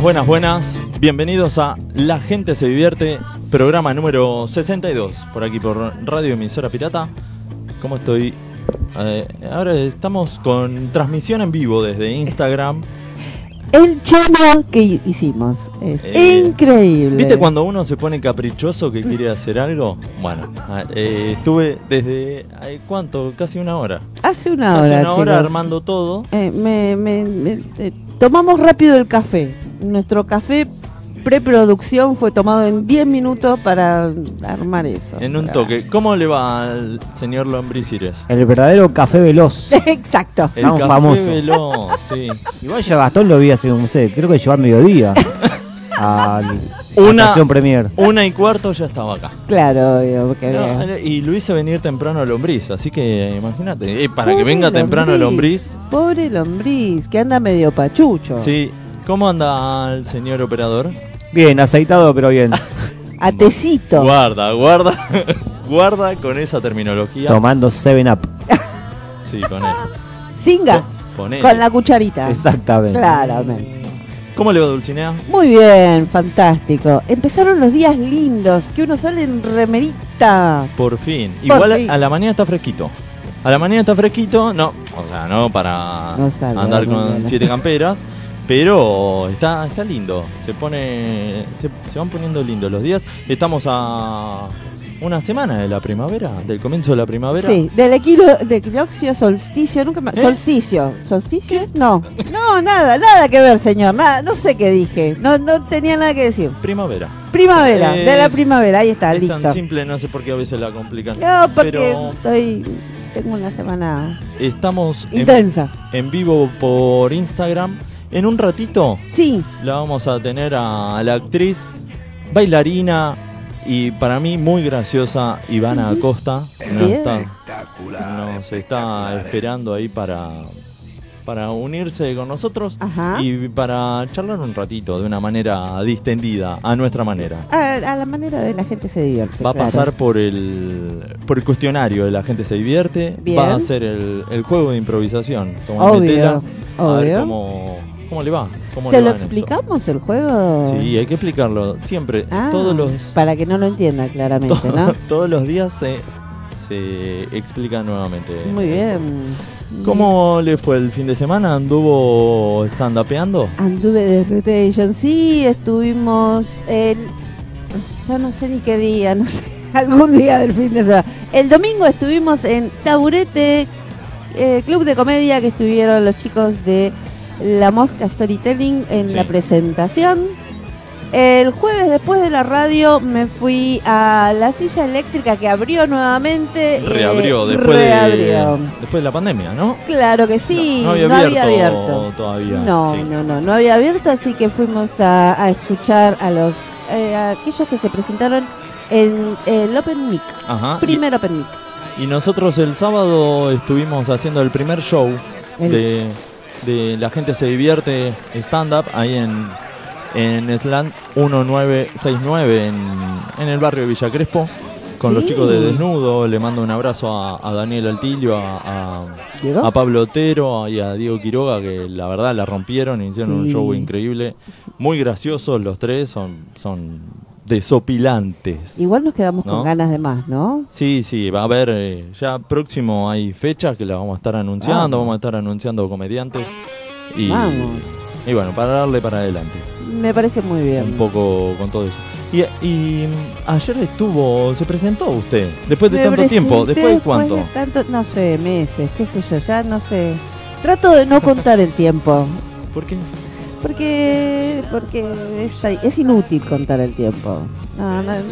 Buenas, 0.00 0.26
buenas, 0.26 0.26
buenas. 0.26 0.80
Bienvenidos 1.00 1.58
a 1.58 1.76
La 1.94 2.20
Gente 2.20 2.54
se 2.54 2.66
divierte, 2.68 3.18
programa 3.50 3.92
número 3.94 4.46
62, 4.46 5.26
por 5.32 5.42
aquí 5.44 5.58
por 5.58 5.76
Radio 6.04 6.34
Emisora 6.34 6.68
Pirata. 6.70 7.08
¿Cómo 7.82 7.96
estoy? 7.96 8.32
Eh, 8.98 9.26
ahora 9.50 9.74
estamos 9.74 10.38
con 10.38 10.90
transmisión 10.92 11.40
en 11.42 11.50
vivo 11.50 11.82
desde 11.82 12.10
Instagram. 12.12 12.82
El 13.72 14.00
chamo 14.02 14.64
que 14.70 15.00
hicimos 15.04 15.70
es 15.82 16.04
Eh, 16.04 16.42
increíble. 16.46 17.16
¿Viste 17.16 17.36
cuando 17.36 17.64
uno 17.64 17.84
se 17.84 17.96
pone 17.96 18.20
caprichoso 18.20 18.90
que 18.92 19.02
quiere 19.02 19.28
hacer 19.30 19.58
algo? 19.58 19.98
Bueno, 20.22 20.52
eh, 20.94 21.34
estuve 21.36 21.76
desde, 21.88 22.46
¿cuánto? 22.86 23.32
Casi 23.36 23.58
una 23.58 23.76
hora. 23.76 24.00
Hace 24.22 24.50
una 24.52 24.80
hora, 24.80 25.00
una 25.00 25.12
hora 25.14 25.32
chicos. 25.32 25.46
armando 25.46 25.80
todo. 25.82 26.24
Eh, 26.32 26.50
me- 26.52 26.96
me- 26.96 27.24
me- 27.24 27.60
tomamos 28.18 28.58
rápido 28.60 28.96
el 28.96 29.06
café. 29.06 29.54
Nuestro 29.80 30.26
café 30.26 30.66
preproducción 31.24 32.16
fue 32.16 32.30
tomado 32.30 32.64
en 32.66 32.86
10 32.86 33.06
minutos 33.06 33.58
para 33.60 34.10
armar 34.46 34.86
eso. 34.86 35.16
En 35.20 35.36
un 35.36 35.48
toque. 35.48 35.86
¿Cómo 35.88 36.16
le 36.16 36.26
va 36.26 36.70
al 36.70 37.00
señor 37.18 37.46
Lombricires? 37.46 38.24
El 38.28 38.46
verdadero 38.46 38.92
café 38.94 39.20
veloz. 39.20 39.72
Exacto. 39.86 40.50
El 40.56 40.62
Tan 40.62 40.72
café 40.78 40.86
famoso. 40.88 41.26
veloz, 41.30 41.92
sí. 42.12 42.28
Igual 42.62 42.82
yo 42.82 42.94
a 42.94 42.98
Gastón 42.98 43.28
lo 43.28 43.38
vi 43.38 43.50
hace, 43.50 43.68
no 43.68 43.86
sé, 43.86 44.10
creo 44.14 44.28
que 44.28 44.38
llegó 44.38 44.52
al 44.52 44.58
mediodía. 44.58 45.12
al 45.98 46.60
Una- 46.96 47.34
Premier. 47.46 47.90
Una 47.96 48.24
y 48.24 48.30
cuarto 48.32 48.72
ya 48.72 48.86
estaba 48.86 49.16
acá. 49.16 49.30
Claro, 49.48 49.98
obvio, 50.00 50.28
porque 50.28 50.50
No, 50.52 50.86
bien. 50.86 51.00
y 51.04 51.20
lo 51.20 51.34
hice 51.34 51.52
venir 51.52 51.80
temprano 51.80 52.20
a 52.20 52.24
Lombriz, 52.24 52.70
así 52.70 52.90
que 52.90 53.34
imagínate, 53.36 54.04
eh, 54.04 54.08
para 54.08 54.34
que 54.36 54.44
venga 54.44 54.70
temprano 54.70 55.12
a 55.12 55.16
Lombriz. 55.16 55.70
Pobre 55.90 56.30
lombriz, 56.30 57.08
que 57.08 57.18
anda 57.18 57.40
medio 57.40 57.72
pachucho. 57.72 58.38
Sí, 58.38 58.70
¿cómo 59.08 59.26
anda 59.26 59.94
el 59.94 60.04
señor 60.04 60.42
operador? 60.42 60.90
Bien, 61.32 61.58
aceitado, 61.58 62.14
pero 62.14 62.28
bien. 62.28 62.52
A 63.20 63.32
tecito. 63.32 64.02
Guarda, 64.02 64.52
guarda, 64.52 64.92
guarda 65.68 66.14
con 66.14 66.38
esa 66.38 66.60
terminología. 66.60 67.28
Tomando 67.28 67.68
7-Up. 67.68 68.20
Sí, 69.24 69.40
con 69.40 69.64
él. 69.64 69.72
Sin 70.36 70.64
gas. 70.64 70.98
Con 71.16 71.32
él. 71.32 71.40
Con 71.42 71.58
la 71.58 71.70
cucharita. 71.70 72.30
Exactamente. 72.30 72.98
Claramente. 72.98 73.82
¿Cómo 74.36 74.52
le 74.52 74.60
va 74.60 74.66
Dulcinea? 74.66 75.12
Muy 75.28 75.48
bien, 75.48 76.06
fantástico. 76.06 77.02
Empezaron 77.08 77.58
los 77.58 77.72
días 77.72 77.96
lindos, 77.96 78.70
que 78.72 78.84
uno 78.84 78.96
sale 78.96 79.22
en 79.22 79.42
remerita. 79.42 80.68
Por 80.76 80.96
fin. 80.96 81.34
Por 81.38 81.56
Igual 81.56 81.74
fin. 81.74 81.90
a 81.90 81.98
la 81.98 82.08
mañana 82.08 82.30
está 82.30 82.46
fresquito. 82.46 82.88
A 83.42 83.50
la 83.50 83.58
mañana 83.58 83.80
está 83.80 83.96
fresquito, 83.96 84.52
no, 84.52 84.74
o 84.96 85.06
sea, 85.08 85.26
no 85.26 85.48
para 85.48 86.16
No 86.18 86.60
andar 86.60 86.86
con 86.86 87.24
siete 87.24 87.46
camperas, 87.46 88.02
pero 88.48 89.28
está, 89.28 89.66
está 89.66 89.84
lindo. 89.84 90.24
Se 90.44 90.54
pone, 90.54 91.44
se, 91.60 91.70
se 91.90 91.98
van 91.98 92.08
poniendo 92.08 92.42
lindos 92.42 92.72
los 92.72 92.82
días. 92.82 93.02
Estamos 93.28 93.64
a 93.66 94.48
una 95.00 95.20
semana 95.20 95.58
de 95.58 95.68
la 95.68 95.80
primavera, 95.80 96.30
del 96.46 96.58
comienzo 96.58 96.92
de 96.92 96.96
la 96.96 97.06
primavera. 97.06 97.48
Sí, 97.48 97.70
del 97.76 97.92
equinoccio, 97.92 99.14
solsticio, 99.14 99.84
nunca 99.84 100.00
me... 100.00 100.10
¿Eh? 100.10 100.20
Solsticio. 100.20 100.94
¿Solsticio 101.06 101.60
es? 101.60 101.74
No. 101.74 102.02
No, 102.32 102.60
nada, 102.62 102.98
nada 102.98 103.28
que 103.28 103.40
ver, 103.40 103.58
señor. 103.58 103.94
Nada, 103.94 104.22
no 104.22 104.34
sé 104.34 104.56
qué 104.56 104.70
dije. 104.70 105.14
No, 105.20 105.38
no 105.38 105.64
tenía 105.64 105.96
nada 105.96 106.14
que 106.14 106.24
decir. 106.24 106.50
Primavera. 106.62 107.08
Primavera, 107.30 107.92
de 107.92 108.16
la 108.16 108.30
primavera, 108.30 108.78
ahí 108.80 108.90
está, 108.90 109.14
es 109.14 109.20
listo. 109.20 109.38
tan 109.40 109.52
simple, 109.52 109.84
no 109.84 109.98
sé 109.98 110.08
por 110.08 110.24
qué 110.24 110.32
a 110.32 110.36
veces 110.36 110.58
la 110.58 110.72
complican. 110.72 111.20
No, 111.20 111.54
porque 111.54 111.72
Pero 111.72 112.12
estoy. 112.12 112.64
Tengo 113.12 113.34
una 113.34 113.50
semana 113.50 114.20
estamos 114.38 115.08
en, 115.10 115.20
intensa. 115.20 115.70
en 115.92 116.10
vivo 116.10 116.50
por 116.58 117.12
Instagram. 117.12 117.78
En 118.10 118.24
un 118.26 118.38
ratito 118.38 118.98
Sí, 119.10 119.44
la 119.62 119.74
vamos 119.74 120.06
a 120.06 120.18
tener 120.20 120.54
a 120.54 121.00
la 121.04 121.14
actriz, 121.14 121.68
bailarina 122.32 123.14
y 123.66 123.90
para 123.92 124.18
mí 124.18 124.38
muy 124.38 124.62
graciosa 124.62 125.40
Ivana 125.48 125.90
Acosta. 125.90 126.44
Nos 126.72 126.86
Bien. 126.86 126.92
está, 126.94 127.20
nos 128.26 128.52
está 128.52 129.20
esperando 129.20 129.74
ahí 129.74 129.88
para, 129.88 130.42
para 131.26 131.50
unirse 131.50 132.14
con 132.14 132.28
nosotros 132.28 132.78
Ajá. 132.80 133.20
y 133.20 133.48
para 133.48 134.06
charlar 134.12 134.40
un 134.40 134.54
ratito 134.54 134.98
de 134.98 135.04
una 135.04 135.20
manera 135.20 135.82
distendida, 135.82 136.58
a 136.62 136.74
nuestra 136.76 137.04
manera. 137.04 137.46
a, 137.50 137.74
a 137.74 137.96
la 137.96 138.06
manera 138.06 138.40
de 138.40 138.54
la 138.54 138.64
gente 138.64 138.88
se 138.88 139.02
divierte. 139.02 139.44
Va 139.44 139.50
a 139.50 139.52
claro. 139.52 139.66
pasar 139.66 139.92
por 139.92 140.16
el 140.16 141.16
por 141.26 141.36
el 141.36 141.44
cuestionario 141.44 142.06
de 142.06 142.10
la 142.10 142.22
gente 142.22 142.44
se 142.46 142.54
divierte, 142.54 143.16
Bien. 143.20 143.38
va 143.38 143.52
a 143.52 143.56
hacer 143.56 143.82
el, 143.82 144.24
el 144.30 144.42
juego 144.44 144.70
de 144.70 144.78
improvisación. 144.78 145.52
Como 145.66 145.80
Obvio, 145.84 146.00
metela, 146.00 146.30
a 146.78 146.84
ver 146.92 147.02
obvio. 147.04 147.20
cómo, 147.20 147.78
cómo 148.08 148.22
le 148.22 148.30
va. 148.30 148.48
Cómo 148.74 148.90
¿Se 148.90 148.96
le 148.98 149.02
lo 149.04 149.10
va 149.10 149.16
explicamos 149.16 149.86
el 149.88 149.98
juego? 149.98 150.76
Sí, 150.80 150.96
hay 150.96 151.06
que 151.06 151.14
explicarlo. 151.14 151.76
Siempre, 151.80 152.26
Ah, 152.30 152.48
todos 152.50 152.74
los 152.74 152.90
Para 153.14 153.36
que 153.36 153.46
no 153.46 153.58
lo 153.58 153.66
entienda 153.66 154.08
claramente, 154.08 154.68
¿no? 154.74 154.94
todos 155.08 155.28
los 155.28 155.42
días 155.46 155.72
se, 155.72 156.00
se 156.68 157.24
explica 157.36 157.82
nuevamente. 157.82 158.32
Muy 158.52 158.66
bien. 158.66 158.98
¿Cómo 159.84 160.40
le 160.42 160.56
fue 160.56 160.78
el 160.78 160.90
fin 160.92 161.06
de 161.06 161.14
semana? 161.14 161.54
¿Anduvo 161.54 162.64
stand-upeando? 162.66 163.48
Anduve 163.58 164.02
de 164.02 164.24
rotation, 164.24 164.94
sí, 164.94 165.44
estuvimos 165.44 166.46
en... 166.66 166.98
Ya 168.08 168.16
no 168.16 168.32
sé 168.32 168.48
ni 168.48 168.60
qué 168.60 168.78
día, 168.78 169.14
no 169.14 169.26
sé, 169.26 169.44
algún 169.74 170.16
día 170.16 170.38
del 170.38 170.54
fin 170.54 170.72
de 170.72 170.84
semana. 170.84 171.04
El 171.32 171.50
domingo 171.50 171.84
estuvimos 171.84 172.44
en 172.46 172.70
Taburete, 172.82 173.66
eh, 174.34 174.62
Club 174.64 174.84
de 174.84 174.96
Comedia, 174.96 175.42
que 175.42 175.48
estuvieron 175.48 176.02
los 176.06 176.16
chicos 176.16 176.64
de 176.64 176.90
La 177.40 177.70
Mosca 177.70 178.08
Storytelling 178.08 178.84
en 178.90 179.08
Sí. 179.10 179.14
la 179.14 179.24
presentación. 179.24 180.26
El 181.10 181.52
jueves 181.52 181.88
después 181.88 182.20
de 182.20 182.28
la 182.28 182.42
radio 182.42 183.00
me 183.00 183.26
fui 183.26 183.80
a 183.86 184.34
la 184.38 184.52
silla 184.52 184.84
eléctrica 184.84 185.38
que 185.38 185.48
abrió 185.48 185.86
nuevamente. 185.86 186.76
eh, 186.76 186.80
Reabrió 186.86 187.46
después, 187.46 187.76
reabrió. 187.78 188.56
De, 188.58 188.62
después 188.80 188.92
de 188.92 189.02
la 189.02 189.12
pandemia, 189.12 189.52
¿no? 189.54 189.78
Claro 189.86 190.26
que 190.28 190.38
sí, 190.38 190.82
no, 190.84 190.94
no 190.94 191.14
había 191.16 191.44
abierto 191.44 192.12
todavía. 192.14 192.58
No, 192.58 192.94
Sí. 192.94 193.02
no, 193.08 193.22
no, 193.22 193.40
no 193.40 193.54
había 193.54 193.76
abierto, 193.76 194.10
así 194.10 194.34
que 194.34 194.50
fuimos 194.50 195.00
a, 195.00 195.42
a 195.42 195.48
escuchar 195.48 196.18
a 196.20 196.30
los 196.30 196.54
eh, 196.90 197.14
a 197.16 197.30
aquellos 197.30 197.66
que 197.68 197.78
se 197.78 197.88
presentaron 197.88 198.44
en 198.90 199.36
el 199.46 199.74
Open 199.76 200.10
Mic, 200.10 200.22
Ajá. 200.46 200.76
y- 200.82 200.84
primer 200.86 201.14
Open 201.14 201.38
Mic. 201.38 201.46
Y 201.98 202.06
nosotros 202.06 202.58
el 202.58 202.74
sábado 202.74 203.50
estuvimos 203.50 204.10
haciendo 204.10 204.42
el 204.42 204.50
primer 204.50 204.82
show 204.82 205.10
El- 205.58 205.70
de, 205.72 206.06
de 206.66 206.96
La 206.98 207.10
gente 207.10 207.34
se 207.34 207.46
divierte 207.46 208.14
stand-up 208.34 208.84
ahí 208.92 209.14
en, 209.14 209.46
en 210.14 210.58
Slant 210.58 210.92
1969 211.16 212.66
en, 212.68 212.74
en 213.38 213.48
el 213.48 213.58
barrio 213.58 213.82
de 213.82 213.88
Villa 213.88 214.10
Crespo 214.10 214.48
con 214.98 215.14
los 215.14 215.24
chicos 215.26 215.48
de 215.48 215.60
Desnudo. 215.60 216.26
Le 216.26 216.38
mando 216.38 216.62
un 216.62 216.70
abrazo 216.70 217.08
a, 217.16 217.48
a 217.48 217.52
Daniel 217.52 217.86
Altillo, 217.86 218.36
a, 218.36 218.56
a- 218.58 219.06
Pablo 219.70 220.02
Otero 220.02 220.66
y 220.68 220.80
a 220.80 220.94
Diego 220.94 221.20
Quiroga 221.20 221.60
que 221.60 221.88
la 221.88 222.08
verdad 222.08 222.34
la 222.34 222.44
rompieron 222.44 223.00
hicieron 223.02 223.32
un 223.34 223.46
show 223.52 223.72
increíble. 223.74 224.34
Muy 224.78 224.98
graciosos 224.98 225.60
los 225.60 225.78
tres, 225.78 226.10
son, 226.10 226.46
son 226.58 227.00
desopilantes. 227.48 228.78
Igual 228.78 229.04
nos 229.04 229.14
quedamos 229.14 229.44
¿No? 229.46 229.52
con 229.52 229.64
ganas 229.64 229.90
de 229.90 229.98
más, 229.98 230.28
¿no? 230.28 230.64
Sí, 230.70 231.02
sí, 231.02 231.30
va 231.30 231.40
a 231.40 231.44
haber, 231.44 231.68
eh, 231.72 232.04
ya 232.20 232.38
próximo 232.38 233.10
hay 233.10 233.32
fechas 233.32 233.76
que 233.76 233.84
las 233.84 233.98
vamos 233.98 234.14
a 234.14 234.18
estar 234.18 234.36
anunciando, 234.36 234.80
Vamos. 234.82 234.98
vamos, 235.00 235.12
a 235.12 235.16
estar 235.16 235.36
anunciando 235.36 235.88
comediantes 235.88 236.46
y, 237.16 237.28
Vamos. 237.30 237.80
y 238.26 238.34
bueno, 238.34 238.54
para 238.54 238.72
darle 238.72 239.00
para 239.00 239.18
adelante 239.18 239.58
Me 239.90 240.12
parece 240.12 240.42
muy 240.42 240.62
bien. 240.62 240.84
un 240.84 240.92
poco 240.92 241.54
con 241.58 241.70
todo 241.70 241.86
eso. 241.88 241.96
Y, 242.32 242.42
y, 242.66 243.06
mm, 243.06 243.48
ayer 243.50 243.78
estuvo, 243.78 244.54
se 244.54 244.64
presentó 244.66 245.06
usted, 245.10 245.48
después 245.68 245.90
de 245.90 245.98
Me 245.98 246.04
tanto 246.16 246.26
tiempo, 246.28 246.66
después 246.66 246.94
de 246.96 247.00
cuánto. 247.00 247.36
de 247.36 247.42
tanto, 247.54 247.84
no 247.88 248.04
sé, 248.04 248.36
meses, 248.38 248.90
qué 248.98 249.06
sé 249.06 249.22
yo, 249.30 249.38
ya 249.38 249.62
no 249.62 249.78
sé. 249.78 250.14
Trato 250.62 250.90
de 250.92 251.06
no 251.06 251.20
contar 251.22 251.58
el 251.60 251.72
tiempo, 251.72 252.26
¿Por 252.74 252.84
qué? 252.84 252.96
Porque 253.62 254.62
porque 254.70 255.04
es, 255.38 255.64
es 255.64 255.98
inútil 255.98 256.44
contar 256.44 256.80
el 256.80 256.94
tiempo. 256.94 257.42
No, 257.76 258.02
no, 258.02 258.12
eh, 258.12 258.22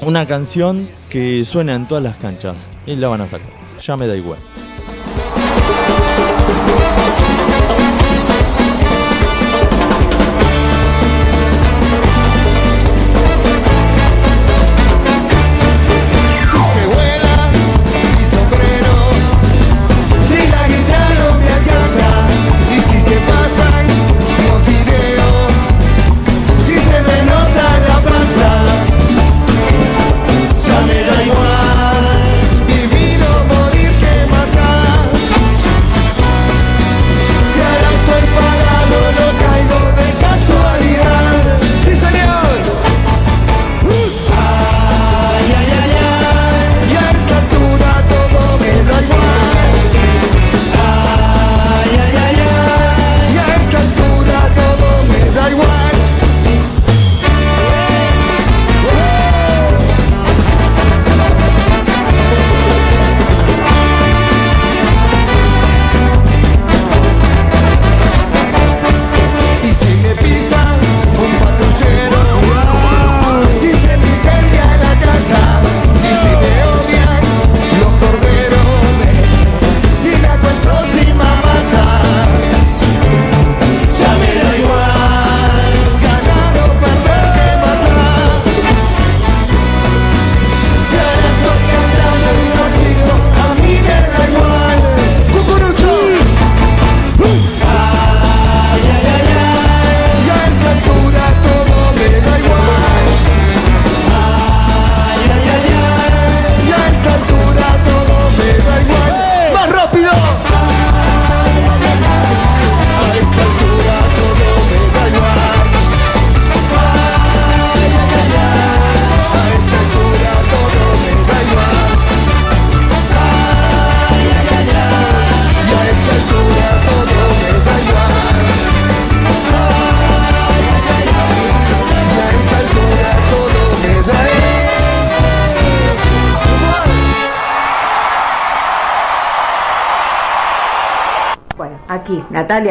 una 0.00 0.26
canción 0.26 0.88
que 1.10 1.44
suena 1.44 1.74
en 1.74 1.86
todas 1.86 2.02
las 2.02 2.16
canchas 2.16 2.66
y 2.86 2.96
la 2.96 3.08
van 3.08 3.20
a 3.20 3.26
sacar. 3.26 3.50
Ya 3.82 3.96
me 3.96 4.06
da 4.06 4.16
igual. 4.16 4.38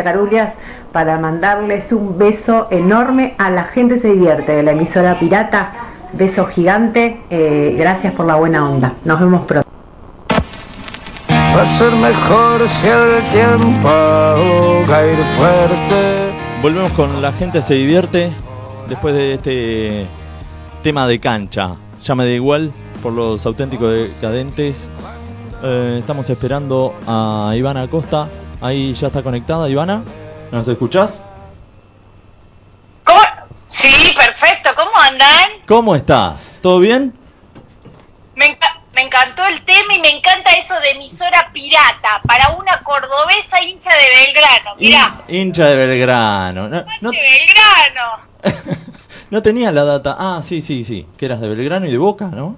Carulias, 0.03 0.53
para 0.91 1.17
mandarles 1.17 1.91
un 1.91 2.17
beso 2.17 2.67
enorme 2.72 3.36
a 3.38 3.50
la 3.50 3.65
gente 3.65 4.00
se 4.00 4.10
divierte 4.10 4.53
de 4.53 4.63
la 4.63 4.72
emisora 4.72 5.20
pirata. 5.20 5.74
Beso 6.13 6.46
gigante, 6.46 7.22
eh, 7.29 7.75
gracias 7.77 8.13
por 8.13 8.25
la 8.25 8.36
buena 8.36 8.70
onda. 8.70 8.93
Nos 9.05 9.20
vemos 9.20 9.46
pronto. 9.46 9.67
Va 11.29 11.62
a 11.62 11.65
ser 11.65 11.93
mejor 11.93 12.67
si 12.67 12.88
el 12.88 13.24
tiempo 13.31 13.89
caer 14.88 15.17
fuerte. 15.38 16.31
Volvemos 16.62 16.91
con 16.93 17.22
La 17.22 17.31
gente 17.34 17.62
se 17.62 17.74
divierte 17.75 18.31
después 18.89 19.13
de 19.13 19.34
este 19.34 20.05
tema 20.84 21.08
de 21.08 21.20
cancha. 21.20 21.75
Ya 22.03 22.15
me 22.15 22.25
da 22.25 22.31
igual 22.31 22.72
por 23.01 23.13
los 23.13 23.46
auténticos 23.46 23.91
decadentes. 23.91 24.91
Eh, 25.63 25.98
estamos 26.00 26.29
esperando 26.29 26.93
a 27.08 27.53
Ivana 27.55 27.84
Acosta. 27.84 28.27
Ahí 28.62 28.94
ya 28.94 29.08
está 29.08 29.24
conectada, 29.24 29.68
Ivana. 29.70 30.03
¿Nos 30.51 30.68
escuchás? 30.68 31.22
¿Cómo? 33.03 33.20
Sí, 33.65 34.13
perfecto. 34.15 34.70
¿Cómo 34.75 34.91
andan? 34.98 35.50
¿Cómo 35.68 35.96
estás? 35.96 36.58
¿Todo 36.62 36.80
bien? 36.80 37.13
Me, 38.36 38.46
enca- 38.58 38.80
me 38.94 39.01
encantó 39.03 39.46
el 39.48 39.63
tema 39.65 39.96
y 39.96 40.00
me 40.00 40.10
encanta 40.10 40.51
eso 40.51 40.75
de 40.80 40.91
emisora 40.91 41.50
pirata 41.53 42.22
para 42.27 42.50
una 42.56 42.84
cordobesa 42.84 43.62
hincha 43.62 43.89
de 43.91 44.25
Belgrano. 44.25 44.75
Mirá, 44.80 45.15
Hin- 45.27 45.36
hincha 45.41 45.65
de 45.68 45.75
Belgrano. 45.75 46.68
No, 46.70 46.86
no- 47.01 47.12
de 47.12 47.18
Belgrano. 47.18 48.77
no 49.32 49.41
tenía 49.41 49.72
la 49.72 49.84
data. 49.86 50.15
Ah, 50.20 50.41
sí, 50.44 50.62
sí, 50.62 50.84
sí. 50.84 51.08
Que 51.18 51.25
eras 51.25 51.41
de 51.41 51.48
Belgrano 51.50 51.86
y 51.88 51.91
de 51.91 51.98
Boca, 51.98 52.25
¿no? 52.27 52.58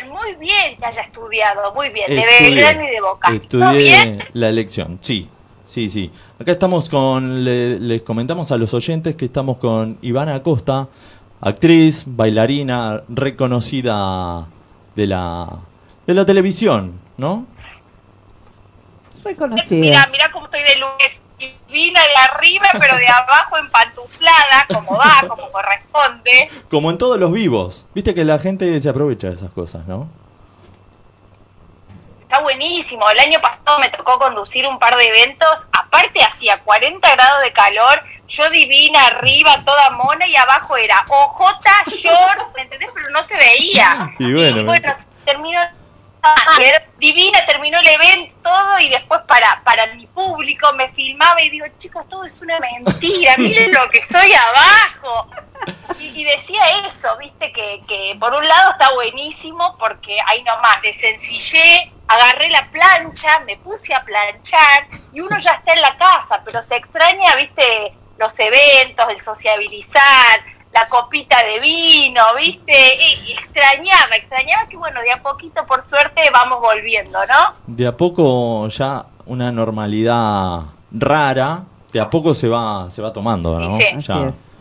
Bien, 0.00 0.10
muy 0.12 0.34
bien 0.36 0.76
que 0.78 0.84
haya 0.84 1.02
estudiado, 1.02 1.72
muy 1.74 1.90
bien. 1.90 2.08
De 2.08 2.24
Belgrano 2.40 2.82
y 2.84 2.90
de 2.90 3.00
Boca. 3.00 3.28
¿Todo 3.28 3.70
Estudié 3.70 3.78
bien? 3.82 4.24
la 4.34 4.48
elección, 4.48 4.98
sí, 5.00 5.28
sí, 5.64 5.88
sí. 5.88 6.10
Acá 6.40 6.52
estamos 6.52 6.88
con, 6.90 7.44
le- 7.44 7.78
les 7.80 8.02
comentamos 8.02 8.52
a 8.52 8.56
los 8.56 8.72
oyentes 8.74 9.16
que 9.16 9.24
estamos 9.26 9.58
con 9.58 9.98
Ivana 10.02 10.34
Acosta, 10.34 10.88
actriz, 11.40 12.04
bailarina, 12.06 13.02
reconocida 13.08 14.46
de 14.94 15.06
la, 15.06 15.48
de 16.06 16.14
la 16.14 16.24
televisión, 16.26 17.00
¿no? 17.16 17.46
Reconocida. 19.24 19.80
Mira, 19.80 20.08
mira 20.12 20.30
cómo 20.32 20.46
estoy 20.46 20.60
de 20.62 20.76
lunes 20.76 21.12
divina 21.38 22.00
de 22.02 22.16
arriba, 22.30 22.66
pero 22.80 22.96
de 22.96 23.06
abajo 23.08 23.56
empantuflada, 23.58 24.66
como 24.72 24.96
va, 24.96 25.26
como 25.28 25.50
corresponde. 25.52 26.50
Como 26.70 26.90
en 26.90 26.98
todos 26.98 27.18
los 27.18 27.32
vivos. 27.32 27.86
Viste 27.94 28.14
que 28.14 28.24
la 28.24 28.38
gente 28.38 28.80
se 28.80 28.88
aprovecha 28.88 29.28
de 29.28 29.34
esas 29.34 29.50
cosas, 29.50 29.86
¿no? 29.86 30.08
Está 32.22 32.40
buenísimo. 32.40 33.08
El 33.10 33.20
año 33.20 33.40
pasado 33.40 33.78
me 33.78 33.88
tocó 33.90 34.18
conducir 34.18 34.66
un 34.66 34.78
par 34.78 34.96
de 34.96 35.06
eventos. 35.08 35.64
Aparte 35.72 36.22
hacía 36.24 36.60
40 36.64 37.08
grados 37.14 37.42
de 37.42 37.52
calor. 37.52 38.02
Yo 38.26 38.50
divina 38.50 39.06
arriba, 39.06 39.62
toda 39.64 39.90
mona 39.90 40.26
y 40.26 40.34
abajo 40.34 40.76
era 40.76 41.04
OJ, 41.08 41.62
short, 41.86 42.56
¿me 42.56 42.62
entendés? 42.62 42.90
Pero 42.92 43.08
no 43.10 43.22
se 43.22 43.36
veía. 43.36 44.12
Y 44.18 44.32
bueno, 44.32 44.64
me- 44.64 44.82
divina, 46.98 47.44
terminó 47.46 47.78
el 47.80 47.88
evento 47.88 48.36
todo 48.46 48.78
y 48.78 48.88
después 48.88 49.20
para 49.26 49.60
para 49.64 49.86
mi 49.94 50.06
público 50.06 50.72
me 50.74 50.88
filmaba 50.90 51.42
y 51.42 51.50
digo, 51.50 51.66
chicos, 51.78 52.08
todo 52.08 52.24
es 52.24 52.40
una 52.40 52.58
mentira, 52.60 53.34
miren 53.38 53.72
lo 53.72 53.88
que 53.90 54.02
soy 54.04 54.32
abajo. 54.32 55.28
Y, 55.98 56.20
y 56.20 56.24
decía 56.24 56.86
eso, 56.86 57.16
viste, 57.18 57.52
que, 57.52 57.82
que 57.88 58.16
por 58.20 58.32
un 58.32 58.46
lado 58.46 58.72
está 58.72 58.92
buenísimo 58.94 59.76
porque 59.78 60.16
ahí 60.26 60.44
nomás 60.44 60.80
desencillé, 60.82 61.92
agarré 62.06 62.50
la 62.50 62.70
plancha, 62.70 63.40
me 63.40 63.56
puse 63.56 63.92
a 63.92 64.04
planchar 64.04 64.86
y 65.12 65.20
uno 65.20 65.38
ya 65.38 65.52
está 65.52 65.72
en 65.72 65.80
la 65.80 65.96
casa, 65.96 66.40
pero 66.44 66.62
se 66.62 66.76
extraña, 66.76 67.34
viste, 67.34 67.94
los 68.18 68.38
eventos, 68.38 69.08
el 69.10 69.20
sociabilizar, 69.22 70.40
la 70.76 70.86
copita 70.88 71.42
de 71.42 71.58
vino, 71.58 72.22
viste, 72.36 72.96
y 72.96 73.32
extrañaba, 73.32 74.14
extrañaba 74.14 74.68
que 74.68 74.76
bueno, 74.76 75.00
de 75.00 75.10
a 75.10 75.22
poquito 75.22 75.64
por 75.64 75.80
suerte 75.80 76.20
vamos 76.30 76.60
volviendo, 76.60 77.18
¿no? 77.26 77.54
De 77.66 77.86
a 77.86 77.96
poco 77.96 78.68
ya 78.68 79.06
una 79.24 79.50
normalidad 79.50 80.64
rara, 80.92 81.62
de 81.90 81.98
a 81.98 82.10
poco 82.10 82.34
se 82.34 82.46
va, 82.48 82.90
se 82.90 83.00
va 83.00 83.10
tomando, 83.10 83.58
¿no? 83.58 83.78
Sí, 83.78 83.84
sí. 84.02 84.12
Así 84.12 84.28
es. 84.28 84.58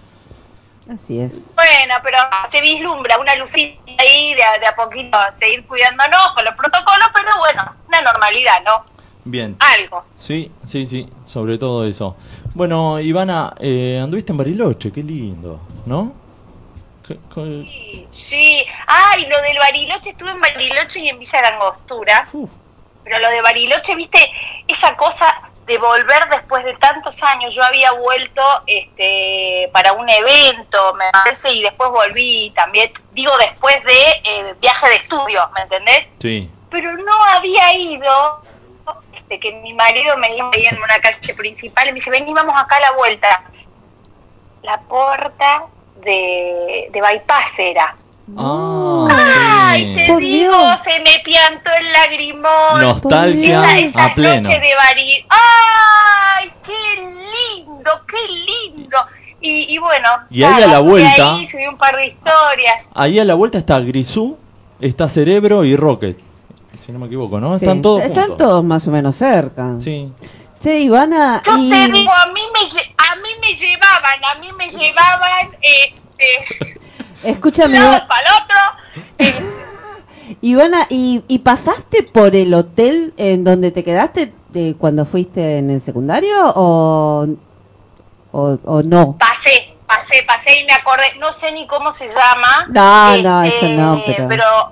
Así 0.90 1.20
es. 1.20 1.54
Bueno, 1.56 1.96
pero 2.02 2.18
se 2.50 2.62
vislumbra 2.62 3.18
una 3.20 3.36
lucita 3.36 3.82
ahí 3.98 4.36
de 4.36 4.44
a, 4.44 4.58
de 4.58 4.68
a 4.68 4.76
poquito 4.76 5.18
seguir 5.38 5.68
cuidándonos 5.68 6.32
con 6.34 6.46
los 6.46 6.56
protocolos, 6.56 7.10
pero 7.14 7.32
bueno, 7.40 7.76
una 7.90 8.02
normalidad, 8.02 8.64
¿no? 8.64 8.86
Bien. 9.26 9.58
Algo. 9.60 10.06
Sí, 10.16 10.50
sí, 10.64 10.88
sí, 10.88 11.10
sobre 11.26 11.58
todo 11.58 11.84
eso. 11.84 12.16
Bueno, 12.54 13.02
Ivana, 13.02 13.54
eh, 13.60 14.00
anduviste 14.02 14.32
en 14.32 14.38
Bariloche, 14.38 14.94
qué 14.94 15.04
lindo, 15.04 15.60
¿no? 15.86 16.14
¿Qué- 17.08 17.20
qué- 17.34 17.64
Sí, 17.70 18.08
sí. 18.12 18.66
Ay, 18.88 19.26
lo 19.28 19.42
del 19.42 19.60
Bariloche, 19.60 20.10
estuve 20.12 20.32
en 20.32 20.42
Bariloche 20.42 21.00
y 21.00 21.10
en 21.10 21.20
Villa 21.20 21.42
Langostura. 21.42 22.28
Pero 23.04 23.20
lo 23.20 23.30
de 23.30 23.42
Bariloche, 23.42 23.96
viste, 23.96 24.20
esa 24.68 24.96
cosa 24.98 25.42
de 25.68 25.78
volver 25.78 26.28
después 26.30 26.64
de 26.66 26.74
tantos 26.78 27.22
años. 27.24 27.54
Yo 27.54 27.64
había 27.64 27.92
vuelto 27.92 28.42
este 28.68 29.70
para 29.74 29.94
un 29.94 30.08
evento, 30.10 30.94
me 30.96 31.06
parece, 31.12 31.52
y 31.52 31.62
después 31.64 31.90
volví 31.92 32.52
también, 32.56 32.92
digo, 33.12 33.36
después 33.38 33.84
de 33.84 34.04
eh, 34.24 34.56
viaje 34.60 34.90
de 34.90 34.96
estudio, 34.96 35.48
¿me 35.54 35.62
entendés? 35.62 36.08
Sí. 36.20 36.50
Pero 36.70 36.92
no 36.98 37.24
había 37.26 37.74
ido, 37.76 38.42
este, 39.14 39.40
que 39.40 39.54
mi 39.54 39.74
marido 39.74 40.18
me 40.18 40.32
dijo 40.34 40.52
ahí 40.54 40.66
en 40.68 40.78
una 40.78 41.00
calle 41.00 41.34
principal, 41.36 41.86
y 41.88 41.92
me 41.92 41.96
dice, 41.96 42.10
vení, 42.12 42.32
vamos 42.34 42.56
acá 42.60 42.78
a 42.78 42.82
la 42.82 42.92
vuelta. 42.92 43.44
La 44.64 44.80
puerta 44.82 45.66
de, 46.04 46.90
de 46.92 47.02
Bypass 47.02 47.60
era. 47.60 47.96
Ah, 48.38 49.08
Ay, 49.70 49.86
sí. 49.86 49.96
te 49.96 50.08
Por 50.08 50.20
digo, 50.22 50.52
Dios. 50.58 50.80
se 50.82 51.00
me 51.00 51.22
piantó 51.24 51.70
el 51.80 51.94
lagrimón. 51.94 52.82
Nostalgia 52.82 53.78
Esa- 53.78 54.06
a 54.06 54.14
pleno. 54.16 54.50
noches 54.50 54.62
de 54.62 54.76
Bari. 54.76 55.26
¡Ay, 55.30 56.52
qué 56.66 57.02
lindo, 57.66 57.92
qué 58.08 58.28
lindo! 58.76 58.98
Y, 59.42 59.76
y 59.76 59.78
bueno, 59.78 60.10
Y 60.32 60.42
ahí 60.44 60.64
a 60.64 60.68
la 60.68 60.80
vuelta- 60.80 61.36
Ahí, 61.36 61.46
subí 61.46 61.68
un 61.68 61.78
par 61.78 61.96
de 61.96 62.08
historias. 62.08 62.84
Ahí 62.96 63.20
a 63.20 63.26
la 63.26 63.36
vuelta 63.36 63.60
está 63.60 63.80
Grisú, 63.80 64.38
está 64.82 65.08
Cerebro 65.08 65.64
y 65.64 65.76
Rocket. 65.76 66.18
Si 66.80 66.92
no 66.92 66.98
me 67.00 67.06
equivoco, 67.06 67.40
¿no? 67.40 67.58
Sí. 67.60 67.66
Están 67.66 67.82
todos 67.82 68.04
Están 68.04 68.24
juntos. 68.30 68.38
todos 68.48 68.64
más 68.64 68.88
o 68.88 68.92
menos 68.92 69.16
cerca. 69.16 69.76
Sí. 69.80 70.12
Che, 70.66 70.80
Ivana, 70.80 71.44
Yo 71.46 71.58
y... 71.60 71.70
te 71.70 71.92
digo, 71.92 72.12
a 72.12 72.26
mí 72.34 72.42
me, 72.52 72.60
a 72.98 73.16
mí 73.18 73.30
me 73.40 73.54
llevaban, 73.54 74.24
a 74.26 74.34
mí 74.40 74.52
me 74.54 74.68
llevaban, 74.68 75.56
este, 75.62 76.80
escúchame, 77.24 77.78
un 77.78 77.84
Iva- 77.86 77.92
lado 77.92 78.08
para 78.08 78.22
el 78.22 78.28
otro. 78.34 79.06
eh, 79.20 80.36
Ivana, 80.42 80.88
¿y, 80.90 81.24
¿y 81.28 81.38
pasaste 81.38 82.02
por 82.02 82.36
el 82.36 82.52
hotel 82.56 83.14
en 83.18 83.44
donde 83.44 83.70
te 83.70 83.84
quedaste 83.84 84.34
de 84.50 84.76
cuando 84.76 85.06
fuiste 85.06 85.60
en 85.60 85.70
el 85.70 85.82
secundario 85.82 86.34
o, 86.56 87.28
o, 88.32 88.58
o 88.66 88.82
no? 88.82 89.18
pasé, 89.20 89.76
pasé, 89.86 90.24
pasé 90.26 90.62
y 90.62 90.66
me 90.66 90.74
acordé, 90.74 91.14
no 91.20 91.32
sé 91.32 91.52
ni 91.52 91.68
cómo 91.68 91.92
se 91.94 92.08
llama. 92.08 92.66
No, 92.70 93.18
no, 93.22 93.44
eso 93.44 93.70
no, 93.70 94.02
pero- 94.28 94.72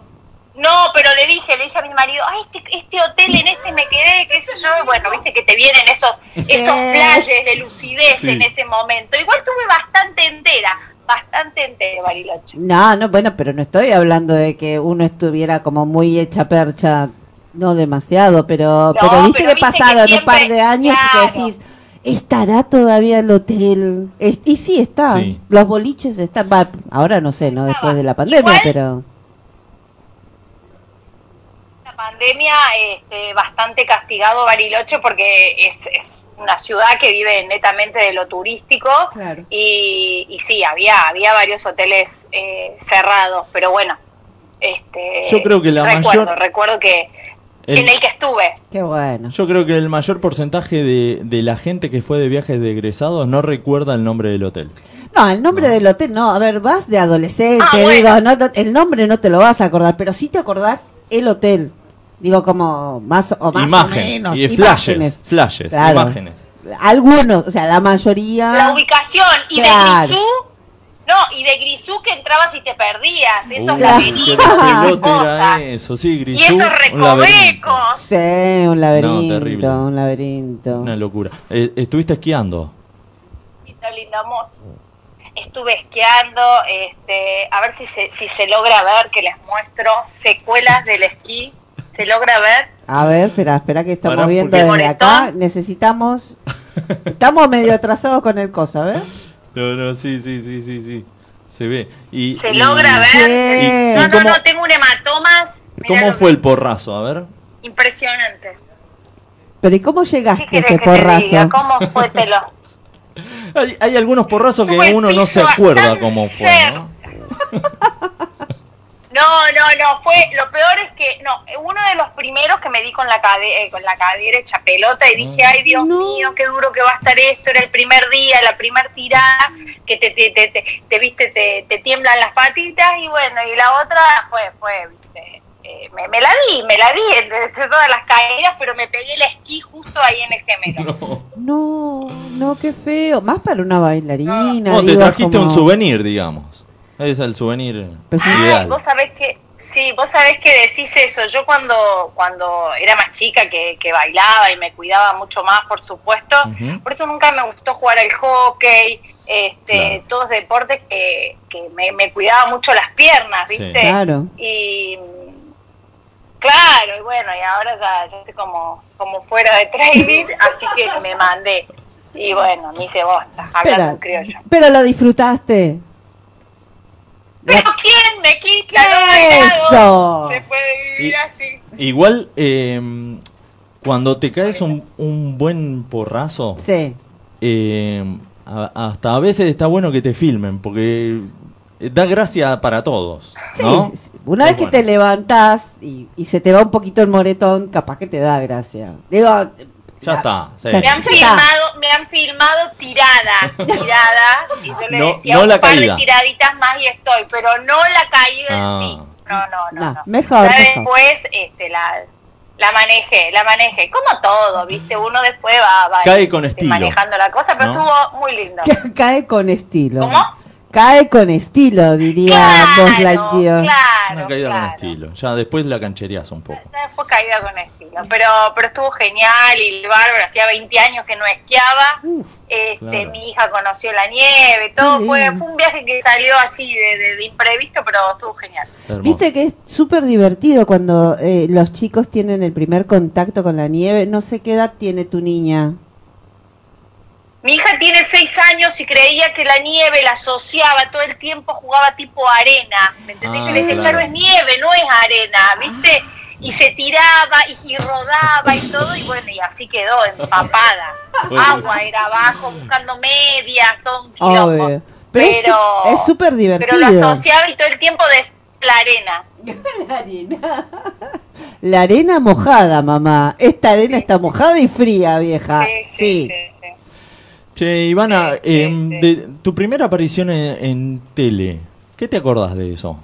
no, 0.55 0.69
pero 0.93 1.09
le 1.15 1.25
dije, 1.27 1.57
le 1.57 1.63
dije 1.65 1.77
a 1.79 1.81
mi 1.81 1.93
marido, 1.93 2.23
ay, 2.27 2.41
este, 2.53 2.77
este 2.77 3.01
hotel 3.01 3.35
en 3.35 3.47
este 3.47 3.71
me 3.71 3.83
quedé, 3.87 4.27
qué 4.29 4.39
sé 4.41 4.51
yo, 4.61 4.67
y 4.81 4.85
bueno, 4.85 5.09
viste 5.11 5.33
que 5.33 5.41
te 5.43 5.55
vienen 5.55 5.81
esos, 5.91 6.19
esos 6.35 6.75
flashes 6.75 7.45
de 7.45 7.55
lucidez 7.55 8.19
Sí. 8.19 8.29
en 8.29 8.41
ese 8.41 8.63
momento. 8.65 9.19
Igual 9.19 9.39
tuve 9.43 9.65
bastante 9.67 10.25
entera, 10.27 10.77
bastante 11.07 11.65
entera 11.65 12.03
Bariloche. 12.03 12.57
No, 12.57 12.95
no, 12.95 13.09
bueno, 13.09 13.35
pero 13.35 13.51
no 13.53 13.63
estoy 13.63 13.91
hablando 13.91 14.33
de 14.35 14.55
que 14.55 14.79
uno 14.79 15.03
estuviera 15.03 15.63
como 15.63 15.85
muy 15.87 16.19
hecha 16.19 16.47
percha, 16.47 17.09
no 17.53 17.73
demasiado, 17.75 18.45
pero, 18.47 18.93
No, 18.93 18.93
pero 18.93 19.23
viste 19.23 19.39
pero 19.43 19.49
que 19.49 19.55
viste 19.55 19.55
que 19.55 19.61
pasaron 19.85 20.13
un 20.13 20.25
par 20.25 20.47
de 20.47 20.61
años 20.61 20.95
y 20.95 21.09
claro. 21.09 21.27
que 21.33 21.39
decís, 21.39 21.59
¿estará 22.03 22.63
todavía 22.63 23.19
el 23.19 23.31
hotel? 23.31 24.09
Es- 24.19 24.39
y 24.45 24.55
sí 24.57 24.79
está, 24.79 25.17
Sí. 25.17 25.39
los 25.49 25.67
boliches 25.67 26.19
están, 26.19 26.47
va, 26.51 26.69
ahora 26.91 27.21
no 27.21 27.31
sé, 27.31 27.49
¿no? 27.51 27.65
Después 27.65 27.95
de 27.95 28.03
la 28.03 28.13
pandemia, 28.13 28.39
Igual- 28.41 28.61
pero... 28.63 29.03
La 31.85 31.95
pandemia, 32.17 32.53
este, 32.95 33.33
bastante 33.33 33.85
castigado 33.85 34.45
Bariloche 34.45 34.99
porque 34.99 35.55
es, 35.67 35.75
es 35.91 36.23
una 36.37 36.57
ciudad 36.59 36.87
que 36.99 37.11
vive 37.11 37.45
netamente 37.47 37.99
de 37.99 38.13
lo 38.13 38.27
turístico. 38.27 38.89
Claro. 39.11 39.43
Y, 39.49 40.25
y 40.29 40.39
sí, 40.39 40.63
había, 40.63 41.01
había 41.01 41.33
varios 41.33 41.65
hoteles 41.65 42.27
eh, 42.31 42.75
cerrados, 42.81 43.47
pero 43.51 43.71
bueno. 43.71 43.97
Este, 44.59 45.23
Yo 45.29 45.41
creo 45.43 45.61
que 45.61 45.71
la 45.71 45.83
recuerdo, 45.85 46.25
mayor- 46.25 46.39
Recuerdo 46.39 46.79
que 46.79 47.09
El- 47.67 47.79
en 47.79 47.89
el 47.89 47.99
que 47.99 48.07
estuve. 48.07 48.53
Qué 48.71 48.81
bueno. 48.81 49.29
Yo 49.29 49.45
creo 49.47 49.65
que 49.65 49.77
el 49.77 49.89
mayor 49.89 50.21
porcentaje 50.21 50.83
de, 50.83 51.19
de 51.23 51.41
la 51.43 51.57
gente 51.57 51.89
que 51.89 52.01
fue 52.01 52.17
de 52.19 52.29
viajes 52.29 52.59
de 52.61 52.71
egresados 52.71 53.27
no 53.27 53.41
recuerda 53.41 53.95
el 53.95 54.03
nombre 54.03 54.29
del 54.29 54.43
hotel. 54.43 54.71
No, 55.15 55.29
el 55.29 55.43
nombre 55.43 55.67
del 55.67 55.85
hotel, 55.85 56.11
no, 56.11 56.31
a 56.31 56.39
ver, 56.39 56.59
vas 56.59 56.89
de 56.89 56.97
adolescente, 56.97 57.63
Ah, 57.63 57.69
bueno. 57.73 57.89
digo, 57.91 58.09
no, 58.21 58.35
no, 58.35 58.49
el 58.55 58.73
nombre 58.73 59.05
no 59.05 59.19
te 59.19 59.29
lo 59.29 59.37
vas 59.37 59.61
a 59.61 59.65
acordar, 59.65 59.95
pero 59.95 60.11
sí 60.11 60.27
te 60.27 60.39
acordás 60.39 60.85
el 61.11 61.27
hotel. 61.27 61.71
Digo, 62.23 62.41
como 62.43 62.99
más 63.01 63.35
o 63.39 63.51
más 63.51 63.67
Imagen, 63.67 64.25
o 64.25 64.31
menos. 64.31 64.35
y 64.37 64.45
imágenes. 64.45 65.17
flashes, 65.17 65.21
flashes, 65.25 65.69
Claro. 65.69 66.01
imágenes. 66.01 66.33
Algunos, 66.79 67.45
o 67.47 67.51
sea, 67.51 67.65
la 67.67 67.79
mayoría. 67.81 68.53
La 68.53 68.73
ubicación 68.73 69.27
y 69.49 69.59
Claro. 69.61 69.99
de 70.01 70.07
Grisú, 70.07 70.25
no, 71.05 71.37
y 71.37 71.43
de 71.43 71.57
Grisú 71.57 72.01
que 72.01 72.11
entrabas 72.13 72.55
y 72.55 72.61
te 72.61 72.73
perdías, 72.75 73.49
de 73.49 73.57
esos 73.57 73.75
Uy, 73.75 73.81
laberintos. 73.81 75.21
era 75.21 75.61
eso, 75.61 75.97
sí, 75.97 76.13
Y 76.13 76.19
Grisú. 76.19 76.43
esos 76.43 76.53
un 76.53 76.59
laberinto. 77.01 77.17
recovecos. 77.17 77.99
Sí, 77.99 78.15
un 78.67 78.79
laberinto, 78.81 79.33
terrible. 79.39 79.67
un 79.69 79.95
laberinto. 79.97 80.69
Una 80.79 80.95
locura. 80.95 81.29
Eh, 81.49 81.73
¿Estuviste 81.75 82.13
esquiando? 82.13 82.71
Lindo, 83.65 83.87
lindo 83.93 84.17
amor. 84.17 84.45
Estuve 85.35 85.73
esquiando, 85.75 86.41
este, 86.69 87.47
a 87.51 87.59
ver 87.59 87.73
si 87.73 87.85
se, 87.85 88.09
si 88.13 88.27
se 88.29 88.47
logra 88.47 88.81
ver, 88.83 89.09
que 89.11 89.21
les 89.23 89.35
muestro 89.45 89.91
secuelas 90.11 90.85
del 90.85 91.03
esquí. 91.03 91.51
¿Se 91.95 92.05
logra 92.05 92.39
ver? 92.39 92.67
A 92.87 93.05
ver, 93.05 93.29
espera, 93.29 93.55
espera 93.57 93.83
que 93.83 93.93
estamos 93.93 94.27
viendo 94.27 94.55
desde 94.57 94.85
acá. 94.87 95.31
Necesitamos. 95.33 96.35
Estamos 97.05 97.47
medio 97.49 97.71
atrasados 97.73 98.23
con 98.23 98.37
el 98.39 98.51
coso, 98.51 98.81
a 98.81 98.85
ver. 98.85 99.03
No, 99.53 99.75
no, 99.75 99.93
sí, 99.93 100.19
sí, 100.21 100.41
sí, 100.41 100.61
sí, 100.63 100.81
sí. 100.81 101.05
Se 101.47 101.67
ve. 101.67 101.87
Y, 102.11 102.33
¿Se 102.33 102.49
y- 102.49 102.55
logra 102.57 102.97
ver? 102.97 103.07
Sí. 103.09 103.93
No, 103.95 104.03
¿Y 104.03 104.07
no, 104.07 104.11
cómo- 104.11 104.29
no, 104.29 104.41
tengo 104.43 104.63
un 104.63 104.71
hematomas. 104.71 105.61
Mirá 105.87 106.01
¿Cómo 106.01 106.13
fue 106.13 106.27
que- 106.29 106.31
el 106.31 106.39
porrazo? 106.39 106.95
A 106.95 107.03
ver. 107.13 107.25
Impresionante. 107.61 108.57
Pero 109.61 109.75
¿y 109.75 109.79
cómo 109.79 110.01
¿Qué 110.01 110.09
llegaste 110.09 110.57
a 110.57 110.59
ese 110.59 110.67
que 110.67 110.77
te 110.79 110.91
diga? 110.91 111.47
porrazo? 111.47 111.49
¿Cómo 111.51 111.79
fue? 111.91 112.11
Hay, 113.55 113.77
hay 113.79 113.95
algunos 113.97 114.25
porrazos 114.25 114.67
que 114.67 114.75
uno 114.95 115.11
no 115.11 115.25
se 115.27 115.41
acuerda 115.41 115.99
cómo 115.99 116.27
fue, 116.27 116.71
¿no? 116.73 116.89
No, 119.13 119.21
no, 119.21 119.65
no, 119.77 120.01
fue, 120.01 120.15
lo 120.35 120.49
peor 120.51 120.79
es 120.85 120.91
que, 120.93 121.21
no, 121.23 121.43
uno 121.61 121.79
de 121.89 121.95
los 121.95 122.09
primeros 122.11 122.59
que 122.59 122.69
me 122.69 122.81
di 122.81 122.91
con 122.91 123.05
la, 123.07 123.21
cade- 123.21 123.65
eh, 123.65 123.69
con 123.69 123.83
la 123.83 123.95
cadera 123.95 124.39
hecha 124.39 124.59
pelota 124.65 125.07
y 125.11 125.15
dije, 125.15 125.43
ay 125.45 125.61
Dios 125.63 125.85
No. 125.85 125.99
mío, 125.99 126.33
qué 126.35 126.45
duro 126.45 126.71
que 126.71 126.81
va 126.81 126.91
a 126.91 126.95
estar 126.95 127.17
esto, 127.19 127.49
era 127.51 127.59
el 127.59 127.69
primer 127.69 128.09
día, 128.09 128.41
la 128.43 128.57
primer 128.57 128.89
tirada, 128.95 129.51
que 129.85 129.97
te, 129.97 130.09
te, 130.11 130.31
te, 130.31 130.47
te, 130.47 130.63
te, 130.89 130.99
viste, 130.99 131.27
te, 131.29 131.65
te 131.69 131.77
tiemblan 131.79 132.19
las 132.19 132.33
patitas 132.33 132.91
y 132.99 133.07
bueno, 133.07 133.41
y 133.51 133.55
la 133.55 133.81
otra 133.83 134.01
fue, 134.31 134.51
fue, 134.59 134.87
viste, 134.89 135.41
eh, 135.63 135.89
me, 135.93 136.07
me 136.07 136.19
la 136.19 136.31
di, 136.49 136.63
me 136.63 136.77
la 136.77 136.91
di 136.91 137.01
entre 137.17 137.67
todas 137.69 137.89
las 137.89 138.05
caídas, 138.05 138.55
pero 138.57 138.73
me 138.75 138.87
pegué 138.87 139.13
el 139.13 139.21
esquí 139.21 139.61
justo 139.61 140.01
ahí 140.01 140.19
en 140.21 140.33
el 140.33 140.41
gemelo. 140.43 141.23
No, 141.37 142.09
no, 142.31 142.57
qué 142.59 142.73
feo. 142.73 143.21
Más 143.21 143.39
para 143.39 143.61
una 143.61 143.79
bailarina. 143.79 144.53
No, 144.55 144.83
te 144.83 144.95
trajiste 144.95 145.37
como- 145.37 145.49
un 145.49 145.53
souvenir, 145.53 146.01
digamos. 146.03 146.62
Es 147.03 147.19
el 147.19 147.35
souvenir 147.35 147.87
Pues. 148.09 148.21
Ay, 148.25 148.41
ideal. 148.43 148.67
vos 148.67 148.81
sabés 148.83 149.11
que, 149.13 149.37
sí, 149.57 149.91
vos 149.93 150.09
sabés 150.11 150.37
que 150.39 150.67
decís 150.67 150.95
eso. 150.97 151.25
Yo 151.25 151.45
cuando, 151.45 152.11
cuando 152.15 152.73
era 152.75 152.95
más 152.95 153.11
chica 153.11 153.49
que, 153.49 153.77
que 153.79 153.91
bailaba 153.91 154.51
y 154.51 154.57
me 154.57 154.71
cuidaba 154.73 155.13
mucho 155.13 155.43
más, 155.43 155.61
por 155.67 155.81
supuesto, 155.85 156.35
por 156.83 156.93
eso 156.93 157.05
nunca 157.05 157.31
me 157.31 157.43
gustó 157.51 157.73
jugar 157.75 157.97
al 157.99 158.11
hockey, 158.13 159.01
este, 159.25 159.73
Claro. 159.77 160.03
todos 160.09 160.29
deportes 160.29 160.81
que, 160.89 161.37
que 161.49 161.69
me, 161.73 161.91
me 161.93 162.11
cuidaba 162.11 162.47
mucho 162.49 162.73
las 162.73 162.91
piernas, 162.93 163.47
Sí. 163.49 163.57
¿viste? 163.57 163.79
Claro. 163.79 164.25
Y 164.37 164.97
claro, 166.39 166.97
y 166.99 167.01
bueno, 167.01 167.29
y 167.35 167.39
ahora 167.41 167.75
ya, 167.75 168.05
ya 168.11 168.17
estoy 168.17 168.33
como, 168.33 168.83
como 168.97 169.23
fuera 169.23 169.55
de 169.57 169.65
training, 169.67 170.25
así 170.39 170.65
que 170.75 170.99
me 170.99 171.15
mandé. 171.15 171.67
Y 172.15 172.33
bueno, 172.33 172.71
me 172.73 172.85
hice 172.85 173.03
bosta, 173.03 173.49
hablando 173.53 173.93
Espera, 173.93 173.99
criollo. 173.99 174.39
pero 174.49 174.69
lo 174.69 174.83
disfrutaste. 174.83 175.79
Pero 177.45 177.69
¿quién 177.81 178.21
me 178.21 178.39
quita 178.39 178.81
eso? 179.69 180.29
Se 180.29 180.41
puede 180.41 180.97
vivir 180.97 181.11
Y- 181.11 181.13
así. 181.15 181.59
Igual, 181.77 182.29
eh, 182.35 183.17
cuando 183.83 184.17
te 184.17 184.31
caes 184.31 184.61
un, 184.61 184.83
un 184.97 185.37
buen 185.37 185.83
porrazo, 185.83 186.55
Sí. 186.59 186.95
eh, 187.41 188.17
a- 188.45 188.71
hasta 188.89 189.15
a 189.15 189.19
veces 189.19 189.49
está 189.49 189.67
bueno 189.67 189.91
que 189.91 190.01
te 190.01 190.13
filmen, 190.13 190.59
porque 190.59 191.19
da 191.79 192.05
gracia 192.05 192.61
para 192.61 192.83
todos. 192.83 193.33
Sí, 193.55 193.63
¿no? 193.63 193.89
sí, 193.89 193.97
sí. 193.97 194.09
una 194.25 194.49
Es 194.49 194.55
vez 194.57 194.65
que 194.65 194.71
te 194.71 194.83
levantás 194.83 195.63
y, 195.81 196.07
y 196.15 196.25
se 196.25 196.39
te 196.39 196.53
va 196.53 196.61
un 196.61 196.71
poquito 196.71 197.01
el 197.01 197.09
moretón, 197.09 197.67
capaz 197.67 197.97
que 197.97 198.07
te 198.07 198.19
da 198.19 198.39
gracia. 198.39 198.93
Digo, 199.09 199.27
Ya 200.05 200.13
está. 200.15 200.49
sí. 200.57 200.67
Me 200.69 200.87
han 200.87 201.01
filmado, 201.01 201.75
me 201.79 201.91
han 201.91 202.07
filmado 202.07 202.71
tirada, 202.77 203.51
tirada, 203.57 204.47
y 204.61 204.67
yo 204.67 204.87
le 204.89 204.97
No- 204.99 205.13
decía 205.13 205.35
no 205.35 205.41
un 205.43 205.47
la 205.49 205.59
par 205.59 205.75
caída. 205.75 205.93
de 205.95 205.99
tiraditas 205.99 206.55
más 206.55 206.79
y 206.79 206.87
estoy, 206.87 207.25
pero 207.29 207.57
no 207.63 207.77
la 207.77 208.09
caída 208.09 208.47
Ah. 208.51 208.79
en 208.81 208.87
sí. 208.87 208.99
No, 209.27 209.39
no, 209.47 209.71
no. 209.71 209.81
No, 209.81 209.93
no. 209.93 210.01
mejor, 210.05 210.49
después, 210.49 211.23
este, 211.31 211.69
la, 211.69 212.01
la 212.57 212.71
manejé, 212.73 213.31
la 213.31 213.43
manejé, 213.43 213.89
como 213.89 214.19
todo, 214.21 214.65
viste, 214.65 214.95
uno 214.97 215.21
después 215.21 215.55
va, 215.61 215.87
va 215.87 216.03
Cae 216.03 216.27
con 216.29 216.43
este, 216.45 216.61
estilo, 216.65 216.73
manejando 216.87 217.17
la 217.17 217.31
cosa, 217.31 217.57
pero 217.57 217.73
¿no? 217.73 217.79
estuvo 217.81 218.19
muy 218.19 218.35
lindo. 218.35 218.61
cae 218.95 219.25
con 219.25 219.49
estilo. 219.49 220.01
¿Cómo? 220.01 220.23
Cae 220.73 221.07
con 221.07 221.29
estilo, 221.29 221.95
diría 221.97 222.65
Buzz 222.77 222.99
Lightyear. 222.99 223.61
claro, 223.61 224.13
Una 224.13 224.27
caída 224.27 224.49
claro. 224.49 224.65
con 224.65 224.73
estilo. 224.73 225.13
Ya 225.13 225.35
después 225.35 225.65
la 225.67 225.79
cancherías 225.79 226.31
un 226.31 226.41
poco. 226.41 226.59
Fue 226.95 227.05
caída 227.07 227.41
con 227.41 227.57
estilo, 227.57 227.91
pero 228.09 228.25
pero 228.55 228.67
estuvo 228.67 228.89
genial 228.91 229.57
y 229.59 229.81
bárbaro, 229.87 230.25
hacía 230.25 230.45
20 230.47 230.79
años 230.79 231.05
que 231.05 231.15
no 231.15 231.25
esquiaba, 231.25 231.99
Uf, 232.03 232.25
este, 232.49 232.77
Claro. 232.79 233.11
mi 233.11 233.29
hija 233.29 233.49
conoció 233.51 233.91
la 233.91 234.07
nieve, 234.07 234.73
todo 234.75 234.99
fue, 235.01 235.31
fue 235.37 235.47
un 235.47 235.57
viaje 235.57 235.85
que 235.85 236.01
salió 236.01 236.33
así 236.43 236.73
de, 236.73 236.97
de- 236.97 237.15
de 237.17 237.25
imprevisto, 237.25 237.81
pero 237.85 237.97
estuvo 238.13 238.33
genial. 238.33 238.67
Hermoso. 238.89 239.03
Viste 239.03 239.31
que 239.33 239.43
es 239.43 239.53
súper 239.65 240.03
divertido 240.05 240.65
cuando 240.65 241.17
eh, 241.19 241.45
los 241.49 241.71
chicos 241.73 242.09
tienen 242.09 242.41
el 242.43 242.51
primer 242.51 242.85
contacto 242.87 243.43
con 243.43 243.57
la 243.57 243.67
nieve. 243.67 244.05
No 244.05 244.21
sé 244.21 244.39
qué 244.41 244.53
edad 244.53 244.73
tiene 244.77 245.05
tu 245.05 245.19
niña. 245.21 245.73
Mi 247.43 247.55
hija 247.55 247.77
tiene 247.77 248.05
6 248.05 248.37
años 248.53 248.79
y 248.79 248.85
creía 248.85 249.33
que 249.33 249.43
la 249.43 249.59
nieve 249.59 250.01
la 250.01 250.11
asociaba, 250.11 250.89
todo 250.91 251.01
el 251.01 251.17
tiempo 251.17 251.53
jugaba 251.53 251.93
tipo 251.95 252.27
arena, 252.27 252.95
¿me 253.05 253.13
entendés? 253.13 253.41
Ah, 253.43 253.47
Yo 253.47 253.51
le 253.53 253.75
claro. 253.75 253.99
es 253.99 254.09
nieve, 254.11 254.57
no 254.61 254.73
es 254.73 254.83
arena, 255.03 255.39
¿viste? 255.59 256.03
Y 256.39 256.51
se 256.53 256.71
tiraba 256.71 257.37
y, 257.47 257.73
y 257.73 257.77
rodaba 257.77 258.55
y 258.55 258.61
todo, 258.71 258.95
y 258.95 259.03
bueno, 259.03 259.29
y 259.29 259.39
así 259.41 259.67
quedó, 259.67 260.05
empapada. 260.05 260.93
Agua 261.49 261.81
era 261.83 262.05
abajo, 262.05 262.51
buscando 262.51 262.97
medias, 262.99 263.73
todo 263.83 264.03
un 264.05 264.13
quilombo. 264.13 264.65
Obvio. 264.65 264.81
Pero 265.11 265.25
es 265.27 265.37
Pero, 265.43 265.83
es 265.85 266.05
súper 266.05 266.29
pero 266.29 266.37
divertido. 266.37 266.79
lo 266.79 267.07
asociaba 267.09 267.49
y 267.49 267.55
todo 267.57 267.67
el 267.67 267.79
tiempo 267.79 268.03
de 268.07 268.25
la 268.65 268.73
arena. 268.77 269.23
La 269.89 269.97
arena. 269.97 270.65
La 271.61 271.81
arena 271.81 272.19
mojada, 272.19 272.81
mamá. 272.81 273.35
Esta 273.37 273.71
arena 273.71 273.97
está 273.97 274.17
mojada 274.17 274.57
y 274.59 274.67
fría, 274.69 275.19
vieja. 275.19 275.65
sí, 275.65 275.83
Sí. 275.83 275.87
sí, 275.97 276.27
sí, 276.29 276.47
sí. 276.47 276.52
Che, 277.55 277.65
Ivana, 277.65 278.39
em, 278.43 278.89
de 278.99 279.27
tu 279.43 279.53
primera 279.53 279.85
aparición 279.85 280.29
en, 280.31 280.57
en 280.65 281.01
tele, 281.13 281.59
¿qué 281.95 282.07
te 282.07 282.17
acordás 282.17 282.55
de 282.55 282.73
eso? 282.73 282.97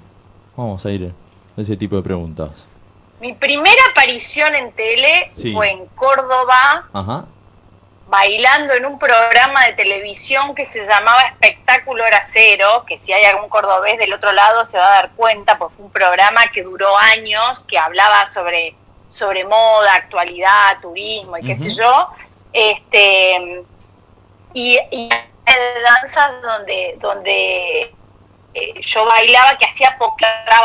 Vamos 0.56 0.84
a 0.84 0.90
ir 0.90 1.12
a 1.56 1.60
ese 1.60 1.76
tipo 1.76 1.94
de 1.96 2.02
preguntas. 2.02 2.66
Mi 3.20 3.32
primera 3.34 3.80
aparición 3.92 4.54
en 4.54 4.72
tele 4.72 5.30
Sí. 5.34 5.52
fue 5.52 5.70
en 5.70 5.86
Córdoba, 5.94 6.88
Ajá. 6.92 7.26
bailando 8.08 8.72
en 8.74 8.86
un 8.86 8.98
programa 8.98 9.66
de 9.66 9.74
televisión 9.74 10.54
que 10.56 10.66
se 10.66 10.84
llamaba 10.84 11.20
Espectáculo 11.28 12.02
Hora 12.02 12.22
Cero, 12.24 12.84
que 12.88 12.98
si 12.98 13.12
hay 13.12 13.22
algún 13.24 13.48
cordobés 13.48 13.98
del 13.98 14.12
otro 14.12 14.32
lado 14.32 14.64
se 14.64 14.78
va 14.78 14.86
a 14.88 14.96
dar 14.96 15.10
cuenta, 15.12 15.58
porque 15.58 15.76
fue 15.76 15.84
un 15.86 15.92
programa 15.92 16.40
que 16.52 16.64
duró 16.64 16.96
años, 16.98 17.64
que 17.68 17.78
hablaba 17.78 18.26
sobre, 18.32 18.74
sobre 19.08 19.44
moda, 19.44 19.94
actualidad, 19.94 20.80
turismo 20.82 21.36
y 21.38 21.42
qué 21.42 21.56
sé 21.56 21.70
yo. 21.74 22.08
Este, 22.52 23.62
y, 24.54 24.78
y 24.90 25.08
danzas 25.82 26.42
donde, 26.42 26.96
donde 26.98 27.94
eh, 28.54 28.80
yo 28.80 29.04
bailaba, 29.04 29.56
que 29.58 29.66
hacía 29.66 29.96
poco 29.98 30.16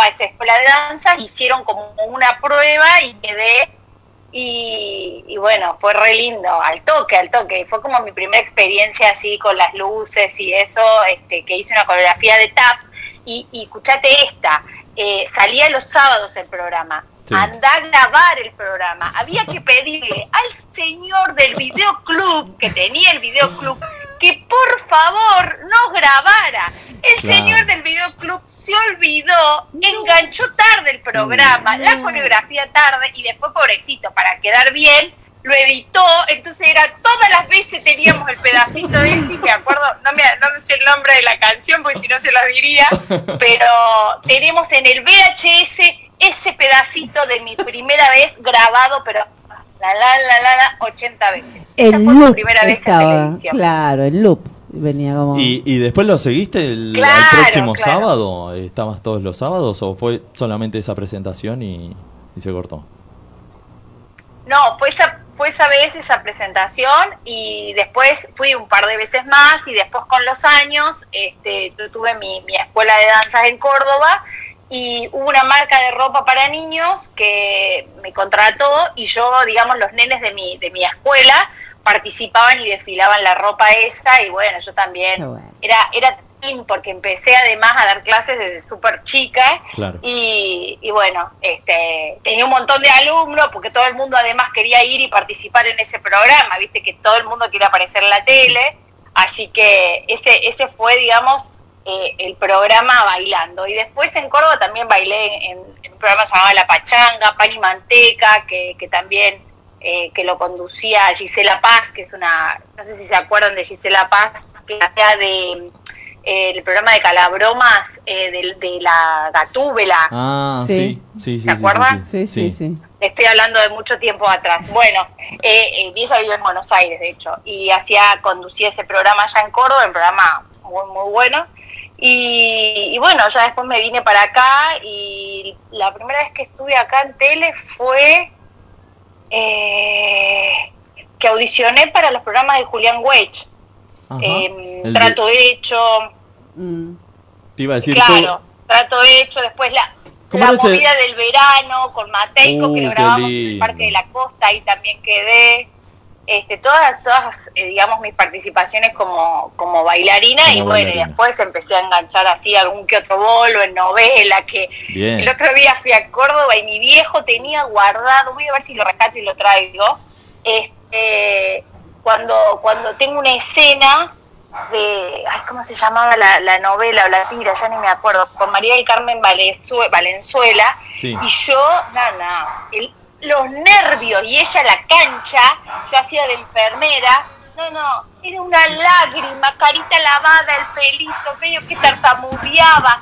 esa 0.10 0.26
escuela 0.26 0.58
de 0.60 0.65
danza, 0.65 1.15
hicieron 1.17 1.63
como 1.63 1.93
una 2.08 2.39
prueba 2.39 3.02
y 3.04 3.13
quedé 3.15 3.69
y, 4.32 5.24
y 5.28 5.38
bueno, 5.38 5.78
fue 5.80 5.93
re 5.93 6.13
lindo, 6.13 6.50
al 6.62 6.82
toque, 6.84 7.15
al 7.15 7.32
toque. 7.32 7.65
Fue 7.69 7.82
como 7.82 8.00
mi 8.02 8.12
primera 8.12 8.43
experiencia 8.43 9.12
así 9.12 9.39
con 9.39 9.56
las 9.56 9.74
luces 9.76 10.38
y 10.39 10.54
eso, 10.54 10.82
este, 11.10 11.45
que 11.45 11.56
hice 11.56 11.74
una 11.74 11.86
coreografía 11.86 12.38
de 12.38 12.50
tap. 12.50 12.80
Y, 13.24 13.48
y 13.54 13.63
escuchate 13.63 14.10
esta, 14.26 14.62
eh, 14.98 15.26
salía 15.30 15.69
los 15.69 15.86
sábados 15.86 16.36
el 16.36 16.48
programa. 16.48 17.06
Sí. 17.28 17.34
Anda 17.34 17.74
a 17.74 17.80
grabar 17.80 18.40
el 18.40 18.52
programa. 18.52 19.12
Había 19.16 19.46
que 19.46 19.60
pedirle 19.62 20.28
al 20.32 20.52
señor 20.74 21.34
del 21.36 21.56
videoclub, 21.56 22.58
que 22.58 22.70
tenía 22.70 23.12
el 23.12 23.20
videoclub, 23.20 23.80
que 24.20 24.46
por 24.48 24.88
favor 24.88 25.60
no 25.70 25.90
grabara. 25.92 26.72
El 27.02 27.22
Claro. 27.22 27.38
señor 27.38 27.66
del 27.66 27.82
videoclub 27.82 28.42
se 28.46 28.74
olvidó, 28.76 29.68
enganchó 29.82 30.54
tarde 30.54 30.92
el 30.92 31.02
programa, 31.02 31.78
la 31.78 32.02
coreografía 32.02 32.72
tarde 32.72 33.12
y 33.16 33.24
después, 33.24 33.52
pobrecito, 33.54 34.12
para 34.12 34.40
quedar 34.40 34.72
bien, 34.74 35.14
lo 35.44 35.54
editó, 35.54 36.04
entonces 36.30 36.68
era 36.68 36.96
todas 37.04 37.30
las 37.30 37.48
veces 37.48 37.84
teníamos 37.84 38.28
el 38.30 38.38
pedacito 38.38 38.98
de 39.00 39.14
ese, 39.14 39.38
me 39.38 39.52
acuerdo, 39.52 39.84
no 40.04 40.12
me, 40.14 40.24
no 40.42 40.48
me 40.52 40.60
sé 40.60 40.74
el 40.74 40.84
nombre 40.86 41.14
de 41.14 41.22
la 41.22 41.38
canción 41.38 41.84
porque 41.84 42.00
si 42.00 42.08
no 42.08 42.20
se 42.20 42.32
la 42.32 42.44
diría, 42.46 42.88
pero 43.40 44.22
tenemos 44.28 44.72
en 44.72 44.88
el 44.88 45.04
VHS 45.04 45.82
ese 46.19 46.54
pedacito 46.54 47.25
de 47.28 47.41
mi 47.41 47.56
primera 47.56 48.10
vez 48.12 48.36
grabado, 48.39 49.01
pero 49.04 49.19
la 49.80 49.93
la 49.93 50.17
la 50.19 50.41
la, 50.41 50.56
la 50.56 50.78
80 50.80 51.32
veces. 51.32 51.62
El 51.78 52.04
loop 52.04 52.34
primera 52.34 52.62
vez 52.62 52.78
en 52.78 52.78
estaba, 52.78 53.12
televisión. 53.12 53.56
claro, 53.56 54.04
el 54.04 54.23
loop 54.23 54.39
venía 54.69 55.15
como... 55.15 55.38
¿Y, 55.39 55.63
y 55.65 55.78
después 55.78 56.06
lo 56.08 56.17
seguiste 56.17 56.60
el, 56.60 56.93
próximo 57.32 57.73
claro. 57.73 57.91
sábado? 57.91 58.54
¿Estabas 58.56 59.01
todos 59.01 59.21
los 59.21 59.38
sábados 59.38 59.82
o 59.82 59.95
fue 59.95 60.21
solamente 60.34 60.78
esa 60.78 60.95
presentación 60.95 61.62
y, 61.62 61.95
y 62.36 62.41
se 62.41 62.51
cortó? 62.51 62.86
No, 64.45 64.78
fue 64.78 64.89
esa, 64.89 65.21
fue 65.38 65.49
esa 65.49 65.67
vez 65.67 65.95
esa 65.95 66.21
presentación 66.21 67.15
y 67.23 67.73
después 67.73 68.28
fui 68.36 68.54
un 68.54 68.67
par 68.67 68.86
de 68.86 68.97
veces 68.97 69.25
más 69.25 69.67
y 69.67 69.73
después 69.73 70.06
con 70.06 70.23
los 70.25 70.43
años 70.45 71.04
este, 71.12 71.73
yo 71.78 71.89
tuve 71.91 72.15
mi, 72.15 72.41
mi 72.41 72.56
escuela 72.56 72.93
de 72.97 73.06
danzas 73.08 73.47
en 73.47 73.58
Córdoba 73.58 74.23
y 74.69 75.08
hubo 75.12 75.28
una 75.30 75.43
marca 75.43 75.80
de 75.80 75.91
ropa 75.91 76.25
para 76.25 76.47
niños 76.49 77.10
que 77.15 77.88
me 78.01 78.13
contrató 78.13 78.69
y 78.95 79.06
yo, 79.06 79.32
digamos, 79.45 79.78
los 79.78 79.91
nenes 79.93 80.21
de 80.21 80.34
mi, 80.34 80.58
de 80.58 80.71
mi 80.71 80.84
escuela 80.84 81.49
participaban 81.84 82.62
y 82.62 82.69
desfilaban 82.69 83.23
la 83.23 83.36
ropa 83.36 83.69
esa 83.69 84.23
y 84.23 84.30
bueno, 84.30 84.60
yo 84.60 84.73
también 84.73 85.23
bueno. 85.30 85.51
era, 85.62 85.89
era 85.93 86.17
porque 86.67 86.91
empecé 86.91 87.36
además 87.36 87.73
a 87.75 87.86
dar 87.86 88.04
clases 88.04 88.38
desde 88.38 88.67
súper 88.67 89.04
chica 89.04 89.62
Claro. 89.73 89.97
y, 90.01 90.78
y 90.82 90.91
bueno, 90.91 91.32
este, 91.41 92.19
tenía 92.23 92.45
un 92.45 92.51
montón 92.51 92.82
de 92.82 92.89
alumnos 92.89 93.49
porque 93.51 93.71
todo 93.71 93.86
el 93.88 93.95
mundo 93.95 94.15
además 94.17 94.51
quería 94.54 94.84
ir 94.84 95.01
y 95.01 95.08
participar 95.08 95.65
en 95.65 95.80
ese 95.80 95.99
programa, 95.99 96.58
viste 96.60 96.84
que 96.84 96.93
todo 97.01 97.17
el 97.17 97.25
mundo 97.25 97.47
quiere 97.49 97.65
aparecer 97.65 98.04
en 98.04 98.10
la 98.10 98.23
tele, 98.25 98.78
así 99.15 99.47
que 99.47 100.06
ese, 100.08 100.47
ese 100.47 100.67
fue, 100.69 100.97
digamos, 100.97 101.49
eh, 101.86 102.15
el 102.17 102.36
programa 102.36 103.04
bailando. 103.06 103.67
Y 103.67 103.74
después 103.74 104.15
en 104.15 104.30
Córdoba 104.30 104.58
también 104.60 104.88
bailé 104.88 105.36
en, 105.52 105.60
en 105.84 105.93
un 105.93 106.00
programa 106.00 106.26
llamado 106.26 106.54
La 106.56 106.67
Pachanga, 106.67 107.36
Pan 107.38 107.52
y 107.52 107.60
Manteca, 107.60 108.45
que, 108.48 108.76
que 108.80 108.88
también 108.88 109.41
eh, 109.82 110.12
que 110.13 110.24
lo 110.24 110.38
conducía 110.38 111.13
Gisela 111.15 111.62
Paz, 111.62 111.91
que 111.93 112.02
es 112.02 112.13
una, 112.13 112.60
no 112.76 112.84
sé 112.84 112.95
si 112.98 113.06
se 113.08 113.15
acuerdan 113.15 113.54
de 113.56 113.63
Gisela 113.63 114.10
Paz, 114.10 114.32
que 114.65 114.80
hacía 114.82 115.15
de 115.17 115.69
eh, 116.24 116.52
el 116.56 116.63
programa 116.63 116.91
de 116.93 117.02
Calabromas 117.02 118.00
eh, 118.08 118.32
de, 118.32 118.56
de 118.67 118.82
la 118.82 119.30
Gatúbela. 119.32 120.08
Ah, 120.12 120.63
Sí. 120.67 121.00
sí, 121.19 121.19
sí. 121.19 121.41
¿Se 121.41 121.50
sí, 121.52 121.56
acuerdan? 121.56 122.04
Sí, 122.04 122.26
sí, 122.26 122.50
sí. 122.50 122.76
Estoy 123.00 123.26
hablando 123.26 123.60
de 123.62 123.69
mucho 123.69 124.00
tiempo 124.00 124.28
atrás. 124.28 124.67
Bueno, 124.71 125.08
eh, 125.43 125.69
eh, 125.88 125.93
ella 125.95 126.17
vive 126.17 126.34
en 126.34 126.41
Buenos 126.41 126.71
Aires, 126.71 127.00
de 127.00 127.10
hecho, 127.10 127.36
y 127.45 127.69
hacía, 127.69 128.02
conducía 128.24 128.69
ese 128.69 128.84
programa 128.86 129.21
allá 129.24 129.41
en 129.41 129.52
Córdoba, 129.52 129.86
un 129.86 129.91
programa 129.91 130.48
muy, 130.63 130.88
muy 130.91 131.12
bueno. 131.12 131.45
Y, 131.97 132.91
y 132.93 132.97
bueno, 132.99 133.23
ya 133.29 133.43
después 133.43 133.65
me 133.67 133.79
vine 133.79 134.01
para 134.01 134.23
acá 134.23 134.77
y 134.84 135.55
la 135.71 135.93
primera 135.93 136.19
vez 136.23 136.34
que 136.34 136.41
estuve 136.43 136.75
acá 136.75 137.03
en 137.03 137.17
tele 137.17 137.53
fue 137.77 138.31
eh, 139.29 140.71
que 141.19 141.27
audicioné 141.27 141.88
para 141.88 142.12
los 142.12 142.21
programas 142.23 142.60
de 142.60 142.65
Julián 142.65 142.97
Weich. 143.01 143.47
Eh, 144.21 144.81
de- 144.84 144.93
trato 144.93 145.27
hecho, 145.29 145.77
Mm. 146.55 146.93
te 147.55 147.63
iba 147.63 147.73
a 147.73 147.77
decir 147.77 147.95
claro, 147.95 148.39
trato 148.67 148.97
hecho, 149.03 149.41
después 149.41 149.73
la, 149.73 149.93
¿Cómo 150.29 150.43
la 150.45 150.51
movida 150.53 150.93
del 150.95 151.15
verano 151.15 151.91
con 151.93 152.10
Mateico, 152.12 152.73
que 152.73 152.81
Uh, 152.81 152.84
lo 152.84 152.89
qué 152.89 152.95
grabamos 152.95 153.29
en 153.29 153.51
el. 153.53 153.60
Parque 153.60 153.84
de 153.86 153.91
la 153.91 154.03
Costa, 154.12 154.47
ahí 154.47 154.62
también 154.62 155.01
quedé. 155.01 155.67
Este, 156.28 156.58
todas, 156.58 157.04
todas 157.04 157.36
eh, 157.54 157.66
digamos, 157.66 158.00
mis 158.00 158.14
participaciones 158.16 158.96
como, 158.96 159.54
como 159.56 159.84
bailarina 159.84 160.42
Como 160.44 160.56
y 160.56 160.62
bueno, 160.62 160.70
bailarina. 160.74 161.02
y 161.04 161.08
después 161.08 161.40
empecé 161.40 161.76
a 161.76 161.82
enganchar 161.82 162.26
así 162.26 162.56
algún 162.56 162.88
que 162.88 162.98
otro 162.98 163.18
bolo 163.18 163.62
en 163.62 163.76
novela, 163.76 164.44
que 164.48 164.68
Bien. 164.90 165.20
el 165.20 165.30
otro 165.30 165.54
día 165.54 165.76
fui 165.84 165.92
a 165.92 166.10
Córdoba 166.10 166.56
y 166.58 166.64
mi 166.64 166.80
viejo 166.80 167.24
tenía 167.26 167.64
guardado, 167.66 168.34
voy 168.34 168.48
a 168.48 168.54
ver 168.54 168.64
si 168.64 168.74
lo 168.74 168.84
rescato 168.84 169.20
y 169.20 169.22
lo 169.22 169.36
traigo, 169.36 170.00
este, 170.44 171.64
cuando, 172.02 172.60
cuando 172.62 172.96
tengo 172.96 173.20
una 173.20 173.36
escena 173.36 174.14
de, 174.72 175.24
ay, 175.30 175.42
¿cómo 175.48 175.62
se 175.62 175.76
llamaba 175.76 176.16
la, 176.18 176.40
la 176.40 176.60
novela 176.60 177.04
o 177.06 177.10
la 177.10 177.30
tira? 177.30 177.54
Ya 177.60 177.68
ni 177.70 177.76
me 177.78 177.88
acuerdo, 177.88 178.28
con 178.36 178.52
María 178.52 178.76
del 178.76 178.86
Carmen 178.86 179.22
Valenzue- 179.22 179.90
Valenzuela, 179.92 180.78
Sí. 180.96 181.16
y 181.22 181.28
yo, 181.28 181.62
nada, 181.94 182.68
el- 182.72 182.94
los 183.21 183.49
nervios 183.49 184.23
y 184.23 184.38
ella 184.38 184.63
la 184.63 184.80
cancha, 184.88 185.41
yo 185.91 185.97
hacía 185.97 186.28
de 186.28 186.34
enfermera, 186.34 187.25
no, 187.58 187.69
no, 187.71 188.04
era 188.21 188.41
una 188.41 188.67
lágrima, 188.67 189.56
carita 189.58 189.97
lavada, 189.99 190.56
el 190.60 190.65
pelito, 190.75 191.36
medio 191.39 191.62
que 191.67 191.75
tartamudeaba. 191.78 193.01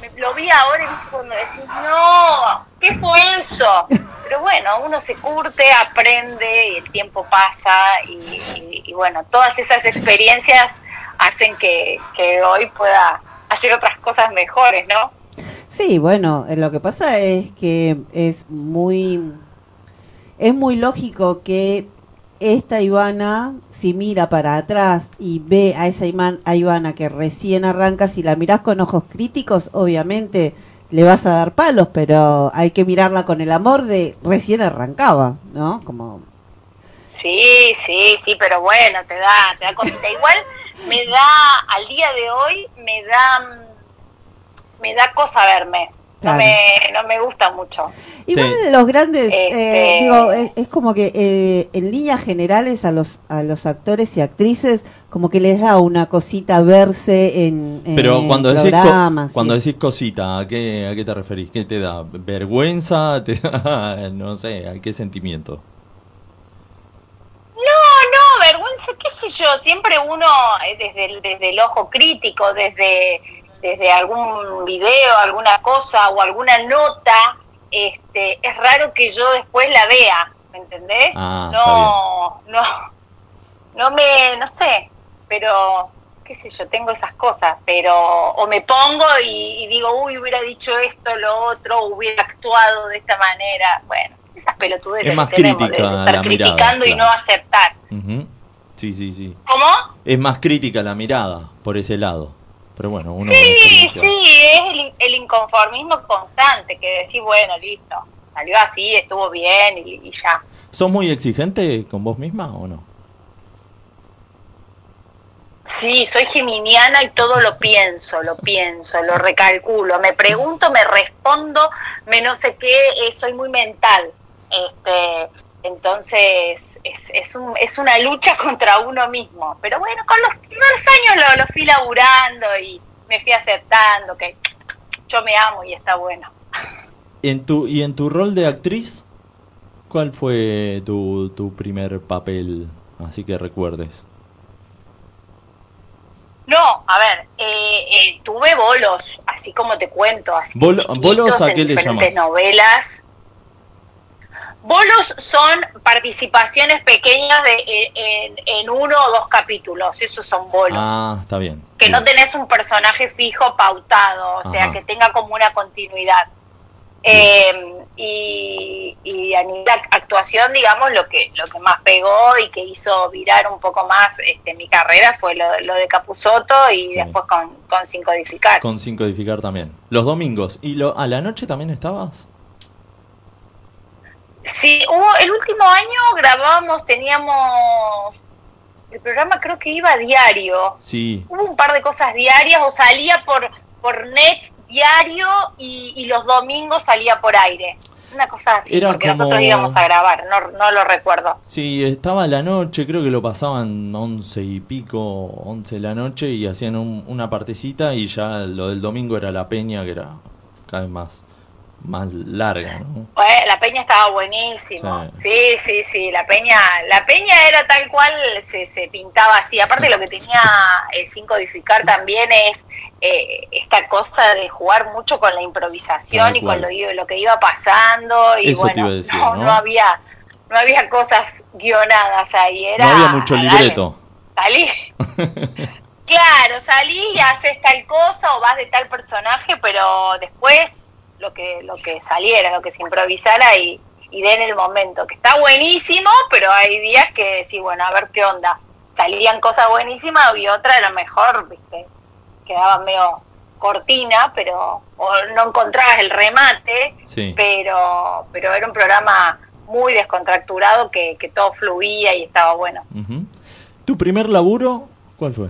Me- 0.00 0.10
Lo 0.20 0.34
vi 0.34 0.50
ahora 0.50 0.84
y 0.84 0.88
viste 0.88 1.06
cuando 1.10 1.34
decís, 1.34 1.64
no, 1.82 2.66
¿qué 2.80 2.94
fue 2.98 3.18
eso? 3.38 3.86
Pero 4.24 4.40
bueno, 4.40 4.80
uno 4.80 5.00
se 5.00 5.14
curte, 5.14 5.70
aprende 5.72 6.78
el 6.78 6.90
tiempo 6.90 7.24
pasa 7.30 7.72
y, 8.08 8.82
y- 8.86 8.92
bueno, 8.94 9.22
todas 9.30 9.58
esas 9.58 9.84
experiencias 9.84 10.72
hacen 11.18 11.56
que, 11.56 11.98
que 12.16 12.42
hoy 12.42 12.66
pueda 12.70 13.20
hacer 13.48 13.72
otras 13.72 13.96
cosas 14.00 14.32
mejores, 14.32 14.86
¿no? 14.88 15.12
Sí, 15.68 15.98
bueno, 15.98 16.44
lo 16.48 16.70
que 16.70 16.80
pasa 16.80 17.18
es 17.18 17.52
que 17.52 17.96
es 18.12 18.48
muy 18.48 19.32
es 20.38 20.54
muy 20.54 20.76
lógico 20.76 21.42
que 21.42 21.86
esta 22.40 22.80
Ivana, 22.80 23.54
si 23.70 23.94
mira 23.94 24.28
para 24.28 24.56
atrás 24.56 25.10
y 25.18 25.38
ve 25.38 25.74
a 25.76 25.86
esa 25.86 26.06
Iman- 26.06 26.40
a 26.44 26.56
Ivana 26.56 26.94
que 26.94 27.08
recién 27.08 27.64
arranca, 27.64 28.08
si 28.08 28.22
la 28.22 28.36
mirás 28.36 28.60
con 28.60 28.80
ojos 28.80 29.04
críticos, 29.10 29.70
obviamente 29.72 30.52
le 30.90 31.04
vas 31.04 31.26
a 31.26 31.30
dar 31.36 31.52
palos, 31.52 31.88
pero 31.92 32.50
hay 32.54 32.70
que 32.72 32.84
mirarla 32.84 33.24
con 33.24 33.40
el 33.40 33.50
amor 33.52 33.84
de 33.84 34.16
recién 34.22 34.60
arrancaba, 34.60 35.36
¿no? 35.52 35.82
Como 35.84 36.20
Sí, 37.06 37.72
sí, 37.86 38.16
sí, 38.24 38.36
pero 38.38 38.60
bueno, 38.60 38.98
te 39.06 39.14
da, 39.14 39.54
te 39.58 39.64
da 39.64 39.74
cosita. 39.74 40.10
Igual 40.10 40.34
me 40.88 41.06
da, 41.06 41.60
al 41.74 41.86
día 41.86 42.12
de 42.12 42.30
hoy, 42.30 42.66
me 42.84 43.02
da, 43.04 43.66
me 44.80 44.94
da 44.94 45.12
cosa 45.14 45.46
verme. 45.46 45.90
No 46.24 46.36
me, 46.36 46.54
no 46.92 47.02
me 47.08 47.20
gusta 47.20 47.50
mucho. 47.52 47.84
Igual 48.26 48.46
Sí. 48.48 48.70
los 48.72 48.86
grandes, 48.86 49.30
eh, 49.32 49.48
Este- 49.50 50.04
digo, 50.04 50.32
es, 50.32 50.52
es 50.56 50.68
como 50.68 50.94
que 50.94 51.12
eh, 51.14 51.68
en 51.72 51.90
líneas 51.90 52.22
generales 52.24 52.84
a 52.84 52.90
los 52.92 53.20
a 53.28 53.42
los 53.42 53.66
actores 53.66 54.16
y 54.16 54.20
actrices 54.22 54.84
como 55.10 55.28
que 55.30 55.38
les 55.40 55.60
da 55.60 55.78
una 55.78 56.06
cosita 56.06 56.60
verse 56.62 57.46
en, 57.46 57.82
en 57.84 57.94
Pero 57.96 58.22
cuando 58.26 58.52
decís, 58.52 58.72
co- 58.72 58.80
programas. 58.80 59.32
cuando 59.32 59.54
sí. 59.60 59.60
decís 59.70 59.80
cosita, 59.80 60.38
¿a 60.40 60.48
qué, 60.48 60.88
¿a 60.90 60.94
qué 60.96 61.04
te 61.04 61.14
referís? 61.14 61.50
¿Qué 61.50 61.64
te 61.64 61.78
da? 61.78 62.02
¿Vergüenza? 62.04 63.22
¿Te 63.26 63.34
da, 63.36 64.08
no 64.12 64.36
sé, 64.36 64.66
¿a 64.68 64.80
qué 64.80 64.92
sentimiento? 64.92 65.60
No, 67.54 67.60
no, 68.14 68.44
vergüenza, 68.44 68.92
qué 68.98 69.10
sé 69.30 69.42
yo, 69.42 69.46
siempre 69.62 69.96
uno 69.98 70.26
eh, 70.66 70.76
desde 70.78 71.04
el, 71.06 71.22
desde 71.22 71.50
el 71.50 71.60
ojo 71.60 71.88
crítico, 71.88 72.52
desde, 72.52 73.20
desde 73.64 73.90
algún 73.90 74.66
video, 74.66 75.16
alguna 75.22 75.62
cosa 75.62 76.10
o 76.10 76.20
alguna 76.20 76.58
nota, 76.64 77.36
este, 77.70 78.38
es 78.46 78.56
raro 78.58 78.92
que 78.92 79.10
yo 79.10 79.32
después 79.32 79.66
la 79.72 79.86
vea, 79.86 80.32
¿me 80.52 80.58
entendés? 80.58 81.14
Ah, 81.16 81.48
no, 81.50 82.42
no, 82.52 82.62
no 83.74 83.90
me, 83.92 84.36
no 84.36 84.46
sé, 84.48 84.90
pero 85.28 85.88
qué 86.24 86.34
sé 86.34 86.50
yo, 86.50 86.68
tengo 86.68 86.90
esas 86.90 87.14
cosas, 87.14 87.56
pero 87.64 88.32
o 88.32 88.46
me 88.46 88.60
pongo 88.60 89.06
y, 89.24 89.64
y 89.64 89.66
digo, 89.68 90.02
uy, 90.02 90.18
hubiera 90.18 90.42
dicho 90.42 90.76
esto, 90.76 91.16
lo 91.16 91.46
otro, 91.46 91.86
hubiera 91.86 92.22
actuado 92.22 92.88
de 92.88 92.98
esta 92.98 93.16
manera, 93.16 93.82
bueno, 93.86 94.14
esas 94.34 94.56
pelotudeces 94.56 95.08
Es 95.08 95.14
más 95.14 95.30
que 95.30 95.36
tenemos 95.36 95.62
de 95.62 95.68
crítica 95.68 95.88
estar 96.00 96.14
la 96.16 96.22
mirada, 96.22 96.52
criticando 96.52 96.84
y 96.84 96.92
claro. 96.92 97.04
no 97.04 97.10
aceptar. 97.10 97.72
Sí, 98.76 98.92
sí, 98.92 99.14
sí. 99.14 99.34
¿Cómo? 99.46 99.64
Es 100.04 100.18
más 100.18 100.38
crítica 100.38 100.82
la 100.82 100.94
mirada 100.94 101.48
por 101.62 101.78
ese 101.78 101.96
lado. 101.96 102.43
Pero 102.76 102.90
bueno, 102.90 103.12
uno 103.12 103.32
con 103.32 103.40
Sí, 103.40 103.88
sí, 103.88 104.24
es 104.52 104.60
el, 104.70 104.92
el 104.98 105.14
inconformismo 105.14 106.02
constante, 106.06 106.76
que 106.78 107.02
decís, 107.04 107.22
bueno, 107.22 107.56
listo, 107.58 107.94
salió 108.32 108.58
así, 108.58 108.96
estuvo 108.96 109.30
bien 109.30 109.78
y, 109.78 110.00
y 110.08 110.10
ya. 110.10 110.42
¿Sos 110.70 110.90
muy 110.90 111.10
exigente 111.10 111.86
con 111.88 112.02
vos 112.02 112.18
misma 112.18 112.52
o 112.56 112.66
no? 112.66 112.94
Sí, 115.64 116.04
soy 116.04 116.26
geminiana 116.26 117.02
y 117.02 117.10
todo 117.10 117.40
lo 117.40 117.56
pienso, 117.58 118.22
lo 118.22 118.36
pienso, 118.36 119.02
lo 119.02 119.16
recalculo, 119.16 119.98
me 119.98 120.12
pregunto, 120.12 120.70
me 120.70 120.84
respondo, 120.84 121.70
me 122.06 122.20
no 122.20 122.34
sé 122.34 122.56
qué, 122.56 122.88
eh, 123.06 123.12
soy 123.12 123.32
muy 123.32 123.48
mental. 123.48 124.10
Este, 124.50 125.30
entonces 125.62 126.73
es, 126.84 127.10
es, 127.12 127.34
un, 127.34 127.56
es 127.56 127.78
una 127.78 127.98
lucha 127.98 128.36
contra 128.42 128.78
uno 128.80 129.08
mismo. 129.08 129.56
Pero 129.60 129.78
bueno, 129.78 130.02
con 130.06 130.20
los 130.22 130.36
primeros 130.46 130.82
años 130.86 131.26
lo, 131.36 131.42
lo 131.42 131.46
fui 131.48 131.64
laburando 131.64 132.46
y 132.62 132.80
me 133.08 133.20
fui 133.22 133.32
aceptando 133.32 134.16
que 134.16 134.36
yo 135.08 135.22
me 135.22 135.36
amo 135.36 135.64
y 135.64 135.74
está 135.74 135.96
bueno. 135.96 136.30
En 137.22 137.44
tu, 137.46 137.66
¿Y 137.66 137.82
en 137.82 137.96
tu 137.96 138.08
rol 138.08 138.34
de 138.34 138.46
actriz? 138.46 139.02
¿Cuál 139.88 140.12
fue 140.12 140.82
tu, 140.84 141.30
tu 141.30 141.54
primer 141.54 142.00
papel? 142.00 142.68
Así 143.08 143.24
que 143.24 143.38
recuerdes. 143.38 144.04
No, 146.46 146.84
a 146.86 146.98
ver, 146.98 147.26
eh, 147.38 147.84
eh, 147.90 148.20
tuve 148.22 148.54
bolos, 148.54 149.20
así 149.26 149.52
como 149.54 149.78
te 149.78 149.88
cuento, 149.88 150.36
así 150.36 150.58
bolos, 150.58 151.40
¿a 151.40 151.54
qué 151.54 151.64
le 151.64 151.74
llamas? 151.82 152.14
novelas. 152.14 152.90
Bolos 154.66 155.14
son 155.18 155.60
participaciones 155.82 156.82
pequeñas 156.84 157.42
de, 157.44 157.90
en, 157.94 158.34
en 158.46 158.70
uno 158.70 158.96
o 158.98 159.10
dos 159.10 159.28
capítulos, 159.28 160.00
esos 160.00 160.24
son 160.26 160.50
bolos. 160.50 160.78
Ah, 160.80 161.18
está 161.20 161.36
bien. 161.36 161.62
que 161.76 161.90
no 161.90 162.02
tenés 162.02 162.34
un 162.34 162.48
personaje 162.48 163.10
fijo 163.10 163.54
pautado, 163.58 164.40
o 164.42 164.50
sea, 164.50 164.72
que 164.72 164.80
tenga 164.82 165.12
como 165.12 165.34
una 165.34 165.52
continuidad. 165.52 166.28
Eh, 167.06 167.84
y, 167.96 168.96
y 169.04 169.34
a 169.34 169.42
nivel 169.42 169.64
de 169.66 169.70
actuación, 169.90 170.50
digamos, 170.54 170.90
lo 170.92 171.06
que 171.08 171.30
lo 171.34 171.44
que 171.46 171.58
más 171.58 171.76
pegó 171.84 172.38
y 172.38 172.48
que 172.50 172.60
hizo 172.64 173.10
virar 173.10 173.46
un 173.52 173.60
poco 173.60 173.86
más 173.86 174.16
este, 174.26 174.54
mi 174.54 174.66
carrera 174.68 175.16
fue 175.20 175.34
lo, 175.34 175.44
lo 175.60 175.74
de 175.74 175.86
Capuzoto 175.86 176.54
y 176.72 176.92
Sí. 176.92 176.94
después 176.96 177.26
con, 177.28 177.54
con 177.68 177.86
Sin 177.86 178.02
Codificar. 178.02 178.60
Con 178.62 178.78
sin 178.78 178.96
codificar 178.96 179.42
también. 179.42 179.72
Los 179.90 180.06
domingos. 180.06 180.58
¿Y 180.62 180.76
lo, 180.76 180.98
a 180.98 181.06
la 181.06 181.20
noche 181.20 181.46
también 181.46 181.68
estabas? 181.68 182.26
Sí, 184.44 184.82
hubo, 184.88 185.06
el 185.20 185.30
último 185.30 185.64
año 185.64 186.00
grabábamos, 186.16 186.84
teníamos, 186.86 188.14
el 188.90 189.00
programa 189.00 189.40
creo 189.40 189.58
que 189.58 189.70
iba 189.70 189.90
a 189.92 189.96
diario, 189.96 190.74
Sí. 190.78 191.24
hubo 191.28 191.42
un 191.44 191.56
par 191.56 191.72
de 191.72 191.80
cosas 191.82 192.14
diarias 192.14 192.60
o 192.64 192.70
salía 192.70 193.24
por, 193.24 193.48
por 193.80 194.06
net 194.08 194.52
diario 194.68 195.26
y, 195.58 195.92
y 195.96 196.06
los 196.06 196.24
domingos 196.26 196.82
salía 196.82 197.20
por 197.20 197.34
aire. 197.36 197.76
Una 198.12 198.28
cosa 198.28 198.56
así, 198.58 198.76
Era 198.76 198.90
porque 198.92 199.08
como- 199.08 199.18
nosotros 199.24 199.42
íbamos 199.42 199.74
a 199.76 199.82
grabar, 199.84 200.24
no, 200.30 200.56
no 200.56 200.70
lo 200.70 200.84
recuerdo. 200.84 201.36
Sí, 201.48 201.82
estaba 201.82 202.26
la 202.28 202.42
noche, 202.44 202.86
creo 202.86 203.02
que 203.02 203.10
lo 203.10 203.20
pasaban 203.22 203.92
once 203.94 204.40
y 204.40 204.60
pico, 204.60 205.00
once 205.00 205.76
de 205.76 205.80
la 205.80 205.94
noche 205.96 206.28
y 206.28 206.46
hacían 206.46 206.76
un- 206.76 207.04
una 207.08 207.28
partecita 207.28 207.92
y 207.94 208.06
ya 208.06 208.40
lo 208.46 208.68
del 208.68 208.80
domingo 208.80 209.16
era 209.16 209.32
la 209.32 209.48
peña 209.48 209.84
que 209.84 209.90
era 209.92 210.10
cada 210.70 210.82
vez 210.84 210.90
más, 210.92 211.24
más 211.84 212.08
larga, 212.12 212.78
¿no? 212.80 213.06
Bueno, 213.14 213.46
la 213.46 213.60
peña 213.60 213.82
estaba 213.82 214.10
buenísimo. 214.10 215.10
Sí, 215.22 215.56
sí, 215.64 215.84
sí, 215.84 216.10
la 216.10 216.26
peña, 216.26 216.58
la 216.88 217.04
peña 217.06 217.34
era 217.48 217.66
tal 217.66 217.88
cual 217.88 218.12
se, 218.42 218.66
se 218.66 218.88
pintaba 218.88 219.36
así. 219.36 219.60
Aparte 219.60 219.88
lo 219.90 219.98
que 219.98 220.08
tenía 220.08 220.40
el 220.92 221.08
sin 221.08 221.26
codificar 221.26 221.82
también 221.84 222.30
es 222.32 222.64
eh, 223.00 223.46
esta 223.52 223.86
cosa 223.88 224.34
de 224.34 224.48
jugar 224.48 224.92
mucho 224.92 225.20
con 225.20 225.34
la 225.34 225.42
improvisación 225.42 226.26
Tal 226.28 226.36
y 226.36 226.40
con 226.42 226.60
lo, 226.60 226.68
lo 226.94 227.06
que 227.06 227.18
iba 227.18 227.38
pasando 227.38 228.38
y 228.38 228.52
Eso 228.52 228.62
bueno, 228.62 228.90
decir, 228.90 229.14
no, 229.20 229.36
¿no? 229.36 229.44
no 229.44 229.52
había 229.52 230.00
no 230.48 230.58
había 230.58 230.88
cosas 230.88 231.32
guionadas 231.54 232.32
ahí, 232.34 232.64
era 232.64 232.84
No 232.86 232.92
había 232.92 233.08
mucho 233.08 233.34
dale, 233.34 233.48
libreto. 233.50 233.98
salí. 234.34 234.70
Claro, 236.06 236.60
salí 236.60 237.02
y 237.14 237.18
haces 237.18 237.60
tal 237.62 237.86
cosa 237.86 238.36
o 238.36 238.40
vas 238.40 238.56
de 238.56 238.66
tal 238.66 238.88
personaje, 238.88 239.56
pero 239.62 240.18
después 240.20 240.83
lo 241.24 241.32
que 241.32 241.62
lo 241.62 241.76
que 241.76 242.00
saliera, 242.02 242.50
lo 242.52 242.60
que 242.62 242.70
se 242.70 242.82
improvisara 242.82 243.56
y, 243.56 243.80
y 244.10 244.22
de 244.22 244.32
en 244.34 244.42
el 244.42 244.54
momento, 244.54 245.06
que 245.06 245.14
está 245.14 245.38
buenísimo, 245.40 246.10
pero 246.30 246.50
hay 246.52 246.78
días 246.80 247.10
que 247.14 247.36
decís, 247.36 247.60
bueno, 247.60 247.84
a 247.84 247.90
ver 247.92 248.08
qué 248.12 248.24
onda. 248.24 248.58
Salían 248.96 249.40
cosas 249.40 249.68
buenísimas 249.70 250.36
y 250.36 250.46
otra 250.48 250.72
a 250.74 250.88
lo 250.88 250.94
mejor, 250.94 251.48
viste, 251.48 251.86
quedaba 252.46 252.78
medio 252.80 253.20
cortina, 253.58 254.32
pero 254.34 254.82
o 254.98 255.10
no 255.34 255.48
encontrabas 255.48 255.98
el 255.98 256.10
remate, 256.10 256.94
Sí. 257.06 257.32
pero 257.36 258.26
pero 258.32 258.52
era 258.52 258.66
un 258.66 258.72
programa 258.74 259.40
muy 259.66 259.94
descontracturado 259.94 260.90
que, 260.90 261.16
que 261.18 261.30
todo 261.30 261.54
fluía 261.54 262.14
y 262.14 262.24
estaba 262.24 262.52
bueno. 262.54 262.82
¿Tu 263.86 263.96
primer 263.96 264.28
laburo 264.28 264.88
cuál 265.18 265.32
fue? 265.32 265.48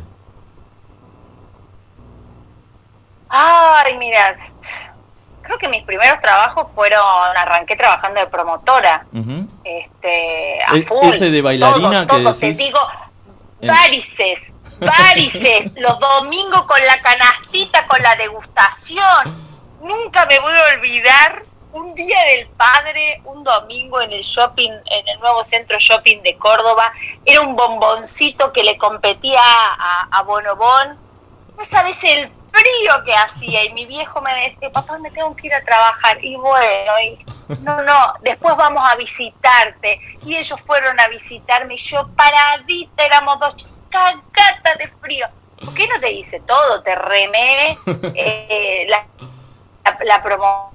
Ay, 3.29 3.97
mira, 3.99 4.37
creo 5.45 5.59
que 5.59 5.69
mis 5.69 5.85
primeros 5.85 6.21
trabajos 6.21 6.69
fueron, 6.75 7.01
arranqué 7.37 7.77
trabajando 7.77 8.21
de 8.21 8.27
promotora, 8.27 9.05
este, 9.65 10.63
a 10.67 10.77
E- 10.77 10.83
full. 10.87 11.05
ese 11.15 11.31
de 11.31 11.43
bailarina 11.43 12.07
todo, 12.07 12.19
que 12.19 12.23
todo, 12.25 12.33
decís- 12.35 12.57
te 12.57 12.65
digo, 12.65 12.81
En- 13.61 13.69
varices, 13.69 14.41
varices, 14.81 15.73
los 15.77 15.99
domingos 15.99 16.67
con 16.67 16.81
la 16.85 17.01
canastita, 17.01 17.87
con 17.87 18.03
la 18.03 18.17
degustación. 18.17 19.45
Nunca 19.81 20.27
me 20.27 20.39
voy 20.41 20.53
a 20.53 20.75
olvidar 20.77 21.43
un 21.73 21.95
día 21.95 22.19
del 22.37 22.47
padre, 22.49 23.21
un 23.25 23.43
domingo 23.45 24.01
en 24.01 24.13
el 24.13 24.23
shopping, 24.23 24.71
en 24.71 25.09
el 25.09 25.19
nuevo 25.21 25.43
centro 25.43 25.77
shopping 25.79 26.23
de 26.23 26.37
Córdoba. 26.37 26.93
Era 27.25 27.41
un 27.41 27.57
bomboncito 27.57 28.53
que 28.53 28.63
le 28.63 28.79
competía 28.79 29.41
a, 29.43 30.09
a 30.11 30.23
Bonobón. 30.23 30.99
No 31.59 31.65
sabes 31.65 32.03
el 32.05 32.31
frío 32.75 33.05
que 33.05 33.15
hacía 33.15 33.65
y 33.65 33.73
mi 33.73 33.87
viejo 33.87 34.21
me 34.21 34.49
decía, 34.49 34.71
papá, 34.71 34.99
me 34.99 35.11
tengo 35.11 35.35
que 35.37 35.47
ir 35.47 35.55
a 35.55 35.65
trabajar. 35.65 36.23
Y 36.23 36.37
bueno, 36.37 36.93
y, 37.03 37.25
no, 37.61 37.83
no, 37.83 38.15
después 38.21 38.57
vamos 38.57 38.83
a 38.89 38.97
visitarte. 38.97 40.01
Y 40.25 40.37
ellos 40.37 40.61
fueron 40.67 40.99
a 41.01 41.09
visitarme 41.09 41.75
y 41.75 41.79
yo 41.79 42.09
paradita, 42.17 43.05
éramos 43.05 43.39
dos 43.41 43.67
cagatas 43.91 44.79
de 44.79 44.89
frío. 45.01 45.27
¿Por 45.65 45.75
qué 45.75 45.87
no 45.89 46.01
te 46.01 46.09
dice 46.09 46.41
todo? 46.41 46.83
Te 46.83 46.95
remé 46.95 47.79
eh, 48.15 48.87
la, 48.89 49.07
la, 49.85 49.99
la 50.05 50.23
promotora. 50.23 50.73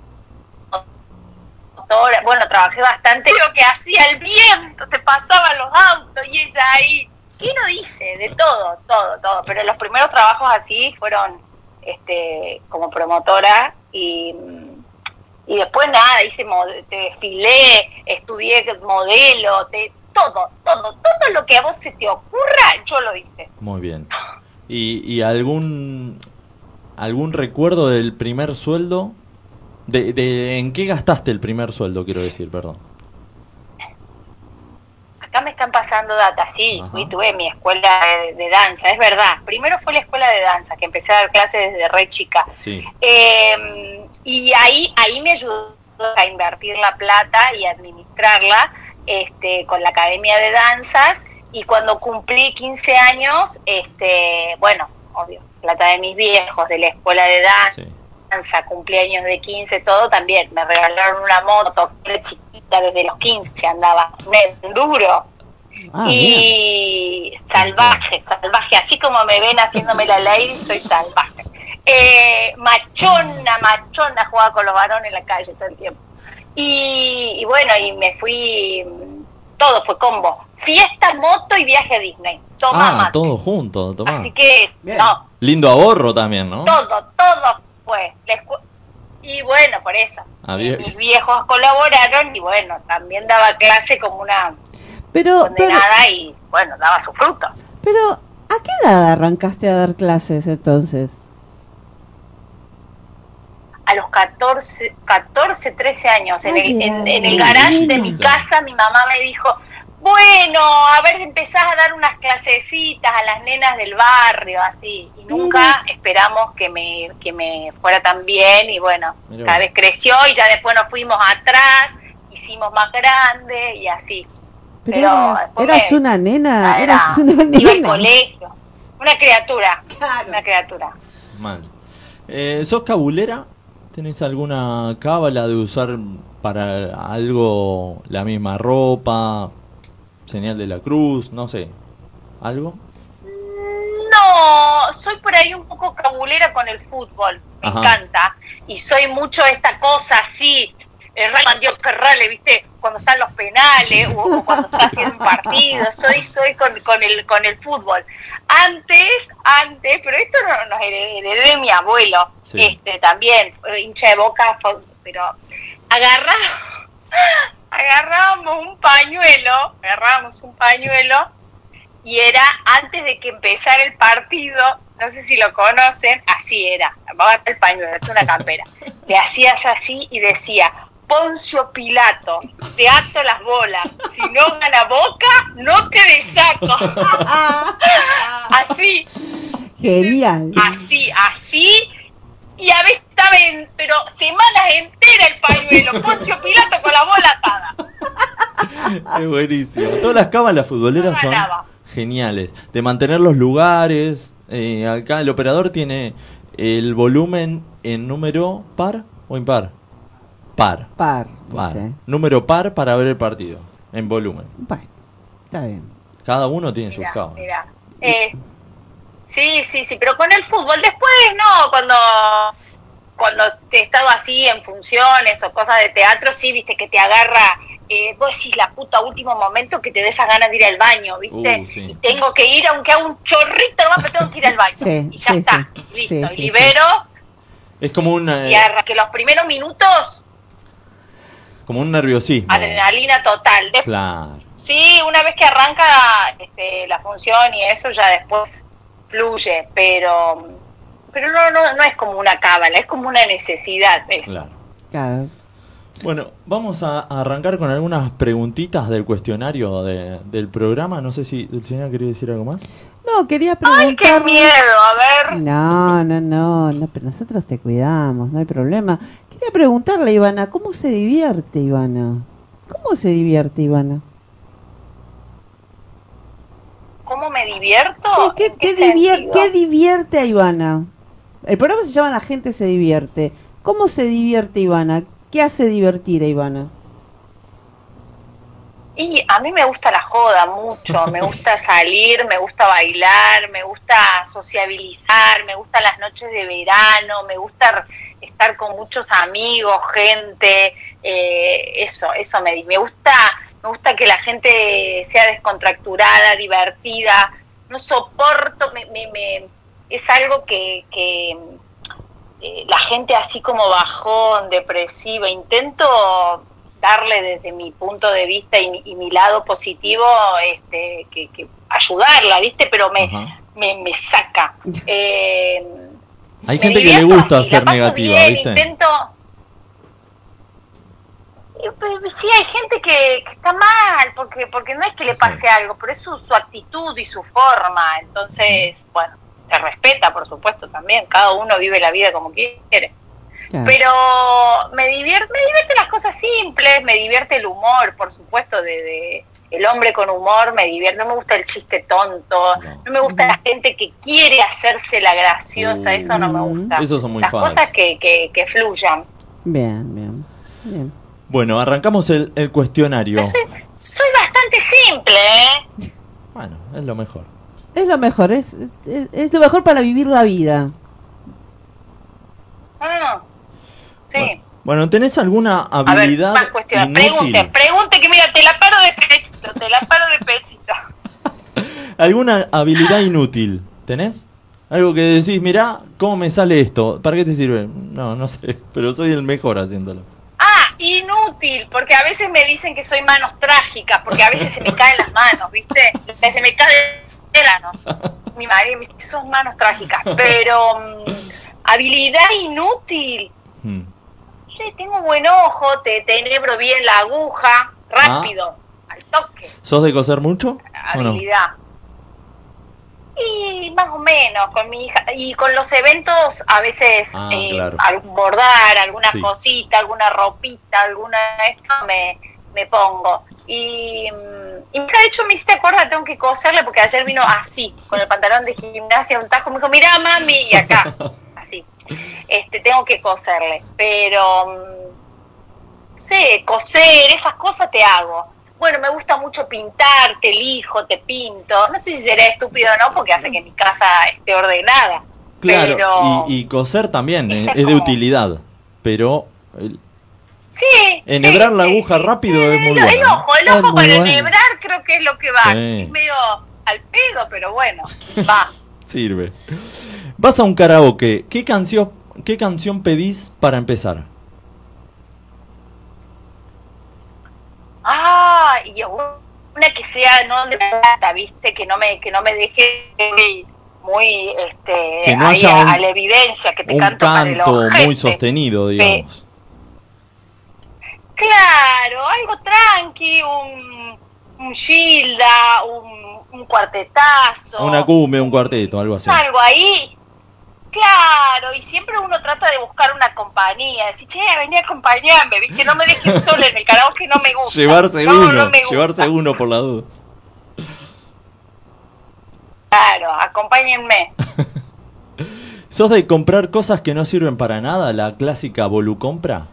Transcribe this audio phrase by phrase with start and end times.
[2.24, 3.32] Bueno, trabajé bastante.
[3.32, 7.10] Lo que hacía el viento, te pasaban los autos y ella ahí.
[7.38, 8.18] ¿Qué no dice?
[8.18, 9.44] De todo, todo, todo.
[9.46, 11.49] Pero los primeros trabajos así fueron
[11.82, 14.36] este como promotora y,
[15.48, 16.46] y después nada, hice
[16.90, 22.84] te desfilé, estudié modelo, te, todo, todo, todo lo que a vos se te ocurra,
[22.86, 23.50] yo lo hice.
[23.60, 24.08] Muy bien.
[24.68, 26.20] ¿Y, y algún
[26.98, 29.14] algún recuerdo del primer sueldo?
[29.88, 32.78] De, de ¿En qué gastaste el primer sueldo, quiero decir, perdón?
[35.30, 36.92] Acá me están pasando data, sí, Ajá.
[36.92, 39.38] fui, tuve mi escuela de, de danza, es verdad.
[39.46, 42.46] Primero fue la escuela de danza, que empecé a dar clases desde re chica.
[42.58, 42.84] Sí.
[43.00, 45.76] Eh, y ahí, ahí me ayudó
[46.18, 48.74] a invertir la plata y administrarla
[49.06, 51.24] este, con la Academia de Danzas.
[51.52, 57.26] Y cuando cumplí 15 años, este, bueno, obvio, plata de mis viejos, de la escuela
[57.26, 57.88] de danza, Sí.
[58.68, 60.54] Cumpleaños de 15, todo también.
[60.54, 64.34] Me regalaron una moto, que era chiquita, desde los 15 andaba, un
[64.70, 65.26] enduro.
[65.94, 71.44] Ah, y salvaje, salvaje, así como me ven haciéndome la lady, soy salvaje.
[71.86, 76.00] Eh, machona, machona, jugaba con los varones en la calle todo el tiempo.
[76.56, 78.86] Y, y bueno, y me fui,
[79.58, 80.44] todo fue combo.
[80.58, 82.42] Fiesta, moto y viaje a Disney.
[82.60, 84.16] Toma Ah, todo junto, tomá.
[84.16, 84.98] Así que, Bien.
[84.98, 86.66] no, Lindo ahorro también, ¿no?
[86.66, 88.14] todo, todo fue.
[88.28, 88.60] La escu-
[89.24, 90.22] y bueno, por eso.
[90.48, 90.56] Ah.
[90.56, 94.54] Mis viejos colaboraron y bueno, también daba clase como una
[95.12, 97.48] Pero, pero, condenada y bueno, daba su fruto.
[97.84, 101.12] pero, ¿a qué edad arrancaste a dar clases entonces?
[103.86, 108.62] A los 14, 14 13 años, en el, en, en el garage de mi casa,
[108.62, 109.50] mi mamá me dijo,
[110.02, 115.12] bueno, a ver, empezás a dar unas clasecitas a las nenas del barrio, así.
[115.18, 119.72] Y nunca esperamos que me, que me fuera tan bien y bueno, Mirá cada vez
[119.74, 121.92] creció y ya después nos fuimos atrás,
[122.32, 124.26] hicimos más grande y así.
[124.86, 127.88] Pero, Pero eras, después eras me- una nena, Era- eras una Iba al nena.
[127.90, 128.50] colegio.
[129.00, 129.84] Una criatura.
[130.28, 130.90] Una criatura.
[131.40, 131.64] Mal.
[132.28, 133.46] Eh, ¿Sos cabulera?
[133.94, 135.90] ¿Tenés alguna cábala de usar
[136.42, 139.52] para algo la misma ropa,
[140.30, 141.70] señal de la cruz, no sé?
[142.42, 142.76] ¿Algo?
[144.12, 147.80] No, soy por ahí un poco cabulera con el fútbol, me Ajá.
[147.80, 148.36] encanta.
[148.68, 150.76] Y soy mucho esta cosa así,
[151.16, 152.66] el Rayman Dios que rale, ¿viste?
[152.80, 156.80] Cuando están los penales o, o cuando se está haciendo un partido, soy soy con,
[156.82, 158.06] con el con el fútbol.
[158.48, 162.64] Antes, antes, pero esto no nos heredé de mi abuelo, Sí.
[162.66, 164.58] este también, eh, hincha de boca,
[165.04, 165.24] pero
[165.90, 166.36] agarra,
[167.80, 171.32] agarrábamos un pañuelo, agarrábamos un pañuelo
[172.04, 176.96] y era antes de que empezara el partido, no sé si lo conocen, así era,
[177.16, 178.64] vamos a ver el pañuelo, es una campera,
[179.08, 180.72] le hacías así y decía,
[181.08, 182.40] Poncio Pilato,
[182.76, 186.68] te ato las bolas, si no gana boca, no te desato.
[188.50, 189.06] así,
[189.82, 190.52] Genial.
[190.62, 191.92] así, así,
[192.60, 197.30] y a veces estaba en, pero semanas enteras el pañuelo, Poncio Pilato con la bola
[197.38, 199.20] atada.
[199.20, 199.90] Es buenísimo.
[200.02, 201.34] Todas las cábalas futboleras son
[201.86, 202.52] geniales.
[202.74, 204.34] De mantener los lugares.
[204.50, 206.14] eh, acá el operador tiene
[206.58, 209.72] el volumen en número par o impar.
[210.56, 210.88] Par.
[210.98, 211.28] Par.
[211.56, 211.74] Par.
[211.74, 211.92] dice.
[212.06, 213.60] Número par para ver el partido.
[213.94, 214.46] En volumen.
[214.58, 214.84] Bueno,
[215.46, 215.84] está bien.
[216.26, 217.36] Cada uno tiene sus Mira, cábalas.
[217.40, 217.66] mira.
[218.02, 218.36] Eh,
[219.30, 220.82] sí, sí, sí, pero con el fútbol.
[220.82, 221.96] Después no, cuando
[223.16, 226.98] cuando te he estado así en funciones o cosas de teatro, sí, viste que te
[226.98, 230.64] agarra, eh, vos decís la puta último momento que te des esas ganas de ir
[230.64, 231.82] al baño, viste, Uh, sí.
[231.92, 234.76] y tengo que ir aunque haga un chorrito nomás, pero tengo que ir al baño,
[234.78, 235.58] Sí, y ya sí, está,
[235.92, 236.86] listo, Sí, y sí, libero,
[237.82, 240.24] Es como un, eh, y arra- que los primeros minutos,
[241.66, 242.54] como un nerviosismo.
[242.54, 244.40] adrenalina total, después Claro.
[244.56, 248.50] Sí, una vez que arranca este, la función y eso ya después
[249.10, 250.48] fluye, pero
[251.12, 254.32] pero no no no es como una cábala, es como una necesidad eso.
[254.32, 254.50] Claro.
[254.92, 255.28] Claro.
[256.02, 261.02] Bueno, vamos a arrancar con algunas preguntitas del cuestionario de- del programa.
[261.02, 262.62] No sé si Dulcinea quería decir algo más.
[263.06, 265.42] No, quería Ay, qué miedo, a ver.
[265.42, 268.98] No, no, no, no, pero nosotros te cuidamos, no hay problema.
[269.30, 272.20] Quería preguntarle, Ivana, ¿cómo se divierte, Ivana?
[272.70, 274.00] ¿Cómo se divierte, Ivana?
[277.20, 278.10] ¿Cómo me divierto?
[278.16, 279.34] Sí, ¿qué, ¿En qué, qué divier- sentido?
[279.34, 280.86] qué divierte a Ivana?
[281.46, 283.34] El programa se llama La gente se divierte.
[283.62, 285.04] ¿Cómo se divierte Ivana?
[285.30, 286.70] ¿Qué hace divertir a Ivana?
[288.96, 293.64] Y a mí me gusta la joda mucho, me gusta salir, me gusta bailar, me
[293.64, 293.96] gusta
[294.32, 297.86] sociabilizar, me gustan las noches de verano, me gusta
[298.22, 303.12] estar con muchos amigos, gente, eh, eso, eso me, me gusta,
[303.64, 307.34] me gusta que la gente sea descontracturada, divertida,
[307.70, 309.46] no soporto, me, me, me-
[309.90, 311.32] es algo que, que
[312.42, 315.86] eh, la gente así como bajón, depresiva, intento
[316.80, 320.06] darle desde mi punto de vista y, mi- y mi lado positivo,
[320.46, 322.68] este, que, que ayudarla, ¿viste?
[322.72, 323.10] Pero me,
[323.56, 324.54] me, me saca.
[324.88, 325.62] Eh,
[326.48, 328.50] Hay me gente que le gusta así, ser negativa, bien, ¿viste?
[328.52, 328.86] Intento...
[331.78, 335.20] Pues, Sí, hay gente que, que está mal, porque porque no es que le Sí.
[335.20, 338.00] pase algo, pero es su, su actitud y su forma.
[338.02, 339.16] Entonces, bueno,
[339.50, 341.06] se respeta, por supuesto, también.
[341.08, 342.94] Cada uno vive la vida como quiere.
[343.50, 343.66] Claro.
[343.66, 343.92] Pero
[344.74, 349.26] me divierte, me divierte las cosas simples, me divierte el humor, por supuesto, de, de-
[349.52, 352.82] el hombre con humor me divierte, no me gusta el chiste tonto, No.
[352.86, 356.78] no, me gusta la gente que quiere hacerse la graciosa, eso no me gusta.
[356.78, 357.50] Esos son muy Las falsos.
[357.56, 359.06] cosas que, que, que fluyan.
[359.46, 360.26] Bien, bien,
[360.66, 360.94] bien.
[361.30, 363.24] Bueno, arrancamos el, el cuestionario.
[363.26, 363.42] Soy,
[363.78, 365.92] soy bastante simple, ¿eh?
[366.34, 367.24] Bueno, es lo mejor.
[367.76, 368.54] Es lo mejor, es,
[368.86, 370.72] es, es lo mejor para vivir la vida.
[372.80, 373.22] Ah,
[374.12, 374.18] sí.
[374.18, 376.48] Bueno, bueno, ¿tenés alguna A ver, habilidad más?
[376.48, 380.74] Pregunte, pregunte que mira, te la paro de pechito, te la paro de pechito.
[381.98, 383.62] ¿Alguna habilidad inútil?
[383.86, 384.26] ¿Tenés?
[384.70, 387.00] Algo que decís, mirá, ¿cómo me sale esto?
[387.02, 387.68] ¿Para qué te sirve?
[387.68, 390.02] No, no sé, pero soy el mejor haciéndolo.
[391.10, 394.74] Inútil, porque a veces me dicen que soy manos trágicas, porque a veces se me
[394.76, 395.92] caen las manos, ¿viste?
[396.32, 397.04] Se me cae
[397.34, 397.72] el ano.
[398.38, 401.30] Mi madre me dice, sos manos trágicas, pero mm,
[401.64, 403.32] habilidad inútil.
[403.64, 403.82] Hmm.
[404.48, 408.56] Sí, tengo buen ojo, te tenebro bien la aguja, rápido,
[408.88, 408.94] Ah.
[408.94, 410.58] al toque, ¿Sos de coser mucho?
[410.96, 411.14] ¿O no?
[413.26, 415.04] Y más o menos, con mi hija.
[415.16, 417.78] Y con los eventos, a veces, Ah, eh, claro.
[417.80, 419.20] algún bordar, alguna Sí.
[419.22, 421.18] cosita, alguna ropita, alguna
[421.50, 422.20] esto, me,
[422.54, 423.24] me pongo.
[423.48, 427.22] Y, mm, y mira, de hecho me hiciste acordar, tengo que coserle, porque ayer vino
[427.24, 430.84] así, con el pantalón de gimnasia, un tajo, me dijo, mira mami, y acá,
[431.36, 431.66] así.
[432.28, 433.64] este, tengo que coserle.
[433.76, 438.32] Pero, mm, no sé, coser, esas cosas te hago.
[438.60, 441.56] Bueno, me gusta mucho pintar, te elijo, te pinto.
[441.72, 443.86] No sé si será estúpido o no, porque hace que mi casa
[444.16, 445.02] esté ordenada.
[445.40, 448.40] Claro, Pero, y, y coser también eh, es de como- utilidad,
[448.82, 449.80] pero el-
[450.52, 451.04] sí.
[451.06, 452.04] enhebrar sí, la aguja sí.
[452.04, 452.88] rápido es muy bueno.
[452.90, 454.06] El ojo, el ojo para bueno.
[454.06, 455.44] enhebrar creo que es lo que va.
[455.54, 455.82] Sí.
[455.84, 456.14] Es medio
[456.66, 457.84] al pedo, pero bueno,
[458.30, 458.52] va.
[458.88, 459.32] Sirve.
[460.18, 461.92] Vas a un karaoke, ¿qué canción,
[462.26, 464.04] qué canción pedís para empezar?
[467.92, 472.36] Ah, y una que sea no de plata, viste, que no me, que no me
[472.36, 472.94] deje
[473.82, 477.38] muy, este, no ahí a, un- a la evidencia, que te Un canto para el
[477.38, 479.26] canto muy sostenido, digamos.
[481.16, 484.00] Claro, algo tranqui, un,
[484.40, 487.62] un Gilda, un, un cuartetazo.
[487.66, 489.10] Una cumbia, un cuarteto, algo así.
[489.10, 489.98] Algo ahí.
[490.72, 495.64] Claro, y siempre uno trata de buscar una compañía, decir, che, vení a acompañarme, ¿viste?
[495.66, 497.60] No me dejes sola en el karaoke, no me gusta.
[497.60, 498.70] Llevarse No, uno, no me gusta.
[498.76, 499.88] llevarse uno por la duda.
[502.70, 504.14] Claro, acompáñenme.
[505.70, 507.94] ¿Sos de comprar cosas que no sirven para nada?
[507.94, 509.48] ¿La clásica volucompra?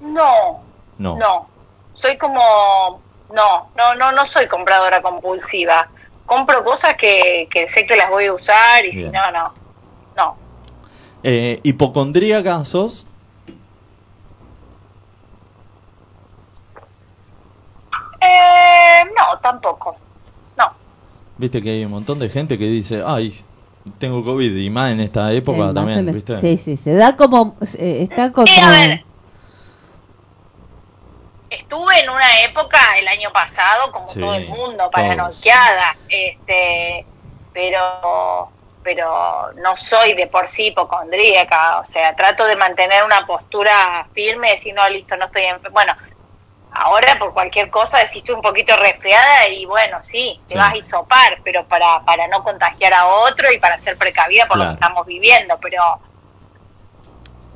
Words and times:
No, 0.00 0.62
No. 0.98 1.16
no. 1.16 1.48
Soy 1.94 2.18
como. 2.18 3.00
No, 3.32 3.70
no, 3.76 3.94
no, 3.96 4.12
no 4.12 4.26
soy 4.26 4.46
compradora 4.48 5.00
compulsiva. 5.02 5.88
Compro 6.26 6.64
cosas 6.64 6.96
que, 6.98 7.48
que 7.50 7.68
sé 7.68 7.84
que 7.86 7.96
las 7.96 8.08
voy 8.10 8.26
a 8.26 8.32
usar 8.32 8.84
y 8.84 8.92
si 8.92 9.04
no, 9.04 9.30
no. 9.32 9.52
No. 10.16 10.36
Eh, 11.22 11.60
¿Hipocondríaca 11.62 12.64
sos? 12.64 13.06
Eh, 18.20 19.04
no, 19.16 19.38
tampoco. 19.40 19.96
No. 20.56 20.64
Viste 21.36 21.62
que 21.62 21.70
hay 21.70 21.84
un 21.84 21.90
montón 21.90 22.18
de 22.18 22.28
gente 22.28 22.58
que 22.58 22.64
dice, 22.66 23.02
ay, 23.04 23.44
tengo 23.98 24.24
COVID, 24.24 24.56
y 24.56 24.70
más 24.70 24.92
en 24.92 25.00
esta 25.00 25.32
época 25.32 25.70
Eh, 25.70 25.74
también, 25.74 26.12
¿viste? 26.12 26.40
Sí, 26.40 26.56
sí, 26.56 26.76
se 26.76 26.94
da 26.94 27.16
como. 27.16 27.56
eh, 27.76 28.06
está 28.08 28.32
como. 28.32 28.46
Sí, 28.46 28.60
a 28.60 28.70
ver. 28.70 29.04
Estuve 31.54 32.00
en 32.00 32.10
una 32.10 32.40
época 32.42 32.78
el 32.98 33.08
año 33.08 33.32
pasado, 33.32 33.90
como 33.92 34.06
Sí, 34.08 34.20
todo 34.20 34.34
el 34.34 34.48
mundo, 34.48 34.76
todos. 34.78 34.92
paranoiqueada, 34.92 35.94
este, 36.08 37.06
pero, 37.52 38.48
pero 38.82 39.52
no 39.54 39.76
soy 39.76 40.14
de 40.14 40.26
por 40.26 40.48
sí 40.48 40.66
hipocondríaca, 40.68 41.78
o 41.78 41.86
sea, 41.86 42.14
trato 42.16 42.44
de 42.46 42.56
mantener 42.56 43.04
una 43.04 43.26
postura 43.26 44.06
firme, 44.14 44.50
decir, 44.50 44.74
no, 44.74 44.88
listo, 44.88 45.16
no 45.16 45.26
estoy 45.26 45.44
enferma. 45.44 45.70
Bueno, 45.72 45.96
ahora 46.72 47.16
por 47.18 47.32
cualquier 47.32 47.70
cosa 47.70 47.98
decís 47.98 48.28
un 48.30 48.42
poquito 48.42 48.76
resfriada 48.76 49.46
y 49.48 49.64
bueno, 49.64 50.02
sí, 50.02 50.40
te 50.48 50.54
Sí. 50.54 50.58
vas 50.60 50.72
a 50.72 50.76
hisopar, 50.76 51.38
pero 51.44 51.64
para, 51.66 52.00
para 52.00 52.26
no 52.28 52.42
contagiar 52.42 52.92
a 52.94 53.06
otro 53.06 53.52
y 53.52 53.58
para 53.60 53.78
ser 53.78 53.96
precavida 53.96 54.46
por 54.46 54.58
lo 54.58 54.66
que 54.68 54.74
estamos 54.74 55.06
viviendo, 55.06 55.56
pero 55.62 55.82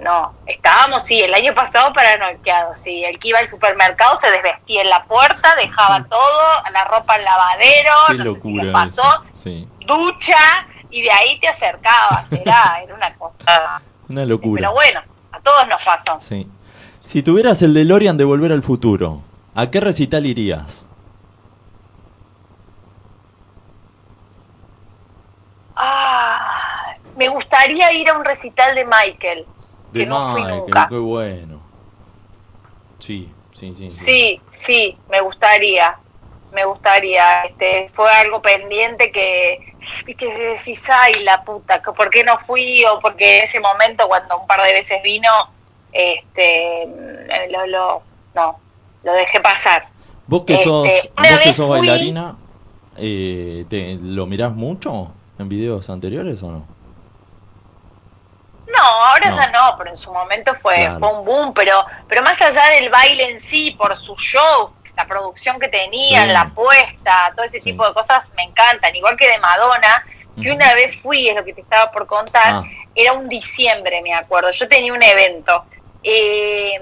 no, 0.01 0.33
estábamos, 0.47 1.05
sí, 1.05 1.21
el 1.21 1.35
año 1.35 1.55
pasado 1.55 1.93
paranoiqueados, 1.93 2.79
sí, 2.81 3.05
el 3.05 3.19
que 3.19 3.29
iba 3.29 3.41
al 3.41 3.49
supermercado 3.49 4.17
se 4.19 4.31
desvestía 4.31 4.83
en 4.83 4.91
la 4.91 5.05
puerta, 5.05 5.57
dejaba 5.57 6.05
todo, 6.05 6.71
la 6.73 6.85
ropa 6.85 7.15
al 7.15 7.25
lavadero, 7.25 7.93
Qué 8.09 8.15
no 8.15 8.35
sé 8.35 8.41
si 8.41 8.73
pasó. 8.73 9.25
Sí, 9.33 9.69
ducha, 9.87 10.67
y 10.91 11.03
de 11.03 11.11
ahí 11.11 11.41
te 11.41 11.49
acercabas, 11.49 12.31
era, 12.33 12.81
era 12.83 12.95
una 12.95 13.15
cosa, 13.15 13.83
una 14.09 14.25
locura. 14.25 14.61
pero 14.61 14.73
bueno, 14.73 15.01
a 15.33 15.41
todos 15.41 15.67
nos 15.67 15.83
pasó. 15.85 16.19
Sí. 16.21 16.49
Si 17.03 17.23
tuvieras 17.23 17.63
el 17.63 17.75
DeLorean 17.75 18.17
de 18.17 18.25
Volver 18.25 18.53
al 18.53 18.63
Futuro, 18.63 19.23
¿a 19.55 19.71
qué 19.71 19.81
recital 19.81 20.27
irías? 20.27 20.87
Ah, 25.75 26.95
me 27.17 27.29
gustaría 27.29 27.93
ir 27.93 28.11
a 28.11 28.19
un 28.19 28.25
recital 28.25 28.75
de 28.75 28.85
Michael, 28.85 29.47
De 29.93 30.01
que 30.01 30.07
no 30.07 30.32
fui 30.32 30.43
Michael, 30.43 30.61
nunca. 30.66 30.86
qué 30.89 30.97
bueno. 30.99 31.61
Sí, 32.99 33.32
sí, 33.53 33.74
sí. 33.74 33.91
sí. 33.91 34.01
Sí, 34.05 34.41
sí, 34.51 34.99
me 35.09 35.20
gustaría, 35.20 35.97
me 36.53 36.64
gustaría. 36.64 37.43
Este, 37.45 37.91
fue 37.95 38.11
algo 38.12 38.43
pendiente 38.43 39.11
que, 39.11 39.74
que 40.16 40.26
decís, 40.57 40.89
ay, 40.91 41.22
la 41.24 41.43
puta, 41.43 41.80
que 41.82 41.93
¿por 41.93 42.11
qué 42.11 42.24
no 42.24 42.39
fui? 42.41 42.84
O 42.86 42.99
porque 43.01 43.39
en 43.39 43.45
ese 43.45 43.61
momento, 43.61 44.07
cuando 44.09 44.39
un 44.41 44.47
par 44.47 44.62
de 44.66 44.72
veces 44.72 45.03
vino, 45.03 45.30
este, 45.93 46.86
lo, 47.51 47.66
lo, 47.66 48.03
no, 48.34 48.59
lo 49.05 49.12
dejé 49.12 49.41
pasar. 49.41 49.86
Vos 50.26 50.43
que 50.45 50.55
Este, 50.55 50.64
sos, 50.64 51.11
una 51.18 51.30
vos 51.30 51.39
que 51.41 51.55
sos 51.55 51.66
fui- 51.68 51.78
bailarina, 51.78 52.36
eh, 52.99 53.64
te, 53.70 53.95
¿lo 54.03 54.26
mirás 54.26 54.55
mucho 54.55 55.12
en 55.39 55.49
videos 55.49 55.89
anteriores 55.89 56.43
o 56.43 56.51
no? 56.51 56.66
No, 58.73 58.83
ahora 58.85 59.31
No. 59.31 59.37
ya 59.37 59.47
no, 59.51 59.75
pero 59.79 59.91
en 59.91 59.97
su 59.97 60.12
momento 60.12 60.55
fue, 60.57 60.77
Claro. 60.77 60.99
fue 60.99 61.12
un 61.12 61.25
boom, 61.25 61.55
pero, 61.55 61.85
pero 62.09 62.23
más 62.23 62.41
allá 62.43 62.66
del 62.71 62.91
baile 62.91 63.31
en 63.31 63.39
sí, 63.39 63.73
por 63.73 63.97
su 63.97 64.14
show, 64.16 64.73
la 64.97 65.07
producción 65.07 65.59
que 65.59 65.69
tenían, 65.69 66.27
Sí. 66.27 66.33
la 66.33 66.41
apuesta, 66.43 67.33
todo 67.35 67.45
ese 67.47 67.61
Sí. 67.61 67.71
tipo 67.71 67.87
de 67.87 67.95
cosas 67.95 68.31
me 68.35 68.43
encantan, 68.43 68.95
igual 68.95 69.16
que 69.16 69.29
de 69.29 69.39
Madonna, 69.39 70.05
que 70.41 70.53
una 70.53 70.73
vez 70.75 71.01
fui, 71.01 71.29
es 71.29 71.35
lo 71.35 71.45
que 71.45 71.53
te 71.55 71.62
estaba 71.62 71.91
por 71.91 72.07
contar, 72.07 72.47
Ah. 72.47 72.62
era 72.95 73.12
un 73.12 73.29
diciembre, 73.29 74.01
me 74.03 74.14
acuerdo, 74.14 74.51
yo 74.51 74.69
tenía 74.69 74.93
un 74.93 75.03
evento 75.03 75.64
eh, 76.05 76.81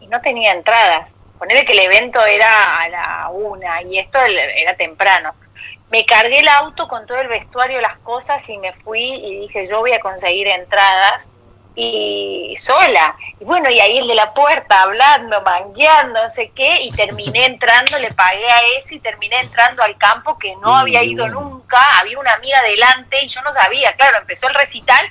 y 0.00 0.06
no 0.06 0.20
tenía 0.20 0.52
entradas, 0.52 1.10
ponerle 1.38 1.64
que 1.64 1.72
el 1.72 1.80
evento 1.80 2.24
era 2.24 2.80
a 2.80 2.88
la 2.88 3.28
una 3.30 3.82
y 3.82 3.98
esto 3.98 4.18
era 4.22 4.74
temprano. 4.76 5.34
Me 5.90 6.04
cargué 6.04 6.38
el 6.38 6.48
auto 6.48 6.86
con 6.88 7.06
todo 7.06 7.18
el 7.18 7.28
vestuario, 7.28 7.80
las 7.80 7.98
cosas 7.98 8.48
y 8.48 8.56
me 8.58 8.72
fui 8.72 9.02
y 9.02 9.40
dije 9.40 9.66
yo 9.66 9.80
voy 9.80 9.92
a 9.92 10.00
conseguir 10.00 10.46
entradas 10.46 11.26
y 11.74 12.56
sola. 12.58 13.16
Y 13.40 13.44
bueno, 13.44 13.70
y 13.70 13.80
ahí 13.80 13.98
el 13.98 14.06
de 14.06 14.14
la 14.14 14.34
puerta 14.34 14.82
hablando, 14.82 15.40
mangueando, 15.42 16.22
no 16.22 16.28
sé 16.28 16.52
qué, 16.54 16.82
y 16.82 16.90
terminé 16.92 17.46
entrando, 17.46 17.98
le 17.98 18.12
pagué 18.12 18.46
a 18.46 18.60
ese 18.78 18.96
y 18.96 19.00
terminé 19.00 19.40
entrando 19.40 19.82
al 19.82 19.96
campo 19.96 20.38
que 20.38 20.54
no 20.56 20.76
había 20.76 21.02
ido 21.02 21.28
nunca, 21.28 21.78
había 21.98 22.18
una 22.18 22.34
amiga 22.34 22.62
delante 22.62 23.24
y 23.24 23.28
yo 23.28 23.40
no 23.42 23.52
sabía, 23.52 23.92
claro, 23.94 24.18
empezó 24.18 24.48
el 24.48 24.54
recital. 24.54 25.04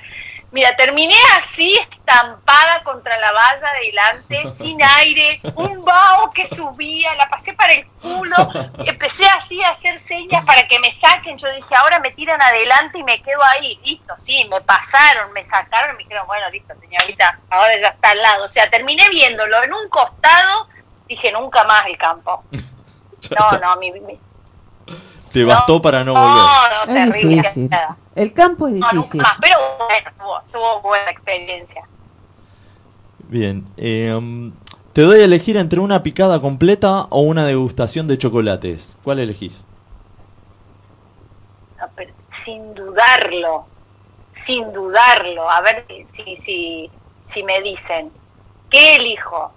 Mira, 0.52 0.74
terminé 0.74 1.14
así, 1.38 1.78
estampada 1.78 2.82
contra 2.82 3.16
la 3.18 3.30
valla 3.32 3.68
delante, 3.82 4.50
sin 4.56 4.82
aire, 4.82 5.40
un 5.54 5.84
vaho 5.84 6.30
que 6.32 6.44
subía, 6.44 7.14
la 7.14 7.28
pasé 7.30 7.52
para 7.52 7.72
el 7.74 7.86
culo, 8.02 8.34
empecé 8.84 9.26
así 9.26 9.62
a 9.62 9.68
hacer 9.70 10.00
señas 10.00 10.44
para 10.44 10.66
que 10.66 10.80
me 10.80 10.90
saquen, 10.92 11.38
yo 11.38 11.48
dije, 11.54 11.74
ahora 11.76 12.00
me 12.00 12.10
tiran 12.12 12.42
adelante 12.42 12.98
y 12.98 13.04
me 13.04 13.22
quedo 13.22 13.40
ahí, 13.44 13.78
listo, 13.84 14.16
sí, 14.16 14.44
me 14.50 14.60
pasaron, 14.62 15.32
me 15.32 15.44
sacaron, 15.44 15.96
me 15.96 16.02
dijeron, 16.02 16.26
bueno, 16.26 16.50
listo, 16.50 16.74
señorita, 16.80 17.38
ahora 17.48 17.78
ya 17.78 17.88
está 17.88 18.10
al 18.10 18.18
lado, 18.22 18.44
o 18.44 18.48
sea, 18.48 18.68
terminé 18.68 19.08
viéndolo 19.08 19.62
en 19.62 19.72
un 19.72 19.88
costado, 19.88 20.68
dije, 21.06 21.30
nunca 21.32 21.62
más 21.64 21.86
el 21.86 21.96
campo. 21.96 22.44
No, 23.38 23.50
no, 23.58 23.76
mi... 23.76 23.92
mi- 23.92 24.18
Te 25.32 25.44
bastó 25.44 25.80
para 25.80 26.04
no 26.04 26.12
volver. 26.12 26.28
No, 26.28 26.86
no, 26.86 26.92
Es 27.00 27.10
terrible, 27.12 27.36
difícil. 27.36 27.68
nada. 27.70 27.96
El 28.14 28.32
campo 28.32 28.66
es 28.68 28.74
No, 28.74 28.86
nunca 28.92 28.96
difícil. 28.96 29.22
más, 29.22 29.32
pero 29.40 29.56
bueno, 29.78 30.10
tuvo, 30.18 30.40
tuvo 30.52 30.80
buena 30.82 31.10
experiencia. 31.10 31.82
Bien. 33.28 33.64
eh, 33.76 34.12
um, 34.14 34.52
te 34.92 35.02
doy 35.02 35.20
a 35.20 35.24
elegir 35.24 35.56
entre 35.56 35.78
una 35.78 36.02
picada 36.02 36.40
completa 36.40 37.06
o 37.10 37.20
una 37.20 37.46
degustación 37.46 38.08
de 38.08 38.18
chocolates. 38.18 38.98
¿Cuál 39.04 39.20
elegís? 39.20 39.64
No, 41.78 41.86
pero 41.94 42.12
sin 42.30 42.74
dudarlo, 42.74 43.66
sin 44.32 44.72
dudarlo, 44.72 45.48
a 45.48 45.60
ver 45.60 45.86
si, 46.12 46.34
si, 46.36 46.90
si 47.24 47.42
me 47.44 47.62
dicen, 47.62 48.10
¿qué 48.68 48.96
elijo? 48.96 49.52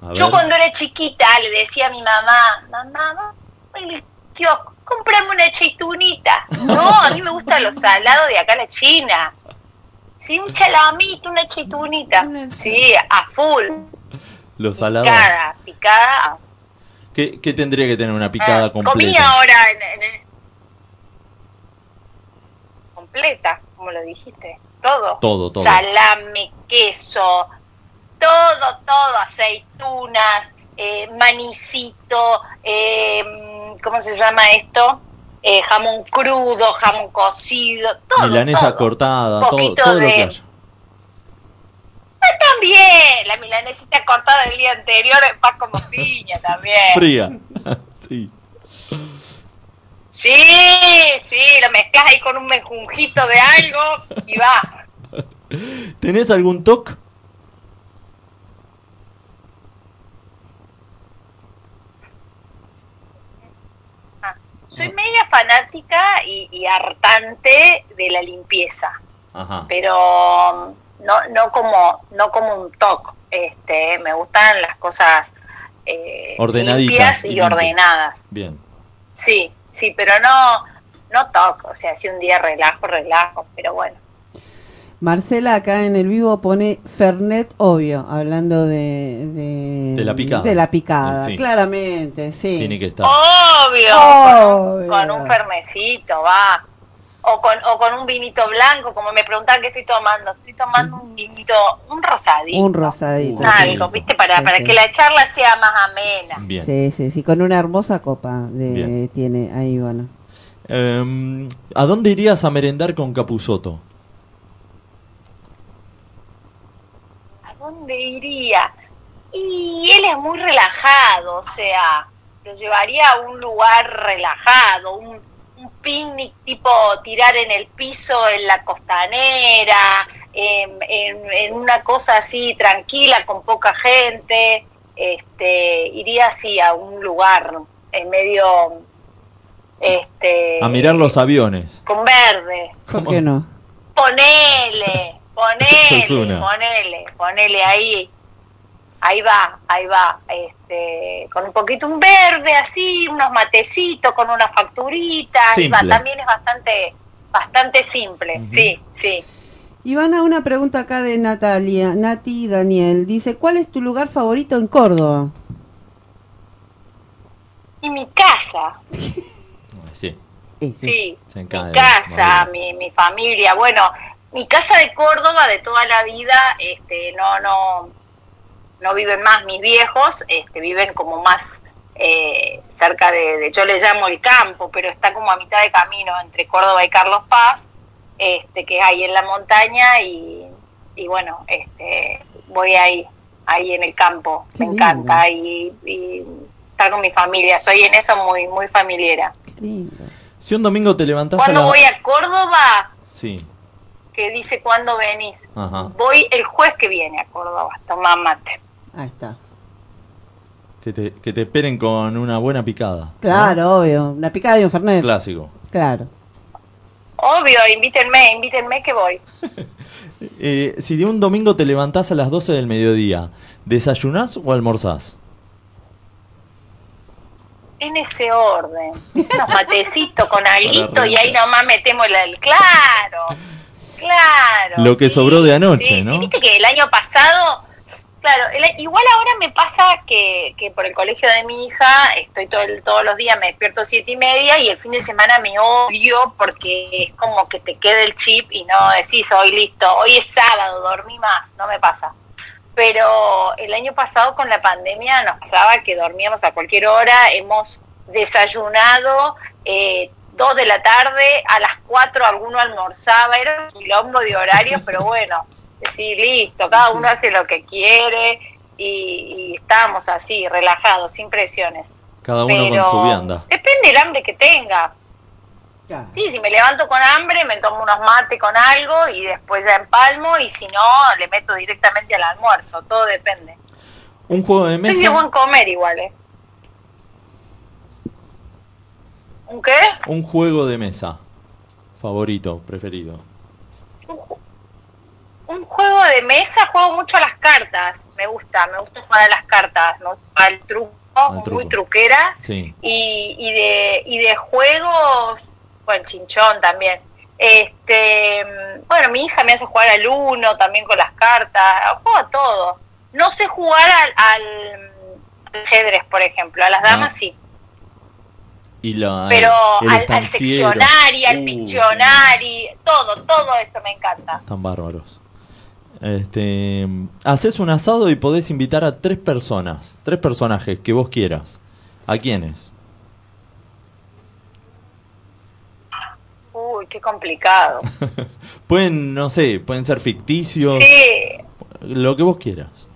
A 0.00 0.12
Yo 0.14 0.24
ver. 0.24 0.30
cuando 0.30 0.54
era 0.54 0.72
chiquita 0.72 1.26
le 1.42 1.58
decía 1.58 1.88
a 1.88 1.90
mi 1.90 2.02
mamá, 2.02 2.66
mamá, 2.70 3.14
mamá, 3.14 3.34
comprame 4.84 5.30
una 5.30 5.50
cheitunita. 5.50 6.46
No, 6.64 6.88
a 6.88 7.10
mí 7.10 7.22
me 7.22 7.30
gusta 7.30 7.58
lo 7.60 7.72
salado 7.72 8.26
de 8.28 8.38
acá 8.38 8.56
la 8.56 8.68
China. 8.68 9.32
Sí, 10.18 10.38
un 10.38 10.52
chalamito, 10.52 11.30
una 11.30 11.46
cheitunita. 11.46 12.26
Sí, 12.56 12.94
a 13.08 13.26
full. 13.34 13.64
Lo 14.58 14.74
salado. 14.74 15.04
Picada, 15.04 15.56
picada. 15.64 16.38
¿Qué, 17.14 17.40
qué 17.40 17.52
tendría 17.54 17.86
que 17.86 17.96
tener 17.96 18.12
una 18.14 18.30
picada 18.30 18.66
Ah, 18.66 18.72
completa? 18.72 18.92
Comí 18.92 19.16
ahora 19.16 19.54
en, 19.70 19.82
en 19.82 20.02
el- 20.02 20.20
completa, 22.94 23.60
como 23.76 23.90
lo 23.90 24.02
dijiste. 24.02 24.58
Todo. 24.82 25.18
Todo, 25.20 25.50
todo. 25.52 25.64
Salame, 25.64 26.52
queso, 26.68 27.48
todo, 28.20 28.78
todo, 28.86 29.16
aceitunas, 29.22 30.52
eh, 30.76 31.08
manicito, 31.18 32.40
eh, 32.62 33.24
¿cómo 33.82 34.00
se 34.00 34.14
llama 34.16 34.42
esto? 34.50 35.00
Eh, 35.42 35.62
jamón 35.62 36.02
crudo, 36.10 36.72
jamón 36.74 37.10
cocido, 37.10 37.88
todo. 38.08 38.26
Milanesa 38.28 38.68
todo. 38.70 38.76
cortada, 38.78 39.48
todo, 39.48 39.74
todo 39.74 39.94
lo 39.94 40.06
de- 40.06 40.14
que 40.14 40.22
haya. 40.24 40.42
Ah, 42.20 42.26
También, 42.52 43.28
la 43.28 43.36
milanesita 43.36 44.04
cortada 44.04 44.46
del 44.46 44.58
día 44.58 44.72
anterior 44.72 45.18
va 45.44 45.56
como 45.58 45.74
piña 45.90 46.38
también. 46.40 46.94
Fría. 46.94 47.30
sí. 47.96 48.30
Sí, 50.10 50.32
sí, 51.20 51.38
lo 51.62 51.70
mezclas 51.70 52.04
ahí 52.08 52.18
con 52.20 52.36
un 52.38 52.46
menjunjito 52.46 53.24
de 53.26 53.38
algo 53.38 54.04
y 54.26 54.36
va. 54.38 54.86
¿Tenés 56.00 56.30
algún 56.30 56.64
toque? 56.64 56.92
Ah, 64.22 64.34
Soy 64.76 64.92
media 64.92 65.26
fanática 65.30 66.22
y, 66.26 66.48
y 66.50 66.66
hartante 66.66 67.86
de 67.96 68.10
la 68.10 68.20
limpieza, 68.20 68.92
Ajá. 69.32 69.64
pero 69.68 70.74
no, 71.00 71.28
no 71.30 71.50
como, 71.50 72.04
no 72.10 72.30
como 72.30 72.54
un 72.56 72.72
toque. 72.72 73.10
Este, 73.30 73.98
me 74.00 74.12
gustan 74.12 74.60
las 74.60 74.76
cosas 74.76 75.32
eh, 75.86 76.36
limpias 76.38 77.24
y 77.24 77.40
ordenadas. 77.40 78.22
Bien. 78.28 78.58
Sí, 79.14 79.50
sí, 79.72 79.94
pero 79.96 80.12
no, 80.20 80.64
no 81.10 81.30
toque. 81.30 81.68
O 81.68 81.76
sea, 81.76 81.96
si 81.96 82.08
un 82.08 82.18
día 82.18 82.38
relajo, 82.38 82.86
relajo, 82.86 83.46
pero 83.56 83.72
bueno. 83.72 83.96
Marcela 84.98 85.54
acá 85.56 85.84
en 85.84 85.94
el 85.94 86.06
vivo 86.08 86.40
pone 86.40 86.80
Fernet 86.96 87.52
obvio, 87.58 88.06
hablando 88.08 88.64
de... 88.66 89.26
De, 89.34 89.94
De 89.96 90.04
la 90.04 90.14
picada. 90.14 90.42
De 90.42 90.54
la 90.54 90.70
picada, 90.70 91.24
Sí. 91.26 91.36
claramente, 91.36 92.32
sí. 92.32 92.56
Tiene 92.58 92.78
que 92.78 92.86
estar. 92.86 93.04
Obvio, 93.06 93.94
Obvio. 93.94 94.88
Con, 94.88 95.10
un, 95.10 95.26
fernecito, 95.26 96.14
va. 96.22 96.64
O 97.28 97.40
con, 97.42 97.58
o 97.70 97.76
con 97.78 97.92
un 97.92 98.06
vinito 98.06 98.40
blanco, 98.48 98.94
como 98.94 99.12
me 99.12 99.22
preguntan 99.24 99.60
qué 99.60 99.66
estoy 99.66 99.84
tomando. 99.84 100.30
Estoy 100.30 100.54
tomando 100.54 100.96
un 101.02 101.14
vinito, 101.14 101.52
un 101.90 102.02
rosadito. 102.02 102.58
Un 102.58 102.72
rosadito. 102.72 103.42
Uh, 103.42 103.46
Algo, 103.46 103.88
¿viste? 103.90 104.14
Para, 104.14 104.38
Sí, 104.38 104.44
para 104.44 104.56
sí. 104.58 104.64
que 104.64 104.72
la 104.72 104.90
charla 104.92 105.26
sea 105.26 105.56
más 105.56 105.72
amena. 105.90 106.36
Bien. 106.46 106.64
Sí, 106.64 106.90
sí, 106.90 107.10
sí, 107.10 107.22
con 107.22 107.42
una 107.42 107.58
hermosa 107.58 108.00
copa 108.00 108.46
de, 108.50 108.72
Bien. 108.72 109.08
tiene 109.08 109.52
ahí, 109.52 109.78
bueno. 109.78 110.06
Em, 110.68 111.48
¿A 111.74 111.84
dónde 111.84 112.10
irías 112.10 112.44
a 112.44 112.50
merendar 112.50 112.94
con 112.94 113.12
Capuzoto? 113.12 113.80
¿A 117.42 117.54
dónde 117.86 117.96
iría? 118.00 118.72
Y 119.32 119.90
él 119.96 120.04
es 120.06 120.16
muy 120.18 120.38
relajado, 120.38 121.36
o 121.36 121.42
sea, 121.44 122.06
lo 122.44 122.54
llevaría 122.54 123.10
a 123.10 123.20
un 123.20 123.40
lugar 123.40 123.88
relajado, 124.04 124.96
un, 124.96 125.20
un 125.58 125.70
picnic 125.82 126.32
tipo 126.44 126.70
tirar 127.04 127.36
en 127.36 127.50
el 127.50 127.66
piso 127.68 128.28
en 128.28 128.46
la 128.46 128.64
costanera, 128.64 130.08
en, 130.32 130.78
en- 130.88 131.32
en 131.32 131.54
una 131.54 131.82
cosa 131.82 132.16
así 132.18 132.54
tranquila, 132.56 133.24
con 133.26 133.42
poca 133.42 133.74
gente. 133.74 134.66
Este, 134.96 135.88
iría 135.88 136.28
así 136.28 136.58
a 136.58 136.72
un 136.72 137.02
lugar 137.02 137.52
en 137.92 138.08
medio, 138.08 138.80
este, 139.80 140.58
A 140.62 140.68
mirar 140.68 140.94
los 140.94 141.16
aviones. 141.18 141.66
con 141.84 142.02
verde. 142.04 142.70
¿Por 142.90 143.06
qué 143.08 143.20
no? 143.20 143.46
Ponele, 143.94 145.16
ponele, 145.36 146.40
ponele, 146.40 147.04
ponele 147.16 147.62
ahí. 147.62 148.10
Ahí 149.00 149.20
va, 149.20 149.58
ahí 149.68 149.86
va. 149.86 150.18
Este, 150.26 151.28
con 151.32 151.44
un 151.44 151.52
poquito 151.52 151.86
un 151.86 152.00
verde 152.00 152.52
así, 152.54 153.06
unos 153.06 153.30
matecitos 153.30 154.12
con 154.14 154.30
una 154.30 154.48
facturita. 154.48 155.38
ahí 155.54 155.68
va. 155.68 155.78
Simple. 155.78 155.94
También 155.94 156.20
es 156.20 156.26
bastante, 156.26 156.94
bastante 157.30 157.82
simple. 157.82 158.40
Ujú. 158.40 158.46
Sí, 158.46 158.80
sí. 158.94 159.24
Ivana, 159.84 160.22
una 160.22 160.42
pregunta 160.42 160.80
acá 160.80 161.02
de 161.02 161.18
Natalia, 161.18 161.94
Nati 161.94 162.48
Daniel. 162.48 163.06
Dice, 163.06 163.36
¿cuál 163.36 163.58
es 163.58 163.70
tu 163.70 163.80
lugar 163.80 164.08
favorito 164.08 164.56
en 164.56 164.66
Córdoba? 164.66 165.28
Y 167.82 167.90
mi 167.90 168.06
casa, 168.08 168.80
Sí. 169.92 170.16
Sí. 170.60 171.18
Se 171.28 171.40
Mi 171.40 171.48
casa, 171.48 172.48
mi, 172.50 172.72
mi 172.72 172.90
familia. 172.90 173.54
Bueno, 173.54 173.82
mi 174.36 174.46
casa 174.46 174.76
de 174.76 174.92
Córdoba 174.92 175.46
de 175.48 175.58
toda 175.60 175.84
la 175.86 176.04
vida, 176.04 176.38
este, 176.58 177.12
no, 177.12 177.40
no, 177.40 177.88
no 178.82 178.94
viven 178.94 179.22
más 179.22 179.44
mis 179.46 179.60
viejos, 179.62 180.22
este, 180.28 180.60
viven 180.60 180.92
como 180.92 181.22
más 181.22 181.62
eh, 181.94 182.60
cerca 182.78 183.10
de, 183.10 183.38
de- 183.38 183.52
yo 183.52 183.64
le 183.64 183.80
llamo 183.80 184.08
el 184.08 184.20
campo, 184.20 184.70
pero 184.70 184.90
está 184.90 185.14
como 185.14 185.30
a 185.30 185.36
mitad 185.38 185.62
de 185.62 185.70
camino 185.72 186.12
entre 186.20 186.46
Córdoba 186.46 186.84
y 186.84 186.90
Carlos 186.90 187.22
Paz, 187.30 187.66
este, 188.18 188.66
que 188.66 188.78
es 188.78 188.84
ahí 188.84 189.04
en 189.04 189.14
la 189.14 189.22
montaña 189.22 190.02
y, 190.02 190.46
y 190.96 191.08
bueno, 191.08 191.44
este, 191.48 192.22
voy 192.48 192.74
ahí, 192.74 193.06
ahí 193.46 193.72
en 193.72 193.84
el 193.84 193.94
campo, 193.94 194.46
Qué 194.52 194.58
me 194.64 194.66
lindo. 194.66 194.84
encanta 194.84 195.30
y, 195.30 195.72
y 195.86 196.22
estar 196.72 196.90
con 196.90 197.00
mi 197.00 197.10
familia, 197.12 197.58
soy 197.58 197.84
en 197.84 197.94
eso 197.94 198.14
muy, 198.16 198.46
muy 198.48 198.68
familiera. 198.68 199.32
Qué 199.46 199.62
lindo. 199.62 199.96
Si 200.38 200.54
un 200.54 200.62
domingo 200.62 200.94
te 200.94 201.06
levantás 201.06 201.40
a 201.40 201.42
Cuando 201.44 201.60
la... 201.62 201.66
voy 201.68 201.82
a 201.84 202.02
Córdoba, 202.02 202.90
Sí. 203.02 203.46
Que 204.16 204.30
dice 204.30 204.60
cuándo 204.62 204.96
venís. 204.96 205.40
Ajá. 205.54 205.90
Voy 205.96 206.26
el 206.30 206.42
jueves 206.44 206.74
que 206.78 206.88
viene 206.88 207.20
a 207.20 207.26
Córdoba, 207.26 207.68
tomá 207.86 208.16
mate. 208.16 208.60
Ahí 208.96 209.06
está. 209.06 209.36
Que 210.82 210.92
te, 210.92 211.12
que 211.14 211.32
te 211.32 211.42
esperen 211.42 211.78
con 211.78 212.16
una 212.16 212.38
buena 212.38 212.64
picada. 212.64 213.04
¿no? 213.06 213.14
Claro, 213.20 213.80
obvio. 213.80 214.16
La 214.18 214.32
picada 214.32 214.56
de 214.56 214.64
un 214.64 214.70
Fernet. 214.70 215.02
Clásico. 215.02 215.50
Claro. 215.70 216.06
Obvio, 217.16 217.58
invítenme, 217.74 218.32
invítenme 218.32 218.82
que 218.82 218.92
voy. 218.92 219.20
Eh, 220.40 220.74
si 220.78 220.96
de 220.96 221.04
un 221.04 221.20
domingo 221.20 221.56
te 221.56 221.66
levantás 221.66 222.10
a 222.10 222.14
las 222.14 222.30
12 222.30 222.52
del 222.52 222.66
mediodía, 222.66 223.28
¿desayunás 223.66 224.38
o 224.42 224.50
almorzás? 224.50 225.14
En 227.78 227.96
ese 227.98 228.32
orden. 228.32 228.92
Unos 229.14 229.48
matecitos 229.52 230.26
con 230.28 230.46
alguito 230.46 231.04
y 231.04 231.14
ahí 231.16 231.32
nomás 231.32 231.66
metemos 231.66 232.06
el, 232.06 232.14
el- 232.14 232.40
Claro, 232.40 233.26
claro. 233.98 234.74
Lo 234.78 234.96
que 234.96 235.10
sobró 235.10 235.42
de 235.42 235.54
anoche, 235.54 235.84
sí, 235.86 236.02
¿no? 236.02 236.12
Sí, 236.12 236.18
viste 236.18 236.40
que 236.40 236.56
el 236.56 236.64
año 236.64 236.88
pasado... 236.90 237.64
Claro, 238.20 238.44
el- 238.54 238.80
igual 238.80 239.04
ahora 239.14 239.30
me 239.38 239.52
pasa 239.52 240.02
que, 240.04 240.52
que 240.58 240.72
por 240.72 240.84
el 240.84 240.94
colegio 240.94 241.28
de 241.30 241.44
mi 241.44 241.66
hija 241.66 242.12
estoy 242.16 242.48
todo 242.48 242.62
el- 242.62 242.82
todos 242.82 243.04
los 243.04 243.16
días, 243.16 243.38
me 243.38 243.46
despierto 243.46 243.84
siete 243.84 244.12
y 244.12 244.16
media 244.16 244.58
y 244.58 244.68
el 244.68 244.78
fin 244.78 244.90
de 244.90 245.00
semana 245.02 245.38
me 245.38 245.56
odio 245.60 246.34
porque 246.36 246.88
es 247.04 247.12
como 247.14 247.48
que 247.48 247.60
te 247.60 247.76
queda 247.76 248.00
el 248.00 248.16
chip 248.16 248.48
y 248.50 248.64
no 248.64 248.74
decís 248.96 249.30
hoy 249.30 249.52
listo, 249.52 249.94
hoy 249.98 250.16
es 250.16 250.26
sábado, 250.26 250.80
dormí 250.80 251.16
más, 251.20 251.52
no 251.56 251.68
me 251.68 251.78
pasa. 251.78 252.14
Pero 252.74 253.56
el 253.58 253.72
año 253.72 253.94
pasado 253.94 254.34
con 254.34 254.48
la 254.48 254.60
pandemia 254.60 255.22
nos 255.22 255.38
pasaba 255.38 255.78
que 255.84 255.94
dormíamos 255.94 256.42
a 256.42 256.50
cualquier 256.52 256.88
hora, 256.88 257.30
hemos 257.32 257.78
desayunado 258.08 259.36
eh, 259.64 260.10
dos 260.36 260.54
de 260.54 260.66
la 260.66 260.82
tarde, 260.82 261.42
a 261.48 261.58
las 261.60 261.76
cuatro 261.86 262.24
alguno 262.24 262.58
almorzaba, 262.58 263.36
era 263.36 263.64
un 263.64 263.70
quilombo 263.80 264.20
de 264.20 264.36
horarios, 264.36 264.82
pero 264.84 265.02
bueno, 265.02 265.46
decir 265.80 266.16
listo, 266.18 266.68
cada 266.70 266.90
uno 266.90 267.08
hace 267.08 267.30
lo 267.30 267.46
que 267.46 267.64
quiere 267.64 268.40
y, 268.76 269.52
y 269.52 269.56
estábamos 269.56 270.08
así, 270.08 270.46
relajados, 270.48 271.12
sin 271.12 271.30
presiones. 271.30 271.86
Cada 272.22 272.44
uno 272.44 272.54
pero 272.54 272.82
con 272.82 272.90
su 272.90 273.02
vianda. 273.02 273.44
depende 273.48 273.88
del 273.88 273.96
hambre 273.98 274.22
que 274.22 274.34
tenga. 274.34 274.92
Claro. 275.86 276.08
Sí, 276.14 276.28
si 276.30 276.40
me 276.40 276.50
levanto 276.50 276.88
con 276.88 277.00
hambre, 277.00 277.44
me 277.44 277.58
tomo 277.58 277.80
unos 277.80 278.00
mates 278.00 278.40
con 278.40 278.56
algo 278.56 279.06
y 279.14 279.24
después 279.24 279.64
ya 279.64 279.76
empalmo 279.76 280.36
y 280.38 280.50
si 280.50 280.66
no, 280.66 280.80
le 281.18 281.28
meto 281.28 281.54
directamente 281.54 282.12
al 282.16 282.24
almuerzo, 282.24 282.82
todo 282.82 283.04
depende. 283.06 283.56
Un 284.26 284.42
juego 284.42 284.66
de 284.66 284.74
Soy 284.74 284.82
de 284.82 284.92
mesa. 284.94 285.10
buen 285.10 285.30
comer 285.30 285.68
igual, 285.68 285.96
¿eh? 286.00 286.12
¿Un 289.48 289.62
qué? 289.62 289.78
Un 290.06 290.22
juego 290.22 290.66
de 290.66 290.78
mesa. 290.78 291.18
Favorito, 292.00 292.58
preferido. 292.66 293.20
Un, 294.08 294.16
ju- 294.18 294.38
un 295.48 295.64
juego 295.64 296.02
de 296.04 296.22
mesa, 296.22 296.66
juego 296.66 296.94
mucho 296.96 297.16
a 297.16 297.20
las 297.20 297.34
cartas. 297.38 298.00
Me 298.16 298.26
gusta, 298.26 298.66
me 298.68 298.78
gusta 298.80 299.02
jugar 299.02 299.22
a 299.22 299.28
las 299.36 299.44
cartas. 299.46 299.98
Me 300.00 300.06
gusta 300.06 300.22
jugar 300.28 300.52
al 300.52 300.60
truco, 300.60 301.52
muy 301.52 301.68
truquera. 301.68 302.36
Sí. 302.40 302.74
Y, 302.82 303.36
y, 303.38 303.52
de, 303.52 304.02
y 304.06 304.18
de 304.18 304.36
juegos, 304.36 305.42
bueno, 305.84 306.04
chinchón 306.06 306.60
también. 306.60 307.00
Este, 307.38 308.44
bueno, 308.88 309.10
mi 309.10 309.24
hija 309.24 309.44
me 309.44 309.52
hace 309.52 309.64
jugar 309.66 309.88
al 309.88 310.06
uno, 310.06 310.56
también 310.56 310.84
con 310.86 310.96
las 310.98 311.12
cartas, 311.12 312.00
juego 312.02 312.18
a 312.18 312.28
todo. 312.30 312.80
No 313.12 313.30
sé 313.30 313.46
jugar 313.46 313.82
al, 313.88 314.12
al, 314.16 314.90
al 315.52 315.64
ajedrez, 315.66 316.04
por 316.10 316.22
ejemplo, 316.22 316.64
a 316.64 316.70
las 316.70 316.82
damas 316.82 317.12
Ah. 317.14 317.16
sí, 317.18 317.36
Y 318.86 318.94
la, 318.94 319.26
pero 319.28 319.50
el 319.82 319.88
al, 319.90 320.06
al 320.08 320.28
seccionari, 320.28 321.24
al 321.26 321.38
Uh, 321.40 321.44
piccionari, 321.44 322.68
todo, 322.84 323.20
todo 323.22 323.48
eso 323.66 323.80
me 323.82 323.90
encanta. 323.92 324.36
Están 324.38 324.62
bárbaros. 324.62 325.18
Este, 326.00 326.86
haces 327.24 327.58
un 327.58 327.70
asado 327.70 328.08
y 328.10 328.14
podés 328.14 328.48
invitar 328.48 328.84
a 328.84 329.00
tres 329.00 329.18
personas, 329.18 329.98
tres 330.04 330.20
personajes 330.20 330.78
que 330.78 330.92
vos 330.92 331.08
quieras. 331.08 331.58
¿A 332.06 332.16
quiénes? 332.18 332.72
Uy, 336.52 336.86
qué 336.88 337.00
complicado. 337.00 337.80
pueden, 338.68 339.14
no 339.14 339.30
sé, 339.30 339.58
pueden 339.58 339.84
ser 339.84 339.98
ficticios, 339.98 340.76
Sí, 340.82 341.44
lo 341.80 342.14
que 342.14 342.22
vos 342.22 342.36
quieras. 342.36 342.86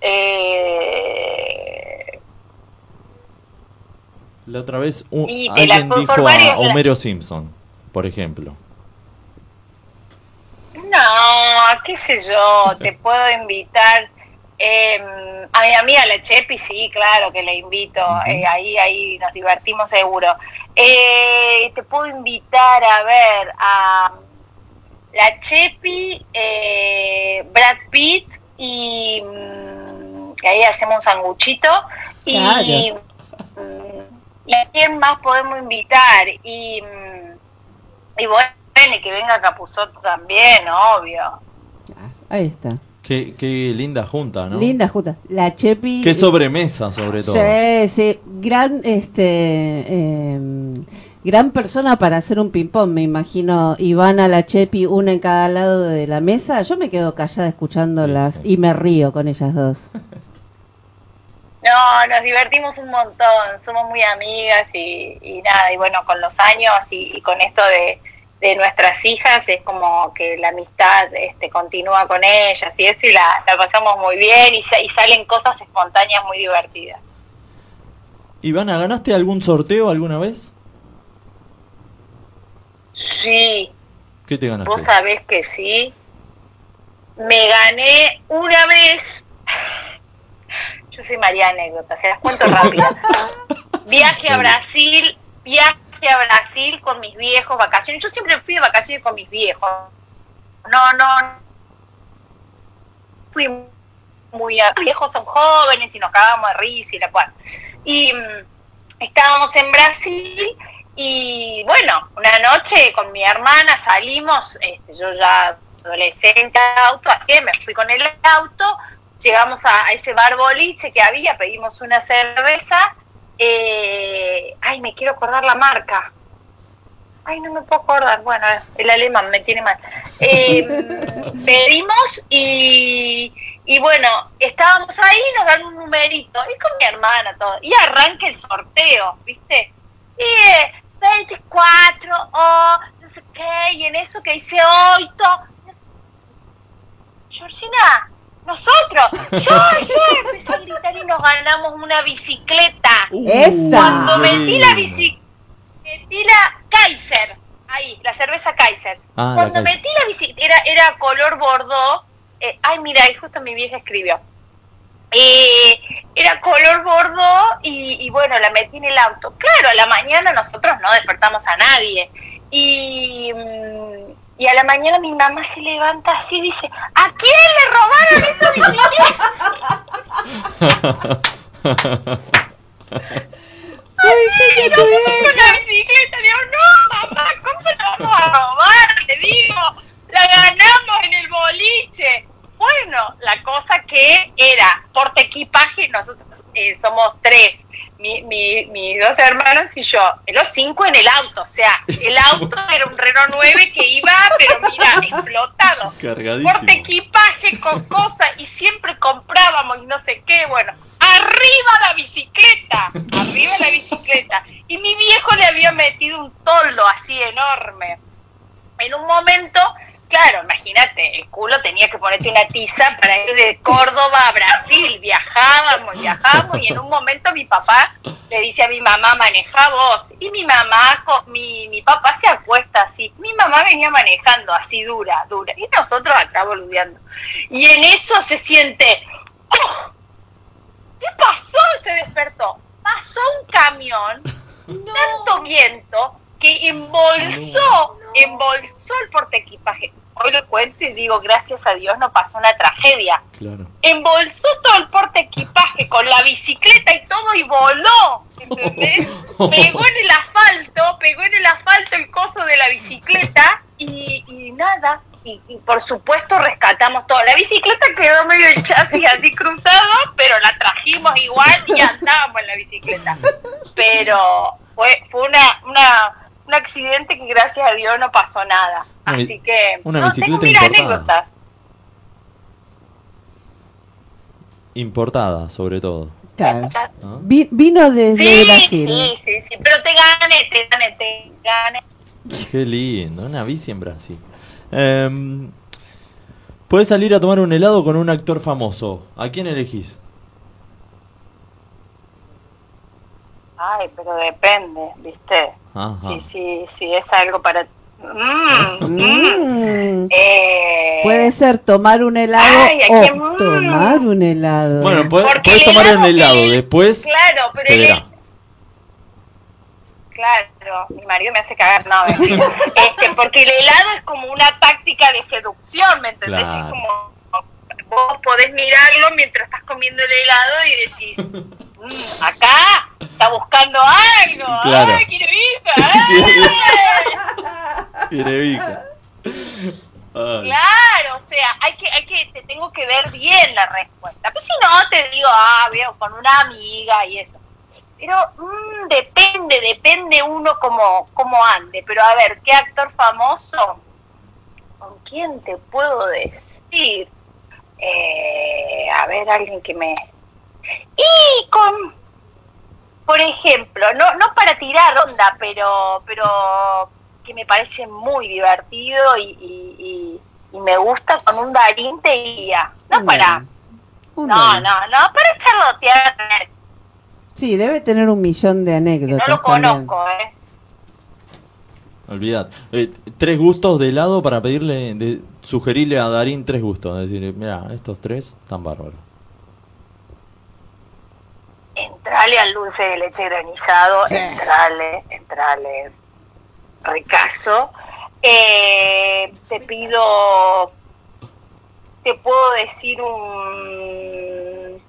eh, 0.00 1.27
La 4.48 4.60
otra 4.60 4.78
vez 4.78 5.04
un- 5.10 5.26
la- 5.46 5.52
alguien 5.54 5.90
dijo 5.90 6.12
a 6.26 6.34
la- 6.38 6.58
Homero 6.58 6.94
Simpson, 6.94 7.52
por 7.92 8.06
ejemplo. 8.06 8.54
no, 10.74 11.80
qué 11.84 11.96
sé 11.96 12.16
yo, 12.26 12.76
te 12.78 12.92
puedo 13.02 13.30
invitar. 13.30 14.08
eh, 14.60 15.00
a 15.52 15.62
mi 15.62 15.74
amiga 15.74 16.04
la 16.06 16.18
Chepi, 16.18 16.58
sí, 16.58 16.90
claro 16.92 17.30
que 17.30 17.42
le 17.42 17.54
invito. 17.56 18.00
eh, 18.26 18.44
ahí, 18.46 18.76
ahí 18.76 19.18
nos 19.18 19.32
divertimos 19.32 19.88
seguro. 19.88 20.34
Eh, 20.74 21.70
te 21.74 21.82
puedo 21.84 22.06
invitar 22.06 22.82
a 22.82 23.02
ver 23.04 23.52
a 23.58 24.12
la 25.14 25.40
Chepi, 25.40 26.24
eh, 26.32 27.44
Brad 27.52 27.76
Pitt 27.90 28.26
y 28.56 29.22
mm, 29.24 30.34
que 30.34 30.48
ahí 30.48 30.62
hacemos 30.64 30.96
un 30.96 31.02
sanguchito. 31.02 31.68
Y, 32.24 32.32
Claro. 32.32 33.00
mm, 33.56 34.07
¿y 34.48 34.54
a 34.54 34.68
quién 34.72 34.98
más 34.98 35.20
podemos 35.22 35.58
invitar? 35.60 36.26
Y, 36.42 36.80
mm, 36.82 38.20
y 38.20 38.26
bueno, 38.26 38.48
y 38.96 39.00
que 39.02 39.10
venga 39.12 39.40
Capuzotto 39.40 40.00
también, 40.00 40.64
obvio. 40.98 41.20
Ah, 41.22 42.10
Ahí 42.30 42.46
está. 42.46 42.76
Qué, 43.02 43.34
qué 43.38 43.72
linda 43.74 44.06
junta, 44.06 44.48
¿no? 44.48 44.58
Linda 44.58 44.86
justa. 44.88 45.16
La 45.28 45.54
Chepi. 45.54 46.02
Qué 46.02 46.12
sobremesa, 46.14 46.90
sobre 46.92 47.22
todo. 47.22 47.36
Sí, 47.36 47.88
sí. 47.88 48.20
Gran, 48.40 48.80
este, 48.84 49.86
em, 50.34 50.84
gran 51.24 51.50
persona 51.52 51.96
para 51.98 52.18
hacer 52.18 52.38
un 52.38 52.50
ping-pong, 52.50 52.90
me 52.90 53.02
imagino. 53.02 53.76
Ivana, 53.78 54.28
la 54.28 54.44
Chepi, 54.44 54.84
una 54.86 55.12
en 55.12 55.20
cada 55.20 55.48
lado 55.48 55.82
de 55.84 56.06
la 56.06 56.20
mesa. 56.20 56.60
Yo 56.62 56.76
me 56.76 56.90
quedo 56.90 57.14
callada 57.14 57.48
escuchándolas 57.48 58.36
Sí, 58.36 58.42
sí. 58.42 58.52
y 58.52 58.56
me 58.58 58.72
río 58.74 59.12
con 59.12 59.26
ellas 59.28 59.54
dos. 59.54 59.78
No, 61.68 62.06
nos 62.06 62.22
divertimos 62.22 62.78
un 62.78 62.88
montón, 62.90 63.60
somos 63.64 63.88
muy 63.88 64.02
amigas 64.02 64.68
y, 64.72 65.18
y 65.20 65.42
nada, 65.42 65.72
y 65.72 65.76
bueno, 65.76 66.04
con 66.06 66.20
los 66.20 66.38
años 66.38 66.72
y, 66.90 67.16
y 67.16 67.20
con 67.20 67.38
esto 67.40 67.62
de, 67.66 68.00
de 68.40 68.56
nuestras 68.56 69.04
hijas 69.04 69.48
es 69.48 69.60
como 69.62 70.14
que 70.14 70.36
la 70.38 70.48
amistad 70.48 71.12
este, 71.14 71.50
continúa 71.50 72.06
con 72.06 72.22
ellas 72.24 72.72
y 72.76 72.84
eso 72.86 73.06
y 73.06 73.12
la, 73.12 73.42
la 73.46 73.56
pasamos 73.56 73.98
muy 73.98 74.16
bien 74.16 74.54
y, 74.54 74.58
y 74.60 74.88
salen 74.90 75.24
cosas 75.26 75.60
espontáneas 75.60 76.24
muy 76.24 76.38
divertidas. 76.38 77.00
Ivana, 78.40 78.78
¿ganaste 78.78 79.12
algún 79.14 79.42
sorteo 79.42 79.90
alguna 79.90 80.18
vez? 80.18 80.54
Sí, 82.92 83.70
¿Qué 84.26 84.38
te 84.38 84.48
ganaste? 84.48 84.68
vos 84.70 84.82
sabés 84.82 85.20
que 85.26 85.42
sí. 85.42 85.92
Me 87.16 87.48
gané 87.48 88.22
una 88.28 88.66
vez. 88.66 89.24
Yo 90.98 91.04
soy 91.04 91.16
María 91.16 91.50
Anécdota, 91.50 91.96
se 91.96 92.08
las 92.08 92.18
cuento 92.18 92.44
rápido. 92.48 92.84
Viaje 93.86 94.28
a 94.30 94.36
Brasil, 94.36 95.16
viaje 95.44 95.78
a 96.10 96.16
Brasil 96.18 96.80
con 96.80 96.98
mis 96.98 97.16
viejos, 97.16 97.56
vacaciones. 97.56 98.02
Yo 98.02 98.10
siempre 98.10 98.40
fui 98.40 98.54
de 98.54 98.60
vacaciones 98.60 99.04
con 99.04 99.14
mis 99.14 99.30
viejos. 99.30 99.70
No, 100.68 100.92
no. 100.94 101.38
Fui 103.32 103.48
muy 104.32 104.58
a- 104.60 104.72
viejos, 104.72 105.12
son 105.12 105.24
jóvenes 105.24 105.94
y 105.94 106.00
nos 106.00 106.10
cagamos 106.10 106.50
de 106.50 106.56
risa 106.58 106.96
y 106.96 106.98
la 106.98 107.10
cual. 107.12 107.32
Y 107.84 108.12
mm, 108.12 108.44
estábamos 108.98 109.54
en 109.54 109.70
Brasil 109.70 110.56
y 110.96 111.62
bueno, 111.64 112.08
una 112.16 112.38
noche 112.40 112.92
con 112.92 113.12
mi 113.12 113.22
hermana 113.22 113.78
salimos, 113.78 114.58
este, 114.60 114.96
yo 114.98 115.12
ya 115.14 115.56
adolescente 115.84 116.58
auto, 116.88 117.08
así 117.08 117.40
me 117.40 117.52
fui 117.64 117.72
con 117.72 117.88
el 117.88 118.02
auto, 118.24 118.76
llegamos 119.20 119.64
a, 119.64 119.86
a 119.86 119.92
ese 119.92 120.12
bar 120.12 120.36
boliche 120.36 120.92
que 120.92 121.02
había, 121.02 121.36
pedimos 121.36 121.80
una 121.80 122.00
cerveza, 122.00 122.94
eh, 123.38 124.56
ay, 124.60 124.80
me 124.80 124.94
quiero 124.94 125.12
acordar 125.12 125.44
la 125.44 125.54
marca. 125.54 126.12
Ay, 127.24 127.40
no 127.40 127.52
me 127.52 127.62
puedo 127.62 127.82
acordar. 127.82 128.22
Bueno, 128.22 128.46
el 128.76 128.90
alemán 128.90 129.30
me 129.30 129.40
tiene 129.40 129.62
mal. 129.62 129.78
Eh, 130.18 130.66
pedimos 131.44 132.24
y, 132.28 133.32
y 133.64 133.78
bueno, 133.78 134.30
estábamos 134.38 134.98
ahí, 134.98 135.20
nos 135.36 135.46
dan 135.46 135.64
un 135.66 135.76
numerito, 135.76 136.40
y 136.50 136.58
con 136.58 136.72
mi 136.78 136.84
hermana 136.86 137.36
todo. 137.38 137.58
Y 137.62 137.72
arranca 137.74 138.26
el 138.26 138.34
sorteo, 138.34 139.18
¿viste? 139.24 139.72
Y 140.18 140.22
eh, 140.22 140.72
24, 141.00 142.14
o 142.32 142.78
no 143.00 143.08
sé 143.10 143.22
qué, 143.32 143.72
y 143.74 143.84
en 143.84 143.96
eso 143.96 144.22
que 144.22 144.32
dice 144.32 144.56
oito. 144.96 145.24
Georgina, 147.30 148.10
nosotros, 148.48 149.06
yo, 149.32 149.54
yo, 149.86 149.94
empecé 150.24 150.54
a 150.54 150.58
gritar 150.58 150.96
y 150.96 151.04
nos 151.06 151.22
ganamos 151.22 151.74
una 151.74 152.02
bicicleta. 152.02 153.08
Uh, 153.10 153.30
Esa. 153.30 153.76
Cuando 153.76 154.18
metí 154.18 154.58
la 154.58 154.74
lindo. 154.74 154.76
bici, 154.76 155.18
metí 155.84 156.24
la 156.24 156.60
Kaiser, 156.68 157.36
ahí, 157.68 158.00
la 158.02 158.12
cerveza 158.12 158.54
Kaiser. 158.54 158.98
Ah, 159.16 159.28
la 159.28 159.34
Cuando 159.34 159.62
Kaiser. 159.62 159.76
metí 159.76 159.88
la 160.00 160.06
bici, 160.06 160.34
era, 160.36 160.56
era 160.64 160.96
color 160.98 161.38
bordó, 161.38 162.04
eh, 162.40 162.58
ay 162.62 162.78
mira, 162.80 163.04
ahí 163.04 163.14
justo 163.14 163.40
mi 163.40 163.54
vieja 163.54 163.76
escribió. 163.76 164.18
Eh, 165.10 165.80
era 166.14 166.40
color 166.40 166.82
bordó 166.82 167.58
y, 167.62 167.96
y 168.00 168.10
bueno, 168.10 168.38
la 168.38 168.50
metí 168.50 168.76
en 168.76 168.84
el 168.84 168.98
auto. 168.98 169.32
Claro, 169.38 169.68
a 169.70 169.74
la 169.74 169.86
mañana 169.86 170.32
nosotros 170.32 170.76
no 170.82 170.92
despertamos 170.92 171.46
a 171.46 171.56
nadie. 171.56 172.10
Y, 172.50 173.32
mm, 173.34 174.12
y 174.38 174.46
a 174.46 174.54
la 174.54 174.64
mañana 174.64 174.98
mi 175.00 175.12
mamá 175.12 175.44
se 175.44 175.60
levanta 175.60 176.12
así 176.12 176.38
y 176.38 176.42
dice, 176.42 176.70
¿a 176.94 177.12
quién 177.14 177.34
le 177.58 177.64
robaron 177.74 178.22
esa 178.22 178.50
bicicleta? 178.52 179.82
¡Ay, 184.00 184.70
Con 184.70 185.36
la 185.36 185.52
bicicleta, 185.58 186.16
digo, 186.22 186.38
no, 186.52 186.64
mamá, 186.92 187.30
¿cómo 187.42 187.60
la 187.62 187.96
vamos 187.98 188.20
a 188.20 188.26
robar? 188.26 188.88
Le 189.08 189.16
digo, 189.16 189.60
la 190.08 190.26
ganamos 190.28 191.04
en 191.04 191.14
el 191.14 191.28
boliche. 191.28 192.28
Bueno, 192.56 193.16
la 193.20 193.42
cosa 193.42 193.80
que 193.82 194.32
era 194.36 194.84
porte 194.92 195.22
equipaje, 195.22 195.88
nosotros 195.88 196.44
eh, 196.54 196.74
somos 196.76 197.14
tres, 197.22 197.64
mi, 197.98 198.22
mi, 198.22 198.66
mis 198.66 199.00
dos 199.00 199.18
hermanos 199.18 199.76
y 199.76 199.82
yo, 199.82 200.00
los 200.28 200.48
cinco 200.48 200.86
en 200.86 200.94
el 200.94 201.08
auto, 201.08 201.42
o 201.42 201.46
sea, 201.46 201.84
el 201.88 202.16
auto 202.32 202.56
era 202.72 202.86
un 202.86 202.96
Renault 202.96 203.30
9 203.32 203.72
que 203.72 203.84
iba, 203.84 204.12
pero 204.38 204.60
mira, 204.70 204.94
explotado. 205.02 205.92
Cargadísimo. 206.00 206.52
Porte 206.52 206.72
equipaje 206.72 207.60
con 207.60 207.84
cosas 207.84 208.28
y 208.38 208.46
siempre 208.46 208.96
comprábamos 208.98 209.78
y 209.82 209.86
no 209.86 209.98
sé 209.98 210.22
qué, 210.26 210.46
bueno, 210.46 210.72
arriba 211.00 211.72
la 211.80 211.94
bicicleta, 211.94 212.92
arriba 213.20 213.58
la 213.58 213.70
bicicleta. 213.70 214.44
Y 214.68 214.78
mi 214.78 214.94
viejo 214.94 215.34
le 215.34 215.46
había 215.46 215.72
metido 215.72 216.24
un 216.24 216.32
toldo 216.44 216.86
así 216.88 217.20
enorme. 217.20 217.98
En 218.78 218.94
un 218.94 219.06
momento, 219.06 219.60
claro, 220.08 220.42
imagínate, 220.44 221.20
el 221.20 221.28
culo 221.28 221.60
tenía 221.62 221.88
que 221.88 221.98
ponerte 221.98 222.30
una 222.30 222.46
tiza 222.48 222.96
para 223.00 223.16
ir 223.24 223.34
de 223.36 223.58
Córdoba 223.62 224.28
a 224.28 224.32
Brasil. 224.32 224.98
Viajábamos, 225.00 226.00
viajábamos 226.00 226.58
y 226.62 226.68
en 226.68 226.78
un 226.78 226.88
momento 226.88 227.32
mi 227.32 227.44
papá 227.44 227.94
le 228.30 228.40
dice 228.40 228.62
a 228.62 228.68
mi 228.68 228.80
mamá, 228.80 229.14
maneja 229.14 229.70
vos. 229.70 230.06
Y 230.18 230.30
mi 230.30 230.44
mamá, 230.44 231.04
mi, 231.26 231.68
mi 231.68 231.82
papá 231.82 232.14
se 232.14 232.28
acuesta 232.28 232.82
así. 232.82 233.12
Mi 233.18 233.32
mamá 233.34 233.62
venía 233.64 233.90
manejando 233.90 234.52
así 234.52 234.82
dura, 234.82 235.24
dura. 235.28 235.54
Y 235.56 235.66
nosotros 235.76 236.14
acá 236.16 236.44
boludeando. 236.44 237.00
Y 237.50 237.66
en 237.66 237.84
eso 237.84 238.20
se 238.20 238.36
siente... 238.36 239.06
¡oh! 239.50 239.92
¿Qué 241.00 241.06
pasó? 241.16 241.58
Se 241.82 241.90
despertó. 241.90 242.58
Pasó 242.82 243.20
un 243.40 243.46
camión, 243.50 244.22
tanto 244.66 245.42
viento, 245.42 246.16
que 246.40 246.68
embolsó, 246.68 247.97
embolsó 248.14 248.94
el 249.04 249.10
porte 249.10 249.38
equipaje. 249.38 249.92
hoy 250.14 250.32
lo 250.32 250.46
cuento 250.48 250.84
y 250.84 250.92
digo, 250.94 251.20
gracias 251.20 251.66
a 251.66 251.74
Dios 251.74 251.96
no 251.98 252.10
pasó 252.12 252.38
una 252.38 252.56
tragedia. 252.56 253.22
Claro. 253.38 253.66
Embolsó 253.82 254.48
todo 254.62 254.78
el 254.78 254.88
porte 254.88 255.20
equipaje 255.20 255.88
con 255.88 256.04
la 256.06 256.22
bicicleta 256.22 256.94
y 256.94 257.06
todo 257.06 257.34
y 257.34 257.42
voló, 257.44 258.24
¿entendés? 258.40 259.06
Pegó 259.38 259.80
en 259.86 259.96
el 260.02 260.10
asfalto, 260.10 260.98
pegó 260.98 261.22
en 261.22 261.34
el 261.34 261.46
asfalto 261.46 261.96
el 261.96 262.10
coso 262.10 262.44
de 262.44 262.56
la 262.56 262.68
bicicleta 262.68 263.62
y, 263.76 264.24
y 264.26 264.52
nada. 264.52 265.00
Y, 265.24 265.40
y 265.48 265.56
por 265.58 265.80
supuesto 265.82 266.38
rescatamos 266.38 267.06
todo. 267.06 267.22
La 267.24 267.34
bicicleta 267.34 267.86
quedó 267.96 268.24
medio 268.26 268.48
el 268.48 268.64
chasis 268.64 269.04
así 269.04 269.34
cruzado, 269.34 269.92
pero 270.16 270.38
la 270.38 270.56
trajimos 270.58 271.12
igual 271.16 271.64
y 271.66 271.80
andábamos 271.80 272.40
en 272.40 272.46
la 272.46 272.56
bicicleta. 272.56 273.18
Pero 273.74 274.58
fue, 274.74 275.02
fue 275.10 275.22
una, 275.22 275.60
una, 275.64 276.27
un 276.48 276.54
accidente 276.54 277.14
que 277.16 277.26
gracias 277.26 277.70
a 277.70 277.74
Dios 277.74 277.94
no 278.00 278.10
pasó 278.10 278.42
nada. 278.46 278.86
Una 279.06 279.16
Así 279.16 279.38
que 279.40 279.80
una 279.84 280.00
no, 280.00 280.06
bicicleta 280.06 280.40
tengo 280.40 280.52
importada. 280.54 280.88
anécdotas. 280.88 281.24
Importada, 284.74 285.50
sobre 285.50 285.80
todo. 285.80 286.08
Claro. 286.36 286.68
¿no? 287.02 287.18
Vi- 287.22 287.48
vino 287.50 287.90
desde 287.90 288.24
Sí, 288.24 288.44
Brasil. 288.46 288.88
sí, 288.88 289.16
sí, 289.24 289.40
sí, 289.42 289.54
pero 289.62 289.76
te 289.82 289.90
gané, 289.92 290.48
te 290.50 290.68
gané, 290.68 290.96
te 290.96 291.32
gané. 291.44 292.48
Qué 292.50 292.58
lindo, 292.64 293.26
una 293.26 293.44
bici 293.44 293.70
en 293.70 293.80
Brasil. 293.80 294.18
Em, 294.72 295.50
Puedes 296.68 296.88
salir 296.88 297.14
a 297.14 297.20
tomar 297.20 297.40
un 297.40 297.50
helado 297.50 297.82
con 297.82 297.96
un 297.96 298.10
actor 298.10 298.40
famoso. 298.40 299.06
¿A 299.16 299.30
quién 299.30 299.46
elegís? 299.46 299.98
Ay, 303.56 303.88
pero 303.96 304.14
depende, 304.16 304.80
¿viste? 304.98 305.52
Ajá. 305.78 306.08
Sí, 306.08 306.20
sí, 306.20 306.64
sí, 306.68 306.94
es 306.94 307.12
algo 307.12 307.40
para... 307.40 307.66
Mm, 308.00 308.84
mm. 308.84 310.04
Mm. 310.04 310.08
Eh, 310.10 311.00
Puede 311.02 311.30
ser 311.32 311.58
tomar 311.58 312.02
un 312.04 312.16
helado 312.16 312.46
Ay, 312.68 312.80
hay 312.82 312.88
que- 313.08 313.12
o 313.12 313.16
mm. 313.32 313.36
tomar 313.36 313.98
un 313.98 314.22
helado. 314.22 314.82
Bueno, 314.82 315.08
puedes, 315.08 315.28
Porque 315.28 315.50
puedes 315.50 315.64
tomar 315.64 315.96
un 315.96 316.04
helado 316.04 316.34
que- 316.34 316.48
después 316.50 317.04
Claro, 317.04 317.50
pero 317.54 317.66
se 317.66 317.74
el- 317.74 317.80
verá. 317.80 318.04
Claro, 320.10 320.86
mi 320.88 321.06
marido 321.06 321.32
me 321.32 321.38
hace 321.38 321.54
cagar, 321.54 321.86
no, 321.86 322.06
este, 322.06 323.10
porque 323.14 323.42
el 323.44 323.50
helado 323.50 323.90
es 323.96 324.02
como 324.02 324.26
una 324.32 324.58
táctica 324.58 325.12
de 325.12 325.22
seducción, 325.22 326.00
¿me 326.02 326.08
entendés? 326.10 326.40
Claro. 326.42 326.64
Es 326.64 326.70
como 326.70 327.12
vos 327.88 328.18
podés 328.24 328.52
mirarlo 328.52 329.10
mientras 329.16 329.44
estás 329.46 329.62
comiendo 329.62 330.02
el 330.02 330.10
helado 330.10 330.54
y 330.66 330.88
decís, 330.88 331.44
"Mm, 331.80 332.22
acá 332.22 332.88
está 333.00 333.28
buscando 333.28 333.78
algo, 333.80 334.46
Claro. 334.62 334.94
ay, 334.96 335.06
quiere 335.06 335.26
vista, 335.30 335.72
ay". 335.94 335.94
Quiere. 338.08 338.60
Claro, 340.12 341.16
o 341.22 341.28
sea, 341.28 341.56
hay 341.60 341.76
que, 341.76 341.88
hay 341.90 342.04
que, 342.06 342.26
te 342.32 342.42
tengo 342.42 342.72
que 342.72 342.84
ver 342.86 343.10
bien 343.12 343.54
la 343.54 343.66
respuesta. 343.66 344.30
Pues 344.32 344.44
si 344.44 344.50
no, 344.62 344.88
te 344.90 345.08
digo, 345.10 345.28
ah, 345.30 345.68
veo 345.70 345.94
con 345.98 346.12
una 346.14 346.40
amiga 346.40 347.04
y 347.06 347.18
eso. 347.20 347.36
Pero 347.98 348.16
mm, 348.36 348.88
depende, 348.88 349.60
depende 349.60 350.20
uno 350.22 350.58
como, 350.58 351.08
como 351.14 351.44
ande. 351.44 351.84
Pero 351.86 352.02
a 352.02 352.14
ver, 352.16 352.40
¿qué 352.44 352.52
actor 352.52 352.90
famoso? 352.96 353.78
¿Con 354.78 354.98
quién 355.00 355.40
te 355.42 355.56
puedo 355.56 356.06
decir? 356.06 357.08
Eh, 357.78 358.88
a 358.92 359.06
ver, 359.06 359.28
alguien 359.30 359.60
que 359.62 359.74
me... 359.74 359.94
Y 360.96 361.48
con, 361.50 361.72
por 363.06 363.20
ejemplo, 363.20 363.86
no, 363.96 364.14
no 364.14 364.34
para 364.34 364.58
tirar 364.58 364.94
onda, 365.08 365.36
pero, 365.38 366.02
pero 366.06 366.24
que 367.24 367.34
me 367.34 367.44
parece 367.46 367.86
muy 367.86 368.28
divertido 368.28 369.16
y, 369.18 369.22
y, 369.22 369.76
y- 369.78 370.20
y 370.56 370.60
me 370.60 370.78
gusta 370.78 371.18
con 371.24 371.38
un 371.38 371.52
Darín 371.52 372.00
te 372.00 372.10
guía. 372.22 372.72
No 372.90 373.00
Un 373.00 373.06
para. 373.06 373.44
Un 374.16 374.26
no, 374.28 374.54
no, 374.54 374.60
no, 374.60 375.12
para 375.12 375.38
charlotear, 375.38 376.48
Sí, 377.34 377.56
debe 377.56 377.80
tener 377.82 378.08
un 378.08 378.20
millón 378.20 378.64
de 378.64 378.72
que 378.72 378.76
anécdotas. 378.78 379.28
no 379.28 379.36
lo 379.36 379.42
también. 379.42 379.86
conozco, 379.86 380.08
¿eh? 380.08 380.34
Olvidad. 382.08 382.48
Eh, 382.72 382.90
tres 383.18 383.38
gustos 383.38 383.78
de 383.78 383.90
helado 383.90 384.22
para 384.22 384.40
pedirle, 384.40 384.94
de, 384.94 385.20
sugerirle 385.42 385.98
a 385.98 386.08
Darín 386.08 386.44
tres 386.44 386.62
gustos. 386.62 386.98
Decirle, 386.98 387.32
mira, 387.32 387.66
estos 387.70 388.00
tres 388.00 388.34
están 388.42 388.64
bárbaros. 388.64 388.94
Entrale 391.78 392.38
al 392.38 392.54
dulce 392.54 392.82
de 392.82 392.96
leche 392.96 393.24
granizado, 393.24 394.02
entrale, 394.10 395.04
entrale, 395.10 395.92
ricazo. 396.82 397.70
Eh, 398.20 399.32
te 399.48 399.60
pido, 399.60 400.72
te 402.02 402.14
puedo 402.14 402.50
decir 402.54 403.00
un, 403.00 404.82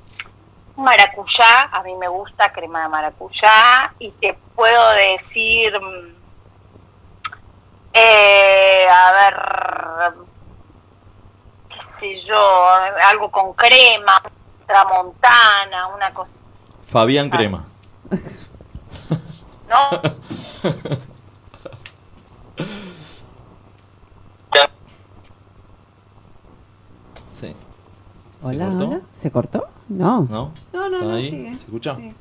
un 0.75 0.83
maracuyá, 0.83 1.69
a 1.71 1.83
mí 1.83 1.93
me 1.95 2.07
gusta 2.07 2.51
crema 2.51 2.81
de 2.81 2.87
maracuyá, 2.89 3.93
y 3.99 4.09
te 4.13 4.33
puedo 4.55 4.89
decir, 4.93 5.71
eh, 7.93 8.87
a 8.89 9.11
ver, 9.11 10.13
qué 11.69 11.81
sé 11.81 12.15
yo, 12.15 12.67
algo 13.07 13.29
con 13.29 13.53
crema, 13.53 14.23
tramontana, 14.65 15.87
una 15.87 16.11
cosa. 16.13 16.31
Fabián 16.89 17.29
Crema. 17.29 17.65
¿no? 19.69 20.01
Sí. 27.33 27.55
Hola, 28.41 28.65
cortó? 28.65 28.85
hola. 28.87 28.99
¿Se 29.15 29.31
cortó? 29.31 29.67
No. 29.89 30.21
¿No? 30.29 30.53
No, 30.73 30.89
no, 30.89 31.17
sigue. 31.17 31.49
¿Se 31.51 31.55
escucha? 31.65 31.95
Sí. 31.95 32.13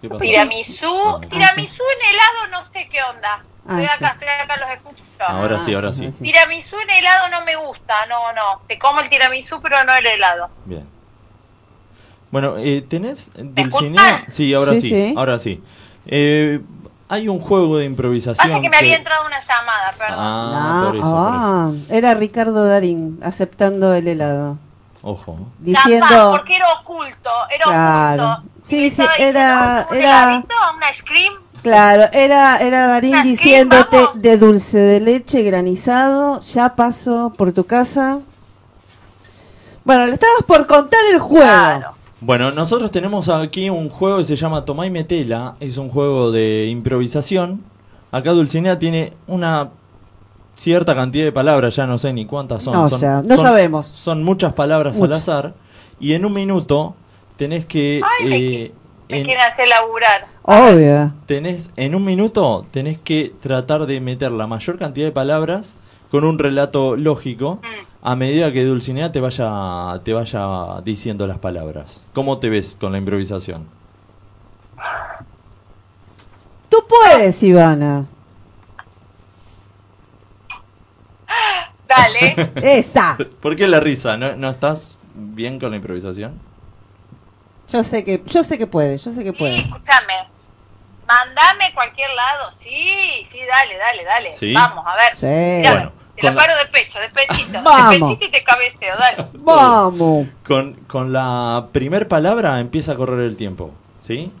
¿Qué 0.00 0.08
pasó? 0.08 0.20
Tiramisú, 0.20 0.86
Ah. 1.08 1.20
tiramisú 1.30 1.82
en 1.98 2.14
helado 2.14 2.46
no 2.50 2.64
sé 2.64 2.88
qué 2.90 3.02
onda. 3.02 3.42
Ah, 3.66 3.80
Estoy 3.80 3.84
acá, 3.86 4.08
estoy 4.12 4.28
acá, 4.28 4.56
los 4.58 4.70
escucho. 4.70 5.04
Ahora 5.26 5.58
sí, 5.60 5.72
Ah, 5.72 5.76
ahora 5.76 5.92
sí. 5.92 6.10
Tiramisú 6.10 6.76
en 6.80 6.90
helado 6.90 7.28
no 7.30 7.44
me 7.46 7.56
gusta, 7.56 7.94
no, 8.06 8.32
no. 8.34 8.60
Te 8.68 8.78
como 8.78 9.00
el 9.00 9.08
tiramisú, 9.08 9.60
pero 9.62 9.82
no 9.84 9.94
el 9.94 10.04
helado. 10.06 10.50
Bien. 10.66 10.86
Bueno, 12.34 12.54
eh, 12.58 12.82
¿tenés? 12.82 13.30
Dulcinea? 13.36 14.24
Sí, 14.28 14.52
ahora 14.54 14.72
sí, 14.72 14.80
Sí, 14.80 14.88
sí. 14.88 15.14
ahora 15.16 15.38
sí. 15.38 15.62
Eh, 16.04 16.60
hay 17.08 17.28
un 17.28 17.38
juego 17.38 17.76
de 17.78 17.84
improvisación. 17.84 18.48
Pasa 18.48 18.60
que 18.60 18.68
me 18.68 18.76
había 18.76 18.96
entrado 18.96 19.24
una 19.24 19.38
llamada, 19.38 19.94
perdón. 19.96 20.16
Ah, 20.18 20.82
por 20.86 20.96
eso, 20.96 21.04
por 21.04 21.14
ah, 21.16 21.70
era 21.90 22.14
Ricardo 22.14 22.64
Darín 22.66 23.20
aceptando 23.22 23.94
el 23.94 24.08
helado. 24.08 24.58
Ojo. 25.02 25.38
Diciendo. 25.60 26.06
Capaz, 26.08 26.30
porque 26.32 26.56
era 26.56 26.72
oculto, 26.80 27.30
era 27.54 27.64
Claro. 27.66 28.32
oculto. 28.32 28.50
Sí, 28.64 28.90
sí, 28.90 29.02
era- 29.16 29.86
¿un 29.88 29.96
era-? 29.96 30.44
¿Una 30.76 30.92
scream? 30.92 31.34
Claro, 31.62 32.02
era, 32.12 32.58
era 32.58 32.88
Darín 32.88 33.14
¿Así, 33.14 33.28
diciéndote 33.30 33.96
vamos? 33.96 34.20
de 34.22 34.38
dulce 34.38 34.78
de 34.78 34.98
leche 35.00 35.40
granizado, 35.44 36.40
ya 36.40 36.74
pasó 36.74 37.32
por 37.38 37.52
tu 37.52 37.64
casa. 37.64 38.18
Bueno, 39.84 40.06
le 40.06 40.14
estabas 40.14 40.42
por 40.48 40.66
contar 40.66 40.98
el 41.12 41.20
juego. 41.20 41.44
Claro. 41.46 41.94
Bueno, 42.24 42.50
nosotros 42.52 42.90
tenemos 42.90 43.28
aquí 43.28 43.68
un 43.68 43.90
juego 43.90 44.16
que 44.18 44.24
se 44.24 44.36
llama 44.36 44.64
Tomá 44.64 44.86
y 44.86 44.90
Metela. 44.90 45.56
Es 45.60 45.76
un 45.76 45.90
juego 45.90 46.32
de 46.32 46.68
improvisación. 46.70 47.62
Acá 48.12 48.30
Dulcinea 48.32 48.78
tiene 48.78 49.12
una 49.26 49.70
cierta 50.54 50.94
cantidad 50.94 51.24
de 51.24 51.32
palabras, 51.32 51.76
ya 51.76 51.86
no 51.86 51.98
sé 51.98 52.14
ni 52.14 52.24
cuántas 52.24 52.62
son. 52.62 52.72
No, 52.72 52.88
son 52.88 52.96
o 52.96 52.98
sea, 53.00 53.22
no 53.22 53.36
son- 53.36 53.44
sabemos. 53.44 53.86
Son 53.88 54.22
muchas 54.22 54.54
palabras 54.54 54.96
Muchas. 54.96 55.10
al 55.10 55.18
azar. 55.42 55.54
Y 56.00 56.14
en 56.14 56.24
un 56.24 56.32
minuto 56.32 56.94
tenés 57.36 57.66
que... 57.66 58.00
Ay, 58.20 58.26
me 58.28 58.36
eh, 58.36 58.72
Me 59.10 59.18
en- 59.18 59.24
quieren 59.26 59.42
hacer 59.44 59.68
laburar. 59.68 60.24
Obvio. 60.44 61.12
tenés, 61.26 61.70
en 61.76 61.94
un 61.94 62.04
minuto 62.06 62.64
tenés 62.70 62.98
que 62.98 63.34
tratar 63.40 63.84
de 63.86 64.00
meter 64.00 64.30
la 64.32 64.46
mayor 64.46 64.78
cantidad 64.78 65.06
de 65.06 65.12
palabras 65.12 65.74
con 66.10 66.24
un 66.24 66.38
relato 66.38 66.96
lógico 66.96 67.60
Mm. 67.62 67.93
A 68.06 68.14
medida 68.16 68.52
que 68.52 68.62
Dulcinea 68.64 69.10
te 69.10 69.18
vaya, 69.20 69.98
te 70.04 70.12
vaya 70.12 70.80
diciendo 70.82 71.26
las 71.26 71.38
palabras. 71.38 72.02
¿Cómo 72.12 72.38
te 72.38 72.50
ves 72.50 72.76
con 72.78 72.92
la 72.92 72.98
improvisación? 72.98 73.66
Tú 76.68 76.76
puedes, 76.86 77.42
Ivana. 77.42 78.04
Dale. 81.88 82.52
Esa. 82.78 83.16
¿Por 83.40 83.56
qué 83.56 83.66
la 83.66 83.80
risa? 83.80 84.16
¿No, 84.16 84.36
no 84.36 84.50
estás 84.50 84.98
bien 85.14 85.58
con 85.58 85.70
la 85.70 85.76
improvisación? 85.76 86.38
Yo 87.68 87.82
sé 87.84 88.04
que, 88.04 88.22
yo 88.26 88.44
sé 88.44 88.58
que 88.58 88.66
puede, 88.66 88.98
yo 88.98 89.10
sé 89.10 89.22
que 89.24 89.30
Sí, 89.30 89.36
puede. 89.36 89.56
escúchame. 89.60 90.28
Mandame 91.06 91.64
a 91.66 91.74
cualquier 91.74 92.10
lado. 92.14 92.50
Sí, 92.60 93.26
sí, 93.30 93.38
dale, 93.48 93.76
dale, 93.78 94.04
dale. 94.04 94.32
¿Sí? 94.32 94.52
Vamos, 94.52 94.84
a 94.86 94.94
ver. 94.96 95.16
Sí. 95.16 95.68
Bueno, 95.70 95.92
te 96.16 96.22
la 96.30 96.34
paro 96.34 96.54
de 96.56 96.66
pecho, 96.66 96.98
de 96.98 97.08
pechito. 97.10 97.60
Vamos. 97.64 97.90
De 97.90 97.98
pechito 97.98 98.24
y 98.26 98.30
te 98.30 98.44
cabeceo, 98.44 98.96
dale. 98.96 99.28
Vamos. 99.34 100.28
Con, 100.46 100.74
con 100.86 101.12
la 101.12 101.68
primer 101.72 102.08
palabra 102.08 102.60
empieza 102.60 102.92
a 102.92 102.96
correr 102.96 103.20
el 103.20 103.36
tiempo, 103.36 103.72
¿sí? 104.00 104.32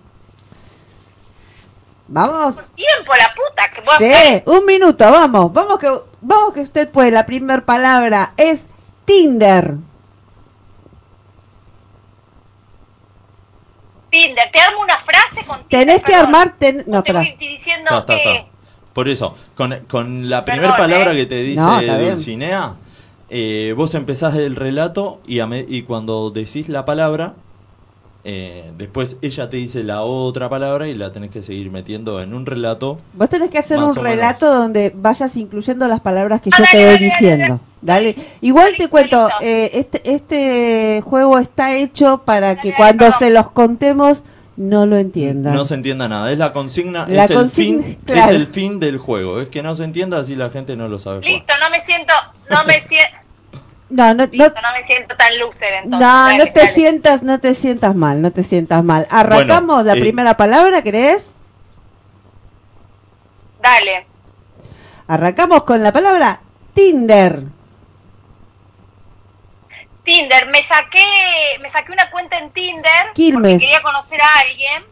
Vamos. 2.06 2.56
Tiempo, 2.74 3.12
la 3.16 3.32
puta, 3.34 3.70
que 3.72 3.80
voy 3.80 3.94
a 3.94 3.98
Sí, 3.98 4.42
un 4.46 4.66
minuto, 4.66 5.10
vamos. 5.10 5.52
Vamos 5.52 5.78
que 5.78 5.90
vamos 6.20 6.52
que 6.52 6.60
usted 6.60 6.90
puede. 6.90 7.10
La 7.10 7.24
primera 7.26 7.64
palabra 7.64 8.34
es 8.36 8.66
Tinder. 9.06 9.74
Tinder, 14.10 14.50
te 14.52 14.60
armo 14.60 14.80
una 14.80 14.98
frase 15.00 15.44
con 15.46 15.58
Tinder. 15.66 15.86
Tenés 15.86 15.96
que 16.02 16.12
perdón. 16.12 16.24
armar... 16.26 16.54
ten- 16.58 16.84
No, 16.86 17.02
te 17.02 17.10
espera. 17.10 17.18
voy 17.20 17.36
diciendo 17.36 18.04
ta, 18.04 18.14
que... 18.14 18.46
Por 18.94 19.08
eso, 19.08 19.34
con, 19.56 19.74
con 19.88 20.30
la 20.30 20.44
primera 20.44 20.76
palabra 20.76 21.12
eh. 21.12 21.16
que 21.16 21.26
te 21.26 21.42
dice 21.42 21.60
No. 21.60 21.80
Dulcinea, 21.82 22.74
eh, 23.28 23.74
vos 23.76 23.94
empezás 23.94 24.34
el 24.36 24.56
relato 24.56 25.20
y, 25.26 25.40
a 25.40 25.46
me- 25.46 25.66
y 25.68 25.82
cuando 25.82 26.30
decís 26.30 26.68
la 26.68 26.84
palabra, 26.84 27.34
eh, 28.26 28.70
después 28.78 29.18
ella 29.20 29.50
te 29.50 29.58
dice 29.58 29.82
la 29.84 30.00
otra 30.00 30.48
palabra 30.48 30.88
y 30.88 30.94
la 30.94 31.12
tenés 31.12 31.30
que 31.30 31.42
seguir 31.42 31.70
metiendo 31.70 32.22
en 32.22 32.32
un 32.32 32.46
relato. 32.46 32.98
Vos 33.12 33.28
tenés 33.28 33.50
que 33.50 33.58
hacer 33.58 33.76
un 33.78 33.88
menos. 33.88 34.02
relato 34.02 34.46
donde 34.54 34.92
vayas 34.96 35.36
incluyendo 35.36 35.86
las 35.88 36.00
palabras 36.00 36.40
que 36.40 36.48
Ah, 36.54 36.58
yo 36.60 36.64
te 36.70 36.76
voy 36.78 36.94
dale, 36.94 37.04
diciendo. 37.04 37.60
Dale. 37.82 38.16
Igual 38.40 38.72
te 38.78 38.88
cuento, 38.88 39.28
eh, 39.42 39.70
este, 39.74 40.10
este 40.10 41.02
juego 41.04 41.38
está 41.38 41.74
hecho 41.76 42.22
para 42.24 42.58
que 42.60 42.72
cuando 42.74 43.10
se 43.12 43.28
los 43.28 43.50
contemos 43.50 44.24
no 44.56 44.86
lo 44.86 44.96
entiendan. 44.96 45.54
No 45.54 45.64
se 45.64 45.74
entienda 45.74 46.08
nada, 46.08 46.30
es 46.30 46.38
la 46.38 46.52
consigna, 46.52 47.06
La 47.08 47.24
es, 47.24 47.30
el 47.30 47.50
fin, 47.50 47.98
claro. 48.04 48.22
es 48.32 48.36
el 48.36 48.46
fin 48.46 48.78
del 48.80 48.98
juego, 48.98 49.40
es 49.40 49.48
que 49.48 49.62
no 49.62 49.74
se 49.74 49.84
entienda 49.84 50.18
así 50.18 50.36
la 50.36 50.50
gente 50.50 50.76
no 50.76 50.88
lo 50.88 50.98
sabe 50.98 51.18
jugar. 51.18 51.32
Listo, 51.32 51.52
no 51.60 51.70
me 51.70 51.80
siento, 51.80 52.12
no 52.50 52.64
me 52.64 52.80
siento, 52.80 53.16
No, 53.90 54.08
no, 54.14 54.24
no, 54.26 54.32
listo, 54.32 54.60
no 54.60 54.72
me 54.76 54.82
siento 54.84 55.14
tan 55.16 55.38
loser 55.38 55.74
entonces. 55.84 56.00
no, 56.08 56.32
no 56.38 56.44
te 56.46 56.60
dale. 56.60 56.72
sientas, 56.72 57.22
no 57.22 57.38
te 57.38 57.54
sientas 57.54 57.94
mal, 57.94 58.22
no 58.22 58.32
te 58.32 58.42
sientas 58.42 58.82
mal. 58.82 59.06
Arrancamos 59.10 59.76
Bueno, 59.76 59.82
la 59.84 59.94
eh, 59.94 60.00
primera 60.00 60.36
palabra, 60.36 60.82
¿querés? 60.82 61.34
Dale. 63.62 64.06
Arrancamos 65.06 65.64
con 65.64 65.82
la 65.82 65.92
palabra 65.92 66.40
Tinder. 66.74 67.42
Tinder, 70.04 70.46
me 70.48 70.62
saqué, 70.62 71.58
me 71.60 71.68
saqué 71.70 71.92
una 71.92 72.10
cuenta 72.10 72.36
en 72.38 72.50
Tinder 72.50 73.12
Quilmes. 73.14 73.52
porque 73.52 73.58
quería 73.58 73.82
conocer 73.82 74.20
a 74.20 74.40
alguien. 74.40 74.84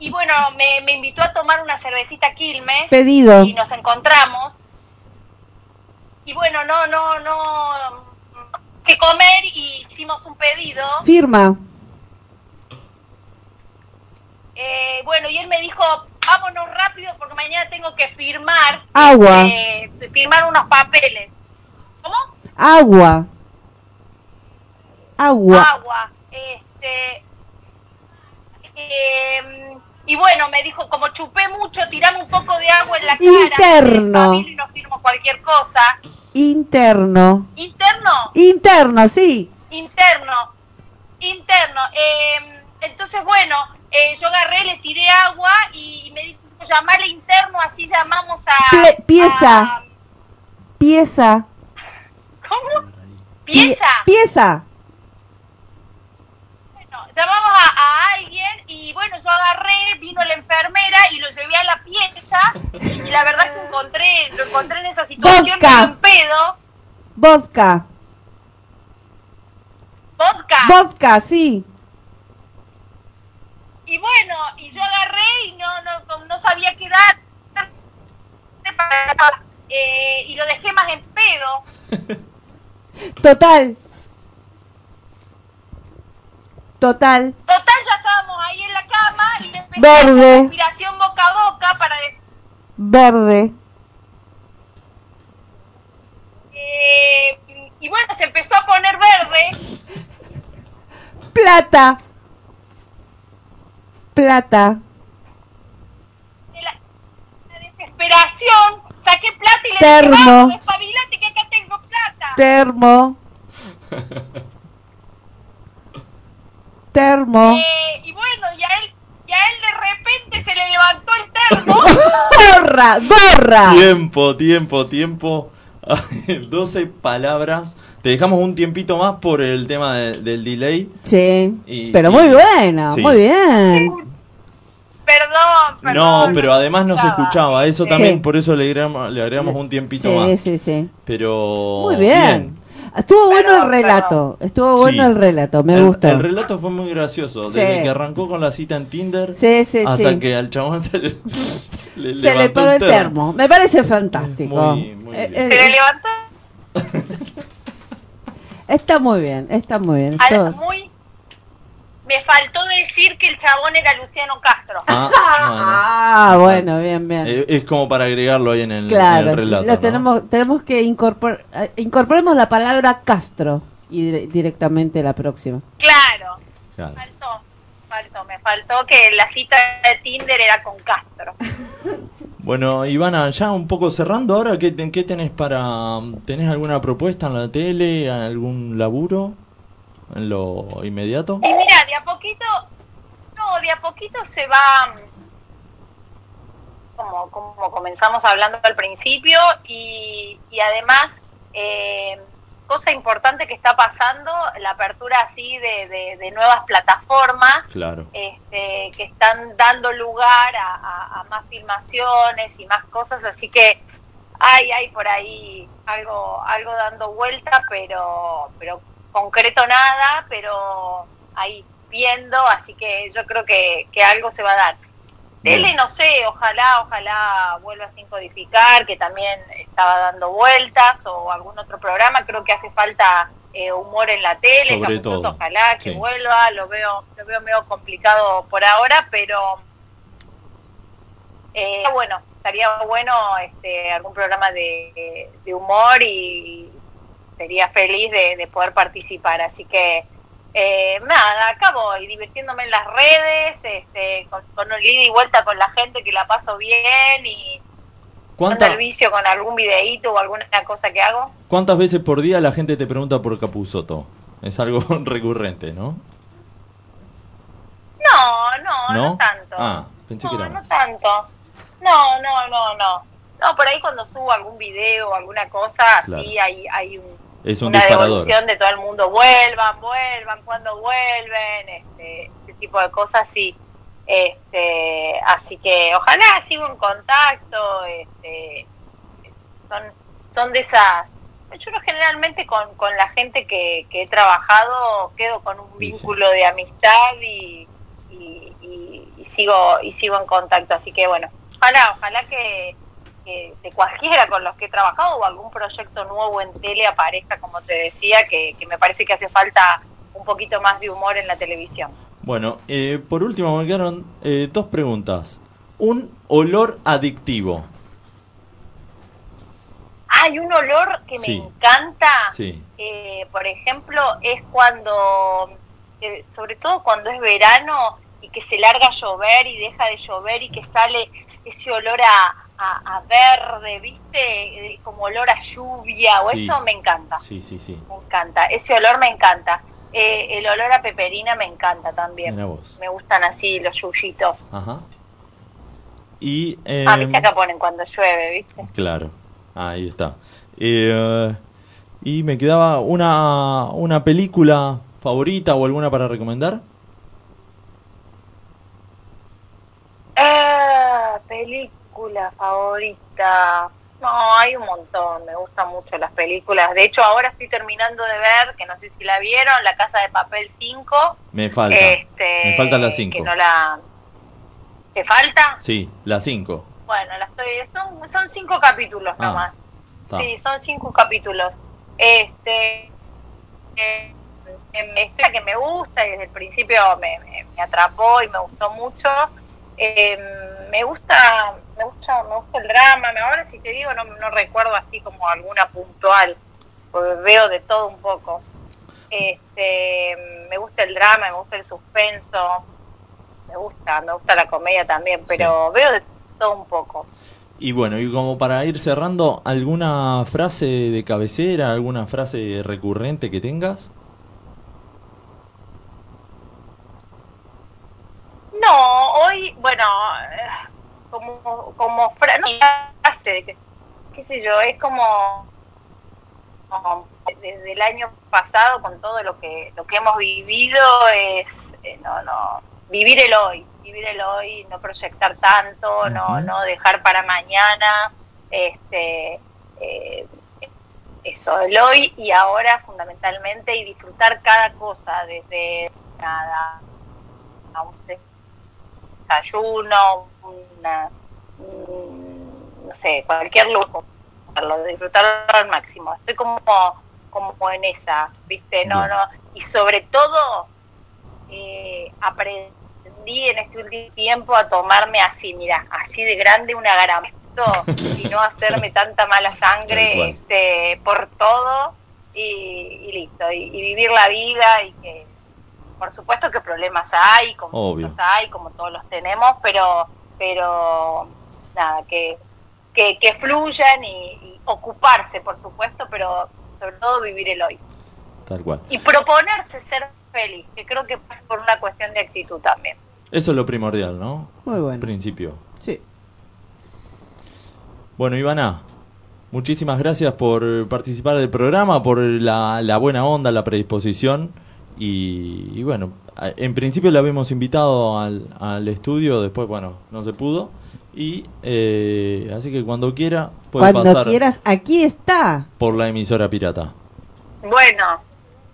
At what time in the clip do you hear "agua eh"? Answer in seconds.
18.92-19.90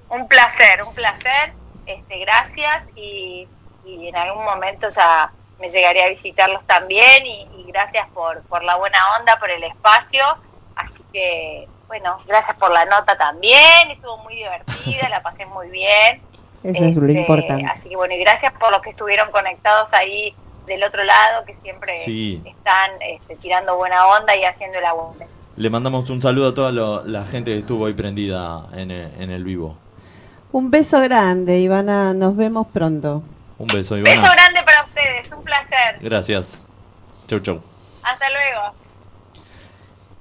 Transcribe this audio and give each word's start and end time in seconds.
un 0.08 0.26
placer, 0.26 0.82
un 0.86 0.94
placer. 0.94 1.52
Este, 1.86 2.18
gracias 2.20 2.84
y, 2.96 3.46
y 3.84 4.08
en 4.08 4.16
algún 4.16 4.44
momento 4.44 4.88
ya 4.94 5.32
me 5.60 5.68
llegaré 5.68 6.04
a 6.04 6.08
visitarlos 6.08 6.64
también 6.66 7.26
y, 7.26 7.46
y 7.58 7.64
gracias 7.66 8.08
por, 8.14 8.40
por 8.42 8.62
la 8.64 8.76
buena 8.76 8.98
onda, 9.18 9.38
por 9.38 9.50
el 9.50 9.62
espacio. 9.64 10.22
Así 10.76 11.02
que, 11.12 11.68
bueno, 11.90 12.18
gracias 12.28 12.56
por 12.56 12.70
la 12.70 12.84
nota 12.84 13.18
también, 13.18 13.90
estuvo 13.90 14.16
muy 14.18 14.36
divertida, 14.36 15.08
la 15.08 15.20
pasé 15.24 15.44
muy 15.46 15.68
bien. 15.70 16.22
Eso 16.62 16.84
es 16.84 16.94
lo 16.94 17.04
Este, 17.08 17.18
importante. 17.20 17.66
Así 17.66 17.88
que 17.88 17.96
bueno, 17.96 18.14
y 18.14 18.18
gracias 18.20 18.52
por 18.60 18.70
los 18.70 18.80
que 18.80 18.90
estuvieron 18.90 19.28
conectados 19.32 19.92
ahí 19.92 20.32
del 20.66 20.84
otro 20.84 21.02
lado, 21.02 21.44
que 21.44 21.54
siempre 21.54 21.98
Sí. 22.04 22.40
están 22.46 22.92
este, 23.02 23.34
tirando 23.36 23.76
buena 23.76 24.06
onda 24.06 24.36
y 24.36 24.44
haciendo 24.44 24.78
el 24.78 24.84
aguante. 24.84 25.26
Le 25.56 25.68
mandamos 25.68 26.08
un 26.10 26.22
saludo 26.22 26.50
a 26.50 26.54
toda 26.54 26.70
lo- 26.70 27.02
la 27.04 27.24
gente 27.24 27.50
que 27.52 27.58
estuvo 27.58 27.86
ahí 27.86 27.92
prendida 27.94 28.66
en 28.74 28.92
el, 28.92 29.10
en 29.20 29.30
el 29.32 29.42
vivo. 29.42 29.76
Un 30.52 30.70
beso 30.70 31.00
grande, 31.00 31.58
Ivana. 31.58 32.14
Nos 32.14 32.36
vemos 32.36 32.68
pronto. 32.68 33.24
Un 33.58 33.66
beso, 33.66 33.96
Beso 33.96 34.12
Ivana. 34.12 34.30
grande 34.32 34.62
para 34.62 34.84
ustedes, 34.84 35.30
un 35.32 35.42
placer. 35.42 35.98
Gracias. 36.00 36.64
Chau, 37.26 37.40
chau. 37.40 37.60
Hasta 38.04 38.26
luego. 38.30 38.74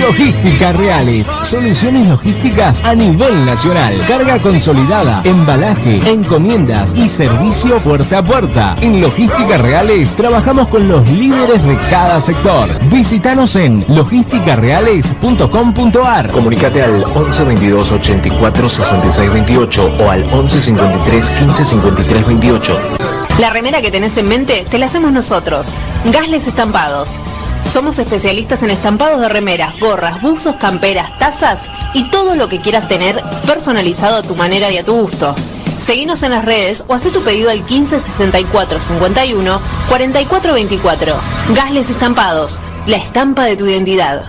Logística 0.00 0.72
Reales, 0.72 1.26
soluciones 1.42 2.08
logísticas 2.08 2.82
a 2.84 2.94
nivel 2.94 3.44
nacional, 3.44 4.00
carga 4.06 4.38
consolidada, 4.38 5.20
embalaje, 5.24 6.00
encomiendas 6.08 6.96
y 6.96 7.08
servicio 7.08 7.80
puerta 7.80 8.18
a 8.18 8.24
puerta. 8.24 8.76
En 8.80 9.00
Logística 9.00 9.58
Reales 9.58 10.14
trabajamos 10.16 10.68
con 10.68 10.86
los 10.88 11.04
líderes 11.08 11.64
de 11.64 11.76
cada 11.90 12.20
sector. 12.20 12.68
Visítanos 12.90 13.56
en 13.56 13.84
logisticareales.com.ar. 13.88 16.30
Comunicate 16.30 16.82
al 16.82 17.02
11 17.04 17.44
22 17.44 17.90
84 17.92 18.68
66 18.68 19.32
28 19.32 19.92
o 20.00 20.10
al 20.10 20.24
11 20.32 20.62
53 20.62 21.30
15 21.30 21.64
53 21.64 22.26
28. 22.26 22.80
La 23.40 23.50
remera 23.50 23.82
que 23.82 23.90
tenés 23.90 24.16
en 24.16 24.28
mente 24.28 24.64
te 24.70 24.78
la 24.78 24.86
hacemos 24.86 25.10
nosotros. 25.12 25.72
Gasles 26.06 26.46
Estampados. 26.46 27.08
Somos 27.68 27.98
especialistas 27.98 28.62
en 28.62 28.70
estampados 28.70 29.20
de 29.20 29.28
remeras, 29.28 29.78
gorras, 29.80 30.22
buzos, 30.22 30.56
camperas, 30.56 31.18
tazas 31.18 31.64
y 31.94 32.04
todo 32.10 32.34
lo 32.34 32.48
que 32.48 32.60
quieras 32.60 32.88
tener 32.88 33.20
personalizado 33.46 34.16
a 34.16 34.22
tu 34.22 34.36
manera 34.36 34.70
y 34.70 34.78
a 34.78 34.84
tu 34.84 34.94
gusto. 34.94 35.34
Seguinos 35.78 36.22
en 36.22 36.30
las 36.30 36.44
redes 36.44 36.84
o 36.86 36.94
haz 36.94 37.02
tu 37.04 37.20
pedido 37.22 37.50
al 37.50 37.66
15 37.66 37.98
64 37.98 38.80
51 38.80 39.60
44 39.88 40.54
24. 40.54 41.14
Gasles 41.54 41.90
Estampados, 41.90 42.60
la 42.86 42.96
estampa 42.96 43.44
de 43.44 43.56
tu 43.56 43.66
identidad. 43.66 44.26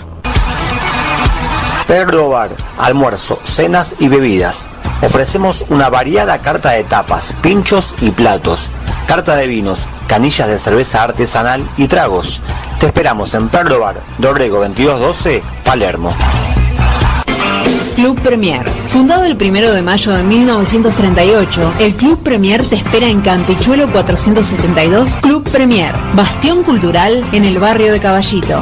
Perro 1.88 2.30
Bar, 2.30 2.49
almuerzo, 2.77 3.39
cenas 3.43 3.95
y 3.99 4.09
bebidas. 4.09 4.69
Ofrecemos 5.01 5.65
una 5.69 5.89
variada 5.89 6.39
carta 6.39 6.72
de 6.72 6.84
tapas, 6.84 7.34
pinchos 7.41 7.95
y 8.01 8.11
platos, 8.11 8.72
carta 9.07 9.35
de 9.35 9.47
vinos, 9.47 9.88
canillas 10.07 10.49
de 10.49 10.59
cerveza 10.59 11.03
artesanal 11.03 11.64
y 11.77 11.88
tragos. 11.88 12.41
Te 12.79 12.85
esperamos 12.85 13.33
en 13.33 13.49
Perro 13.49 13.79
Bar, 13.79 14.03
Dorrego 14.19 14.59
2212, 14.59 15.41
Palermo. 15.63 16.13
Club 17.95 18.19
Premier. 18.21 18.69
Fundado 18.69 19.25
el 19.25 19.33
1 19.33 19.73
de 19.73 19.81
mayo 19.81 20.13
de 20.13 20.21
1938, 20.21 21.73
el 21.79 21.95
Club 21.95 22.21
Premier 22.21 22.63
te 22.63 22.75
espera 22.75 23.07
en 23.07 23.21
Campichuelo 23.21 23.91
472, 23.91 25.15
Club 25.21 25.49
Premier, 25.49 25.95
bastión 26.13 26.61
cultural 26.61 27.27
en 27.31 27.43
el 27.43 27.57
barrio 27.57 27.91
de 27.91 27.99
Caballito. 27.99 28.61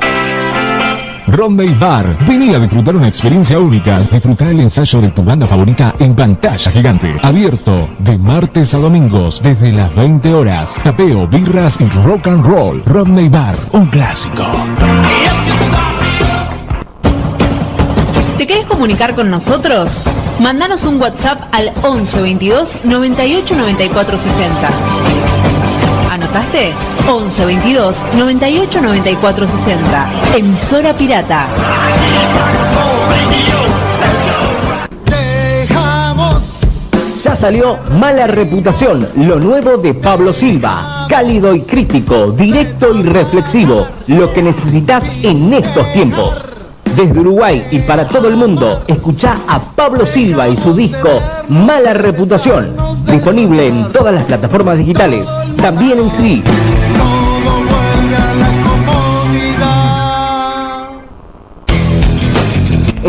Rodney 1.31 1.73
Bar. 1.75 2.17
Vení 2.27 2.53
a 2.53 2.59
disfrutar 2.59 2.95
una 2.95 3.07
experiencia 3.07 3.57
única. 3.57 3.99
Disfrutar 3.99 4.49
el 4.49 4.59
ensayo 4.59 4.99
de 4.99 5.11
tu 5.11 5.23
banda 5.23 5.47
favorita 5.47 5.95
en 5.97 6.13
pantalla 6.13 6.71
gigante. 6.71 7.15
Abierto 7.21 7.87
de 7.99 8.17
martes 8.17 8.73
a 8.73 8.79
domingos 8.79 9.41
desde 9.41 9.71
las 9.71 9.95
20 9.95 10.33
horas. 10.33 10.79
Tapeo, 10.83 11.27
birras 11.27 11.79
y 11.79 11.87
rock 12.05 12.27
and 12.27 12.45
roll. 12.45 12.83
Rodney 12.85 13.29
Bar. 13.29 13.55
Un 13.71 13.87
clásico. 13.87 14.45
¿Te 18.37 18.45
querés 18.45 18.65
comunicar 18.65 19.15
con 19.15 19.29
nosotros? 19.29 20.03
Mandanos 20.39 20.83
un 20.85 20.99
WhatsApp 20.99 21.43
al 21.53 21.71
11 21.81 22.21
22 22.23 22.77
98 22.83 23.55
94 23.55 24.17
60. 24.17 25.20
Anota 26.31 26.39
anotaste? 26.39 26.73
11 27.09 27.45
22 27.45 28.05
98 28.13 28.81
94 28.81 29.47
60. 29.47 30.11
Emisora 30.37 30.93
Pirata. 30.93 31.47
Ya 37.21 37.35
salió 37.35 37.77
Mala 37.99 38.27
Reputación, 38.27 39.09
lo 39.15 39.39
nuevo 39.39 39.77
de 39.77 39.93
Pablo 39.93 40.33
Silva. 40.33 41.05
Cálido 41.09 41.53
y 41.53 41.61
crítico, 41.61 42.31
directo 42.31 42.95
y 42.95 43.03
reflexivo. 43.03 43.85
Lo 44.07 44.33
que 44.33 44.41
necesitas 44.41 45.03
en 45.21 45.53
estos 45.53 45.91
tiempos. 45.93 46.45
Desde 46.95 47.19
Uruguay 47.19 47.67
y 47.71 47.79
para 47.79 48.07
todo 48.07 48.27
el 48.27 48.35
mundo, 48.35 48.83
escucha 48.87 49.37
a 49.47 49.59
Pablo 49.59 50.05
Silva 50.05 50.47
y 50.47 50.57
su 50.57 50.73
disco 50.73 51.09
Mala 51.49 51.93
Reputación. 51.93 52.90
Disponible 53.11 53.67
en 53.67 53.91
todas 53.91 54.13
las 54.13 54.23
plataformas 54.23 54.77
digitales, 54.77 55.27
también 55.57 55.99
en 55.99 56.09
CD. 56.09 56.43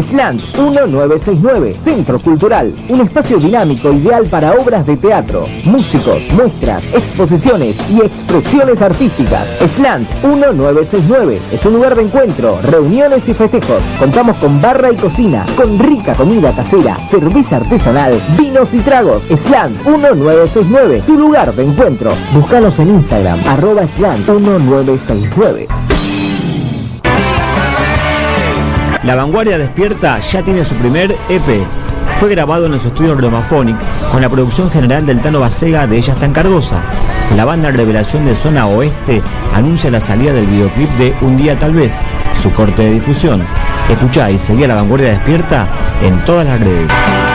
Slant 0.01 0.41
1969, 0.57 1.77
Centro 1.83 2.19
Cultural, 2.19 2.73
un 2.89 3.03
espacio 3.03 3.39
dinámico 3.39 3.93
ideal 3.93 4.27
para 4.27 4.53
obras 4.53 4.87
de 4.87 4.97
teatro, 4.97 5.47
músicos, 5.65 6.23
muestras, 6.33 6.83
exposiciones 6.95 7.77
y 7.91 8.01
expresiones 8.01 8.81
artísticas. 8.81 9.47
Slant 9.77 10.09
1969 10.25 11.41
es 11.53 11.65
un 11.67 11.75
lugar 11.75 11.95
de 11.95 12.03
encuentro, 12.03 12.59
reuniones 12.63 13.29
y 13.29 13.35
festejos. 13.35 13.83
Contamos 13.99 14.37
con 14.37 14.61
barra 14.63 14.93
y 14.93 14.97
cocina, 14.97 15.45
con 15.57 15.79
rica 15.79 16.15
comida 16.15 16.53
casera, 16.53 16.97
cerveza 17.11 17.57
artesanal, 17.57 18.21
vinos 18.39 18.73
y 18.73 18.79
tragos. 18.79 19.23
Slant 19.25 19.85
1969, 19.87 21.03
tu 21.07 21.19
lugar 21.19 21.55
de 21.55 21.65
encuentro. 21.65 22.11
Búscanos 22.33 22.79
en 22.79 22.89
Instagram, 22.89 23.39
arroba 23.47 23.87
Slant 23.87 24.27
1969. 24.29 25.92
La 29.05 29.17
Vanguardia 29.17 29.59
Despierta 29.59 30.21
ya 30.21 30.43
tiene 30.43 30.65
su 30.65 30.77
primer 30.77 31.11
EP. 31.29 31.67
Fue 32.21 32.31
grabado 32.31 32.67
en 32.67 32.73
los 32.73 32.85
estudios 32.85 33.21
Romaphonic 33.21 33.77
con 34.13 34.23
la 34.23 34.29
producción 34.29 34.71
general 34.71 35.05
del 35.05 35.21
Tano 35.21 35.41
Basega 35.41 35.89
de 35.89 35.97
Ella 35.97 36.15
en 36.23 36.33
Cargosa. 36.33 36.81
La 37.37 37.45
banda 37.45 37.73
Revelación 37.73 38.25
de 38.27 38.37
Zona 38.37 38.69
Oeste 38.69 39.21
anuncia 39.55 39.91
la 39.91 40.01
salida 40.01 40.33
del 40.33 40.47
videoclip 40.47 40.91
de 40.99 41.15
Un 41.21 41.37
día 41.37 41.59
tal 41.59 41.75
vez, 41.75 41.99
su 42.41 42.53
corte 42.53 42.83
de 42.83 42.93
difusión. 42.93 43.43
Escuchá 43.91 44.31
y 44.31 44.39
seguí 44.39 44.63
a 44.63 44.69
La 44.69 44.77
Vanguardia 44.77 45.11
Despierta 45.11 45.67
en 46.01 46.25
todas 46.25 46.47
las 46.47 46.61
redes. 46.61 47.32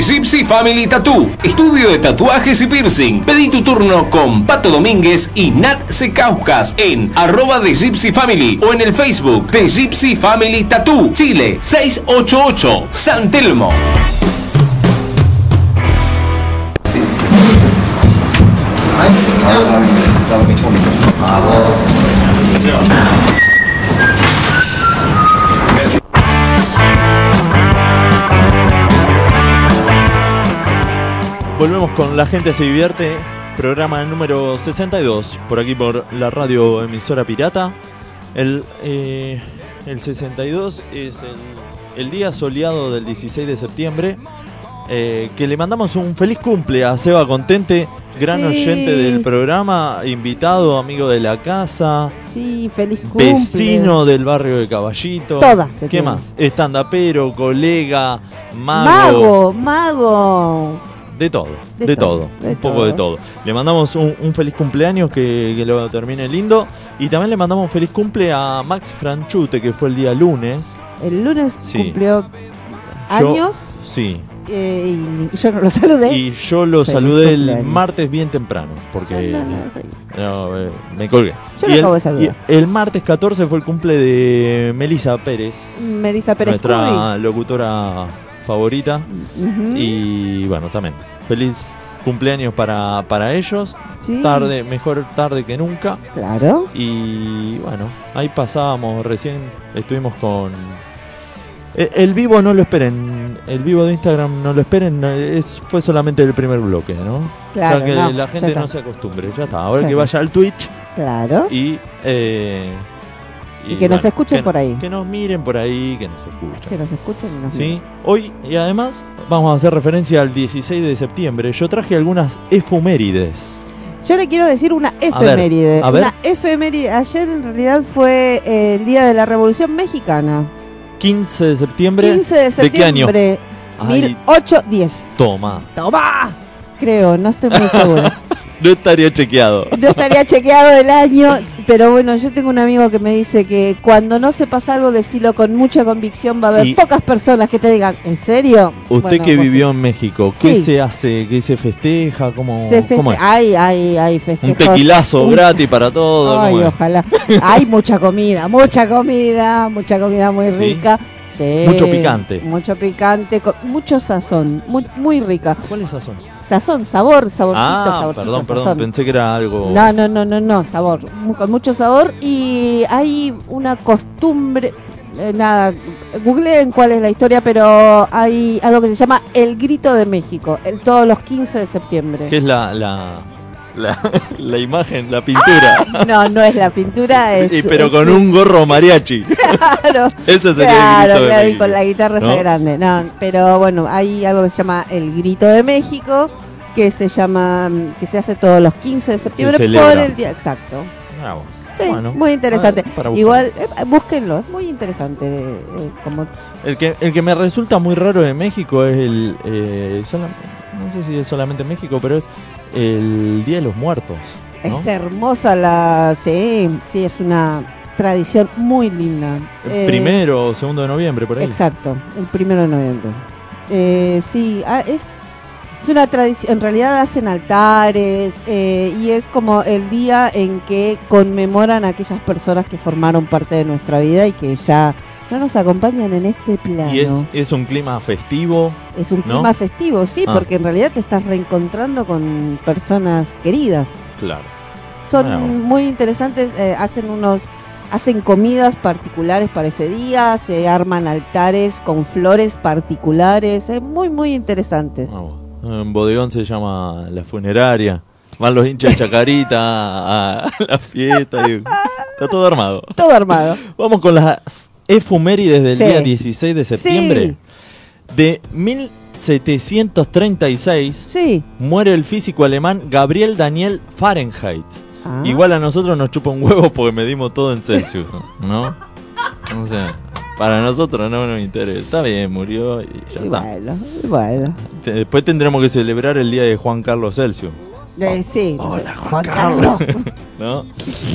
Gypsy 0.00 0.44
Family 0.44 0.86
Tattoo, 0.86 1.28
estudio 1.42 1.90
de 1.90 1.98
tatuajes 1.98 2.60
y 2.60 2.66
piercing. 2.66 3.24
Pedí 3.24 3.48
tu 3.48 3.62
turno 3.62 4.08
con 4.10 4.46
Pato 4.46 4.70
Domínguez 4.70 5.30
y 5.34 5.50
Nat 5.50 5.90
Secauscas 5.90 6.74
en 6.76 7.10
arroba 7.16 7.58
de 7.58 7.74
Gypsy 7.74 8.12
Family 8.12 8.60
o 8.62 8.72
en 8.72 8.80
el 8.80 8.94
Facebook 8.94 9.50
de 9.50 9.66
Gypsy 9.66 10.14
Family 10.14 10.64
Tattoo, 10.64 11.12
Chile 11.12 11.58
688, 11.60 12.88
San 12.92 13.30
Telmo. 13.30 13.72
Volvemos 31.58 31.90
con 31.90 32.16
La 32.16 32.26
gente 32.26 32.52
se 32.52 32.64
divierte, 32.64 33.16
programa 33.56 34.04
número 34.04 34.58
62, 34.58 35.38
por 35.48 35.58
aquí 35.58 35.74
por 35.74 36.04
la 36.12 36.30
radio 36.30 36.82
emisora 36.84 37.24
pirata. 37.24 37.74
El, 38.34 38.64
eh, 38.84 39.40
el 39.86 40.00
62 40.00 40.82
es 40.92 41.16
el, 41.22 41.36
el 42.04 42.10
día 42.10 42.32
soleado 42.32 42.92
del 42.92 43.04
16 43.04 43.46
de 43.48 43.56
septiembre, 43.56 44.18
eh, 44.88 45.30
que 45.36 45.48
le 45.48 45.56
mandamos 45.56 45.96
un 45.96 46.14
feliz 46.14 46.38
cumple 46.38 46.84
a 46.84 46.96
Seba 46.96 47.26
Contente, 47.26 47.88
gran 48.20 48.38
Sí. 48.40 48.46
oyente 48.46 48.92
del 48.96 49.20
programa, 49.20 50.02
invitado, 50.04 50.78
amigo 50.78 51.08
de 51.08 51.18
la 51.20 51.42
casa, 51.42 52.10
Sí, 52.32 52.70
feliz 52.74 53.00
cumple. 53.00 53.32
vecino 53.32 54.04
del 54.04 54.24
barrio 54.24 54.58
de 54.58 54.68
Caballito. 54.68 55.40
Todas 55.40 55.68
¿Qué 55.80 55.88
tienen. 55.88 56.12
más? 56.14 56.34
Estandapero, 56.38 57.34
colega, 57.34 58.20
Mago, 58.54 59.52
mago. 59.52 60.80
De 61.18 61.30
todo, 61.30 61.48
de, 61.78 61.86
De 61.86 61.96
todo, 61.96 62.30
un 62.40 62.56
poco 62.56 62.84
de 62.84 62.92
todo. 62.92 63.18
Le 63.44 63.52
mandamos 63.52 63.96
un, 63.96 64.14
un 64.20 64.34
feliz 64.34 64.54
cumpleaños 64.54 65.10
que, 65.10 65.54
que 65.56 65.64
lo 65.66 65.88
termine 65.90 66.28
lindo. 66.28 66.66
Y 66.98 67.08
también 67.08 67.30
le 67.30 67.36
mandamos 67.36 67.64
un 67.64 67.70
feliz 67.70 67.90
cumple 67.90 68.32
a 68.32 68.62
Max 68.64 68.92
Franchute, 68.92 69.60
que 69.60 69.72
fue 69.72 69.88
el 69.88 69.96
día 69.96 70.14
lunes. 70.14 70.78
El 71.02 71.24
lunes 71.24 71.52
Sí. 71.60 71.78
cumplió 71.78 72.22
Yo- 72.22 72.28
años 73.34 73.74
Sí. 73.82 74.20
eh, 74.48 74.96
y 75.32 75.36
yo 75.36 75.52
no 75.52 75.60
lo 75.62 75.70
saludé. 75.70 76.16
Y 76.16 76.30
yo 76.32 76.66
lo 76.66 76.84
Feliz 76.84 76.94
saludé 76.94 77.34
el 77.34 77.62
martes 77.64 78.10
bien 78.10 78.30
temprano, 78.30 78.72
porque 78.92 79.30
No, 79.32 79.38
no, 79.44 79.56
sí. 79.74 79.80
eh, 80.16 80.70
me 80.96 81.08
colgué. 81.08 81.32
Yo 81.60 81.66
Y 81.66 81.70
lo 81.70 81.74
el- 81.74 81.78
acabo 81.80 81.94
de 81.94 82.00
saludar. 82.00 82.36
y 82.48 82.52
el 82.52 82.66
martes 82.66 83.02
14 83.02 83.46
fue 83.46 83.58
el 83.58 83.64
cumple 83.64 83.94
de 83.96 84.72
Melissa 84.74 85.16
Pérez, 85.18 85.74
Melissa 85.80 86.34
Pérez 86.34 86.52
nuestra 86.52 87.16
locutora 87.18 88.06
favorita. 88.48 89.00
Y 89.76 90.46
bueno, 90.46 90.68
también. 90.68 90.94
Feliz 91.28 91.76
cumpleaños 92.04 92.54
para, 92.54 93.04
para 93.06 93.34
ellos. 93.34 93.76
Sí. 94.00 94.20
Tarde, 94.22 94.64
mejor 94.64 95.04
tarde 95.14 95.44
que 95.44 95.58
nunca. 95.58 95.98
Claro. 96.14 96.66
Y 96.72 97.58
bueno, 97.58 97.88
ahí 98.14 98.28
pasábamos 98.30 99.04
recién, 99.04 99.36
estuvimos 99.74 100.14
con... 100.14 100.52
Eh, 101.74 101.90
El 101.94 102.14
vivo 102.14 102.40
no 102.40 102.54
lo 102.54 102.62
esperen, 102.62 103.38
el 103.46 103.58
vivo 103.60 103.84
de 103.84 103.92
Instagram 103.92 104.42
no 104.42 104.52
lo 104.54 104.62
esperen, 104.62 105.04
es, 105.04 105.60
fue 105.68 105.82
solamente 105.82 106.22
el 106.22 106.32
primer 106.32 106.58
bloque, 106.60 106.94
¿no? 106.94 107.30
Claro, 107.52 107.84
que 107.84 107.94
no, 107.94 108.10
la 108.10 108.26
gente 108.26 108.54
no 108.54 108.66
se 108.66 108.78
acostumbre, 108.78 109.30
ya 109.36 109.44
está. 109.44 109.60
Ahora 109.60 109.86
que 109.86 109.94
vaya 109.94 110.18
al 110.18 110.30
Twitch 110.30 110.68
Claro. 110.96 111.46
y... 111.50 111.78
eh, 112.04 112.72
Y 113.68 113.76
que 113.76 113.88
nos 113.88 114.04
escuchen 114.04 114.38
que- 114.38 114.42
por 114.42 114.56
ahí. 114.56 114.76
Que 114.80 114.88
nos 114.90 115.06
miren 115.06 115.42
por 115.42 115.56
ahí, 115.56 115.96
que 115.98 116.08
nos 116.08 116.18
escuchen. 116.18 116.68
Que 116.68 116.78
nos 116.78 116.90
escuchen 116.92 117.30
y 117.38 117.44
nos 117.44 117.52
¿Sí? 117.54 117.58
miren. 117.60 117.82
Hoy, 118.04 118.32
y 118.48 118.56
además, 118.56 119.04
vamos 119.28 119.52
a 119.52 119.56
hacer 119.56 119.72
referencia 119.74 120.22
al 120.22 120.32
16 120.34 120.82
de 120.82 120.96
septiembre. 120.96 121.52
Yo 121.52 121.68
traje 121.68 121.94
algunas 121.96 122.38
efumérides. 122.50 123.56
Yo 124.06 124.16
le 124.16 124.26
quiero 124.26 124.46
decir 124.46 124.72
una 124.72 124.94
efeméride. 125.00 125.82
a 125.82 125.90
ver. 125.90 126.02
Una 126.02 126.14
efeméride. 126.22 126.90
Ayer 126.90 127.28
en 127.28 127.42
realidad 127.42 127.82
fue 127.94 128.42
el 128.46 128.86
día 128.86 129.04
de 129.04 129.12
la 129.14 129.26
Revolución 129.26 129.74
Mexicana. 129.76 130.46
15 130.98 131.44
de 131.44 131.56
septiembre. 131.56 132.10
15 132.12 132.34
de 132.36 132.50
septiembre. 132.50 132.78
qué 132.78 132.84
año? 132.84 133.88
Ay. 133.92 134.02
1810. 134.02 134.92
Toma. 135.16 135.62
¡Toma! 135.74 136.34
Creo, 136.80 137.16
no 137.18 137.28
estoy 137.28 137.50
muy 137.50 137.68
segura. 137.68 138.18
No 138.60 138.70
estaría 138.70 139.12
chequeado. 139.12 139.66
No 139.78 139.86
estaría 139.90 140.24
chequeado 140.24 140.80
el 140.80 140.90
año, 140.90 141.38
pero 141.68 141.92
bueno, 141.92 142.16
yo 142.16 142.32
tengo 142.32 142.48
un 142.48 142.58
amigo 142.58 142.88
que 142.90 142.98
me 142.98 143.14
dice 143.14 143.44
que 143.44 143.76
cuando 143.82 144.18
no 144.18 144.32
sepas 144.32 144.70
algo, 144.70 144.90
decilo 144.90 145.34
con 145.34 145.54
mucha 145.54 145.84
convicción, 145.84 146.40
va 146.42 146.48
a 146.48 146.50
haber 146.52 146.66
Y- 146.68 146.74
pocas 146.74 147.02
personas 147.02 147.50
que 147.50 147.58
te 147.58 147.70
digan, 147.70 147.94
¿en 148.04 148.16
serio? 148.16 148.72
Usted 148.88 149.08
Bueno, 149.18 149.24
que 149.26 149.36
vivió 149.36 149.68
en 149.70 149.76
México, 149.82 150.32
¿qué 150.40 150.54
Sí. 150.54 150.62
se 150.62 150.80
hace? 150.80 151.26
¿Qué 151.28 151.42
se 151.42 151.58
festeja? 151.58 152.32
¿Cómo, 152.32 152.58
se 152.70 152.82
feste- 152.82 152.96
cómo 152.96 153.12
es? 153.12 153.18
Ay, 153.20 153.54
ay, 153.54 153.98
ay, 153.98 154.14
Un 154.14 154.20
festejos. 154.22 154.56
tequilazo 154.56 155.24
Un- 155.24 155.32
gratis 155.32 155.68
para 155.68 155.90
todo. 155.90 156.40
Ay, 156.40 156.54
ojalá. 156.56 157.04
Hay 157.42 157.66
mucha 157.66 157.98
comida, 157.98 158.48
mucha 158.48 158.88
comida, 158.88 159.68
mucha 159.68 160.00
comida 160.00 160.32
muy 160.32 160.50
¿Sí? 160.50 160.56
rica. 160.56 160.98
Sí, 161.36 161.64
Mucho 161.68 161.84
picante. 161.88 162.40
Mucho 162.40 162.74
picante, 162.76 163.40
con 163.40 163.54
mucho 163.64 163.98
sazón, 164.00 164.62
muy, 164.66 164.86
muy 164.96 165.20
rica. 165.20 165.54
¿Cuál 165.68 165.82
es 165.82 165.90
sazón? 165.90 166.16
Sazón, 166.48 166.86
sabor, 166.86 167.28
saborcito, 167.30 167.62
Ah, 167.66 167.84
saborcito, 168.00 168.24
perdón, 168.24 168.46
perdón, 168.46 168.64
sazón. 168.64 168.78
pensé 168.78 169.04
que 169.04 169.10
era 169.10 169.36
algo. 169.36 169.70
No, 169.70 169.92
no, 169.92 170.08
no, 170.08 170.24
no, 170.24 170.40
no, 170.40 170.64
sabor, 170.64 171.00
con 171.36 171.50
mucho 171.50 171.72
sabor 171.74 172.14
y 172.22 172.84
hay 172.88 173.34
una 173.48 173.76
costumbre, 173.76 174.72
eh, 175.18 175.32
nada, 175.34 175.74
googleen 176.24 176.72
cuál 176.72 176.92
es 176.92 177.02
la 177.02 177.10
historia, 177.10 177.42
pero 177.42 178.08
hay 178.10 178.58
algo 178.62 178.80
que 178.80 178.88
se 178.88 178.94
llama 178.94 179.22
el 179.34 179.56
grito 179.58 179.92
de 179.92 180.06
México, 180.06 180.58
el, 180.64 180.80
todos 180.80 181.06
los 181.06 181.20
15 181.20 181.58
de 181.58 181.66
septiembre. 181.66 182.26
¿Qué 182.30 182.38
es 182.38 182.44
la, 182.44 182.72
la, 182.72 183.16
la, 183.78 183.98
la 184.38 184.58
imagen, 184.58 185.10
la 185.10 185.22
pintura? 185.24 185.86
No, 186.06 186.28
no 186.28 186.42
es 186.42 186.54
la 186.54 186.70
pintura, 186.70 187.36
es... 187.38 187.52
Y- 187.52 187.62
pero 187.62 187.86
es 187.86 187.92
con 187.92 188.08
un 188.08 188.30
gorro 188.30 188.66
mariachi. 188.66 189.24
Claro, 189.80 190.12
Ese 190.26 190.40
sería 190.54 190.66
claro, 190.72 191.14
el 191.14 191.20
grito 191.20 191.22
de 191.22 191.28
claro, 191.28 191.44
México, 191.44 191.58
con 191.64 191.70
la 191.70 191.84
guitarra 191.84 192.18
esa 192.18 192.26
¿no? 192.26 192.36
grande. 192.38 192.78
No, 192.78 193.04
pero 193.18 193.58
bueno, 193.58 193.86
hay 193.88 194.24
algo 194.24 194.42
que 194.44 194.50
se 194.50 194.58
llama 194.58 194.84
el 194.90 195.14
grito 195.16 195.46
de 195.46 195.62
México, 195.62 196.30
que 196.74 196.90
se 196.90 197.08
llama, 197.08 197.70
que 197.98 198.06
se 198.06 198.18
hace 198.18 198.34
todos 198.34 198.60
los 198.60 198.74
15 198.74 199.12
de 199.12 199.18
septiembre 199.18 199.58
por 199.58 199.96
el 199.98 200.14
día 200.14 200.30
exacto. 200.30 200.84
Sí, 201.76 201.84
Bueno, 201.88 202.12
muy 202.12 202.32
interesante. 202.32 202.82
para. 202.94 203.10
Igual, 203.12 203.46
eh, 203.56 203.84
búsquenlo, 203.86 204.40
es 204.40 204.48
muy 204.48 204.68
interesante. 204.68 205.24
eh, 205.26 205.60
eh, 205.78 205.90
como 206.04 206.26
El 206.64 206.76
que, 206.76 206.96
el 207.00 207.12
que 207.12 207.22
me 207.22 207.34
resulta 207.34 207.78
muy 207.78 207.94
raro 207.94 208.20
de 208.22 208.34
México 208.34 208.84
es 208.84 208.96
el. 208.98 209.36
eh, 209.44 210.02
no 210.12 210.92
sé 210.92 211.02
si 211.08 211.18
es 211.18 211.26
solamente 211.28 211.64
México, 211.64 211.98
pero 212.00 212.16
es 212.16 212.26
el 212.74 213.44
Día 213.44 213.56
de 213.56 213.62
los 213.62 213.76
Muertos. 213.76 214.16
¿no? 214.64 214.76
Es 214.76 214.86
hermosa 214.86 215.54
la... 215.56 216.14
Sí, 216.16 216.68
sí, 216.84 217.04
es 217.04 217.20
una 217.20 217.62
tradición 217.96 218.48
muy 218.56 218.90
linda. 218.90 219.38
El 219.64 219.72
Eh, 219.72 219.84
primero 219.86 220.48
o 220.48 220.54
segundo 220.54 220.82
de 220.82 220.88
noviembre, 220.88 221.26
por 221.26 221.38
ahí. 221.38 221.44
Exacto, 221.44 221.96
el 222.16 222.26
primero 222.26 222.62
de 222.62 222.68
noviembre. 222.68 223.10
Eh, 223.70 224.22
sí, 224.32 224.62
ah, 224.66 224.80
es, 224.86 225.02
es 225.82 225.88
una 225.88 226.06
tradición, 226.06 226.52
en 226.52 226.60
realidad 226.60 227.00
hacen 227.00 227.28
altares 227.28 228.42
eh, 228.46 228.94
y 228.98 229.10
es 229.10 229.26
como 229.26 229.62
el 229.62 229.90
día 229.90 230.30
en 230.32 230.60
que 230.60 230.98
conmemoran 231.08 231.84
a 231.84 231.88
aquellas 231.88 232.20
personas 232.20 232.66
que 232.66 232.78
formaron 232.78 233.26
parte 233.26 233.56
de 233.56 233.64
nuestra 233.64 233.98
vida 234.00 234.26
y 234.26 234.32
que 234.32 234.56
ya 234.56 234.94
no 235.30 235.38
nos 235.38 235.56
acompañan 235.56 236.12
en 236.14 236.26
este 236.26 236.56
plano. 236.58 236.94
Y 236.94 237.00
es, 237.00 237.10
es 237.32 237.52
un 237.52 237.64
clima 237.64 237.98
festivo. 238.00 238.72
Es 238.96 239.12
un 239.12 239.18
¿no? 239.20 239.24
clima 239.34 239.54
festivo, 239.54 240.06
sí, 240.06 240.24
Ah. 240.26 240.32
porque 240.34 240.54
en 240.56 240.64
realidad 240.64 240.90
te 240.92 241.00
estás 241.00 241.24
reencontrando 241.24 242.06
con 242.06 242.58
personas 242.64 243.26
queridas. 243.42 243.88
Claro. 244.20 244.42
Son 245.10 245.24
bueno. 245.26 245.40
muy 245.46 245.84
interesantes, 245.84 246.50
eh, 246.58 246.74
hacen 246.78 247.10
unos 247.10 247.42
hacen 247.90 248.20
comidas 248.20 248.76
particulares 248.76 249.48
para 249.48 249.68
ese 249.68 249.88
día, 249.88 250.36
se 250.36 250.68
arman 250.68 251.08
altares 251.08 251.80
con 251.86 252.04
flores 252.04 252.54
particulares, 252.62 253.70
es 253.70 253.80
muy 253.80 254.10
muy 254.10 254.34
interesante. 254.34 255.08
Ah. 255.12 255.24
En 255.62 255.92
bodegón 255.92 256.30
se 256.30 256.44
llama 256.44 257.06
la 257.10 257.24
funeraria. 257.24 258.02
Van 258.38 258.54
los 258.54 258.66
hinchas 258.66 258.90
de 258.90 258.96
Chacarita 258.96 259.58
a, 259.58 260.38
a 260.46 260.50
la 260.68 260.78
fiesta. 260.78 261.48
y- 261.48 261.54
está 262.12 262.28
todo 262.30 262.46
armado. 262.46 262.82
Todo 262.94 263.10
armado. 263.12 263.56
Vamos 263.76 264.00
con 264.00 264.14
las 264.14 264.70
efumérides 264.88 265.62
del 265.62 265.78
Sí. 265.78 265.84
día 265.84 266.00
16 266.02 266.54
de 266.54 266.64
septiembre. 266.64 267.36
De 268.16 268.40
1736 268.52 271.06
Sí. 271.08 271.42
muere 271.58 271.94
el 271.94 272.04
físico 272.04 272.44
alemán 272.44 272.82
Gabriel 272.90 273.36
Daniel 273.36 273.80
Fahrenheit. 273.96 274.64
Ah. 275.04 275.22
Igual 275.24 275.52
a 275.52 275.58
nosotros 275.58 275.96
nos 275.96 276.10
chupa 276.10 276.30
un 276.30 276.42
huevo 276.42 276.70
porque 276.72 276.92
medimos 276.92 277.32
todo 277.34 277.52
en 277.52 277.62
Celsius, 277.62 278.06
¿no? 278.40 278.74
O 279.62 279.66
sea, 279.66 279.96
para 280.36 280.60
nosotros 280.60 281.10
no 281.10 281.26
nos 281.26 281.40
interesa. 281.40 281.78
Está 281.80 282.02
bien, 282.02 282.30
murió 282.32 282.82
y 282.82 282.86
ya 283.14 283.20
Y 283.22 283.24
está. 283.24 283.40
bueno, 283.40 283.78
y 284.02 284.06
bueno. 284.06 284.54
Después 284.84 285.24
tendremos 285.24 285.62
que 285.62 285.68
celebrar 285.68 286.18
el 286.18 286.30
día 286.30 286.42
de 286.42 286.56
Juan 286.56 286.82
Carlos 286.82 287.14
Celsius, 287.16 287.52
Eh, 288.00 288.22
sí. 288.22 288.56
Hola, 288.58 288.94
Juan 288.96 289.24
Carlos. 289.24 289.80
¿no? 290.38 290.64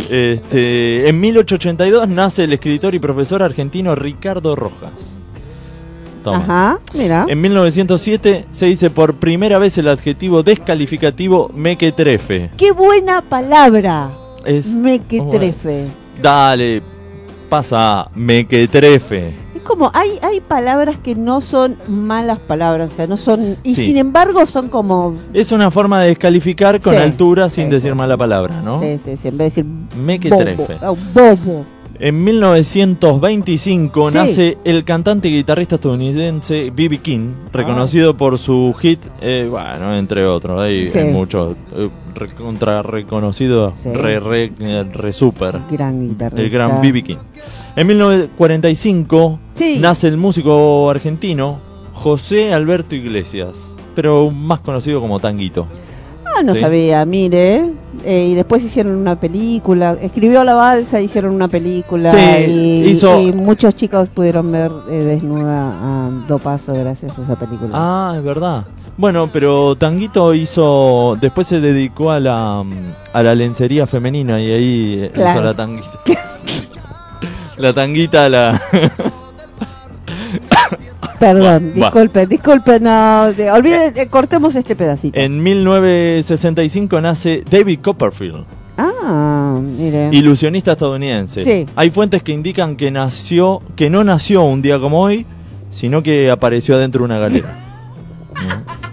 Este, 0.10 1.08
en 1.08 1.20
1882 1.20 2.08
nace 2.10 2.44
el 2.44 2.54
escritor 2.54 2.94
y 2.94 3.00
profesor 3.00 3.42
argentino 3.42 3.96
Ricardo 3.96 4.56
Rojas. 4.56 5.20
Toma. 6.24 6.38
Ajá, 6.38 6.80
mira. 6.94 7.26
En 7.28 7.42
1907 7.42 8.46
se 8.52 8.66
dice 8.66 8.90
por 8.90 9.16
primera 9.16 9.60
vez 9.60 9.78
el 9.78 9.90
adjetivo 9.90 10.44
descalificativo 10.44 11.50
mequetrefe. 11.54 12.52
Qué 12.58 12.72
buena 12.72 13.22
palabra. 13.22 14.12
Es 14.46 14.68
Mequetrefe. 14.68 15.88
Dale, 16.22 16.82
pasa 17.50 18.10
mequetrefe. 18.16 19.43
Como 19.64 19.92
hay 19.94 20.20
hay 20.22 20.42
palabras 20.42 20.98
que 21.02 21.16
no 21.16 21.40
son 21.42 21.78
malas 21.88 22.38
palabras, 22.40 22.92
o 22.92 22.96
sea, 22.96 23.08
no 23.08 23.18
son 23.18 23.58
y 23.64 23.76
Sí. 23.76 23.86
sin 23.86 23.98
embargo 23.98 24.46
son 24.46 24.68
como 24.68 25.16
Es 25.34 25.52
una 25.52 25.72
forma 25.72 26.02
de 26.02 26.10
descalificar 26.10 26.82
con 26.82 26.94
Sí, 26.94 27.00
altura 27.00 27.50
sin 27.50 27.66
eso. 27.66 27.76
decir 27.76 27.96
mala 27.96 28.18
palabra, 28.18 28.62
¿no? 28.62 28.80
Sí, 28.80 28.98
sí, 28.98 29.16
sí, 29.18 29.28
en 29.30 29.38
vez 29.38 29.56
de 29.56 29.64
decir 29.64 29.66
Mequetrefe. 29.98 30.78
bobo, 30.82 30.92
oh, 30.92 30.98
bobo. 31.14 31.66
En 32.06 32.22
1925 32.22 34.12
Sí. 34.12 34.18
nace 34.18 34.58
el 34.66 34.84
cantante 34.84 35.30
y 35.30 35.38
guitarrista 35.38 35.76
estadounidense 35.76 36.70
B.B. 36.76 36.98
King, 36.98 37.32
reconocido 37.54 38.18
por 38.18 38.38
su 38.40 38.76
hit, 38.78 39.00
eh, 39.22 39.48
bueno, 39.50 39.96
entre 39.96 40.26
otros, 40.26 40.62
hay, 40.62 40.88
Sí. 40.88 40.98
hay 40.98 41.12
muchos, 41.14 41.56
eh, 41.74 41.88
recontra 42.14 42.82
reconocido, 42.84 43.72
Sí. 43.74 43.94
re, 43.94 44.20
re, 44.20 44.52
eh, 44.60 44.84
re 44.92 45.14
super, 45.14 45.62
Gran 45.72 46.10
guitarrista. 46.10 46.42
el 46.42 46.50
gran 46.50 46.82
B.B. 46.82 47.04
King. 47.06 47.16
En 47.78 47.88
1945 47.88 49.40
Sí. 49.56 49.78
nace 49.80 50.10
el 50.10 50.18
músico 50.18 50.90
argentino 50.90 51.62
José 51.94 52.54
Alberto 52.54 52.96
Iglesias, 52.96 53.78
pero 53.96 54.30
más 54.30 54.60
conocido 54.60 55.00
como 55.00 55.22
Tanguito. 55.22 55.68
Ah, 56.38 56.44
no 56.44 56.56
Sí. 56.56 56.62
sabía, 56.62 57.06
mire. 57.06 57.72
Eh, 58.06 58.30
y 58.32 58.34
después 58.36 58.64
hicieron 58.64 58.96
una 58.96 59.20
película. 59.20 59.96
Escribió 60.02 60.44
la 60.44 60.56
balsa, 60.56 61.00
hicieron 61.00 61.34
una 61.36 61.48
película. 61.48 62.12
Sí, 62.12 62.52
y, 62.52 62.84
hizo- 62.90 63.22
y 63.22 63.32
muchos 63.32 63.76
chicos 63.76 64.10
pudieron 64.10 64.52
ver 64.52 64.72
eh, 64.90 64.96
desnuda 65.04 65.70
a 65.82 66.10
Dopazo 66.28 66.74
gracias 66.74 67.18
a 67.18 67.22
esa 67.22 67.36
película. 67.38 67.70
Ah, 67.74 68.14
es 68.18 68.24
verdad. 68.24 68.66
Bueno, 68.98 69.30
pero 69.32 69.76
Tanguito 69.76 70.34
hizo. 70.34 71.18
Después 71.22 71.48
se 71.48 71.60
dedicó 71.62 72.12
a 72.12 72.20
la, 72.20 72.64
a 73.14 73.24
la 73.24 73.36
lencería 73.36 73.86
femenina 73.88 74.40
y 74.42 74.52
ahí 74.52 75.00
eh, 75.04 75.12
Claro. 75.14 75.32
hizo 75.40 75.42
la 75.44 75.54
tanguita. 75.56 76.00
la 77.58 77.74
tanguita, 77.74 78.30
la. 78.30 78.62
Perdón, 81.20 81.72
Va. 81.72 81.86
disculpen, 81.86 82.30
disculpen. 82.30 82.84
No, 82.84 83.32
de- 83.34 83.52
olviden, 83.52 83.94
eh, 83.96 84.08
cortemos 84.08 84.56
este 84.56 84.76
pedacito. 84.76 85.20
en 85.20 85.42
1965 85.42 87.02
nace 87.02 87.44
David 87.50 87.80
Copperfield, 87.82 88.46
Ah, 88.78 89.60
mire. 89.62 90.10
ilusionista 90.12 90.74
estadounidense. 90.74 91.44
Sí. 91.44 91.66
Hay 91.76 91.92
fuentes 91.92 92.24
que 92.24 92.32
indican 92.32 92.76
que 92.76 92.92
nació, 92.92 93.62
que 93.76 93.90
no 93.90 94.04
nació 94.04 94.44
un 94.44 94.62
día 94.62 94.80
como 94.80 95.00
hoy, 95.02 95.26
sino 95.70 96.02
que 96.04 96.30
apareció 96.32 96.76
adentro 96.76 97.00
de 97.00 97.06
una 97.06 97.20
galera. 97.20 97.56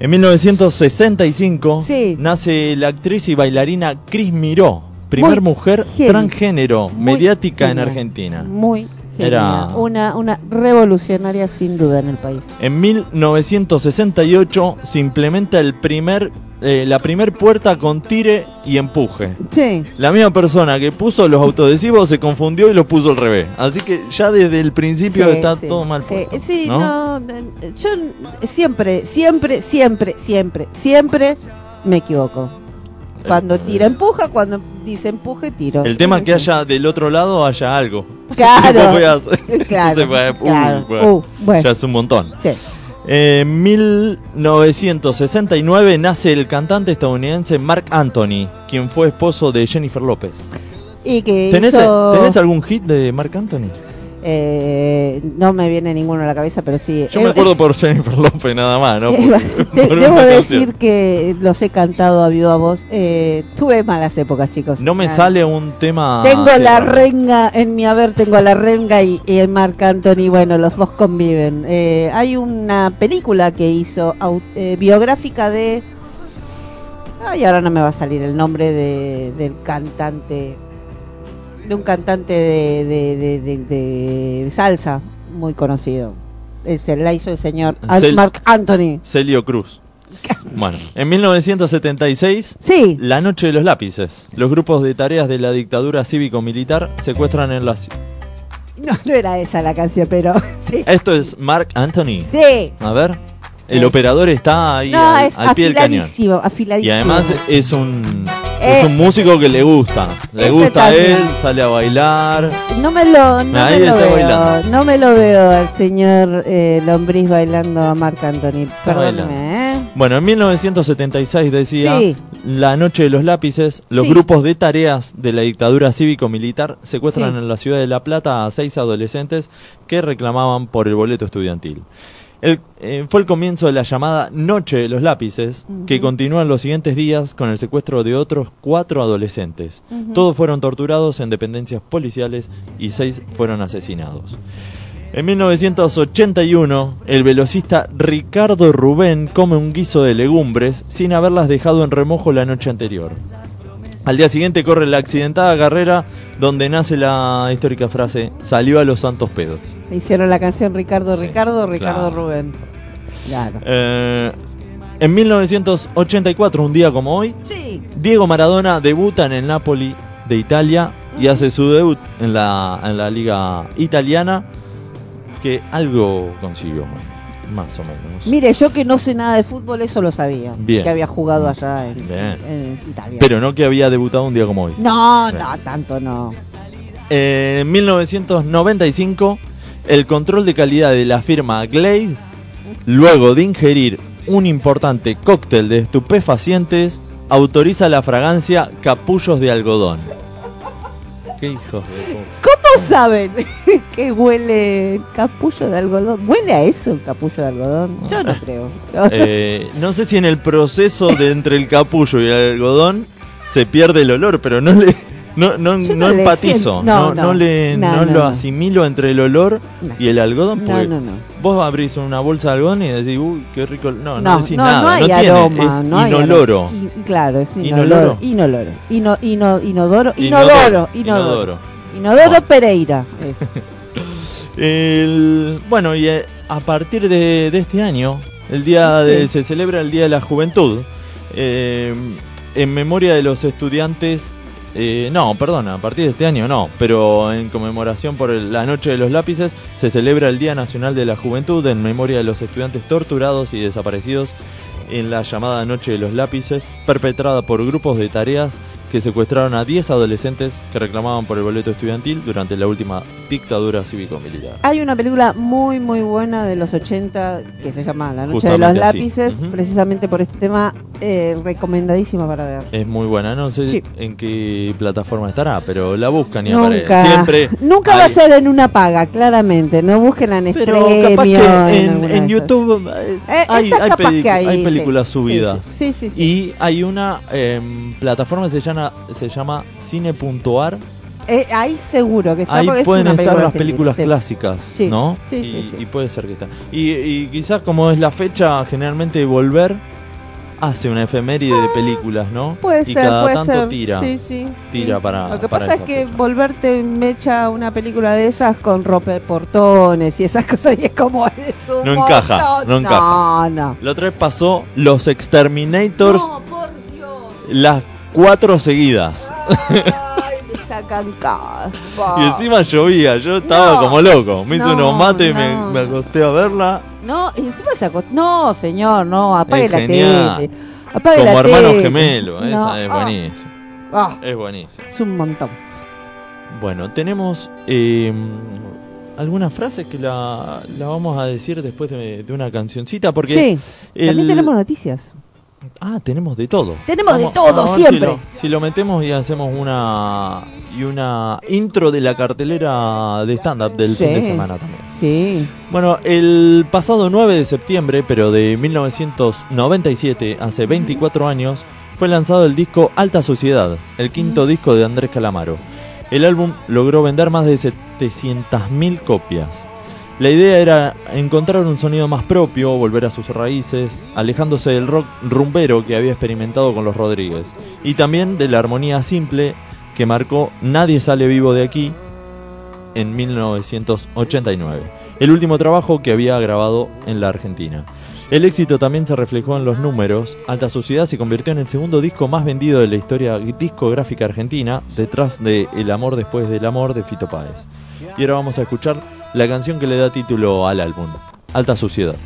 En 0.00 0.10
1965 0.10 1.82
Sí. 1.82 2.16
nace 2.18 2.74
la 2.74 2.88
actriz 2.88 3.28
y 3.28 3.34
bailarina 3.34 4.00
Cris 4.06 4.32
Miró, 4.32 4.82
primer 5.10 5.42
Muy 5.42 5.50
mujer 5.52 5.86
transgénero 5.98 6.88
Muy 6.88 7.04
mediática 7.12 7.70
en. 7.70 7.78
Argentina. 7.80 8.42
Muy. 8.42 8.88
Era- 9.26 9.68
Una, 9.76 10.16
una 10.16 10.40
revolucionaria 10.50 11.46
sin 11.48 11.76
duda 11.78 11.98
en 12.00 12.08
el 12.08 12.16
país. 12.16 12.40
En 12.60 12.80
1968 12.80 14.76
se 14.84 14.98
implementa 14.98 15.60
el 15.60 15.74
primer, 15.74 16.30
eh, 16.60 16.84
la 16.86 16.98
primer 16.98 17.32
puerta 17.32 17.76
con 17.78 18.00
tire 18.02 18.44
y 18.66 18.76
empuje. 18.76 19.34
Sí. 19.50 19.84
La 19.96 20.12
misma 20.12 20.30
persona 20.32 20.78
que 20.78 20.92
puso 20.92 21.26
los 21.28 21.40
autoadhesivos 21.40 22.08
se 22.08 22.18
confundió 22.18 22.70
y 22.70 22.74
los 22.74 22.86
puso 22.86 23.10
al 23.10 23.16
revés. 23.16 23.46
Así 23.56 23.80
que 23.80 24.02
ya 24.10 24.30
desde 24.30 24.60
el 24.60 24.72
principio 24.72 25.24
Sí, 25.26 25.30
está 25.32 25.56
sí, 25.56 25.68
todo 25.68 25.84
mal 25.84 26.02
sí, 26.02 26.14
puesto, 26.28 26.40
sí, 26.46 26.66
no, 26.68 27.20
yo 27.20 27.88
siempre, 28.46 29.06
siempre, 29.06 29.62
siempre, 29.62 30.14
siempre, 30.18 30.68
siempre 30.72 31.36
me 31.84 31.96
equivoco. 31.98 32.50
Cuando 33.26 33.58
tira 33.60 33.86
empuja, 33.86 34.28
cuando 34.28 34.60
dice 34.84 35.08
empuje 35.08 35.50
tiro. 35.50 35.84
El 35.84 35.96
tema 35.96 36.18
es 36.18 36.24
que 36.24 36.34
haya 36.34 36.64
del 36.64 36.86
otro 36.86 37.10
lado 37.10 37.44
haya 37.46 37.76
algo. 37.76 38.06
Claro, 38.36 38.92
claro, 39.68 40.06
puede- 40.08 40.30
uy, 40.30 40.36
claro. 40.38 40.86
Uh, 40.88 41.22
bueno. 41.40 41.62
Ya 41.62 41.70
es 41.72 41.82
un 41.82 41.90
montón. 41.92 42.32
Sí. 42.40 42.50
En 43.08 43.60
1969 43.62 45.98
nace 45.98 46.32
el 46.32 46.46
cantante 46.46 46.92
estadounidense 46.92 47.58
Mark 47.58 47.86
Anthony, 47.90 48.48
quien 48.68 48.88
fue 48.88 49.08
esposo 49.08 49.50
de 49.50 49.66
Jennifer 49.66 50.00
López. 50.00 50.30
Y 51.04 51.22
que 51.22 51.48
¿Tenés, 51.50 51.74
hizo, 51.74 52.12
tenés 52.14 52.36
algún 52.36 52.62
hit 52.62 52.84
de 52.84 53.10
Mark 53.10 53.36
Anthony? 53.36 53.66
Eh, 54.22 55.20
no 55.36 55.52
me 55.52 55.68
viene 55.68 55.94
ninguno 55.94 56.22
a 56.22 56.26
la 56.26 56.34
cabeza, 56.34 56.62
pero 56.62 56.78
sí. 56.78 57.06
Yo 57.10 57.20
eh, 57.20 57.24
me 57.24 57.30
acuerdo 57.30 57.56
por 57.56 57.74
Jennifer 57.74 58.16
López 58.18 58.54
nada 58.54 58.78
más, 58.78 59.00
¿no? 59.00 59.10
eh, 59.14 59.28
Por- 59.30 59.72
de- 59.72 59.86
por 59.86 60.00
debo 60.00 60.20
decir 60.20 60.58
canción. 60.60 60.72
que 60.78 61.36
los 61.40 61.60
he 61.62 61.70
cantado 61.70 62.22
a 62.22 62.28
viva 62.28 62.56
voz. 62.56 62.86
Eh, 62.90 63.44
tuve 63.56 63.82
malas 63.82 64.16
épocas, 64.18 64.50
chicos. 64.50 64.80
No 64.80 64.94
me 64.94 65.06
Ah, 65.06 65.16
sale 65.16 65.44
un 65.44 65.72
tema... 65.78 66.22
Tengo 66.24 66.46
la 66.58 66.80
renga 66.80 67.50
en 67.52 67.74
mi 67.74 67.86
haber, 67.86 68.12
tengo 68.14 68.36
a 68.36 68.42
la 68.42 68.54
renga 68.54 69.02
y, 69.02 69.20
y 69.26 69.46
Marc 69.48 69.82
Anthony, 69.82 70.28
bueno, 70.28 70.58
los 70.58 70.76
dos 70.76 70.90
conviven. 70.92 71.64
Eh, 71.66 72.10
hay 72.14 72.36
una 72.36 72.92
película 72.98 73.50
que 73.52 73.70
hizo 73.70 74.14
eh, 74.54 74.76
biográfica 74.78 75.50
de... 75.50 75.82
Ay, 77.26 77.44
ahora 77.44 77.60
no 77.60 77.70
me 77.70 77.80
va 77.82 77.88
a 77.88 77.92
salir 77.92 78.22
el 78.22 78.34
nombre 78.36 78.72
de, 78.72 79.32
del 79.36 79.52
cantante, 79.62 80.56
de 81.68 81.74
un 81.74 81.82
cantante 81.82 82.32
de, 82.32 83.40
de, 83.40 83.58
de- 83.58 84.50
salsa 84.50 85.00
muy 85.34 85.54
conocido. 85.54 86.14
Ese 86.64 86.96
la 86.96 87.12
hizo 87.14 87.30
el 87.30 87.38
señor 87.38 87.76
Cel- 87.80 88.14
Marc 88.14 88.42
Anthony. 88.44 89.00
Celio 89.02 89.44
Cruz. 89.44 89.80
Bueno, 90.52 90.78
en 90.96 91.08
1976, 91.08 92.56
Sí. 92.60 92.98
la 93.00 93.20
noche 93.20 93.46
de 93.46 93.52
los 93.52 93.62
lápices. 93.62 94.26
Los 94.34 94.50
grupos 94.50 94.82
de 94.82 94.94
tareas 94.94 95.28
de 95.28 95.38
la 95.38 95.52
dictadura 95.52 96.04
cívico-militar 96.04 96.90
secuestran 97.02 97.52
en 97.52 97.64
la... 97.64 97.76
No, 98.76 98.98
no 99.04 99.14
era 99.14 99.38
esa 99.38 99.62
la 99.62 99.74
canción, 99.74 100.08
pero 100.10 100.34
sí. 100.58 100.82
Esto 100.86 101.14
es 101.14 101.38
Mark 101.38 101.68
Anthony. 101.74 102.22
Sí. 102.30 102.72
A 102.80 102.92
ver. 102.92 103.16
El 103.68 103.84
operador 103.84 104.28
está 104.28 104.78
ahí 104.78 104.90
No, 104.90 104.98
al, 105.16 105.26
es 105.26 105.38
al 105.38 105.54
pie 105.54 105.66
del 105.66 105.74
cañón. 105.74 106.00
afiladísimo, 106.02 106.34
afiladísimo. 106.42 106.88
Y 106.88 106.90
además 106.96 107.26
es 107.48 107.72
un 107.72 108.24
Eh, 108.62 108.80
es 108.80 108.84
un 108.84 108.96
músico 108.96 109.38
que 109.38 109.48
le 109.48 109.62
gusta. 109.62 110.08
Le 110.32 110.50
gusta 110.50 110.86
a 110.86 110.94
él, 110.94 111.16
sale 111.40 111.62
a 111.62 111.66
bailar. 111.68 112.50
No 112.78 112.90
me 112.90 113.04
lo, 113.06 113.42
no 113.42 113.58
Ahí 113.58 113.80
me 113.80 113.86
lo 113.86 113.94
veo, 113.96 114.10
bailando. 114.12 114.68
no 114.70 114.84
me 114.84 114.98
lo 114.98 115.14
veo 115.14 115.50
al 115.50 115.68
señor 115.70 116.42
eh, 116.46 116.82
Lombriz 116.84 117.28
bailando 117.28 117.82
a 117.82 117.94
Marc 117.94 118.22
Anthony. 118.22 118.66
Perdóneme, 118.84 119.76
¿eh? 119.76 119.80
Bueno, 119.94 120.18
en 120.18 120.24
1976 120.24 121.50
decía, 121.50 121.98
Sí. 121.98 122.16
la 122.44 122.76
noche 122.76 123.04
de 123.04 123.10
los 123.10 123.24
lápices, 123.24 123.82
los 123.88 124.04
Sí. 124.04 124.10
grupos 124.10 124.42
de 124.44 124.54
tareas 124.54 125.14
de 125.16 125.32
la 125.32 125.40
dictadura 125.42 125.90
cívico-militar 125.92 126.76
secuestran 126.82 127.32
Sí. 127.32 127.38
en 127.38 127.48
la 127.48 127.56
ciudad 127.56 127.78
de 127.78 127.86
La 127.86 128.04
Plata 128.04 128.44
a 128.44 128.50
seis 128.50 128.76
adolescentes 128.76 129.48
que 129.86 130.02
reclamaban 130.02 130.66
por 130.66 130.86
el 130.86 130.94
boleto 130.96 131.24
estudiantil. 131.24 131.82
El- 132.42 132.60
eh, 132.80 133.04
fue 133.08 133.20
el 133.20 133.26
comienzo 133.26 133.66
de 133.66 133.72
la 133.72 133.82
llamada 133.82 134.30
Noche 134.32 134.78
de 134.78 134.88
los 134.88 135.02
Lápices, 135.02 135.66
que 135.86 136.00
continúa 136.00 136.42
en 136.42 136.48
los 136.48 136.62
siguientes 136.62 136.96
días 136.96 137.34
con 137.34 137.50
el 137.50 137.58
secuestro 137.58 138.02
de 138.02 138.14
otros 138.16 138.48
cuatro 138.62 139.02
adolescentes. 139.02 139.82
Todos 140.14 140.36
fueron 140.36 140.60
torturados 140.62 141.20
en 141.20 141.28
dependencias 141.28 141.82
policiales 141.86 142.50
y 142.78 142.92
seis 142.92 143.20
fueron 143.36 143.60
asesinados. 143.60 144.38
En 145.12 145.26
1981, 145.26 146.94
el 147.06 147.24
velocista 147.24 147.88
Ricardo 147.96 148.72
Rubén 148.72 149.28
come 149.32 149.56
un 149.56 149.72
guiso 149.72 150.02
de 150.02 150.14
legumbres 150.14 150.84
sin 150.88 151.12
haberlas 151.12 151.48
dejado 151.48 151.84
en 151.84 151.90
remojo 151.90 152.32
la 152.32 152.46
noche 152.46 152.70
anterior. 152.70 153.12
Al 154.04 154.16
día 154.16 154.28
siguiente 154.30 154.64
corre 154.64 154.86
la 154.86 154.96
accidentada 154.98 155.58
carrera 155.58 156.06
donde 156.38 156.70
nace 156.70 156.96
la 156.96 157.50
histórica 157.52 157.88
frase 157.88 158.32
salió 158.40 158.80
a 158.80 158.84
los 158.84 159.00
santos 159.00 159.28
pedos. 159.30 159.58
Hicieron 159.90 160.30
la 160.30 160.38
canción 160.38 160.72
Ricardo, 160.74 161.16
Ricardo, 161.16 161.66
Ricardo 161.66 162.10
claro. 162.10 162.14
Rubén. 162.26 162.52
Claro. 163.26 163.60
Eh, 163.64 164.32
en 165.00 165.14
1984, 165.14 166.62
un 166.64 166.72
día 166.72 166.90
como 166.92 167.14
hoy, 167.16 167.34
Sí. 167.42 167.82
Diego 167.96 168.26
Maradona 168.26 168.80
debuta 168.80 169.26
en 169.26 169.32
el 169.32 169.46
Napoli 169.46 169.94
de 170.28 170.36
Italia 170.36 170.92
y 171.18 171.26
hace 171.26 171.50
su 171.50 171.70
debut 171.72 171.98
en 172.20 172.32
la, 172.32 172.80
en 172.84 172.96
la 172.96 173.10
liga 173.10 173.68
italiana, 173.76 174.44
que 175.42 175.60
algo 175.72 176.34
consiguió, 176.40 176.84
más 177.52 177.78
o 177.78 177.82
menos. 177.84 178.26
Mire, 178.26 178.52
yo 178.52 178.72
que 178.72 178.84
no 178.84 178.98
sé 178.98 179.14
nada 179.14 179.36
de 179.36 179.42
fútbol, 179.42 179.82
eso 179.82 180.00
lo 180.02 180.12
sabía. 180.12 180.54
Bien. 180.58 180.82
Que 180.84 180.88
había 180.90 181.06
jugado 181.06 181.48
allá 181.48 181.88
en, 181.88 181.98
en 182.46 182.80
Italia. 182.88 183.18
Pero 183.18 183.40
no 183.40 183.54
que 183.54 183.64
había 183.64 183.90
debutado 183.90 184.24
un 184.24 184.34
día 184.34 184.46
como 184.46 184.64
hoy. 184.64 184.74
No, 184.78 185.28
Bien. 185.32 185.42
no, 185.42 185.58
tanto 185.64 185.98
no. 185.98 186.32
Eh, 187.08 187.60
En 187.62 187.72
1995, 187.72 189.38
el 189.86 190.06
control 190.06 190.44
de 190.44 190.54
calidad 190.54 190.92
de 190.92 191.04
la 191.04 191.22
firma 191.22 191.64
Glade, 191.66 192.16
luego 192.86 193.34
de 193.34 193.42
ingerir 193.42 194.00
un 194.26 194.46
importante 194.46 195.16
cóctel 195.16 195.68
de 195.68 195.78
estupefacientes, 195.78 197.00
autoriza 197.28 197.88
la 197.88 198.02
fragancia 198.02 198.70
capullos 198.82 199.40
de 199.40 199.50
algodón. 199.50 200.00
¿Qué 201.40 201.48
hijos 201.52 201.84
de. 201.88 202.24
¿Cómo 202.42 202.86
saben 202.86 203.32
que 203.96 204.12
huele 204.12 205.00
capullo 205.14 205.70
de 205.70 205.78
algodón? 205.78 206.28
¿Huele 206.28 206.52
a 206.52 206.62
eso 206.62 206.92
el 206.92 207.02
capullo 207.02 207.36
de 207.36 207.46
algodón? 207.46 207.98
Yo 208.10 208.22
no 208.22 208.34
creo. 208.34 208.70
Eh, 209.12 209.70
no 209.80 209.92
sé 209.92 210.04
si 210.04 210.16
en 210.16 210.24
el 210.24 210.38
proceso 210.38 211.14
de 211.14 211.30
entre 211.30 211.56
el 211.56 211.68
capullo 211.68 212.20
y 212.20 212.26
el 212.26 212.52
algodón 212.52 213.06
se 213.52 213.64
pierde 213.64 214.02
el 214.02 214.10
olor, 214.10 214.40
pero 214.40 214.60
no 214.60 214.72
le 214.72 214.94
no, 215.36 215.56
no, 215.58 215.78
no 215.78 215.94
no 215.94 216.08
empatizo, 216.10 216.82
no, 216.82 217.14
no, 217.14 217.32
le 217.34 217.76
No, 217.76 218.04
lo 218.04 218.24
asimilo 218.24 218.84
entre 218.84 219.12
el 219.12 219.20
olor 219.20 219.60
y 219.98 220.08
el 220.08 220.18
algodón, 220.18 220.60
porque 220.60 220.88
vos 221.42 221.62
abrís 221.62 221.96
una 221.96 222.20
bolsa 222.20 222.48
de 222.50 222.54
algodón 222.56 222.82
y 222.82 222.88
decís, 222.88 223.18
uy, 223.18 223.42
qué 223.54 223.66
rico, 223.66 223.92
no, 223.92 224.20
no, 224.20 224.20
No, 224.20 224.38
decís 224.42 224.56
no, 224.56 224.64
nada, 224.64 224.82
no 224.82 224.88
hay 224.88 225.04
tiene, 225.04 225.28
aroma, 225.30 225.64
es 225.64 225.84
no 225.84 225.98
hay 225.98 226.12
inoloro. 226.14 226.64
aroma. 226.68 226.90
Y- 226.96 227.02
claro, 227.02 227.40
es 227.40 227.56
¿Inoloro? 227.56 228.18
inoloro. 228.20 228.20
Inoloro. 228.20 228.70
Ino, 228.90 229.18
ino, 229.22 229.60
inodoro. 229.62 230.14
Inodoro. 230.16 230.18
Inodoro. 230.18 230.88
Inodoro. 230.94 230.94
Inodoro. 230.94 231.58
Inodoro 231.96 232.40
Pereira. 232.46 233.04
El- 234.56 235.60
bueno, 235.68 235.94
y 235.94 236.08
eh, 236.08 236.24
a 236.48 236.60
partir 236.60 237.08
de, 237.08 237.50
de 237.50 237.58
este 237.58 237.82
año, 237.82 238.20
el 238.50 238.64
día 238.64 238.98
de, 238.98 239.28
se 239.28 239.42
celebra 239.42 239.80
el 239.80 239.90
Día 239.90 240.02
de 240.04 240.08
la 240.08 240.20
Juventud, 240.20 240.80
eh, 241.34 241.94
en 242.54 242.74
memoria 242.74 243.14
de 243.14 243.22
los 243.22 243.44
estudiantes. 243.44 244.34
Eh, 244.74 245.10
no, 245.12 245.34
perdona, 245.34 245.74
a 245.74 245.78
partir 245.78 246.04
de 246.04 246.10
este 246.12 246.26
año 246.26 246.46
no, 246.46 246.70
pero 246.78 247.32
en 247.32 247.48
conmemoración 247.48 248.16
por 248.16 248.30
la 248.30 248.66
Noche 248.66 248.90
de 248.90 248.98
los 248.98 249.10
Lápices 249.10 249.54
se 249.74 249.90
celebra 249.90 250.28
el 250.28 250.38
Día 250.38 250.54
Nacional 250.54 250.94
de 250.94 251.06
la 251.06 251.16
Juventud 251.16 251.66
en 251.66 251.82
memoria 251.82 252.18
de 252.18 252.24
los 252.24 252.40
estudiantes 252.40 252.86
torturados 252.86 253.52
y 253.52 253.60
desaparecidos 253.60 254.34
en 254.90 255.10
la 255.10 255.22
llamada 255.22 255.64
Noche 255.64 255.92
de 255.92 255.98
los 255.98 256.12
Lápices, 256.12 256.70
perpetrada 256.86 257.42
por 257.42 257.66
grupos 257.66 257.96
de 257.96 258.08
tareas 258.08 258.60
que 258.90 259.00
secuestraron 259.00 259.54
a 259.54 259.64
10 259.64 259.90
adolescentes 259.90 260.60
que 260.72 260.78
reclamaban 260.78 261.24
por 261.26 261.38
el 261.38 261.44
boleto 261.44 261.70
estudiantil 261.70 262.22
durante 262.24 262.56
la 262.56 262.66
última 262.66 263.02
dictadura 263.28 263.84
cívico-militar. 263.84 264.58
Hay 264.62 264.80
una 264.80 264.96
película 264.96 265.32
muy, 265.32 265.78
muy 265.78 266.00
buena 266.02 266.44
de 266.44 266.56
los 266.56 266.74
80 266.74 267.42
que 267.62 267.72
se 267.72 267.84
llama 267.84 268.12
La 268.12 268.22
Noche 268.22 268.32
Justamente 268.32 268.66
de 268.66 268.74
los. 268.74 268.80
Lápices, 268.80 269.40
precisamente 269.52 270.08
por 270.08 270.20
este 270.22 270.36
tema, 270.38 270.74
eh, 271.00 271.36
recomendadísima 271.44 272.26
para 272.26 272.44
ver. 272.44 272.64
Es 272.72 272.86
muy 272.86 273.06
buena, 273.06 273.34
no 273.36 273.50
sé 273.50 273.66
Sí. 273.68 273.82
en 273.96 274.16
qué 274.16 274.74
plataforma 274.78 275.28
estará, 275.28 275.60
pero 275.60 275.96
la 275.96 276.08
buscan 276.08 276.46
y 276.46 276.50
Nunca, 276.50 276.66
aparece. 276.66 277.12
Siempre 277.12 277.48
nunca 277.60 277.96
va 277.96 278.04
a 278.06 278.08
ser 278.08 278.32
en 278.32 278.48
una 278.48 278.68
paga, 278.68 279.06
claramente. 279.06 279.82
No 279.82 280.00
busquen 280.00 280.32
en 280.32 280.52
Pero 280.52 280.88
Estremio, 280.88 281.08
capaz 281.10 281.22
que 281.24 281.84
en. 282.16 282.28
YouTube 282.28 282.88
eh, 282.96 283.18
Eh, 283.28 283.44
hay, 283.48 283.70
hay 283.72 283.90
capaz 283.90 284.10
que 284.10 284.60
películas 284.64 285.06
Sí, 285.06 285.12
subidas. 285.12 285.64
sí, 285.64 285.92
sí, 285.92 286.10
sí. 286.10 286.22
Y 286.22 286.54
hay 286.58 286.82
una 286.82 287.20
em, 287.32 287.94
plataforma 287.94 288.46
que 288.46 288.50
se 288.52 288.60
llama, 288.60 288.79
se 289.14 289.28
llama 289.28 289.64
cine.ar. 289.78 290.78
Eh, 291.28 291.46
ahí 291.52 291.76
seguro 291.76 292.34
que 292.34 292.42
está 292.42 292.56
Ahí 292.56 292.66
porque 292.66 292.80
es 292.80 292.84
pueden 292.86 293.02
una 293.06 293.10
estar 293.12 293.24
película 293.26 293.44
las 293.44 293.52
películas 293.52 293.96
sí. 293.96 294.02
clásicas, 294.04 294.56
Sí, 294.64 294.88
¿no? 294.88 295.16
sí, 295.28 295.36
y, 295.36 295.44
sí, 295.44 295.68
sí. 295.70 295.76
y 295.82 295.86
puede 295.86 296.08
ser 296.08 296.26
que 296.26 296.32
está. 296.32 296.46
Y, 296.72 296.90
y 296.92 297.26
quizás 297.30 297.62
como 297.62 297.90
es 297.90 297.98
la 297.98 298.10
fecha, 298.10 298.64
generalmente 298.64 299.24
Volver 299.24 299.76
hace 300.60 300.90
una 300.90 301.04
efeméride 301.04 301.54
de 301.58 301.68
películas, 301.68 302.30
¿no? 302.32 302.56
Puede 302.60 302.82
y 302.82 302.92
ser, 302.92 303.04
cada 303.06 303.22
puede 303.22 303.34
tanto 303.34 303.52
ser. 303.52 303.68
tira. 303.68 304.00
Sí, 304.00 304.18
sí, 304.18 304.48
Tira 304.72 304.96
sí. 304.96 305.02
para. 305.02 305.28
Lo 305.28 305.40
que 305.40 305.48
para 305.48 305.66
pasa 305.66 305.74
es 305.76 305.80
que 305.82 306.04
fecha. 306.06 306.16
volverte 306.16 306.82
mecha 306.82 307.48
una 307.48 307.70
película 307.70 308.12
de 308.12 308.26
esas 308.26 308.56
con 308.56 308.82
portones 308.82 310.20
y 310.20 310.24
esas 310.24 310.44
cosas 310.50 310.78
y 310.78 310.86
es 310.86 310.92
como 310.92 311.26
es 311.28 311.68
un 311.68 311.84
No 311.84 311.94
encaja, 311.94 312.64
no 312.66 312.76
encaja. 312.78 313.00
No, 313.00 313.50
no. 313.50 313.76
La 313.80 313.90
otra 313.90 314.04
vez 314.06 314.14
pasó 314.18 314.64
Los 314.76 315.06
Exterminators, 315.06 316.22
No, 316.26 316.40
por 316.40 316.68
Dios. 316.94 317.10
las 317.48 317.82
cuatro 318.12 318.58
seguidas. 318.58 319.32
Ay, 319.68 320.38
me 320.52 320.58
sacan 320.66 321.12
caspa. 321.12 322.16
Y 322.18 322.22
encima 322.24 322.62
llovía, 322.62 323.16
yo 323.18 323.38
estaba 323.38 323.74
No, 323.74 323.80
como 323.80 324.00
loco. 324.02 324.44
Me 324.44 324.56
hice 324.56 324.66
no, 324.66 324.74
unos 324.74 324.96
mates 324.96 325.30
y 325.30 325.34
me, 325.34 325.54
no. 325.54 325.70
me 325.70 325.80
acosté 325.80 326.22
a 326.22 326.28
verla. 326.30 326.82
No, 327.04 327.30
y 327.36 327.40
encima 327.40 327.70
se 327.74 327.86
acostó. 327.86 328.10
No, 328.12 328.52
señor, 328.54 329.06
no, 329.06 329.36
apague 329.36 329.66
Es 329.66 329.70
la 329.72 329.78
genial. 329.80 330.36
tele. 330.38 330.50
Apague 330.92 331.18
Como 331.18 331.32
la 331.32 331.40
hermanos 331.40 331.70
tele. 331.72 331.82
gemelos, 331.82 332.42
No, 332.42 332.46
esa 332.48 332.82
es 332.84 332.90
ah, 332.90 332.94
buenísima. 332.94 333.50
ah, 333.92 334.16
Es 334.22 334.36
buenísima. 334.36 334.88
es 334.88 335.00
un 335.00 335.16
montón. 335.16 335.50
Bueno, 336.60 336.90
tenemos 336.90 337.50
eh, 337.66 338.12
algunas 339.16 339.54
frases 339.54 339.86
que 339.86 339.98
la, 339.98 340.60
la 340.78 340.88
vamos 340.88 341.16
a 341.16 341.26
decir 341.26 341.62
después 341.62 341.88
de, 341.90 342.22
de 342.24 342.32
una 342.32 342.50
cancioncita 342.50 343.12
porque 343.12 343.34
Sí, 343.34 343.58
el- 343.94 344.08
también 344.08 344.28
tenemos 344.28 344.54
noticias. 344.54 345.12
Ah, 345.80 345.98
tenemos 346.02 346.36
de 346.36 346.48
todo. 346.48 346.74
Tenemos 346.86 347.16
de 347.18 347.28
todo, 347.28 347.54
vamos 347.54 347.76
siempre. 347.76 348.00
Si 348.00 348.06
lo, 348.06 348.40
si 348.40 348.48
lo 348.48 348.60
metemos 348.60 349.04
y 349.04 349.12
hacemos 349.12 349.50
una 349.56 350.44
y 350.76 350.82
una 350.82 351.40
intro 351.48 351.90
de 351.90 352.00
la 352.00 352.16
cartelera 352.16 353.24
de 353.24 353.34
stand-up 353.34 353.76
del 353.76 353.96
fin 353.96 354.14
de 354.14 354.22
semana 354.22 354.56
también. 354.56 354.80
Sí. 354.98 355.48
Bueno, 355.70 355.98
el 356.04 356.66
pasado 356.70 357.10
9 357.10 357.34
de 357.34 357.44
septiembre, 357.44 358.04
pero 358.06 358.30
de 358.30 358.56
1997, 358.56 360.38
hace 360.40 360.66
24 360.66 361.26
años, 361.28 361.64
fue 361.96 362.08
lanzado 362.08 362.46
el 362.46 362.54
disco 362.54 362.92
Alta 362.96 363.22
Sociedad, 363.22 363.76
el 363.98 364.10
quinto 364.10 364.46
disco 364.46 364.74
de 364.74 364.84
Andrés 364.84 365.10
Calamaro. 365.10 365.56
El 366.10 366.24
álbum 366.24 366.54
logró 366.66 367.02
vender 367.02 367.30
más 367.30 367.46
de 367.46 367.54
700.000 367.54 369.00
copias. 369.00 369.68
La 370.20 370.28
idea 370.28 370.58
era 370.58 370.96
encontrar 371.14 371.64
un 371.64 371.78
sonido 371.78 372.06
más 372.06 372.22
propio, 372.24 372.72
volver 372.72 373.06
a 373.06 373.10
sus 373.10 373.30
raíces, 373.30 374.04
alejándose 374.14 374.68
del 374.68 374.86
rock 374.86 375.06
rumbero 375.22 375.86
que 375.86 375.96
había 375.96 376.12
experimentado 376.12 376.74
con 376.74 376.84
los 376.84 376.94
Rodríguez, 376.94 377.54
y 377.82 377.94
también 377.94 378.36
de 378.36 378.46
la 378.46 378.58
armonía 378.58 379.02
simple 379.02 379.54
que 379.96 380.04
marcó 380.04 380.52
Nadie 380.60 381.00
sale 381.00 381.26
vivo 381.26 381.54
de 381.54 381.62
aquí 381.62 381.90
en 382.94 383.16
1989, 383.16 384.92
el 385.20 385.30
último 385.30 385.56
trabajo 385.56 386.02
que 386.02 386.12
había 386.12 386.38
grabado 386.38 386.90
en 387.06 387.22
la 387.22 387.30
Argentina. 387.30 387.86
El 388.30 388.44
éxito 388.44 388.78
también 388.78 389.06
se 389.06 389.16
reflejó 389.16 389.56
en 389.56 389.64
los 389.64 389.78
números. 389.78 390.36
Alta 390.46 390.68
Sociedad 390.68 391.06
se 391.06 391.16
convirtió 391.16 391.52
en 391.52 391.60
el 391.60 391.66
segundo 391.66 392.02
disco 392.02 392.28
más 392.28 392.44
vendido 392.44 392.80
de 392.80 392.88
la 392.88 392.96
historia 392.96 393.38
discográfica 393.38 394.26
argentina, 394.26 394.82
detrás 394.94 395.42
de 395.42 395.66
El 395.74 395.90
amor 395.90 396.14
después 396.14 396.50
del 396.50 396.66
amor 396.66 396.92
de 396.92 397.04
Fito 397.04 397.26
Páez. 397.30 397.64
Y 398.18 398.20
ahora 398.20 398.34
vamos 398.34 398.58
a 398.58 398.62
escuchar 398.62 399.19
la 399.32 399.48
canción 399.48 399.78
que 399.78 399.86
le 399.86 399.96
da 399.96 400.10
título 400.10 400.66
al 400.66 400.80
álbum, 400.80 401.08
Alta 401.52 401.76
Suciedad. 401.76 402.16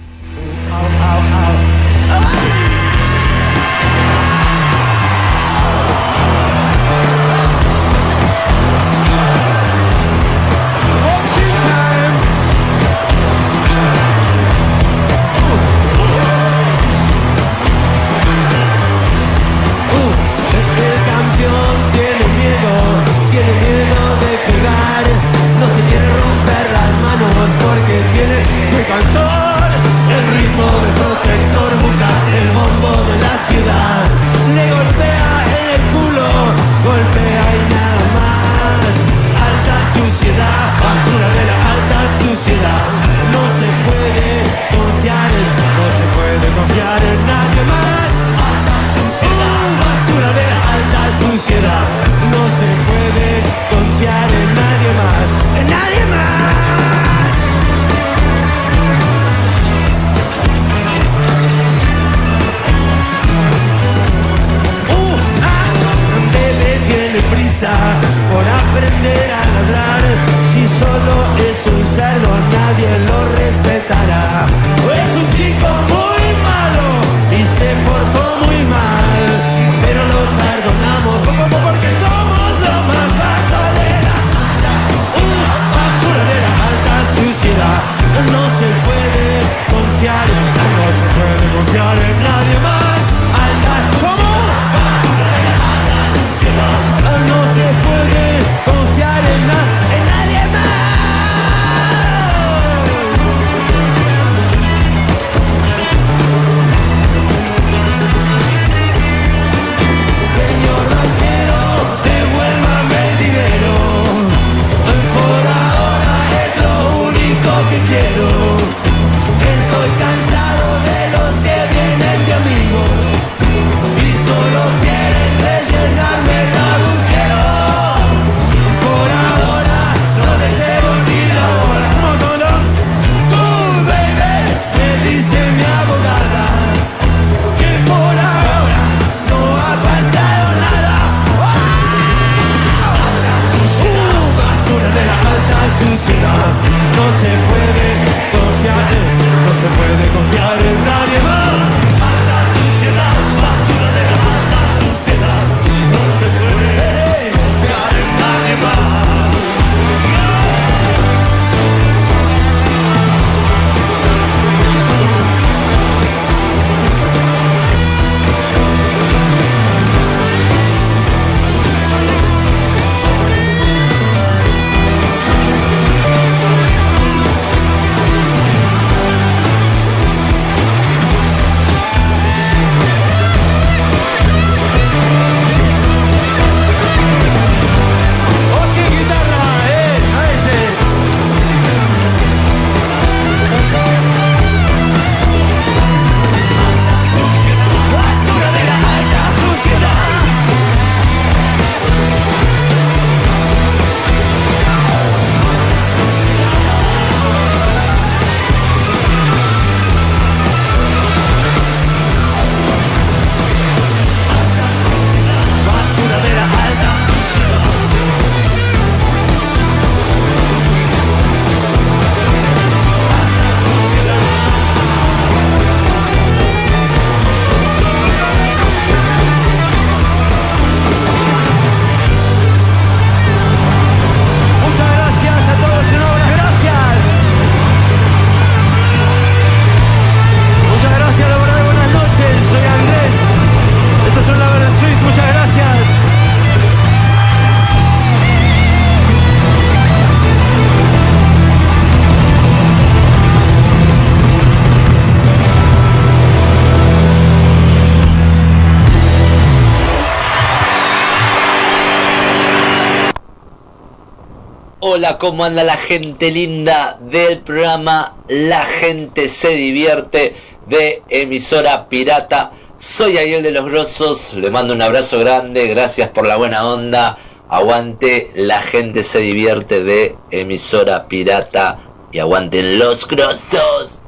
¿cómo 265.12 265.44
anda 265.44 265.62
la 265.64 265.76
gente 265.76 266.30
linda 266.30 266.98
del 267.00 267.38
programa 267.40 268.14
La 268.26 268.64
gente 268.64 269.28
se 269.28 269.50
divierte 269.50 270.34
de 270.66 271.02
emisora 271.08 271.86
pirata? 271.88 272.52
Soy 272.78 273.18
Ariel 273.18 273.42
de 273.42 273.52
los 273.52 273.66
Grosos, 273.66 274.34
le 274.34 274.50
mando 274.50 274.74
un 274.74 274.82
abrazo 274.82 275.20
grande, 275.20 275.66
gracias 275.68 276.08
por 276.08 276.26
la 276.26 276.36
buena 276.36 276.66
onda, 276.66 277.18
aguante, 277.48 278.30
la 278.34 278.62
gente 278.62 279.02
se 279.02 279.20
divierte 279.20 279.84
de 279.84 280.16
emisora 280.30 281.06
pirata 281.06 281.78
y 282.10 282.18
aguanten 282.18 282.78
los 282.78 283.06
grosos. 283.06 284.00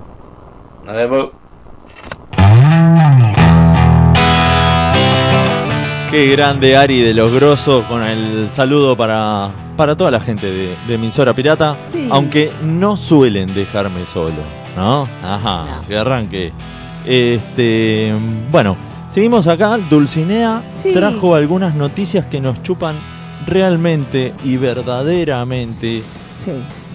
Nos 0.84 0.94
vemos. 0.94 1.45
Qué 6.10 6.28
grande 6.28 6.76
Ari 6.76 7.00
de 7.00 7.12
los 7.12 7.32
Grosos 7.32 7.84
con 7.86 8.02
el 8.02 8.48
saludo 8.48 8.96
para, 8.96 9.50
para 9.76 9.96
toda 9.96 10.10
la 10.10 10.20
gente 10.20 10.46
de, 10.46 10.76
de 10.86 10.94
Emisora 10.94 11.34
Pirata. 11.34 11.76
Aunque 12.10 12.52
no 12.62 12.96
suelen 12.96 13.52
dejarme 13.54 14.06
solo, 14.06 14.42
¿no? 14.76 15.08
Ajá, 15.22 15.66
que 15.88 15.96
arranque. 15.96 16.52
Este, 17.04 18.14
bueno, 18.50 18.76
seguimos 19.10 19.46
acá. 19.48 19.78
Dulcinea 19.90 20.68
sí. 20.70 20.92
trajo 20.92 21.34
algunas 21.34 21.74
noticias 21.74 22.26
que 22.26 22.40
nos 22.40 22.62
chupan 22.62 22.96
realmente 23.46 24.32
y 24.44 24.56
verdaderamente. 24.56 26.02
Sí. 26.42 26.52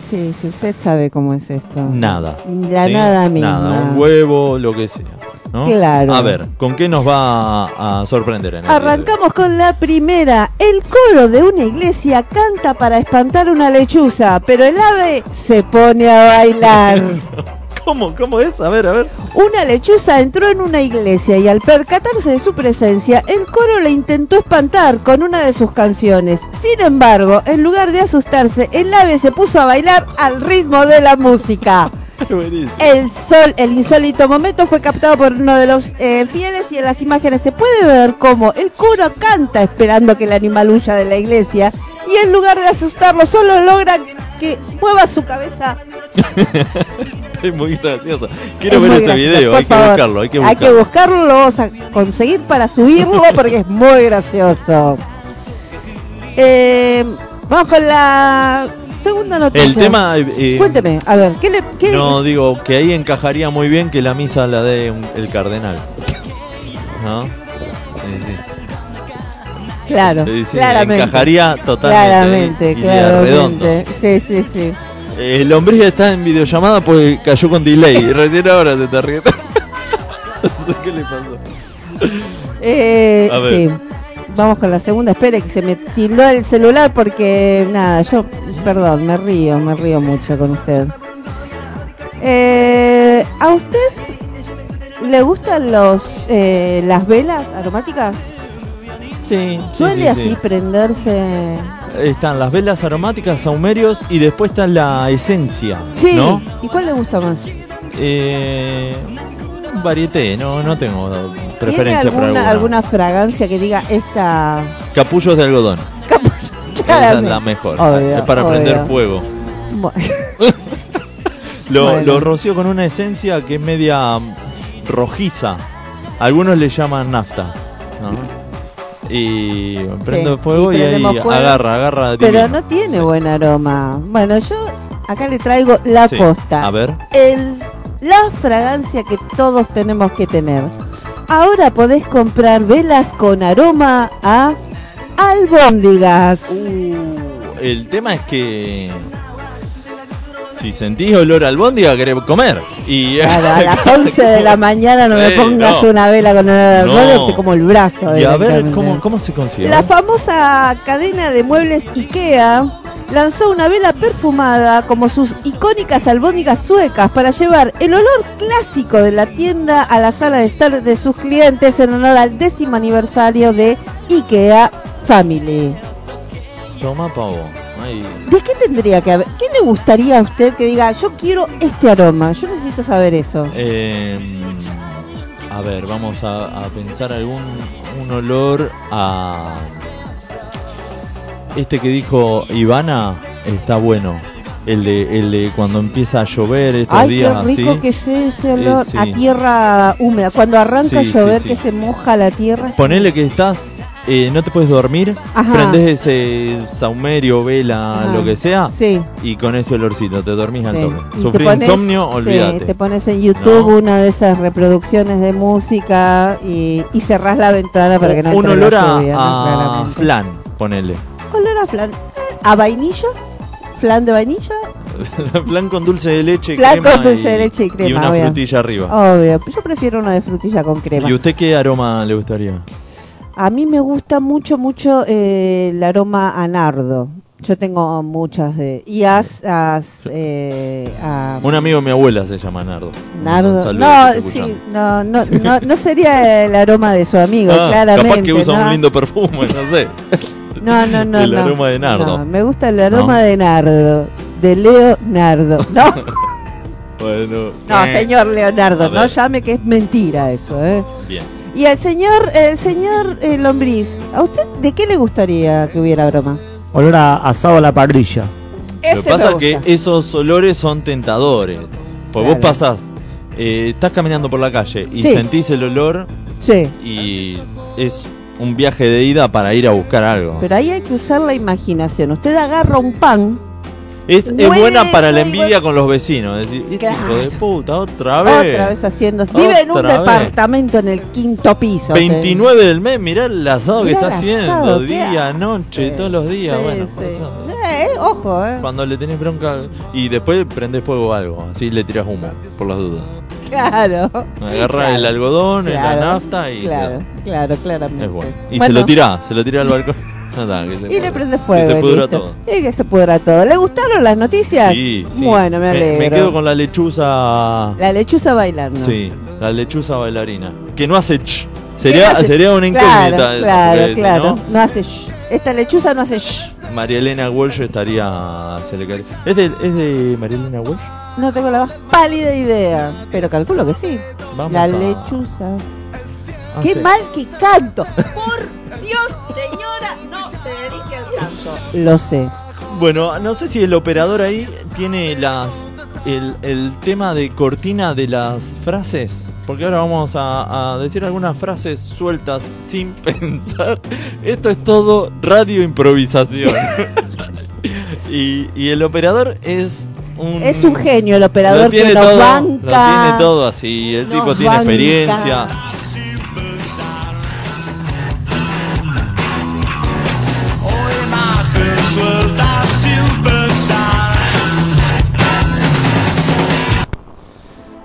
Sí, 0.10 0.34
si 0.42 0.48
usted 0.48 0.76
sabe 0.76 1.10
cómo 1.10 1.34
es 1.34 1.50
esto. 1.50 1.88
Nada. 1.90 2.36
La 2.70 2.90
nada 2.90 3.30
misma. 3.30 3.50
Nada, 3.50 3.82
un 3.84 3.98
huevo, 3.98 4.60
lo 4.60 4.74
que 4.74 4.90
sea. 4.90 5.06
¿No? 5.52 5.66
Claro. 5.68 6.14
A 6.14 6.22
ver, 6.22 6.48
¿con 6.58 6.76
qué 6.76 6.88
nos 6.88 7.08
va 7.08 8.02
a, 8.02 8.06
sorprender 8.06 8.56
en 8.56 8.66
el? 8.66 8.72
Arrancamos 8.72 9.34
con 9.34 9.58
la 9.58 9.78
primera. 9.78 10.52
El 10.58 10.82
coro 10.84 11.28
de 11.28 11.44
una 11.44 11.64
iglesia 11.64 12.24
canta 12.24 12.74
para 12.74 12.98
espantar 12.98 13.50
una 13.50 13.70
lechuza, 13.70 14.40
pero 14.46 14.64
el 14.64 14.80
ave 14.80 15.24
se 15.32 15.64
pone 15.64 16.10
a 16.10 16.26
bailar. 16.26 17.02
¿Cómo? 17.92 18.16
¿Cómo 18.16 18.40
es? 18.40 18.62
A 18.62 18.70
ver, 18.70 18.88
a 18.88 18.94
ver. 18.94 19.10
Una 19.34 19.66
lechuza 19.66 20.22
entró 20.22 20.48
en 20.48 20.62
una 20.62 20.82
iglesia 20.82 21.38
y 21.38 21.50
al 21.50 21.60
percatarse 21.60 22.32
de 22.32 22.40
su 22.40 22.54
presencia, 22.54 23.22
el 23.28 23.46
coro 23.48 23.82
le 23.82 23.90
intentó 23.90 24.40
espantar 24.40 25.00
con 25.00 25.22
una 25.22 25.44
de 25.44 25.52
sus 25.52 25.72
canciones. 25.72 26.40
Sin 26.58 26.80
embargo, 26.80 27.42
en 27.46 27.64
lugar 27.64 27.92
de 27.92 28.00
asustarse, 28.00 28.70
el 28.72 28.94
ave 28.94 29.20
se 29.20 29.34
puso 29.34 29.60
a 29.60 29.66
bailar 29.66 30.08
al 30.18 30.40
ritmo 30.40 30.86
de 30.86 31.02
la 31.02 31.18
música. 31.18 31.92
El 32.80 33.12
sol, 33.12 33.54
el 33.58 33.74
insólito 33.74 34.30
momento 34.30 34.68
fue 34.68 34.80
captado 34.80 35.18
por 35.18 35.34
uno 35.34 35.58
de 35.58 35.66
los 35.66 35.94
eh, 35.98 36.26
fieles 36.32 36.72
y 36.72 36.78
en 36.78 36.86
las 36.86 37.02
imágenes 37.02 37.42
se 37.42 37.52
puede 37.52 37.84
ver 37.84 38.14
cómo 38.20 38.54
el 38.54 38.72
coro 38.72 39.12
canta 39.18 39.64
esperando 39.64 40.16
que 40.18 40.26
el 40.26 40.32
animal 40.32 40.70
huya 40.70 40.94
de 40.94 41.06
la 41.06 41.18
iglesia 41.18 41.74
y 42.08 42.24
en 42.24 42.32
lugar 42.32 42.60
de 42.60 42.68
asustarlo 42.68 43.26
solo 43.26 43.64
logra 43.64 43.98
que 44.42 44.58
mueva 44.82 45.06
su 45.08 45.24
cabeza. 45.24 45.78
Es 47.44 47.56
muy 47.56 47.76
gracioso. 47.76 48.30
Quiero 48.60 48.76
Es 48.78 48.82
ver 48.84 48.92
ese 48.92 49.06
gracioso, 49.06 49.32
video, 49.32 49.56
hay 49.56 49.66
que 49.66 49.74
buscarlo, 49.76 50.22
hay 50.22 50.30
que 50.30 50.38
Hay 50.38 50.44
buscarlo. 50.44 50.68
que 50.68 50.80
buscarlo, 50.84 51.26
lo 51.26 51.34
vamos 51.34 51.60
a 51.60 51.70
conseguir 51.92 52.40
para 52.42 52.68
subirlo 52.68 53.24
porque 53.34 53.58
es 53.58 53.68
muy 53.68 54.04
gracioso. 54.04 54.98
Eh, 56.38 57.04
vamos 57.50 57.68
con 57.68 57.88
la 57.88 58.68
segunda 59.02 59.40
noticia. 59.40 59.68
El 59.68 59.74
tema, 59.76 60.14
eh, 60.20 60.56
Cuénteme, 60.60 61.00
a 61.04 61.16
ver, 61.16 61.32
¿qué 61.42 61.50
le.? 61.50 61.64
Qué 61.80 61.92
No, 61.92 62.22
digo 62.22 62.62
que 62.64 62.78
ahí 62.78 62.94
encajaría 62.94 63.50
muy 63.50 63.70
bien 63.70 63.90
que 63.90 64.04
la 64.04 64.14
misa 64.14 64.46
la 64.46 64.62
dé 64.62 64.92
un- 64.92 65.08
el 65.16 65.30
cardenal. 65.30 65.80
¿No? 67.04 67.24
Sí, 67.24 67.30
sí. 68.26 68.36
Claro, 69.92 70.26
sí, 70.26 70.46
claramente. 70.52 71.04
encajaría 71.04 71.56
totalmente. 71.66 72.76
Claramente, 72.76 72.76
claramente. 72.82 73.86
Sí, 74.02 74.20
sí, 74.20 74.46
sí. 74.52 74.74
Eh, 75.18 75.40
El 75.42 75.54
hombre 75.54 75.86
está 75.88 76.14
en 76.14 76.24
videollamada 76.24 76.82
pues 76.82 77.20
cayó 77.24 77.50
con 77.50 77.64
delay. 77.64 77.98
y 77.98 78.14
Recién 78.14 78.48
ahora 78.50 78.76
se 78.78 78.86
está 78.86 79.02
riendo. 79.02 79.30
Qué 80.84 80.92
le 80.92 81.02
pasó. 81.02 81.38
Eh, 82.62 83.30
A 83.32 83.38
ver. 83.40 83.54
sí. 83.54 83.70
Vamos 84.36 84.60
con 84.60 84.72
la 84.72 84.80
segunda. 84.80 85.12
Espere 85.12 85.42
que 85.42 85.50
se 85.50 85.62
me 85.62 85.76
tildó 85.76 86.24
el 86.30 86.44
celular 86.44 86.92
porque 86.94 87.68
nada, 87.70 88.02
yo, 88.04 88.24
perdón, 88.64 89.06
me 89.06 89.18
río, 89.18 89.60
me 89.60 89.76
río 89.76 90.00
mucho 90.00 90.38
con 90.38 90.52
usted. 90.52 90.88
Eh, 92.22 93.26
¿A 93.40 93.50
usted 93.54 93.78
le 95.10 95.22
gustan 95.22 95.72
los 95.72 96.04
eh, 96.30 96.82
las 96.86 97.06
velas 97.08 97.52
aromáticas? 97.54 98.16
Sí, 99.32 99.60
Suele 99.74 100.02
sí, 100.02 100.08
así 100.08 100.24
sí. 100.32 100.38
prenderse. 100.42 101.58
Están 102.04 102.38
las 102.38 102.52
velas 102.52 102.84
aromáticas, 102.84 103.40
saumerios 103.40 104.04
y 104.10 104.20
después 104.20 104.52
está 104.52 104.68
la 104.68 105.10
esencia. 105.10 105.78
Sí. 105.94 106.16
¿No? 106.16 106.42
¿Y 106.62 106.68
cuál 106.68 106.88
le 106.88 106.92
gusta 106.92 107.22
más? 107.22 107.38
Eh, 107.98 108.94
varieté, 109.82 110.36
no, 110.36 110.62
no 110.64 110.78
tengo 110.78 111.10
¿Tiene 111.10 111.54
preferencia 111.60 112.02
alguna, 112.02 112.26
alguna. 112.28 112.50
alguna 112.50 112.82
fragancia 112.82 113.48
que 113.48 113.58
diga 113.58 113.84
esta? 113.90 114.66
Capullos 114.94 115.38
de 115.38 115.44
algodón. 115.44 115.80
Esa 116.86 117.14
es 117.20 117.24
la 117.24 117.40
mejor. 117.40 117.80
Obvio, 117.80 118.18
es 118.18 118.22
para 118.24 118.44
obvio. 118.44 118.54
prender 118.54 118.80
fuego. 118.86 119.22
Bueno. 119.72 119.98
Lo, 121.70 121.84
Bueno. 121.86 122.02
lo 122.06 122.20
rocío 122.20 122.54
con 122.54 122.68
una 122.68 122.84
esencia 122.84 123.46
que 123.46 123.56
es 123.56 123.62
media 123.62 124.20
rojiza. 124.90 125.56
Algunos 126.20 126.58
le 126.58 126.68
llaman 126.68 127.12
nafta. 127.12 127.54
Y 129.12 129.76
prendo 130.06 130.36
Sí, 130.36 130.42
fuego 130.44 130.72
y 130.74 130.78
y, 130.78 130.82
ahí 130.82 131.02
fuego. 131.04 131.32
agarra, 131.32 131.76
agarra. 131.76 132.18
Pero 132.18 132.40
divino. 132.40 132.48
no 132.48 132.64
tiene 132.64 133.02
buen 133.02 133.28
aroma. 133.28 134.00
Bueno, 134.06 134.38
yo 134.40 134.56
acá 135.08 135.28
le 135.28 135.38
traigo 135.38 135.78
la 135.84 136.08
Sí. 136.08 136.16
posta. 136.16 136.66
A 136.66 136.72
ver. 136.72 136.96
El, 137.12 137.56
la 138.00 138.32
fragancia 138.42 139.04
que 139.04 139.18
todos 139.36 139.68
tenemos 139.70 140.12
que 140.14 140.28
tener. 140.28 140.64
Ahora 141.28 141.72
podés 141.72 142.06
comprar 142.08 142.64
velas 142.64 143.10
con 143.14 143.44
aroma 143.44 144.10
a 144.24 144.54
albóndigas. 145.18 146.46
El 147.62 147.88
tema 147.90 148.16
es 148.16 148.22
que. 148.22 148.92
Si 150.62 150.72
sentís 150.72 151.16
olor 151.16 151.44
a 151.44 151.48
albóndiga, 151.48 151.96
querés 151.98 152.16
comer. 152.24 152.62
Y 152.86 153.18
Claro, 153.18 153.50
a 153.50 153.62
las 153.64 153.88
11 154.00 154.24
de 154.24 154.42
la 154.42 154.58
mañana 154.58 155.08
no 155.08 155.16
me 155.16 155.32
pongas 155.32 155.82
no. 155.84 155.90
una 155.90 156.10
vela 156.12 156.34
con 156.36 156.48
olor 156.48 156.60
a 156.60 156.84
No. 157.16 157.26
te 157.28 157.34
como 157.36 157.54
el 157.54 157.64
brazo. 157.64 158.16
Y 158.18 158.24
a 158.24 158.38
ver, 158.38 158.50
directamente. 158.64 158.72
¿cómo, 158.76 159.00
cómo 159.02 159.20
se 159.20 159.34
consigue? 159.34 159.68
La 159.68 159.82
famosa 159.84 160.76
cadena 160.86 161.32
de 161.32 161.44
muebles 161.44 161.88
IKEA 161.96 162.66
lanzó 163.12 163.50
una 163.50 163.68
vela 163.68 163.92
perfumada 163.94 164.84
como 164.84 165.10
sus 165.10 165.32
icónicas 165.44 166.08
albóndigas 166.08 166.60
suecas 166.64 167.10
para 167.12 167.32
llevar 167.32 167.74
el 167.80 167.94
olor 167.94 168.24
clásico 168.38 168.98
de 169.02 169.12
la 169.12 169.26
tienda 169.26 169.82
a 169.84 170.00
la 170.00 170.12
sala 170.12 170.38
de 170.38 170.46
estar 170.46 170.82
de 170.84 170.96
sus 170.96 171.16
clientes 171.18 171.80
en 171.80 171.94
honor 171.94 172.16
al 172.18 172.38
décimo 172.38 172.76
aniversario 172.76 173.52
de 173.52 173.78
IKEA 174.10 174.72
Family. 175.08 175.76
Toma 176.80 177.14
pavo. 177.14 177.40
¿De 177.86 178.42
qué 178.42 178.54
tendría 178.60 179.02
que 179.02 179.12
haber? 179.12 179.28
¿Qué 179.40 179.46
le 179.54 179.60
gustaría 179.62 180.20
a 180.20 180.22
usted 180.22 180.54
que 180.56 180.66
diga, 180.66 180.92
yo 180.92 181.12
quiero 181.18 181.48
este 181.60 181.90
aroma? 181.90 182.32
Yo 182.34 182.48
necesito 182.48 182.84
saber 182.84 183.14
eso. 183.14 183.48
eh, 183.56 184.20
a 185.52 185.62
ver, 185.62 185.86
vamos 185.86 186.24
a, 186.24 186.46
a 186.66 186.70
pensar 186.70 187.12
algún 187.12 187.42
un 188.02 188.12
olor 188.12 188.72
a. 188.92 189.56
Este 191.56 191.80
que 191.80 191.90
dijo 191.90 192.46
Ivana 192.50 193.16
está 193.46 193.78
bueno. 193.78 194.20
El 194.66 194.84
de, 194.84 195.18
el 195.20 195.32
de 195.32 195.52
cuando 195.56 195.80
empieza 195.80 196.22
a 196.22 196.24
llover 196.24 196.76
estos 196.76 196.96
Ay, 196.96 197.08
qué 197.10 197.14
días 197.16 197.46
rico 197.46 197.72
así. 197.72 197.80
que 197.80 197.88
es 197.90 198.08
ese 198.08 198.54
olor 198.54 198.86
Eh, 198.86 198.90
sí. 198.92 198.98
a 198.98 199.04
tierra 199.06 199.96
húmeda. 199.98 200.30
Cuando 200.30 200.60
arranca 200.60 200.90
Sí, 200.90 200.98
a 200.98 201.02
llover, 201.02 201.42
sí. 201.42 201.50
que 201.50 201.56
se 201.56 201.72
moja 201.72 202.16
la 202.16 202.30
tierra. 202.30 202.72
Ponele 202.78 203.12
que 203.12 203.26
estás, 203.26 203.72
eh, 204.08 204.30
no 204.34 204.44
te 204.44 204.52
puedes 204.52 204.70
dormir, 204.70 205.16
Ajá. 205.34 205.54
prendes 205.54 206.00
ese 206.02 206.58
saumerio, 206.74 207.44
vela, 207.44 208.04
Ajá. 208.04 208.14
lo 208.14 208.24
que 208.24 208.36
sea, 208.38 208.70
Sí. 208.70 209.00
y 209.24 209.36
con 209.36 209.56
ese 209.56 209.76
olorcito 209.76 210.24
te 210.24 210.32
dormís 210.32 210.66
al 210.66 210.82
toque. 210.82 211.22
Sufrí 211.22 211.48
insomnio, 211.48 212.10
sí, 212.12 212.18
olvídate. 212.18 212.66
te 212.66 212.76
pones 212.76 213.08
en 213.08 213.22
YouTube 213.22 213.70
No. 213.72 213.78
una 213.78 213.98
de 213.98 214.10
esas 214.10 214.38
reproducciones 214.40 215.22
de 215.22 215.34
música 215.34 216.38
y, 216.44 216.84
y 216.94 217.02
cerrás 217.02 217.38
la 217.38 217.52
ventana 217.52 218.00
para 218.00 218.16
que 218.16 218.24
no 218.24 218.32
Un 218.32 218.48
olor 218.48 218.74
a, 218.76 219.00
lluvia, 219.00 219.16
a 219.18 219.86
flan, 219.96 220.26
ponele. 220.58 220.96
Olor 221.34 221.58
a 221.64 221.68
flan. 221.68 221.92
¿A 222.44 222.56
vainilla? 222.56 223.08
¿Flan 223.80 224.04
de 224.06 224.12
vainilla? 224.12 224.56
flan 225.46 225.70
con 225.70 225.86
dulce 225.86 226.10
de 226.10 226.24
leche, 226.24 226.56
Flan 226.56 226.74
crema 226.80 226.92
con 226.96 227.04
dulce 227.04 227.30
de 227.30 227.38
leche 227.38 227.66
y 227.66 227.70
crema, 227.70 227.90
Y 227.90 227.94
una 227.94 228.10
obvio. 228.12 228.24
frutilla 228.26 228.60
arriba. 228.60 228.88
Obvio. 229.16 229.40
Yo 229.56 229.62
prefiero 229.64 230.00
una 230.00 230.12
de 230.14 230.22
frutilla 230.22 230.64
con 230.64 230.82
crema. 230.82 231.10
¿Y 231.10 231.14
usted 231.14 231.34
qué 231.36 231.56
aroma 231.56 232.04
le 232.06 232.14
gustaría? 232.16 232.62
A 233.36 233.50
mí 233.50 233.66
me 233.66 233.80
gusta 233.80 234.20
mucho, 234.20 234.58
mucho 234.58 235.04
eh, 235.08 235.70
el 235.74 235.82
aroma 235.84 236.34
a 236.42 236.48
nardo. 236.48 237.10
Yo 237.40 237.58
tengo 237.58 238.04
muchas 238.04 238.56
de... 238.56 238.84
Y 238.86 239.04
as... 239.04 239.44
as 239.44 240.02
eh, 240.12 240.94
a- 241.02 241.40
Un 241.42 241.56
amigo 241.56 241.78
de 241.80 241.86
mi 241.86 241.90
abuela 241.92 242.24
se 242.28 242.38
llama 242.38 242.64
Nardo. 242.64 242.92
Nardo. 243.24 243.74
No, 243.74 244.14
sí, 244.30 244.56
no, 244.72 245.04
no, 245.04 245.26
no, 245.26 245.60
no 245.60 245.76
sería 245.76 246.46
el 246.46 246.54
aroma 246.56 246.94
de 246.94 247.04
su 247.04 247.18
amigo, 247.18 247.52
Ah, 247.60 247.70
claramente. 247.72 248.10
Capaz 248.10 248.22
que 248.24 248.34
usa 248.34 248.58
¿no? 248.60 248.66
un 248.66 248.72
lindo 248.72 248.92
perfume, 248.92 249.48
no 249.48 249.72
sé. 249.76 249.88
No, 250.62 250.86
no, 250.86 251.04
no. 251.04 251.18
El 251.24 251.36
aroma 251.36 251.70
de 251.70 251.80
nardo. 251.80 252.20
No, 252.20 252.26
me 252.26 252.44
gusta 252.44 252.70
el 252.70 252.80
aroma 252.80 253.22
de 253.24 253.36
nardo. 253.36 254.06
De 254.44 254.56
Leonardo. 254.56 255.66
No, 255.74 255.84
Bueno. 257.00 257.52
no, 257.68 257.86
señor 257.88 258.28
Leonardo, 258.28 258.88
no 258.92 259.08
llame 259.08 259.42
que 259.42 259.54
es 259.54 259.64
mentira 259.66 260.32
eso, 260.32 260.64
¿eh? 260.64 260.84
Bien. 261.08 261.24
Y 261.54 261.66
al 261.66 261.78
señor, 261.78 262.32
el 262.34 262.58
señor 262.58 263.18
eh, 263.22 263.38
Lombriz, 263.38 264.00
¿a 264.14 264.22
usted 264.24 264.46
de 264.62 264.72
qué 264.72 264.88
le 264.88 264.96
gustaría 264.96 265.68
que 265.70 265.80
hubiera 265.80 266.08
aroma? 266.08 266.38
Olor 266.74 266.96
a 266.96 267.16
asado 267.18 267.58
a 267.58 267.62
la 267.62 267.74
parrilla. 267.74 268.24
Lo 268.96 269.04
que 269.04 269.10
pasa 269.10 269.32
es 269.32 269.36
que 269.36 269.60
esos 269.66 270.14
olores 270.16 270.58
son 270.58 270.82
tentadores. 270.82 271.60
Pues 272.14 272.26
vos 272.26 272.38
pasás, 272.38 272.82
eh, 273.38 273.72
estás 273.74 273.92
caminando 273.92 274.30
por 274.30 274.40
la 274.40 274.52
calle 274.52 274.88
y 274.92 275.02
Sí. 275.02 275.14
sentís 275.14 275.50
el 275.50 275.64
olor 275.64 276.08
Sí, 276.40 276.68
y 276.84 277.38
es 277.78 278.08
un 278.40 278.56
viaje 278.56 278.86
de 278.86 279.04
ida 279.04 279.32
para 279.32 279.54
ir 279.54 279.68
a 279.68 279.72
buscar 279.72 280.04
algo. 280.04 280.38
pero 280.42 280.56
ahí 280.56 280.72
hay 280.72 280.82
que 280.82 280.94
usar 280.96 281.22
la 281.22 281.34
imaginación. 281.34 282.12
Usted 282.12 282.36
agarra 282.36 282.80
un 282.80 282.94
pan 282.94 283.40
Es, 284.12 284.28
es 284.28 284.48
buena 284.48 284.92
para 284.92 285.12
la 285.12 285.22
envidia 285.22 285.62
con 285.62 285.74
los 285.74 285.88
vecinos. 285.88 286.38
Decir, 286.40 286.66
este 286.70 286.86
hijo 286.92 287.16
de 287.16 287.32
puta, 287.32 287.78
otra 287.78 288.24
vez. 288.24 288.54
Otra 288.56 288.68
vez 288.70 288.84
haciendo. 288.84 289.26
Vive 289.26 289.62
en 289.62 289.72
un 289.72 289.82
vez. 289.82 289.98
departamento 290.00 290.80
en 290.80 290.88
el 290.90 291.02
quinto 291.04 291.58
piso. 291.58 291.94
29 291.94 292.66
del 292.66 292.82
mes, 292.82 293.00
mirá 293.00 293.26
el 293.26 293.48
asado 293.48 293.86
que 293.86 293.94
está 293.94 294.08
haciendo, 294.08 294.52
asado, 294.52 294.80
¿qué 294.82 294.86
día, 294.88 295.32
noche, 295.34 295.92
todos 295.92 296.12
los 296.12 296.28
días. 296.28 296.58
Sí, 296.58 296.64
bueno, 296.64 296.88
sí. 296.88 297.04
eso, 297.06 297.32
eh, 297.64 297.88
ojo, 298.00 298.46
eh. 298.46 298.58
cuando 298.60 298.86
le 298.86 298.98
tenés 298.98 299.18
bronca 299.18 299.58
y 299.94 300.10
después 300.10 300.46
prende 300.46 300.82
fuego 300.82 301.14
algo, 301.14 301.48
así 301.54 301.72
le 301.72 301.84
tiras 301.86 302.06
humo, 302.06 302.32
por 302.58 302.68
las 302.68 302.78
dudas. 302.78 303.04
Claro. 303.50 304.10
Agarra 304.42 304.68
Claro. 304.68 304.96
el 304.96 305.06
algodón, 305.06 305.66
Claro, 305.66 306.00
la 306.00 306.06
nafta 306.06 306.52
y 306.52 306.62
Claro, 306.64 307.04
claro, 307.24 307.56
claramente. 307.64 308.06
es 308.06 308.12
bueno. 308.12 308.32
Y 308.50 308.58
Bueno, 308.58 308.74
se 308.74 308.80
lo 308.80 308.86
tira, 308.86 309.20
se 309.28 309.34
lo 309.34 309.44
tira 309.44 309.62
al 309.62 309.68
balcón. 309.70 309.96
Nada, 310.38 310.66
que 310.66 310.78
se 310.80 310.94
Y 310.94 311.00
le 311.02 311.12
prende 311.12 311.38
fuego. 311.38 311.68
Que 311.68 311.74
se 311.76 311.80
pudra 311.82 312.02
listo. 312.04 312.20
todo. 312.20 312.36
Y 312.48 312.62
que 312.62 312.72
se 312.72 312.84
pudra 312.86 313.20
todo. 313.20 313.46
¿Le 313.46 313.58
gustaron 313.58 314.04
las 314.04 314.16
noticias? 314.18 314.72
Sí, 314.74 315.06
sí. 315.12 315.26
Bueno, 315.26 315.60
me 315.60 315.70
alegro. 315.70 316.00
Me, 316.00 316.10
quedo 316.10 316.32
con 316.32 316.46
la 316.46 316.56
lechuza. 316.56 317.74
La 317.78 317.92
lechuza 317.94 318.34
bailando. 318.34 318.80
Sí, 318.80 319.12
la 319.40 319.52
lechuza 319.52 319.96
bailarina. 319.98 320.52
Que 320.76 320.88
no 320.88 320.96
hace 320.96 321.20
ch. 321.20 321.48
Sería, 321.76 322.02
¿Qué 322.02 322.06
hace? 322.12 322.28
sería 322.28 322.52
una 322.54 322.68
incógnita 322.68 323.38
Claro, 323.40 323.82
esa, 323.82 323.96
claro. 323.96 324.40
No 324.50 324.60
hace 324.62 324.84
shh. 324.84 325.10
Esta 325.32 325.52
lechuza 325.54 325.94
no 325.94 326.02
hace 326.02 326.20
shh. 326.20 326.54
no, 326.62 326.72
María 326.72 327.00
Elena 327.00 327.30
Walsh 327.30 327.60
estaría. 327.62 328.60
Se 328.70 328.78
le 328.78 328.88
cae- 328.88 329.04
¿Es, 329.26 329.36
de, 329.36 329.46
¿Es 329.46 329.76
de 329.76 330.16
María 330.20 330.38
Elena 330.38 330.62
Walsh? 330.62 330.80
No 331.18 331.34
tengo 331.34 331.50
la 331.50 331.66
más 331.66 331.72
pálida 331.90 332.36
idea. 332.36 333.08
Pero 333.12 333.30
calculo 333.30 333.66
que 333.66 333.74
sí. 333.74 334.00
Vamos 334.38 334.54
la 334.54 334.64
a- 334.64 334.68
lechuza. 334.68 335.58
Ah, 336.56 336.60
Qué 336.62 336.74
sí. 336.74 336.80
mal 336.80 337.00
que 337.16 337.26
canto. 337.26 337.86
Por 338.14 338.80
Dios, 338.82 339.21
no 340.10 340.30
se 340.30 340.50
dedique 340.50 340.96
al 340.96 341.16
canto. 341.16 341.58
Lo 341.74 341.98
sé. 341.98 342.30
Bueno, 342.80 343.20
no 343.20 343.34
sé 343.34 343.48
si 343.48 343.62
el 343.64 343.74
operador 343.74 344.22
ahí 344.22 344.48
tiene 344.76 345.16
las 345.16 345.70
el, 346.06 346.36
el 346.42 346.72
tema 346.80 347.14
de 347.14 347.30
cortina 347.30 347.94
de 347.94 348.08
las 348.08 348.54
frases. 348.64 349.30
Porque 349.46 349.66
ahora 349.66 349.78
vamos 349.78 350.16
a, 350.16 350.74
a 350.74 350.78
decir 350.78 351.04
algunas 351.04 351.38
frases 351.38 351.80
sueltas 351.80 352.48
sin 352.66 352.94
pensar. 353.04 353.80
Esto 354.24 354.50
es 354.50 354.64
todo 354.64 355.12
radio 355.22 355.64
improvisación. 355.64 356.56
y, 358.10 358.48
y 358.56 358.70
el 358.70 358.84
operador 358.84 359.38
es 359.42 359.90
un... 360.18 360.42
Es 360.44 360.64
un 360.64 360.76
genio 360.76 361.16
el 361.16 361.22
lo 361.22 361.28
operador 361.28 361.70
tiene 361.70 361.90
que 361.90 361.96
nos 361.96 362.04
todo, 362.06 362.18
banca. 362.18 362.66
Lo 362.66 363.04
tiene 363.04 363.20
todo 363.20 363.48
así. 363.48 363.96
El 363.96 364.08
tipo 364.08 364.36
tiene 364.36 364.46
banca. 364.46 364.62
experiencia. 364.62 365.48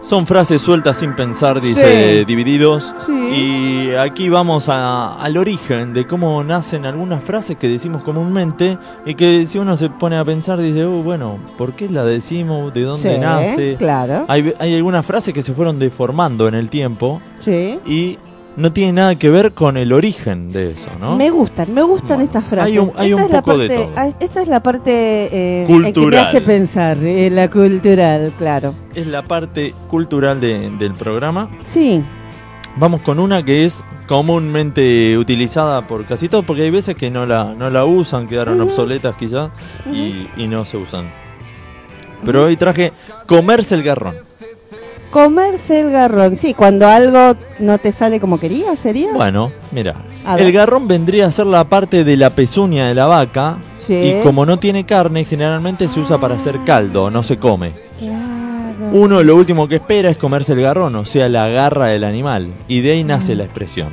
Son 0.08 0.24
frases 0.24 0.62
sueltas 0.62 0.98
sin 0.98 1.14
pensar, 1.16 1.60
dice 1.60 2.18
Sí. 2.20 2.24
Divididos. 2.26 2.92
Sí. 3.04 3.12
Y 3.12 3.94
aquí 3.96 4.28
vamos 4.28 4.68
a- 4.68 5.16
al 5.20 5.36
origen 5.36 5.92
de 5.94 6.06
cómo 6.06 6.44
nacen 6.44 6.86
algunas 6.86 7.24
frases 7.24 7.56
que 7.56 7.66
decimos 7.68 8.02
comúnmente 8.04 8.78
y 9.04 9.14
que 9.14 9.44
si 9.46 9.58
uno 9.58 9.76
se 9.76 9.90
pone 9.90 10.16
a 10.16 10.24
pensar 10.24 10.58
dice, 10.60 10.86
"Uh, 10.86 11.02
bueno, 11.02 11.38
¿por 11.58 11.72
qué 11.72 11.88
la 11.90 12.04
decimos? 12.04 12.72
¿De 12.72 12.82
dónde 12.82 13.14
Sí, 13.14 13.20
nace? 13.20 13.74
claro. 13.78 14.26
Hay, 14.28 14.54
hay 14.60 14.76
algunas 14.76 15.04
frases 15.04 15.34
que 15.34 15.42
se 15.42 15.52
fueron 15.52 15.80
deformando 15.80 16.46
en 16.46 16.54
el 16.54 16.70
tiempo 16.70 17.20
Sí. 17.40 17.80
y 17.84 18.16
no 18.56 18.72
tiene 18.72 18.92
nada 18.94 19.14
que 19.16 19.28
ver 19.30 19.52
con 19.52 19.76
el 19.76 19.92
origen 19.92 20.50
de 20.52 20.72
eso, 20.72 20.88
¿no? 21.00 21.16
Me 21.16 21.30
gustan, 21.30 21.72
me 21.74 21.82
gustan 21.82 22.20
estas 22.22 22.44
frases. 22.46 22.72
hay 22.72 22.78
un- 22.78 22.92
hay 22.96 23.10
esta 23.10 23.16
un 23.16 23.22
es 23.22 23.30
la 23.30 23.42
poco 23.42 23.58
de 23.58 23.68
parte, 23.68 23.82
todo. 23.84 23.92
ah, 23.96 24.08
Esta 24.20 24.42
es 24.42 24.48
la 24.48 24.62
parte 24.62 24.90
eh, 24.92 25.60
en 25.62 25.66
que 25.66 25.72
me 25.74 25.92
Cultural. 25.92 26.24
hace 26.26 26.40
pensar, 26.40 26.98
eh, 27.02 27.30
la 27.30 27.50
cultural, 27.50 28.32
claro. 28.38 28.74
Es 28.94 29.06
la 29.06 29.22
parte 29.22 29.74
cultural 29.88 30.40
de- 30.40 30.70
del 30.70 30.94
programa. 30.94 31.50
Sí, 31.64 32.02
Vamos 32.78 33.00
con 33.00 33.18
una 33.20 33.42
que 33.42 33.64
es 33.64 33.82
comúnmente 34.06 35.16
utilizada 35.16 35.86
por 35.86 36.04
casi 36.04 36.28
todos, 36.28 36.44
porque 36.44 36.60
hay 36.62 36.70
veces 36.70 36.94
que 36.94 37.10
no 37.10 37.24
la, 37.24 37.54
no 37.56 37.70
la 37.70 37.86
usan, 37.86 38.28
quedaron 38.28 38.60
obsoletas 38.60 39.16
quizás 39.16 39.50
y, 39.90 40.28
y 40.36 40.46
no 40.46 40.66
se 40.66 40.76
usan. 40.76 41.10
Pero 42.24 42.44
hoy 42.44 42.56
traje 42.58 42.92
comerse 43.26 43.74
el 43.74 43.82
garrón. 43.82 44.16
Comerse 45.10 45.80
el 45.80 45.90
garrón. 45.90 46.36
Sí, 46.36 46.54
cuando 46.54 46.86
algo 46.88 47.34
no 47.58 47.78
te 47.78 47.92
sale 47.92 48.20
como 48.20 48.38
querías, 48.38 48.78
¿sería? 48.78 49.12
Bueno, 49.12 49.52
mira, 49.72 49.96
el 50.38 50.52
garrón 50.52 50.88
vendría 50.88 51.26
a 51.26 51.30
ser 51.30 51.46
la 51.46 51.64
parte 51.64 52.04
de 52.04 52.16
la 52.16 52.30
pezuña 52.30 52.88
de 52.88 52.94
la 52.94 53.06
vaca 53.06 53.58
Sí. 53.78 53.94
y 53.94 54.22
como 54.24 54.44
no 54.44 54.58
tiene 54.58 54.84
carne, 54.84 55.24
generalmente 55.24 55.86
se 55.88 56.00
usa 56.00 56.18
para 56.18 56.34
hacer 56.34 56.56
caldo, 56.64 57.10
no 57.10 57.22
se 57.22 57.38
come. 57.38 57.72
Claro. 57.98 58.90
Uno 58.92 59.22
lo 59.22 59.36
último 59.36 59.68
que 59.68 59.76
espera 59.76 60.10
es 60.10 60.16
comerse 60.16 60.52
el 60.52 60.60
garrón, 60.60 60.94
o 60.96 61.04
sea, 61.04 61.28
la 61.28 61.48
garra 61.48 61.86
del 61.86 62.04
animal, 62.04 62.48
y 62.68 62.80
de 62.80 62.92
ahí 62.92 63.04
nace 63.04 63.34
la 63.34 63.44
expresión. 63.44 63.88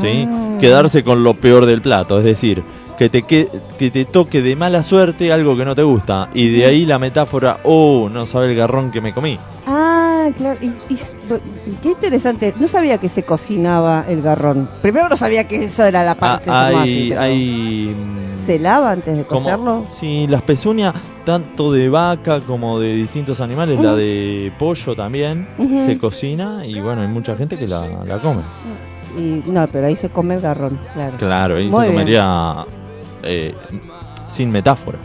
¿sí? 0.00 0.28
Quedarse 0.60 1.04
con 1.04 1.22
lo 1.22 1.34
peor 1.34 1.66
del 1.66 1.82
plato, 1.82 2.18
es 2.18 2.24
decir, 2.24 2.62
que 2.98 3.08
te, 3.08 3.22
que, 3.22 3.48
que 3.78 3.90
te 3.90 4.04
toque 4.04 4.42
de 4.42 4.56
mala 4.56 4.82
suerte 4.82 5.32
algo 5.32 5.56
que 5.56 5.64
no 5.64 5.74
te 5.74 5.82
gusta, 5.82 6.28
y 6.34 6.48
de 6.50 6.66
ahí 6.66 6.86
la 6.86 6.98
metáfora, 6.98 7.58
oh, 7.64 8.08
no 8.10 8.26
sabe 8.26 8.50
el 8.50 8.56
garrón 8.56 8.90
que 8.90 9.00
me 9.00 9.12
comí. 9.12 9.38
Ah, 9.66 10.05
claro. 10.32 10.58
Y, 10.62 10.66
y- 10.92 11.76
qué 11.82 11.88
interesante. 11.90 12.54
No 12.58 12.68
sabía 12.68 12.98
que 12.98 13.08
se 13.08 13.22
cocinaba 13.24 14.04
el 14.08 14.22
garrón. 14.22 14.68
Primero 14.82 15.08
no 15.08 15.16
sabía 15.16 15.44
que 15.46 15.64
eso 15.64 15.84
era 15.84 16.02
la 16.02 16.12
Ah, 16.12 16.14
parte. 16.16 16.44
se 16.44 16.50
llamaba 16.50 16.68
hay, 16.68 16.76
así, 16.82 17.08
pero- 17.10 17.20
hay, 17.20 17.96
mm, 17.98 18.38
¿Se 18.38 18.58
lava 18.58 18.90
antes 18.92 19.16
de 19.16 19.24
como- 19.24 19.42
cocerlo? 19.42 19.84
Sí, 19.88 20.26
las 20.28 20.42
pezuñas, 20.42 20.94
tanto 21.24 21.72
de 21.72 21.88
vaca 21.88 22.40
como 22.40 22.78
de 22.78 22.94
distintos 22.94 23.40
animales, 23.40 23.80
la 23.80 23.94
de 23.94 24.52
pollo 24.58 24.94
también, 24.94 25.48
se 25.84 25.98
cocina 25.98 26.64
y 26.66 26.80
bueno, 26.80 27.02
hay 27.02 27.08
mucha 27.08 27.34
gente 27.36 27.56
que 27.56 27.66
la, 27.66 27.86
la 28.04 28.20
come. 28.20 28.42
Y, 29.18 29.42
no, 29.46 29.66
pero 29.68 29.86
ahí 29.86 29.96
se 29.96 30.10
come 30.10 30.34
el 30.34 30.42
garrón, 30.42 30.78
claro. 30.92 31.16
Claro, 31.16 31.56
ahí 31.56 31.68
Muy 31.68 31.86
se 31.86 31.92
comería 31.92 32.66
eh, 33.22 33.54
sin 34.28 34.50
metáfora. 34.50 34.98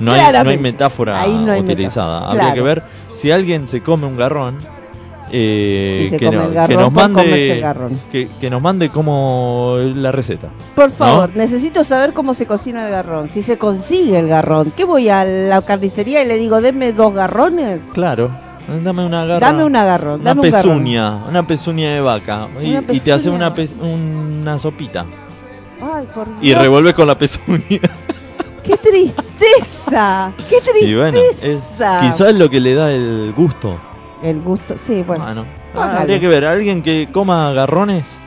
No 0.00 0.12
hay, 0.12 0.32
no 0.44 0.50
hay 0.50 0.58
metáfora 0.58 1.20
Ahí 1.20 1.36
no 1.36 1.52
hay 1.52 1.60
utilizada. 1.60 2.20
metáfora. 2.20 2.28
Habría 2.30 2.40
Claro. 2.42 2.54
que 2.54 2.60
ver 2.62 2.82
si 3.12 3.30
alguien 3.30 3.68
se 3.68 3.82
come 3.82 4.06
un 4.06 4.16
garrón. 4.16 4.58
eh, 5.32 6.08
Si 6.10 6.16
que, 6.18 6.26
come 6.26 6.38
no- 6.38 6.42
el 6.44 6.48
que 6.50 6.54
garrón, 6.56 6.76
nos 6.80 6.92
mande 6.92 7.52
el 7.52 7.60
garrón. 7.60 8.00
que, 8.10 8.28
que 8.40 8.50
nos 8.50 8.60
mande 8.60 8.88
como 8.90 9.76
la 9.78 10.10
receta. 10.10 10.48
Por 10.74 10.90
favor, 10.90 11.30
necesito 11.36 11.84
saber 11.84 12.12
cómo 12.14 12.34
se 12.34 12.46
cocina 12.46 12.84
el 12.86 12.90
garrón. 12.90 13.30
Si 13.30 13.42
se 13.42 13.56
consigue 13.56 14.18
el 14.18 14.26
garrón. 14.26 14.72
¿Qué 14.76 14.84
voy 14.84 15.08
a 15.08 15.24
la 15.24 15.62
carnicería 15.62 16.22
y 16.22 16.26
le 16.26 16.36
digo, 16.36 16.60
deme 16.60 16.92
dos 16.92 17.14
garrones? 17.14 17.82
Claro, 17.94 18.28
dame 18.82 19.06
una 19.06 19.24
garra. 19.24 19.46
Dame 19.46 19.62
un 19.64 19.76
agarrón, 19.76 20.20
Una 20.22 20.30
dame 20.34 20.40
un 20.40 20.50
garrón. 20.50 20.72
pezuña, 20.78 21.14
una 21.28 21.46
pezuña 21.46 21.90
de 21.94 22.00
vaca. 22.00 22.48
Y, 22.60 22.70
Una 22.74 22.92
y 22.92 22.98
te 22.98 23.12
hace 23.12 23.30
una, 23.30 23.54
una 23.80 24.58
sopita. 24.58 25.06
Ay, 25.80 26.08
por. 26.12 26.26
Y 26.42 26.54
revuelve 26.54 26.92
con 26.92 27.06
la 27.06 27.16
pezuña. 27.16 27.60
¡Qué 28.64 28.76
tristeza! 28.76 30.32
¡Qué 30.48 30.60
tristeza! 30.60 30.86
Y 30.86 30.94
bueno, 30.94 31.18
es, 31.18 31.58
quizás 32.02 32.34
lo 32.34 32.48
que 32.50 32.60
le 32.60 32.74
da 32.74 32.90
el 32.92 33.32
gusto. 33.36 33.78
El 34.22 34.40
gusto, 34.42 34.74
sí, 34.80 35.02
bueno. 35.06 35.24
Bueno, 35.24 35.46
Póngale. 35.72 35.98
habría 36.00 36.20
que 36.20 36.28
ver, 36.28 36.44
alguien 36.44 36.82
que 36.82 37.08
coma 37.10 37.52
garrones, 37.52 38.18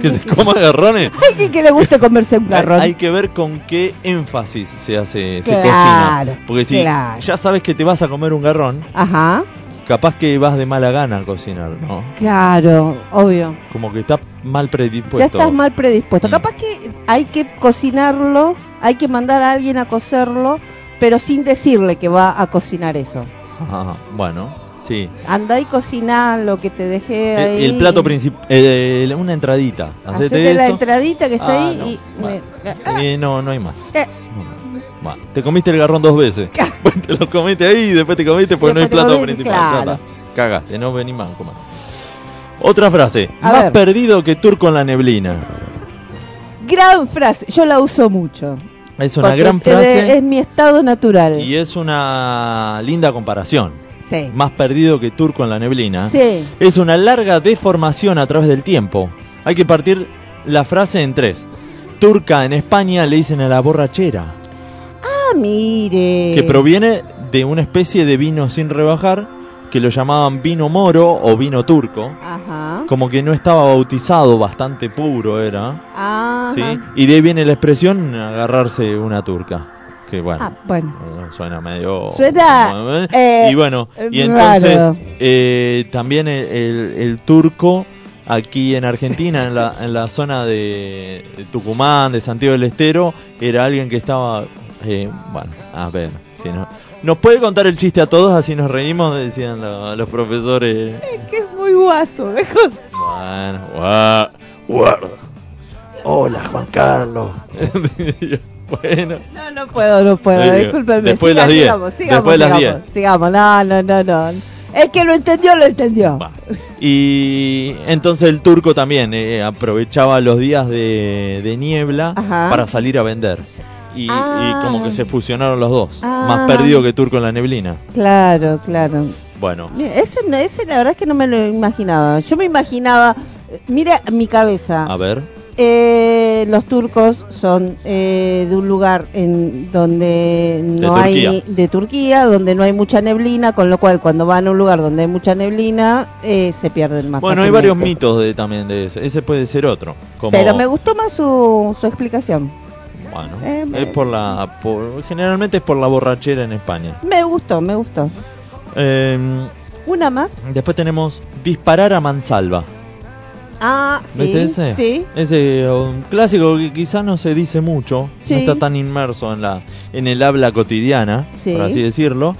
que 0.00 0.10
se 0.10 0.20
que- 0.20 0.30
coma 0.34 0.52
garrones. 0.60 1.10
Alguien 1.28 1.50
que 1.50 1.62
le 1.62 1.70
guste 1.72 1.98
comerse 1.98 2.38
un 2.38 2.48
garrón. 2.48 2.80
Hay 2.80 2.94
que 2.94 3.10
ver 3.10 3.30
con 3.30 3.60
qué 3.60 3.94
énfasis 4.04 4.68
se 4.68 4.96
hace, 4.96 5.42
se 5.42 5.50
Claro, 5.50 6.32
cocina. 6.32 6.44
Porque 6.46 6.64
si 6.64 6.80
claro. 6.80 7.20
ya 7.20 7.36
sabes 7.36 7.62
que 7.62 7.74
te 7.74 7.82
vas 7.84 8.00
a 8.02 8.08
comer 8.08 8.32
un 8.32 8.42
garrón, 8.42 8.84
Ajá, 8.94 9.42
capaz 9.88 10.14
que 10.16 10.38
vas 10.38 10.56
de 10.56 10.66
mala 10.66 10.92
gana 10.92 11.18
a 11.18 11.22
cocinar, 11.24 11.70
¿no? 11.70 12.04
claro, 12.16 12.96
obvio. 13.10 13.56
Como 13.72 13.92
que 13.92 14.00
está 14.00 14.20
mal 14.44 14.68
predispuesto. 14.68 15.18
Ya 15.18 15.24
estás 15.26 15.52
mal 15.52 15.72
predispuesto. 15.72 16.28
Mm. 16.28 16.30
Capaz 16.30 16.52
que 16.54 16.90
hay 17.08 17.24
que 17.24 17.56
cocinarlo, 17.56 18.54
hay 18.80 18.94
que 18.96 19.08
mandar 19.08 19.42
a 19.42 19.52
alguien 19.52 19.76
a 19.78 19.86
cocerlo, 19.88 20.58
pero 20.98 21.18
sin 21.18 21.44
decirle 21.44 21.96
que 21.96 22.08
va 22.08 22.40
a 22.40 22.46
cocinar 22.48 22.96
eso. 22.96 23.24
Ajá, 23.60 23.94
bueno, 24.16 24.48
sí. 24.86 25.08
Anda 25.26 25.60
y 25.60 25.64
cocina 25.66 26.36
lo 26.38 26.58
que 26.60 26.70
te 26.70 26.84
dejé 26.84 27.34
El, 27.34 27.40
ahí. 27.40 27.64
el 27.66 27.74
plato 27.76 28.02
principal, 28.02 28.46
una 29.18 29.32
entradita. 29.32 29.90
Hacete 30.04 30.26
Hacete 30.36 30.54
la 30.54 30.64
eso. 30.64 30.72
entradita 30.74 31.28
que 31.28 31.34
está 31.34 31.46
Ah, 31.48 31.68
ahí 31.68 31.76
no, 31.76 31.86
y... 31.86 32.00
bueno. 32.20 32.42
me- 32.96 33.12
Eh, 33.14 33.18
no, 33.18 33.42
no 33.42 33.50
hay 33.50 33.58
más. 33.58 33.74
Eh. 33.94 34.06
Te 35.32 35.42
comiste 35.42 35.70
el 35.70 35.78
garrón 35.78 36.02
dos 36.02 36.16
veces. 36.16 36.50
te 37.06 37.14
lo 37.14 37.28
comiste 37.30 37.66
ahí 37.66 37.84
y 37.90 37.92
después 37.92 38.16
te 38.18 38.24
comiste 38.24 38.56
porque 38.58 38.74
no 38.74 38.80
hay 38.80 38.86
plato 38.88 39.18
comiste, 39.18 39.34
principal. 39.44 39.82
Claro. 39.82 39.98
Cagaste, 40.36 40.78
no 40.78 40.92
venís 40.92 41.14
más 41.14 41.30
a 41.30 41.34
comer. 41.34 41.54
Otra 42.60 42.90
frase. 42.90 43.30
A 43.40 43.52
más 43.52 43.62
ver. 43.64 43.72
perdido 43.72 44.22
que 44.22 44.36
turco 44.36 44.68
en 44.68 44.74
la 44.74 44.84
neblina. 44.84 45.36
Gran 46.70 47.08
frase, 47.08 47.46
yo 47.48 47.64
la 47.66 47.80
uso 47.80 48.08
mucho. 48.10 48.56
Es 48.98 49.16
una 49.16 49.34
gran 49.34 49.60
frase 49.60 50.16
Es 50.18 50.22
mi 50.22 50.38
estado 50.38 50.82
natural. 50.82 51.40
y 51.40 51.56
es 51.56 51.74
una 51.76 52.80
linda 52.84 53.12
comparación. 53.12 53.72
Sí. 54.02 54.30
Más 54.34 54.50
perdido 54.52 54.98
que 55.00 55.10
turco 55.10 55.44
en 55.44 55.50
la 55.50 55.58
neblina. 55.58 56.08
Sí. 56.08 56.44
Es 56.58 56.76
una 56.76 56.96
larga 56.96 57.40
deformación 57.40 58.18
a 58.18 58.26
través 58.26 58.48
del 58.48 58.62
tiempo. 58.62 59.10
Hay 59.44 59.54
que 59.54 59.64
partir 59.64 60.06
la 60.46 60.64
frase 60.64 61.02
en 61.02 61.14
tres. 61.14 61.46
Turca 61.98 62.44
en 62.44 62.52
España 62.52 63.06
le 63.06 63.16
dicen 63.16 63.40
a 63.40 63.48
la 63.48 63.60
borrachera. 63.60 64.24
Ah, 65.02 65.34
mire. 65.36 66.32
que 66.34 66.44
proviene 66.46 67.02
de 67.30 67.44
una 67.44 67.60
especie 67.62 68.04
de 68.04 68.16
vino 68.16 68.48
sin 68.48 68.68
rebajar 68.68 69.28
que 69.70 69.80
lo 69.80 69.88
llamaban 69.88 70.42
vino 70.42 70.68
moro 70.68 71.18
o 71.22 71.36
vino 71.36 71.64
turco. 71.64 72.12
Ajá. 72.22 72.84
Como 72.88 73.08
que 73.08 73.22
no 73.22 73.32
estaba 73.32 73.64
bautizado, 73.64 74.38
bastante 74.38 74.90
puro 74.90 75.40
era. 75.40 75.90
Ajá. 75.94 76.52
¿sí? 76.54 76.62
Y 76.96 77.06
de 77.06 77.14
ahí 77.14 77.20
viene 77.20 77.44
la 77.44 77.52
expresión 77.52 78.14
agarrarse 78.14 78.96
una 78.96 79.22
turca. 79.22 79.66
Que 80.10 80.20
bueno, 80.20 80.42
Ah, 80.44 80.52
bueno. 80.66 80.92
eh, 81.06 81.26
suena 81.30 81.60
medio... 81.60 82.10
Suena, 82.10 83.06
eh, 83.12 83.48
y 83.52 83.54
bueno, 83.54 83.88
y 84.10 84.22
entonces 84.22 84.92
eh, 85.20 85.88
también 85.92 86.26
el, 86.26 86.46
el- 86.46 86.94
el 86.98 87.18
turco 87.20 87.86
aquí 88.26 88.74
en 88.74 88.84
Argentina, 88.84 89.44
en 89.44 89.54
la, 89.54 89.72
en 89.80 89.92
la 89.92 90.08
zona 90.08 90.44
de, 90.44 91.24
de 91.36 91.44
Tucumán, 91.44 92.10
de 92.10 92.20
Santiago 92.20 92.52
del 92.54 92.64
Estero, 92.64 93.14
era 93.40 93.64
alguien 93.64 93.88
que 93.88 93.98
estaba... 93.98 94.46
eh, 94.84 95.08
bueno, 95.32 95.52
a 95.72 95.88
ver, 95.90 96.10
si 96.42 96.48
no... 96.48 96.66
¿Nos 97.02 97.16
puede 97.18 97.40
contar 97.40 97.66
el 97.66 97.76
chiste 97.78 98.00
a 98.00 98.06
todos? 98.06 98.32
Así 98.32 98.54
nos 98.54 98.70
reímos, 98.70 99.16
decían 99.16 99.60
lo- 99.60 99.96
los 99.96 100.08
profesores. 100.08 101.00
Que 101.30 101.38
es 101.38 101.46
muy 101.56 101.72
guaso, 101.72 102.26
mejor. 102.26 102.70
Bueno, 102.92 103.60
gua- 103.74 104.30
guarda. 104.68 105.08
Hola, 106.04 106.42
Juan 106.50 106.66
Carlos. 106.70 107.30
bueno. 108.82 109.18
No, 109.34 109.50
no 109.50 109.66
puedo, 109.66 110.02
no 110.04 110.16
puedo. 110.18 110.54
Discúlpenme. 110.54 111.10
después 111.10 111.34
de 111.34 111.40
Siga- 111.40 111.46
las 111.46 111.48
10, 111.48 111.62
Sigamos, 111.64 111.94
sigamos, 111.94 112.16
después 112.24 112.38
de 112.38 112.38
las 112.48 112.58
sigamos, 112.58 112.82
10. 112.82 112.92
sigamos. 112.92 113.30
No, 113.32 113.64
no, 113.64 113.82
no, 113.82 114.04
no. 114.04 114.32
El 114.74 114.90
que 114.92 115.04
lo 115.04 115.14
entendió, 115.14 115.56
lo 115.56 115.64
entendió. 115.64 116.18
Y 116.80 117.74
entonces 117.86 118.28
el 118.28 118.40
turco 118.40 118.72
también 118.74 119.12
eh, 119.14 119.42
aprovechaba 119.42 120.20
los 120.20 120.38
días 120.38 120.68
de, 120.68 121.40
de 121.42 121.56
niebla 121.56 122.12
Ajá. 122.14 122.48
para 122.50 122.66
salir 122.66 122.96
a 122.98 123.02
vender. 123.02 123.38
Y, 123.94 124.04
y 124.04 124.08
Ah. 124.10 124.62
como 124.64 124.82
que 124.82 124.92
se 124.92 125.04
fusionaron 125.04 125.58
los 125.60 125.70
dos. 125.70 126.00
Ah. 126.02 126.24
Más 126.28 126.46
perdido 126.50 126.82
que 126.82 126.92
turco 126.92 127.16
en 127.16 127.22
la 127.22 127.32
neblina. 127.32 127.76
Claro, 127.94 128.60
claro. 128.64 129.06
Bueno, 129.40 129.70
ese, 129.78 130.20
ese 130.32 130.66
la 130.66 130.76
verdad 130.78 130.90
es 130.92 130.96
que 130.96 131.06
no 131.06 131.14
me 131.14 131.26
lo 131.26 131.46
imaginaba. 131.48 132.20
Yo 132.20 132.36
me 132.36 132.44
imaginaba, 132.44 133.16
mira 133.68 134.00
mi 134.12 134.26
cabeza. 134.26 134.84
a 134.84 134.96
ver. 134.96 135.40
Eh, 135.62 136.46
los 136.48 136.64
turcos 136.64 137.26
son 137.28 137.76
eh, 137.84 138.46
de 138.48 138.56
un 138.56 138.66
lugar 138.66 139.08
en 139.12 139.70
donde 139.70 140.62
no 140.64 140.96
hay 140.96 141.42
de 141.46 141.68
Turquía, 141.68 142.24
donde 142.24 142.54
no 142.54 142.62
hay 142.62 142.72
mucha 142.72 143.02
neblina, 143.02 143.52
con 143.52 143.68
lo 143.68 143.76
cual 143.76 144.00
cuando 144.00 144.24
van 144.24 144.46
a 144.46 144.52
un 144.52 144.58
lugar 144.58 144.80
donde 144.80 145.02
hay 145.02 145.08
mucha 145.08 145.34
neblina 145.34 146.08
eh, 146.22 146.54
se 146.58 146.70
pierden 146.70 147.10
más. 147.10 147.20
Bueno, 147.20 147.42
hay 147.42 147.50
varios 147.50 147.76
mitos 147.76 148.20
de, 148.22 148.32
también 148.32 148.68
de 148.68 148.86
ese. 148.86 149.04
Ese 149.04 149.20
puede 149.20 149.44
ser 149.46 149.66
otro. 149.66 149.94
Como, 150.18 150.30
Pero 150.30 150.54
me 150.54 150.64
gustó 150.64 150.94
más 150.94 151.12
su, 151.12 151.76
su 151.78 151.86
explicación. 151.86 152.50
Bueno, 153.12 153.36
Eh, 153.44 153.66
es 153.74 153.86
por 153.88 154.06
la. 154.06 154.58
por- 154.62 155.02
generalmente 155.04 155.58
es 155.58 155.62
por 155.62 155.76
la 155.76 155.86
borrachera 155.86 156.44
en 156.44 156.52
España. 156.52 156.98
Me 157.02 157.22
gustó, 157.24 157.60
me 157.60 157.74
gustó. 157.74 158.10
Eh, 158.76 159.18
Una 159.86 160.10
más. 160.10 160.44
después 160.54 160.76
tenemos 160.76 161.22
disparar 161.42 161.92
a 161.92 162.00
mansalva. 162.00 162.64
Ah, 163.60 164.00
sí. 164.06 164.22
¿Viste 164.22 164.42
ese? 164.44 164.74
Sí. 164.74 165.06
Ese 165.14 165.68
un 165.70 166.02
clásico 166.08 166.56
que 166.56 166.72
quizás 166.72 167.04
no 167.04 167.16
se 167.18 167.34
dice 167.34 167.60
mucho, 167.60 168.08
Sí. 168.22 168.34
no 168.34 168.40
está 168.40 168.54
tan 168.56 168.74
inmerso 168.76 169.32
en 169.34 169.42
la 169.42 169.62
en 169.92 170.06
el 170.06 170.22
habla 170.22 170.52
cotidiana, 170.52 171.26
Sí. 171.34 171.52
por 171.52 171.62
así 171.62 171.82
decirlo. 171.82 172.36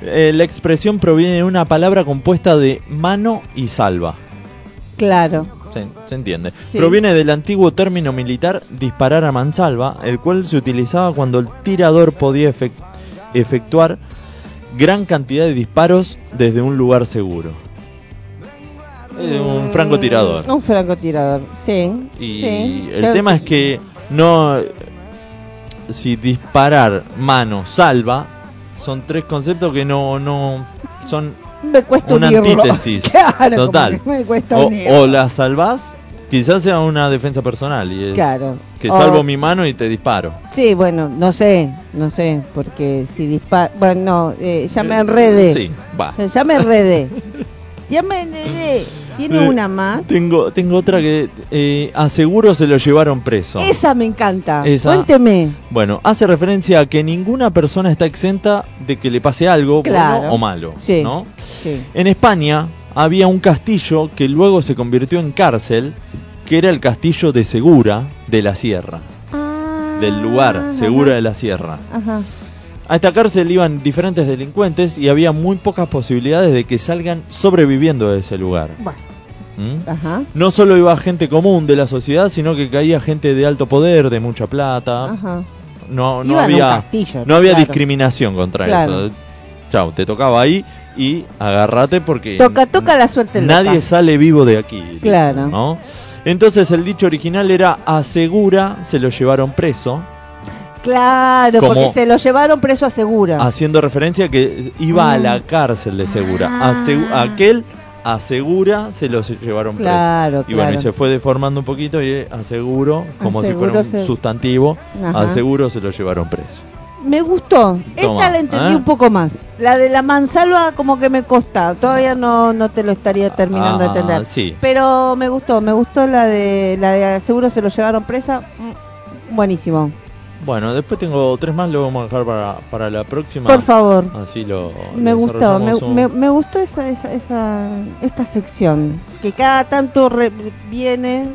Eh, 0.00 0.32
la 0.34 0.44
expresión 0.44 0.98
proviene 0.98 1.36
de 1.36 1.44
una 1.44 1.66
palabra 1.66 2.04
compuesta 2.04 2.56
de 2.56 2.80
mano 2.88 3.42
y 3.54 3.68
salva. 3.68 4.14
Claro. 4.96 5.46
Se, 5.72 5.86
se 6.06 6.14
entiende. 6.14 6.52
Sí. 6.66 6.78
Proviene 6.78 7.14
del 7.14 7.30
antiguo 7.30 7.72
término 7.72 8.12
militar 8.12 8.62
disparar 8.70 9.24
a 9.24 9.32
mansalva, 9.32 9.98
el 10.04 10.18
cual 10.20 10.44
se 10.46 10.56
utilizaba 10.56 11.12
cuando 11.14 11.38
el 11.38 11.48
tirador 11.62 12.12
podía 12.12 12.50
efec- 12.50 12.70
efectuar 13.34 13.98
gran 14.76 15.04
cantidad 15.06 15.44
de 15.46 15.54
disparos 15.54 16.18
desde 16.36 16.60
un 16.62 16.76
lugar 16.76 17.06
seguro. 17.06 17.52
Eh, 19.18 19.38
un 19.40 19.70
francotirador. 19.70 20.50
Un 20.50 20.62
francotirador, 20.62 21.42
sí. 21.54 21.92
Y 22.18 22.40
sí. 22.40 22.88
el 22.92 23.12
tema 23.12 23.34
es 23.34 23.42
que 23.42 23.80
no. 24.10 24.56
Si 25.90 26.16
disparar 26.16 27.04
mano 27.18 27.66
salva, 27.66 28.26
son 28.76 29.02
tres 29.06 29.24
conceptos 29.24 29.72
que 29.74 29.84
no. 29.84 30.18
no 30.18 30.66
son 31.04 31.34
Me 31.62 31.82
cuesta 31.82 32.14
una 32.14 32.28
unirlos. 32.28 32.58
antítesis. 32.66 33.02
Claro, 33.10 33.56
total. 33.66 34.00
me 34.04 34.24
cuesta 34.24 34.58
O, 34.58 34.70
o 35.02 35.06
la 35.06 35.28
salvás, 35.28 35.94
quizás 36.30 36.62
sea 36.62 36.80
una 36.80 37.08
defensa 37.10 37.42
personal. 37.42 37.92
Y 37.92 38.04
es 38.04 38.14
Claro. 38.14 38.56
Que 38.80 38.90
O- 38.90 38.98
salvo 38.98 39.22
mi 39.22 39.36
mano 39.36 39.66
y 39.66 39.74
te 39.74 39.88
disparo. 39.88 40.32
Sí, 40.50 40.74
bueno, 40.74 41.08
no 41.08 41.30
sé, 41.32 41.72
no 41.92 42.10
sé, 42.10 42.40
porque 42.54 43.06
si 43.14 43.26
dispara... 43.26 43.72
Bueno, 43.78 44.00
no, 44.04 44.34
eh, 44.40 44.68
ya 44.72 44.82
me 44.82 44.98
enredé. 44.98 45.54
Sí, 45.54 45.70
va. 46.00 46.12
Ya, 46.18 46.26
ya 46.26 46.44
me 46.44 46.54
enredé. 46.56 47.08
ya 47.88 48.02
me 48.02 48.22
enredé. 48.22 48.84
¿Tiene 49.16 49.44
Eh, 49.44 49.48
una 49.48 49.68
más? 49.68 50.02
Tengo, 50.06 50.52
tengo 50.52 50.76
otra 50.78 50.98
que 51.00 51.28
eh, 51.50 51.90
aseguro 51.94 52.54
se 52.54 52.66
lo 52.66 52.78
llevaron 52.78 53.20
preso. 53.20 53.60
Esa 53.60 53.94
me 53.94 54.06
encanta. 54.06 54.66
Esa- 54.66 54.88
Cuénteme. 54.94 55.50
Bueno, 55.70 56.00
hace 56.02 56.26
referencia 56.26 56.80
a 56.80 56.86
que 56.86 57.04
ninguna 57.04 57.50
persona 57.50 57.92
está 57.92 58.06
exenta 58.06 58.64
de 58.86 58.98
que 58.98 59.10
le 59.10 59.20
pase 59.20 59.48
algo 59.48 59.82
Claro. 59.82 60.16
bueno 60.20 60.32
o 60.34 60.38
malo. 60.38 60.72
Sí. 60.78 61.02
¿no? 61.04 61.26
Sí. 61.62 61.82
En 61.94 62.06
España 62.06 62.66
había 62.94 63.26
un 63.26 63.38
castillo 63.38 64.10
que 64.14 64.28
luego 64.28 64.62
se 64.62 64.74
convirtió 64.74 65.20
en 65.20 65.32
cárcel, 65.32 65.92
que 66.46 66.58
era 66.58 66.70
el 66.70 66.80
castillo 66.80 67.32
de 67.32 67.44
Segura 67.44 68.02
de 68.26 68.42
la 68.42 68.54
Sierra. 68.54 69.00
del 70.00 70.20
lugar, 70.20 70.70
Segura 70.72 71.14
de 71.14 71.22
la 71.22 71.34
Sierra. 71.34 71.78
Ajá. 71.92 72.22
A 72.88 72.96
esta 72.96 73.12
cárcel 73.12 73.48
iban 73.52 73.82
diferentes 73.84 74.26
delincuentes 74.26 74.98
y 74.98 75.08
había 75.08 75.30
muy 75.30 75.56
pocas 75.56 75.86
posibilidades 75.88 76.52
de 76.52 76.64
que 76.64 76.76
salgan 76.78 77.22
sobreviviendo 77.28 78.10
de 78.10 78.18
ese 78.20 78.36
lugar. 78.36 78.70
Bueno. 78.80 78.98
¿Mm? 79.56 79.88
Ajá. 79.88 80.22
No 80.34 80.50
solo 80.50 80.76
iba 80.76 80.96
gente 80.96 81.28
común 81.28 81.66
de 81.68 81.76
la 81.76 81.86
sociedad, 81.86 82.28
sino 82.30 82.56
que 82.56 82.68
caía 82.68 83.00
gente 83.00 83.34
de 83.34 83.46
alto 83.46 83.66
poder, 83.66 84.10
de 84.10 84.18
mucha 84.18 84.48
plata. 84.48 85.12
Ajá. 85.12 85.44
No, 85.88 86.20
había, 86.38 86.68
castillo, 86.70 87.22
no 87.26 87.36
había 87.36 87.50
claro. 87.52 87.64
discriminación 87.66 88.34
contra 88.34 88.64
Claro. 88.66 89.04
eso. 89.06 89.14
Chao, 89.70 89.92
te 89.92 90.04
tocaba 90.04 90.40
ahí 90.40 90.64
y 90.96 91.24
agárrate 91.38 92.00
porque 92.00 92.36
Toca, 92.38 92.66
toca 92.66 92.96
la 92.96 93.08
suerte 93.08 93.40
loca. 93.40 93.62
nadie 93.62 93.80
sale 93.80 94.16
vivo 94.18 94.44
de 94.44 94.58
aquí. 94.58 94.80
dicen, 94.80 94.98
Claro. 95.00 95.46
¿no? 95.48 95.78
Entonces 96.24 96.70
el 96.70 96.84
dicho 96.84 97.06
original 97.06 97.50
era 97.50 97.78
asegura, 97.84 98.76
se 98.84 98.98
lo 98.98 99.08
llevaron 99.08 99.52
preso, 99.52 100.02
Claro, 100.82 101.60
Como- 101.60 101.74
porque 101.74 101.90
se 101.90 102.06
lo 102.06 102.16
llevaron 102.16 102.60
preso 102.60 102.84
a 102.86 102.90
Segura. 102.90 103.40
haciendo 103.46 103.80
referencia 103.80 104.28
que 104.28 104.72
iba 104.80 105.12
a 105.12 105.18
la 105.18 105.34
Ah. 105.34 105.40
cárcel 105.46 105.96
de 105.96 106.08
Segura. 106.08 106.48
Asegu- 106.72 107.06
aquel 107.14 107.64
asegura, 108.02 108.90
se 108.90 109.08
lo 109.08 109.20
llevaron 109.22 109.76
preso. 109.76 109.88
Claro, 109.88 110.44
Y 110.48 110.54
bueno, 110.54 110.72
y 110.72 110.78
se 110.78 110.92
fue 110.92 111.08
deformando 111.08 111.60
un 111.60 111.66
poquito 111.66 112.02
y 112.02 112.08
eh, 112.10 112.28
aseguro, 112.32 113.04
como 113.22 113.44
si 113.44 113.52
fuera 113.52 113.78
un 113.78 113.84
se- 113.84 114.04
sustantivo, 114.04 114.76
Ajá. 115.04 115.20
aseguro 115.20 115.70
se 115.70 115.80
lo 115.80 115.90
llevaron 115.92 116.28
preso. 116.28 116.62
Me 117.04 117.20
gustó. 117.20 117.78
Toma, 117.78 117.82
Esta 117.96 118.30
la 118.30 118.38
entendí 118.38 118.72
¿eh? 118.72 118.76
un 118.76 118.84
poco 118.84 119.10
más. 119.10 119.48
La 119.58 119.76
de 119.76 119.88
la 119.88 120.02
mansalva 120.02 120.72
como 120.72 120.98
que 120.98 121.10
me 121.10 121.22
costa. 121.24 121.74
Todavía 121.74 122.14
no, 122.14 122.52
no 122.52 122.68
te 122.70 122.82
lo 122.82 122.92
estaría 122.92 123.30
terminando 123.30 123.84
Ah, 123.84 123.92
de 123.92 124.00
entender. 124.00 124.24
sí. 124.26 124.56
Pero 124.60 125.16
me 125.16 125.28
gustó, 125.28 125.60
me 125.60 125.72
gustó 125.72 126.06
la 126.06 126.26
de 126.26 126.76
la 126.80 126.92
de 126.92 127.20
seguro 127.20 127.50
se 127.50 127.60
lo 127.62 127.68
llevaron 127.68 128.04
presa. 128.04 128.40
Mm, 128.58 129.34
Buenísimo. 129.36 129.90
Bueno, 130.44 130.74
después 130.74 130.98
tengo 130.98 131.36
tres 131.38 131.54
más, 131.54 131.70
lo 131.70 131.82
vamos 131.82 132.00
a 132.02 132.04
dejar 132.06 132.24
para, 132.26 132.56
para 132.70 132.90
la 132.90 133.04
próxima. 133.04 133.48
Por 133.48 133.62
favor. 133.62 134.06
Así 134.22 134.44
lo. 134.44 134.72
Me 134.96 135.12
lo 135.12 135.18
gustó, 135.18 135.58
me, 135.60 135.74
un- 135.74 135.94
me- 135.94 136.08
me 136.08 136.28
gustó 136.28 136.58
esa, 136.58 136.88
esa, 136.88 137.12
esa- 137.12 137.70
esta 138.02 138.24
sección. 138.24 139.00
Que 139.22 139.30
cada 139.32 139.64
tanto 139.64 140.08
re- 140.08 140.32
viene. 140.68 141.28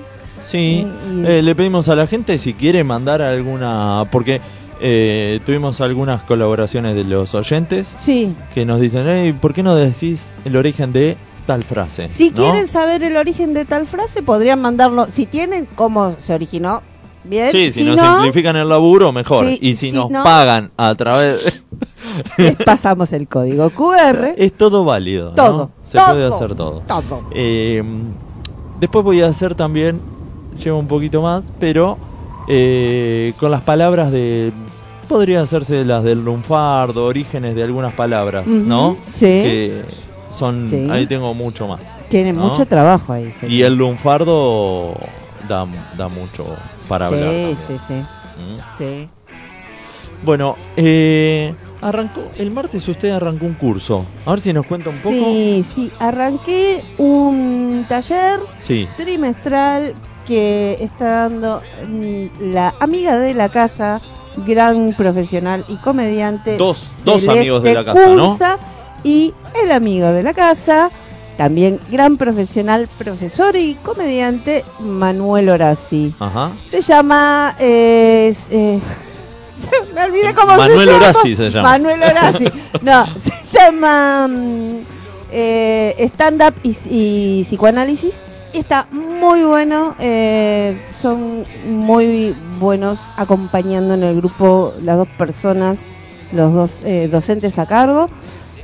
Sí, 0.45 0.85
Y- 1.15 1.25
eh, 1.25 1.41
le 1.41 1.55
pedimos 1.55 1.87
a 1.89 1.95
la 1.95 2.05
gente 2.05 2.37
si 2.37 2.53
quiere 2.53 2.83
mandar 2.83 3.21
alguna, 3.21 4.03
porque 4.11 4.41
eh, 4.81 5.39
tuvimos 5.45 5.81
algunas 5.81 6.21
colaboraciones 6.23 6.95
de 6.95 7.03
los 7.03 7.33
oyentes 7.35 7.93
Sí. 7.97 8.35
que 8.53 8.65
nos 8.65 8.79
dicen, 8.79 9.07
"Ey, 9.07 9.33
¿por 9.33 9.53
qué 9.53 9.63
no 9.63 9.75
decís 9.75 10.33
el 10.45 10.55
origen 10.55 10.93
de 10.93 11.17
tal 11.45 11.63
frase? 11.63 12.07
Si 12.07 12.29
¿No? 12.29 12.35
quieren 12.35 12.67
saber 12.67 13.03
el 13.03 13.17
origen 13.17 13.53
de 13.53 13.65
tal 13.65 13.87
frase, 13.87 14.21
podrían 14.21 14.61
mandarlo. 14.61 15.07
Si 15.09 15.25
tienen 15.25 15.67
cómo 15.75 16.15
se 16.19 16.33
originó, 16.33 16.81
bien. 17.23 17.51
Sí, 17.51 17.71
si, 17.71 17.79
si 17.83 17.85
nos 17.87 17.97
no, 17.97 18.13
simplifican 18.15 18.55
el 18.55 18.67
laburo, 18.69 19.11
mejor. 19.11 19.45
Y 19.45 19.57
si, 19.57 19.75
si 19.75 19.91
nos 19.91 20.09
no- 20.09 20.23
pagan 20.23 20.71
a 20.77 20.93
través... 20.95 21.61
les 22.37 22.55
pasamos 22.57 23.11
el 23.13 23.27
código 23.27 23.69
QR. 23.69 24.33
es 24.37 24.53
todo 24.53 24.83
válido. 24.83 25.31
Todo, 25.33 25.71
Se 25.85 25.97
todo, 25.97 26.07
puede 26.13 26.25
hacer 26.27 26.55
todo. 26.55 26.83
todo. 26.87 27.23
Eh, 27.31 27.83
después 28.79 29.03
voy 29.05 29.21
a 29.21 29.27
hacer 29.27 29.55
también, 29.55 29.99
lleva 30.63 30.77
un 30.77 30.87
poquito 30.87 31.21
más, 31.21 31.45
pero 31.59 31.97
eh, 32.47 33.33
con 33.39 33.51
las 33.51 33.61
palabras 33.61 34.11
de... 34.11 34.51
Podría 35.07 35.41
hacerse 35.41 35.85
las 35.85 36.03
del 36.03 36.23
lunfardo, 36.23 37.05
orígenes 37.05 37.55
de 37.55 37.63
algunas 37.63 37.93
palabras, 37.93 38.45
¿no? 38.47 38.97
sí. 39.13 39.19
Que 39.25 39.81
son, 40.31 40.69
Sí. 40.69 40.87
ahí 40.91 41.07
tengo 41.07 41.33
mucho 41.33 41.67
más. 41.67 41.79
Tiene 42.09 42.33
¿no? 42.33 42.49
mucho 42.49 42.65
trabajo 42.65 43.13
ahí. 43.13 43.31
señor. 43.31 43.51
Y 43.51 43.63
el 43.63 43.75
lunfardo 43.75 44.95
da, 45.47 45.65
da 45.97 46.07
mucho 46.09 46.45
para 46.89 47.07
sí, 47.07 47.13
hablar. 47.15 47.29
también. 47.29 47.57
sí, 47.67 47.77
sí. 47.87 47.93
¿Mm? 47.93 48.77
sí. 48.77 49.09
Bueno, 50.23 50.57
eh, 50.75 51.53
arrancó 51.81 52.31
el 52.37 52.51
martes 52.51 52.87
usted 52.87 53.09
arrancó 53.11 53.45
un 53.45 53.53
curso. 53.53 54.03
A 54.25 54.31
ver 54.31 54.41
si 54.41 54.51
nos 54.51 54.65
cuenta 54.65 54.89
un 54.89 54.97
poco. 54.97 55.15
Sí, 55.15 55.63
sí, 55.63 55.91
arranqué 55.99 56.83
un 56.97 57.85
taller 57.87 58.39
Sí. 58.63 58.87
trimestral 58.97 59.93
que 60.25 60.77
está 60.81 61.05
dando 61.29 61.61
mm, 61.87 62.51
la 62.51 62.75
amiga 62.81 63.17
de 63.17 63.33
la 63.33 63.47
casa, 63.49 64.01
gran 64.45 64.93
profesional 64.93 65.65
y 65.67 65.77
comediante. 65.77 66.57
Dos- 66.57 67.01
amigos 67.27 67.63
de 67.63 67.73
la 67.73 67.85
casa, 67.85 68.07
¿no? 68.09 68.27
Cursa, 68.29 68.59
Y 69.03 69.33
el 69.63 69.71
amigo 69.71 70.07
de 70.11 70.23
la 70.23 70.33
casa, 70.33 70.89
también 71.37 71.79
gran 71.91 72.17
profesional, 72.17 72.89
profesor 72.97 73.55
y 73.55 73.75
comediante, 73.75 74.65
Manuel. 74.79 75.49
Ajá. 76.19 76.51
Se 76.69 76.81
llama. 76.81 77.55
eh, 77.59 78.33
eh, 78.51 78.79
se- 79.55 79.93
me 79.93 80.03
olvidé 80.03 80.33
cómo 80.33 80.51
se 80.53 80.57
Manuel 80.57 80.87
llama. 80.89 81.09
Horaci 81.09 81.35
se 81.35 81.49
llama. 81.49 81.69
Manuel 81.69 82.03
Horaci. 82.03 82.45
No, 82.81 83.05
se 83.19 83.57
llama 83.59 84.27
mm, 84.27 84.75
eh, 85.31 85.95
Stand-up 86.13 86.55
y, 86.63 86.75
y 86.89 87.43
psicoanálisis. 87.43 88.25
Está 88.53 88.87
muy 88.91 89.43
bueno. 89.43 89.95
eh, 89.99 90.79
son 91.01 91.45
muy 91.65 92.35
buenos 92.59 93.11
acompañando 93.15 93.93
en 93.93 94.03
el 94.03 94.15
grupo 94.17 94.73
las 94.81 94.97
dos 94.97 95.07
personas, 95.17 95.77
los 96.31 96.53
dos 96.53 96.81
eh, 96.83 97.07
docentes 97.07 97.59
a 97.59 97.65
cargo. 97.65 98.09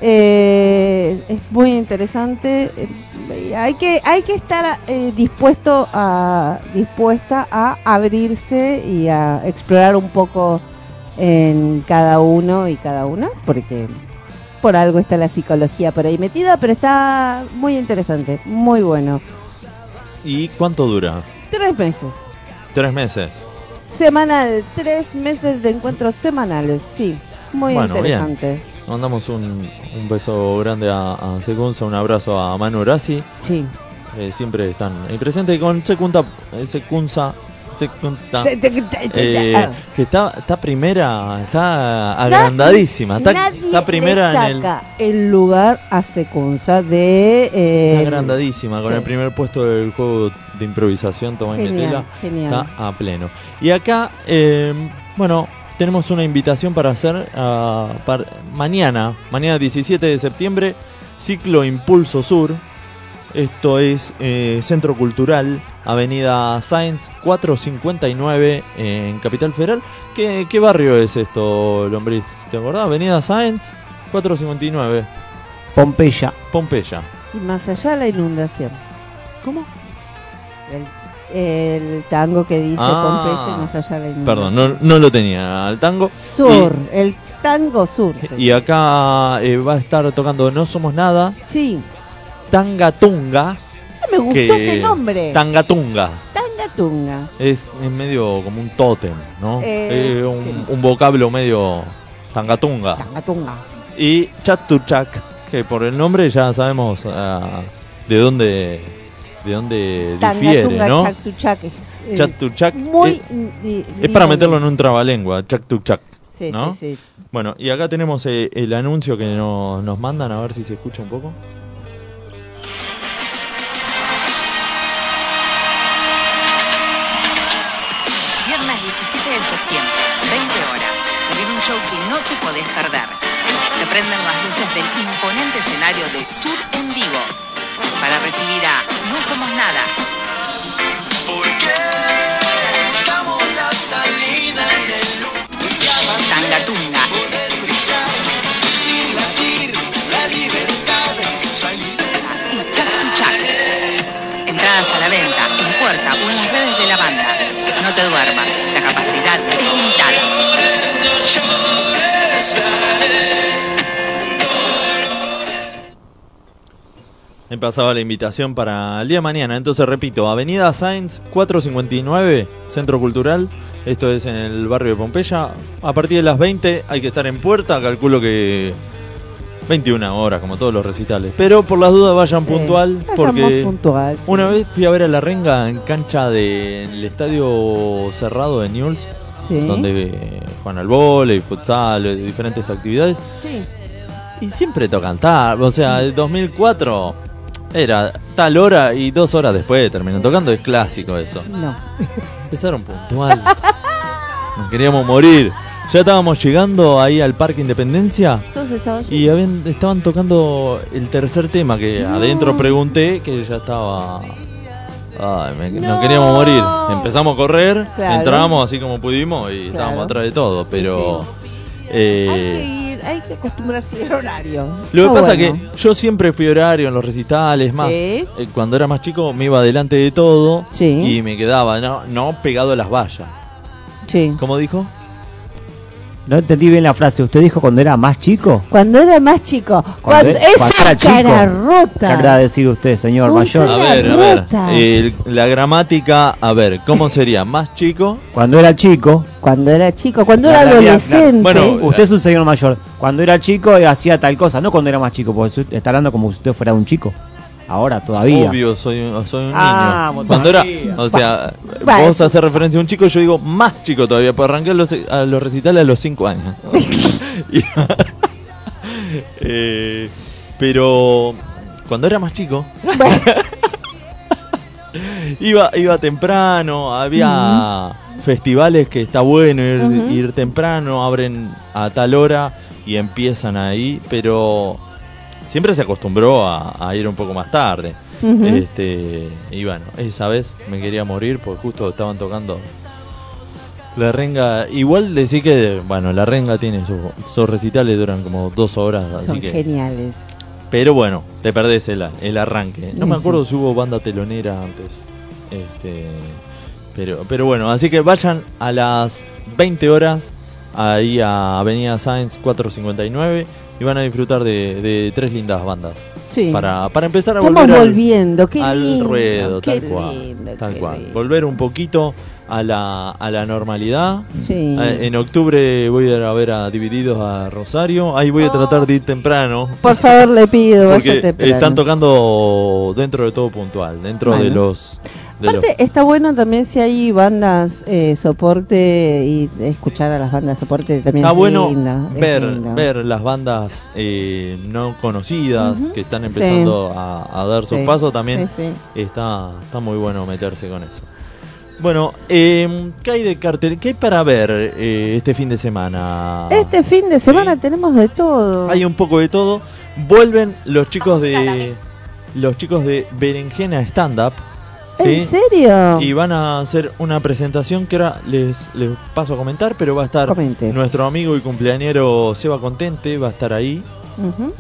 Eh, 0.02 1.24
es 1.30 1.40
muy 1.52 1.78
interesante. 1.78 2.72
eh, 2.76 3.56
hay 3.56 3.76
que 3.76 4.02
hay 4.04 4.24
que 4.24 4.34
estar 4.34 4.80
eh, 4.88 5.14
dispuesto 5.16 5.88
a 5.94 6.60
dispuesta 6.74 7.48
a 7.50 7.78
abrirse 7.86 8.84
y 8.86 9.08
a 9.08 9.42
explorar 9.46 9.96
un 9.96 10.10
poco 10.10 10.60
en 11.18 11.86
cada 11.88 12.20
uno 12.20 12.68
y 12.68 12.76
cada 12.76 13.06
una, 13.06 13.30
porque 13.46 13.88
por 14.62 14.76
algo 14.76 15.00
está 15.00 15.16
la 15.18 15.30
psicología 15.30 15.92
por 15.92 16.06
ahí 16.08 16.18
metida, 16.18 16.58
pero 16.58 16.74
está 16.74 17.46
muy 17.54 17.78
interesante, 17.78 18.40
muy 18.46 18.82
bueno. 18.82 19.22
¿Y 20.24 20.48
cuánto 20.50 20.86
dura? 20.86 21.24
Tres 21.50 21.78
meses. 21.78 22.14
Tres 22.74 22.94
meses. 22.94 23.30
Semanal, 23.88 24.64
tres 24.76 25.14
meses 25.14 25.62
de 25.62 25.70
encuentros 25.70 26.16
semanales, 26.16 26.82
sí, 26.96 27.18
muy 27.52 27.74
Bueno, 27.76 27.96
interesante. 27.96 28.62
Mandamos 28.88 29.30
un, 29.30 29.70
un 29.96 30.10
beso 30.10 30.58
grande 30.58 30.90
a, 30.90 31.14
a 31.14 31.42
Secunza, 31.42 31.86
un 31.86 31.94
abrazo 31.94 32.40
a 32.40 32.58
Manu 32.58 32.80
Horaci. 32.80 33.24
Sí. 33.40 33.64
Eh, 34.18 34.32
siempre 34.32 34.70
están 34.72 35.08
presentes 35.20 35.60
con 35.60 35.86
Secunta, 35.86 36.24
eh, 36.54 36.66
Secunza, 36.66 37.34
Eh, 39.14 39.54
ah. 39.56 39.70
que 39.96 40.02
está, 40.04 40.34
está 40.38 40.60
primera, 40.60 41.42
está 41.44 42.14
agrandadísima, 42.22 43.18
está, 43.18 43.34
Nadie 43.34 43.60
está 43.60 43.86
primera 43.86 44.48
le 44.48 44.58
en 44.58 44.64
el... 45.00 45.32
lugar 45.32 45.80
a 45.90 46.02
Secunza 46.04 46.82
de 46.82 47.52
eh, 47.54 47.96
Está 47.98 48.08
agrandadísima, 48.08 48.82
con 48.82 48.92
sí. 48.92 48.98
el 48.98 49.04
primer 49.04 49.34
puesto 49.34 49.64
del 49.64 49.92
juego 49.92 50.32
de 50.60 50.66
improvisación, 50.66 51.38
Tomás 51.38 51.58
Metela, 51.58 52.06
está 52.22 52.68
a 52.78 52.92
pleno. 52.98 53.30
Y 53.62 53.72
acá, 53.72 54.12
eh, 54.26 54.74
bueno, 55.18 55.48
tenemos 55.78 56.12
una 56.12 56.24
invitación 56.24 56.74
para 56.74 56.92
hacer 56.92 57.30
ah, 57.36 57.94
mañana, 58.56 59.16
mañana 59.32 59.58
17 59.58 60.06
de 60.06 60.20
septiembre, 60.20 60.76
ciclo 61.18 61.64
Impulso 61.64 62.22
Sur. 62.22 62.56
Esto 63.34 63.80
es 63.80 64.14
eh, 64.20 64.60
Centro 64.62 64.96
Cultural, 64.96 65.62
Avenida 65.86 66.62
Sáenz 66.62 67.10
459 67.24 68.64
en 68.78 69.20
Capital 69.20 69.54
Federal. 69.54 69.82
¿Qué, 70.16 70.46
qué 70.50 70.60
barrio 70.60 70.96
es 70.98 71.18
esto, 71.18 71.88
Lombriz? 71.90 72.24
¿Te 72.50 72.58
acordás? 72.58 72.86
Avenida 72.86 73.22
Sáenz 73.22 73.74
459. 74.12 75.06
Pompeya. 75.76 76.32
Pompeya. 76.52 77.02
Y 77.34 77.38
más 77.38 77.68
allá 77.68 77.92
de 77.92 77.98
la 77.98 78.08
inundación. 78.08 78.72
¿Cómo? 79.44 79.66
El, 80.72 80.86
el 81.36 82.04
tango 82.10 82.46
que 82.48 82.60
dice 82.60 82.78
Ah. 82.80 83.24
Pompeya 83.26 83.56
y 83.58 83.60
más 83.62 83.76
allá 83.76 84.00
de 84.00 84.00
la 84.00 84.12
inundación. 84.12 84.26
Perdón, 84.26 84.56
no, 84.56 84.78
no 84.80 85.00
lo 85.00 85.12
tenía 85.12 85.68
al 85.68 85.80
tango. 85.80 86.12
Sur, 86.36 86.76
el 86.92 87.16
tango 87.42 87.86
sur. 87.86 88.16
Y, 88.38 88.52
acá 88.52 89.42
eh, 89.42 89.58
va 89.58 89.74
a 89.74 89.78
estar 89.78 90.10
tocando 90.12 90.52
No 90.52 90.66
Somos 90.66 90.94
Nada. 90.94 91.34
Sí. 91.48 91.82
Tangatunga. 92.52 93.58
Me 94.14 94.24
gustó 94.24 94.34
que- 94.34 94.56
ese 94.56 94.80
nombre. 94.80 95.32
Tangatunga. 95.34 96.10
Tangatunga. 96.34 97.30
Es, 97.40 97.66
es 97.84 97.92
medio 97.92 98.42
como 98.44 98.62
un 98.62 98.70
tótem, 98.78 99.14
¿no? 99.42 99.62
Eh, 99.62 100.20
Eh, 100.20 100.26
un, 100.26 100.44
sí. 100.44 100.66
un 100.70 100.82
vocablo 100.82 101.30
medio 101.30 101.84
tangatunga. 102.34 102.96
Tangatunga. 102.98 103.56
Y 103.98 104.30
Chatuchak, 104.44 105.08
que 105.52 105.64
por 105.64 105.84
el 105.84 105.98
nombre 105.98 106.30
ya 106.30 106.52
sabemos 106.54 107.02
ah, 107.06 107.62
de 108.08 108.18
dónde 108.18 108.82
de 109.46 109.52
dónde 109.52 110.18
difiere, 110.20 110.62
Tangatunga, 110.64 110.88
¿no? 110.88 111.04
Chactuchac. 111.04 111.64
es, 111.66 111.72
eh, 112.10 112.16
Chatuchak 112.16 112.76
Muy. 112.76 113.22
es, 113.64 113.86
es 114.02 114.10
para 114.10 114.26
meterlo 114.26 114.58
en 114.58 114.64
un 114.64 114.78
trabalengua, 114.78 115.46
Chatuchak. 115.46 116.02
Sí, 116.32 116.52
¿no? 116.52 116.74
sí, 116.74 116.96
sí. 116.96 116.98
Bueno, 117.32 117.54
y 117.60 117.70
acá 117.70 117.88
tenemos 117.90 118.26
eh, 118.26 118.50
el 118.54 118.74
anuncio 118.74 119.18
que 119.18 119.26
no- 119.36 119.82
nos 119.82 120.00
mandan, 120.00 120.32
a 120.32 120.42
ver 120.42 120.54
si 120.54 120.64
se 120.64 120.74
escucha 120.74 121.02
un 121.04 121.10
poco. 121.10 121.32
Se 133.94 134.00
prenden 134.00 134.24
las 134.26 134.44
luces 134.44 134.74
del 134.74 134.86
imponente 135.06 135.60
escenario 135.60 136.06
de 136.06 136.26
Sur 136.42 136.58
en 136.72 136.94
vivo 136.96 137.20
para 138.02 138.18
recibir 138.22 138.66
a 138.66 138.82
No 139.12 139.22
Somos 139.22 139.50
Nada. 139.50 139.84
Tangatunga. 146.28 147.04
Y 152.52 152.54
Chac. 153.14 153.38
Entradas 154.48 154.90
a 154.90 155.00
la 155.02 155.10
venta, 155.10 155.46
en 155.60 155.74
puerta 155.80 156.14
o 156.16 156.30
en 156.32 156.36
las 156.36 156.52
redes 156.52 156.78
de 156.80 156.88
la 156.88 156.98
banda. 156.98 157.38
No 157.84 157.94
te 157.94 158.02
duermas, 158.02 158.48
la 158.74 158.82
capacidad 158.82 159.40
es 159.52 159.72
limitada. 159.72 160.34
Me 167.50 167.58
pasaba 167.58 167.94
la 167.94 168.00
invitación 168.00 168.56
para 168.56 169.02
el 169.02 169.08
día 169.08 169.18
de 169.18 169.22
mañana. 169.22 169.58
Entonces 169.58 169.86
repito, 169.86 170.28
Avenida 170.30 170.72
Sáenz 170.74 171.22
459, 171.32 172.48
Centro 172.68 173.00
Cultural. 173.00 173.50
Esto 173.86 174.12
es 174.12 174.26
en 174.26 174.36
el 174.36 174.68
barrio 174.68 174.92
de 174.94 174.96
Pompeya. 174.98 175.50
A 175.82 175.94
partir 175.94 176.18
de 176.18 176.24
las 176.24 176.38
20 176.38 176.86
hay 176.88 177.02
que 177.02 177.08
estar 177.08 177.28
en 177.28 177.42
puerta. 177.42 177.82
Calculo 177.82 178.20
que 178.22 178.74
21 179.68 180.18
horas, 180.18 180.40
como 180.40 180.58
todos 180.58 180.74
los 180.74 180.86
recitales. 180.86 181.34
Pero 181.38 181.64
por 181.64 181.78
las 181.80 181.92
dudas 181.92 182.16
vayan 182.16 182.46
Sí, 182.46 182.52
puntual. 182.52 183.06
Porque 183.16 183.62
puntual, 183.64 184.16
sí. 184.16 184.24
una 184.28 184.48
vez 184.48 184.68
fui 184.74 184.86
a 184.86 184.90
ver 184.90 185.04
a 185.04 185.08
la 185.08 185.22
renga 185.22 185.70
en 185.70 185.80
cancha 185.80 186.30
del 186.30 187.04
estadio 187.04 188.10
cerrado 188.14 188.62
de 188.62 188.70
Newell's. 188.70 189.08
Sí. 189.48 189.60
Donde 189.68 190.04
eh, 190.04 190.40
juegan 190.64 190.80
al 190.80 190.88
vóley, 190.88 191.42
futsal, 191.42 192.06
eh, 192.06 192.16
diferentes 192.16 192.70
actividades. 192.70 193.22
Sí. 193.42 193.66
Y 194.40 194.50
siempre 194.50 194.88
tocan 194.88 195.18
tal, 195.18 195.62
o 195.62 195.72
sea, 195.72 196.02
el 196.02 196.16
2004 196.16 197.16
era 197.74 198.14
tal 198.36 198.58
hora 198.58 198.94
y 198.94 199.12
dos 199.12 199.34
horas 199.36 199.54
después 199.54 199.92
terminan 199.92 200.22
tocando, 200.22 200.52
es 200.52 200.60
clásico 200.62 201.18
eso. 201.18 201.42
No. 201.50 201.76
Empezaron 202.46 202.84
puntual. 202.84 203.42
Nos 204.58 204.70
queríamos 204.70 205.06
morir. 205.06 205.52
Ya 205.92 206.00
estábamos 206.00 206.42
llegando 206.44 207.02
ahí 207.02 207.20
al 207.20 207.34
Parque 207.34 207.60
Independencia 207.60 208.42
Entonces 208.48 208.78
estaba 208.78 209.02
y 209.10 209.28
habían- 209.28 209.64
estaban 209.66 210.02
tocando 210.02 210.80
el 210.94 211.10
tercer 211.10 211.50
tema 211.50 211.78
que 211.78 212.06
adentro 212.06 212.56
pregunté 212.58 213.20
que 213.20 213.44
ya 213.46 213.58
estaba... 213.58 214.22
Ay, 215.20 215.56
me- 215.60 215.72
nos 215.72 216.02
queríamos 216.02 216.32
morir. 216.34 216.64
Empezamos 216.90 217.34
a 217.34 217.38
correr, 217.38 217.86
Claro. 217.96 218.16
entramos 218.16 218.66
así 218.66 218.80
como 218.80 219.00
pudimos 219.00 219.52
y 219.52 219.56
Claro. 219.56 219.70
estábamos 219.72 220.06
atrás 220.06 220.24
de 220.24 220.32
todo, 220.32 220.66
pero... 220.66 221.26
Hay 221.86 221.90
eh, 222.00 222.28
que 222.32 222.64
ir, 222.66 222.83
hay 223.06 223.22
que 223.22 223.34
acostumbrarse 223.36 224.06
al 224.06 224.14
horario. 224.14 224.68
Lo 224.92 225.02
que 225.04 225.08
Está 225.08 225.14
pasa 225.14 225.36
bueno. 225.36 225.72
que 225.72 225.78
yo 225.78 225.94
siempre 225.94 226.34
fui 226.34 226.48
horario 226.48 226.88
en 226.88 226.94
los 226.94 227.04
recitales, 227.06 227.74
más 227.74 227.88
Sí. 227.90 227.94
eh, 228.38 228.48
cuando 228.54 228.76
era 228.76 228.88
más 228.88 229.02
chico 229.02 229.34
me 229.34 229.46
iba 229.46 229.62
delante 229.62 229.96
de 229.96 230.12
todo 230.12 230.66
Sí. 230.70 231.18
y 231.18 231.22
me 231.22 231.38
quedaba 231.38 231.80
no, 231.80 232.06
no 232.08 232.38
pegado 232.42 232.72
a 232.72 232.76
las 232.76 232.90
vallas. 232.90 233.28
Sí. 234.08 234.34
¿Cómo 234.40 234.58
dijo? 234.58 234.86
No 236.26 236.38
entendí 236.38 236.70
bien 236.70 236.84
la 236.84 236.94
frase. 236.94 237.22
¿Usted 237.22 237.42
dijo 237.42 237.60
cuando 237.60 237.82
era 237.82 237.98
más 237.98 238.18
chico? 238.18 238.64
Cuando 238.70 239.02
era 239.02 239.20
más 239.20 239.44
chico. 239.44 239.84
Cuando, 240.02 240.30
era- 240.30 240.40
esa 240.40 240.58
cuando 240.58 240.76
era 240.82 240.98
chico. 240.98 241.14
cara 241.14 241.42
¿Qué 241.42 241.48
rota. 241.50 242.16
querrá 242.18 242.38
decir 242.38 242.68
usted, 242.70 242.96
señor 242.98 243.32
mayor? 243.34 243.68
A 243.70 243.76
ver, 243.76 244.12
a 244.12 244.16
ver. 244.16 245.14
la 245.26 245.48
gramática, 245.48 246.38
a 246.40 246.54
ver, 246.54 246.80
¿cómo 246.86 247.10
sería? 247.10 247.44
¿Más 247.44 247.74
chico? 247.76 248.20
Cuando 248.34 248.58
era 248.58 248.74
chico. 248.74 249.26
Cuando 249.42 249.72
era 249.72 249.94
chico, 249.94 250.26
cuando 250.26 250.50
La 250.50 250.62
era 250.62 250.72
adolescente. 250.72 251.42
claro. 251.42 251.62
Bueno, 251.74 251.88
usted 251.88 252.04
es 252.04 252.12
un 252.12 252.22
señor 252.22 252.46
mayor. 252.46 252.78
Cuando 252.98 253.22
era 253.22 253.38
chico 253.38 253.74
hacía 253.86 254.18
tal 254.18 254.38
cosa, 254.38 254.62
no 254.62 254.72
cuando 254.72 254.90
era 254.90 255.00
más 255.00 255.12
chico, 255.12 255.34
porque 255.36 255.66
está 255.72 255.90
hablando 255.90 256.10
como 256.14 256.30
si 256.32 256.38
usted 256.38 256.54
fuera 256.54 256.74
un 256.74 256.86
chico. 256.86 257.12
Ahora, 257.74 258.00
todavía. 258.02 258.50
Obvio, 258.50 258.76
soy 258.76 259.00
un, 259.02 259.26
soy 259.28 259.46
un 259.46 259.52
Ah, 259.56 260.12
niño. 260.14 260.28
Cuando 260.28 260.50
era, 260.50 260.64
o 260.98 261.10
sea, 261.10 261.54
Va, 261.88 262.02
vos 262.02 262.12
es- 262.12 262.22
haces 262.22 262.40
referencia 262.40 262.80
a 262.80 262.82
un 262.82 262.88
chico, 262.88 263.08
yo 263.08 263.20
digo 263.20 263.40
más 263.40 263.82
chico 263.84 264.08
todavía, 264.08 264.32
pues 264.32 264.48
arranqué 264.48 264.70
a 264.70 264.74
los, 264.76 264.94
a 265.10 265.26
los 265.26 265.42
recitales 265.42 265.82
a 265.82 265.84
los 265.84 266.00
5 266.00 266.28
años. 266.28 266.56
Eh, 269.42 270.10
pero 270.60 271.34
cuando 271.88 272.08
era 272.08 272.20
más 272.20 272.34
chico, 272.34 272.66
iba, 275.40 275.72
iba 275.76 275.98
temprano, 275.98 276.96
había 276.96 277.92
festivales 278.24 278.88
que 278.90 279.02
está 279.02 279.22
bueno 279.22 279.62
ir 280.12 280.32
temprano, 280.34 281.04
abren 281.04 281.52
a 281.74 281.90
tal 281.92 282.14
hora 282.16 282.54
y 282.86 282.96
empiezan 282.96 283.58
ahí, 283.58 284.02
pero 284.10 284.78
siempre 285.54 285.76
se 285.76 285.84
acostumbró 285.84 286.48
a, 286.48 286.76
a 286.80 286.96
ir 286.96 287.08
un 287.08 287.14
poco 287.14 287.32
más 287.32 287.52
tarde. 287.52 287.94
Este, 288.24 289.30
y 289.52 289.64
bueno, 289.66 289.86
esa 289.98 290.28
vez 290.28 290.56
me 290.68 290.82
quería 290.82 291.04
morir 291.04 291.38
porque 291.38 291.62
justo 291.62 291.90
estaban 291.90 292.18
tocando 292.18 292.58
la 293.98 294.12
renga. 294.12 294.68
Igual 294.68 295.14
decir 295.14 295.44
que, 295.44 295.80
bueno, 295.88 296.12
la 296.12 296.26
renga 296.26 296.58
tiene 296.58 296.84
sus 296.88 296.98
sus 297.32 297.48
recitales, 297.48 298.00
duran 298.00 298.24
como 298.24 298.52
dos 298.56 298.80
horas, 298.80 299.06
así 299.14 299.28
Son 299.28 299.42
que. 299.42 299.52
geniales. 299.52 300.16
Pero 300.72 300.96
bueno, 300.96 301.22
te 301.44 301.54
perdés 301.54 301.88
el, 301.90 302.04
el 302.22 302.38
arranque. 302.40 302.94
No 302.98 303.06
me 303.06 303.16
acuerdo 303.16 303.46
si 303.46 303.54
hubo 303.54 303.76
banda 303.76 304.00
telonera 304.00 304.60
antes. 304.64 305.06
Este, 305.52 306.08
pero, 306.96 307.26
pero 307.30 307.46
bueno, 307.46 307.70
así 307.70 307.92
que 307.92 308.02
vayan 308.02 308.44
a 308.58 308.72
las 308.72 309.28
20 309.56 309.88
horas 309.92 310.34
ahí 310.74 311.20
a 311.20 311.60
Avenida 311.60 312.00
Sáenz 312.00 312.38
459 312.38 313.46
y 313.80 313.84
van 313.84 313.98
a 313.98 314.02
disfrutar 314.02 314.44
de, 314.44 314.82
de 314.82 315.12
tres 315.16 315.34
lindas 315.34 315.64
bandas. 315.64 316.12
Sí. 316.30 316.50
Para, 316.52 316.90
para 316.90 317.06
empezar 317.08 317.36
a 317.38 317.40
Estamos 317.40 317.62
volver 317.62 317.76
al- 317.80 317.88
volviendo, 317.88 318.48
qué 318.48 318.62
al 318.62 318.84
lindo, 318.84 319.06
ruedo, 319.08 319.62
qué 319.62 319.80
tal 319.82 319.90
cual. 319.90 320.20
lindo, 320.28 320.52
tal 320.58 320.74
cual. 320.76 320.98
lindo. 321.00 321.14
Volver 321.14 321.46
un 321.46 321.58
poquito 321.58 322.14
a 322.48 322.62
la, 322.62 323.10
a 323.12 323.32
la 323.32 323.46
normalidad. 323.46 324.22
Sí. 324.40 324.76
Eh, 324.80 325.00
en 325.08 325.16
octubre 325.16 325.90
voy 325.90 326.10
a 326.10 326.18
ir 326.18 326.24
a 326.24 326.34
ver 326.34 326.52
a 326.52 326.70
Divididos 326.70 327.18
a 327.20 327.50
Rosario. 327.50 328.18
Ahí 328.18 328.30
voy 328.30 328.44
a 328.44 328.52
tratar 328.52 328.86
de 328.86 328.96
ir 328.96 329.02
temprano. 329.06 329.70
Por 329.82 329.96
favor, 329.96 330.30
le 330.30 330.48
pido, 330.48 330.92
Porque 330.94 331.34
están 331.40 331.74
tocando 331.76 332.94
dentro 332.96 333.26
de 333.26 333.32
todo 333.32 333.50
puntual, 333.50 334.02
dentro 334.04 334.32
Bueno. 334.32 334.44
de 334.46 334.50
los- 334.52 335.00
Aparte, 335.42 335.76
está 335.84 336.04
bueno 336.04 336.34
también 336.34 336.66
si 336.66 336.80
hay 336.80 337.12
bandas 337.12 337.84
eh, 337.88 338.16
soporte 338.16 339.26
y 339.28 339.50
escuchar 339.62 340.12
a 340.12 340.20
las 340.20 340.32
bandas 340.32 340.58
soporte 340.60 341.02
también 341.02 341.26
Está 341.26 341.32
es 341.32 341.38
bueno 341.38 341.70
lindo, 341.70 342.10
es 342.14 342.20
ver, 342.22 342.44
lindo. 342.44 342.74
ver 342.76 342.96
las 342.98 343.22
bandas 343.24 343.90
eh, 343.96 344.58
no 344.68 344.96
conocidas 345.02 345.80
que 345.94 346.02
están 346.02 346.24
empezando 346.26 346.90
Sí. 346.92 346.98
a, 346.98 347.42
a 347.42 347.46
dar 347.46 347.66
sus 347.66 347.80
Sí, 347.80 347.86
pasos 347.86 348.14
también. 348.14 348.48
sí, 348.48 348.54
sí. 348.96 349.02
Está, 349.02 349.52
está 349.66 349.80
muy 349.80 349.98
bueno 349.98 350.26
meterse 350.26 350.70
con 350.70 350.84
eso. 350.84 351.02
Bueno, 351.80 352.14
eh, 352.30 352.92
¿qué 353.02 353.12
hay 353.12 353.24
de 353.24 353.36
cartel? 353.38 353.80
¿Qué 353.80 353.90
hay 353.90 353.94
para 353.96 354.22
ver 354.24 354.52
eh, 354.52 355.16
este 355.18 355.34
fin 355.34 355.50
de 355.50 355.58
semana? 355.58 356.48
Este 356.52 356.84
fin 356.84 357.10
de 357.10 357.20
semana 357.20 357.58
tenemos 357.58 357.96
de 357.96 358.08
todo. 358.08 358.70
Hay 358.70 358.86
un 358.86 358.94
poco 358.94 359.20
de 359.20 359.28
todo. 359.28 359.60
Vuelven 360.08 360.56
los 360.66 360.90
chicos 360.90 361.22
de 361.22 361.74
los 362.36 362.58
chicos 362.58 362.86
de 362.86 363.08
Berenjena 363.20 363.82
Stand 363.82 364.20
Up. 364.20 364.34
¿En 365.06 365.28
serio? 365.28 366.02
Y 366.02 366.14
van 366.14 366.32
a 366.32 366.60
hacer 366.60 366.92
una 367.00 367.20
presentación 367.20 367.86
que 367.86 367.96
ahora 367.98 368.22
les, 368.28 368.70
les 368.76 368.92
paso 369.14 369.34
a 369.34 369.38
comentar, 369.38 369.76
pero 369.78 369.96
va 369.96 370.04
a 370.04 370.06
estar 370.06 370.28
Comente. 370.28 370.72
nuestro 370.74 371.06
amigo 371.06 371.36
y 371.36 371.42
cumpleañero 371.42 372.34
Seba 372.36 372.60
Contente, 372.60 373.18
va 373.18 373.28
a 373.28 373.32
estar 373.32 373.54
ahí. 373.54 373.84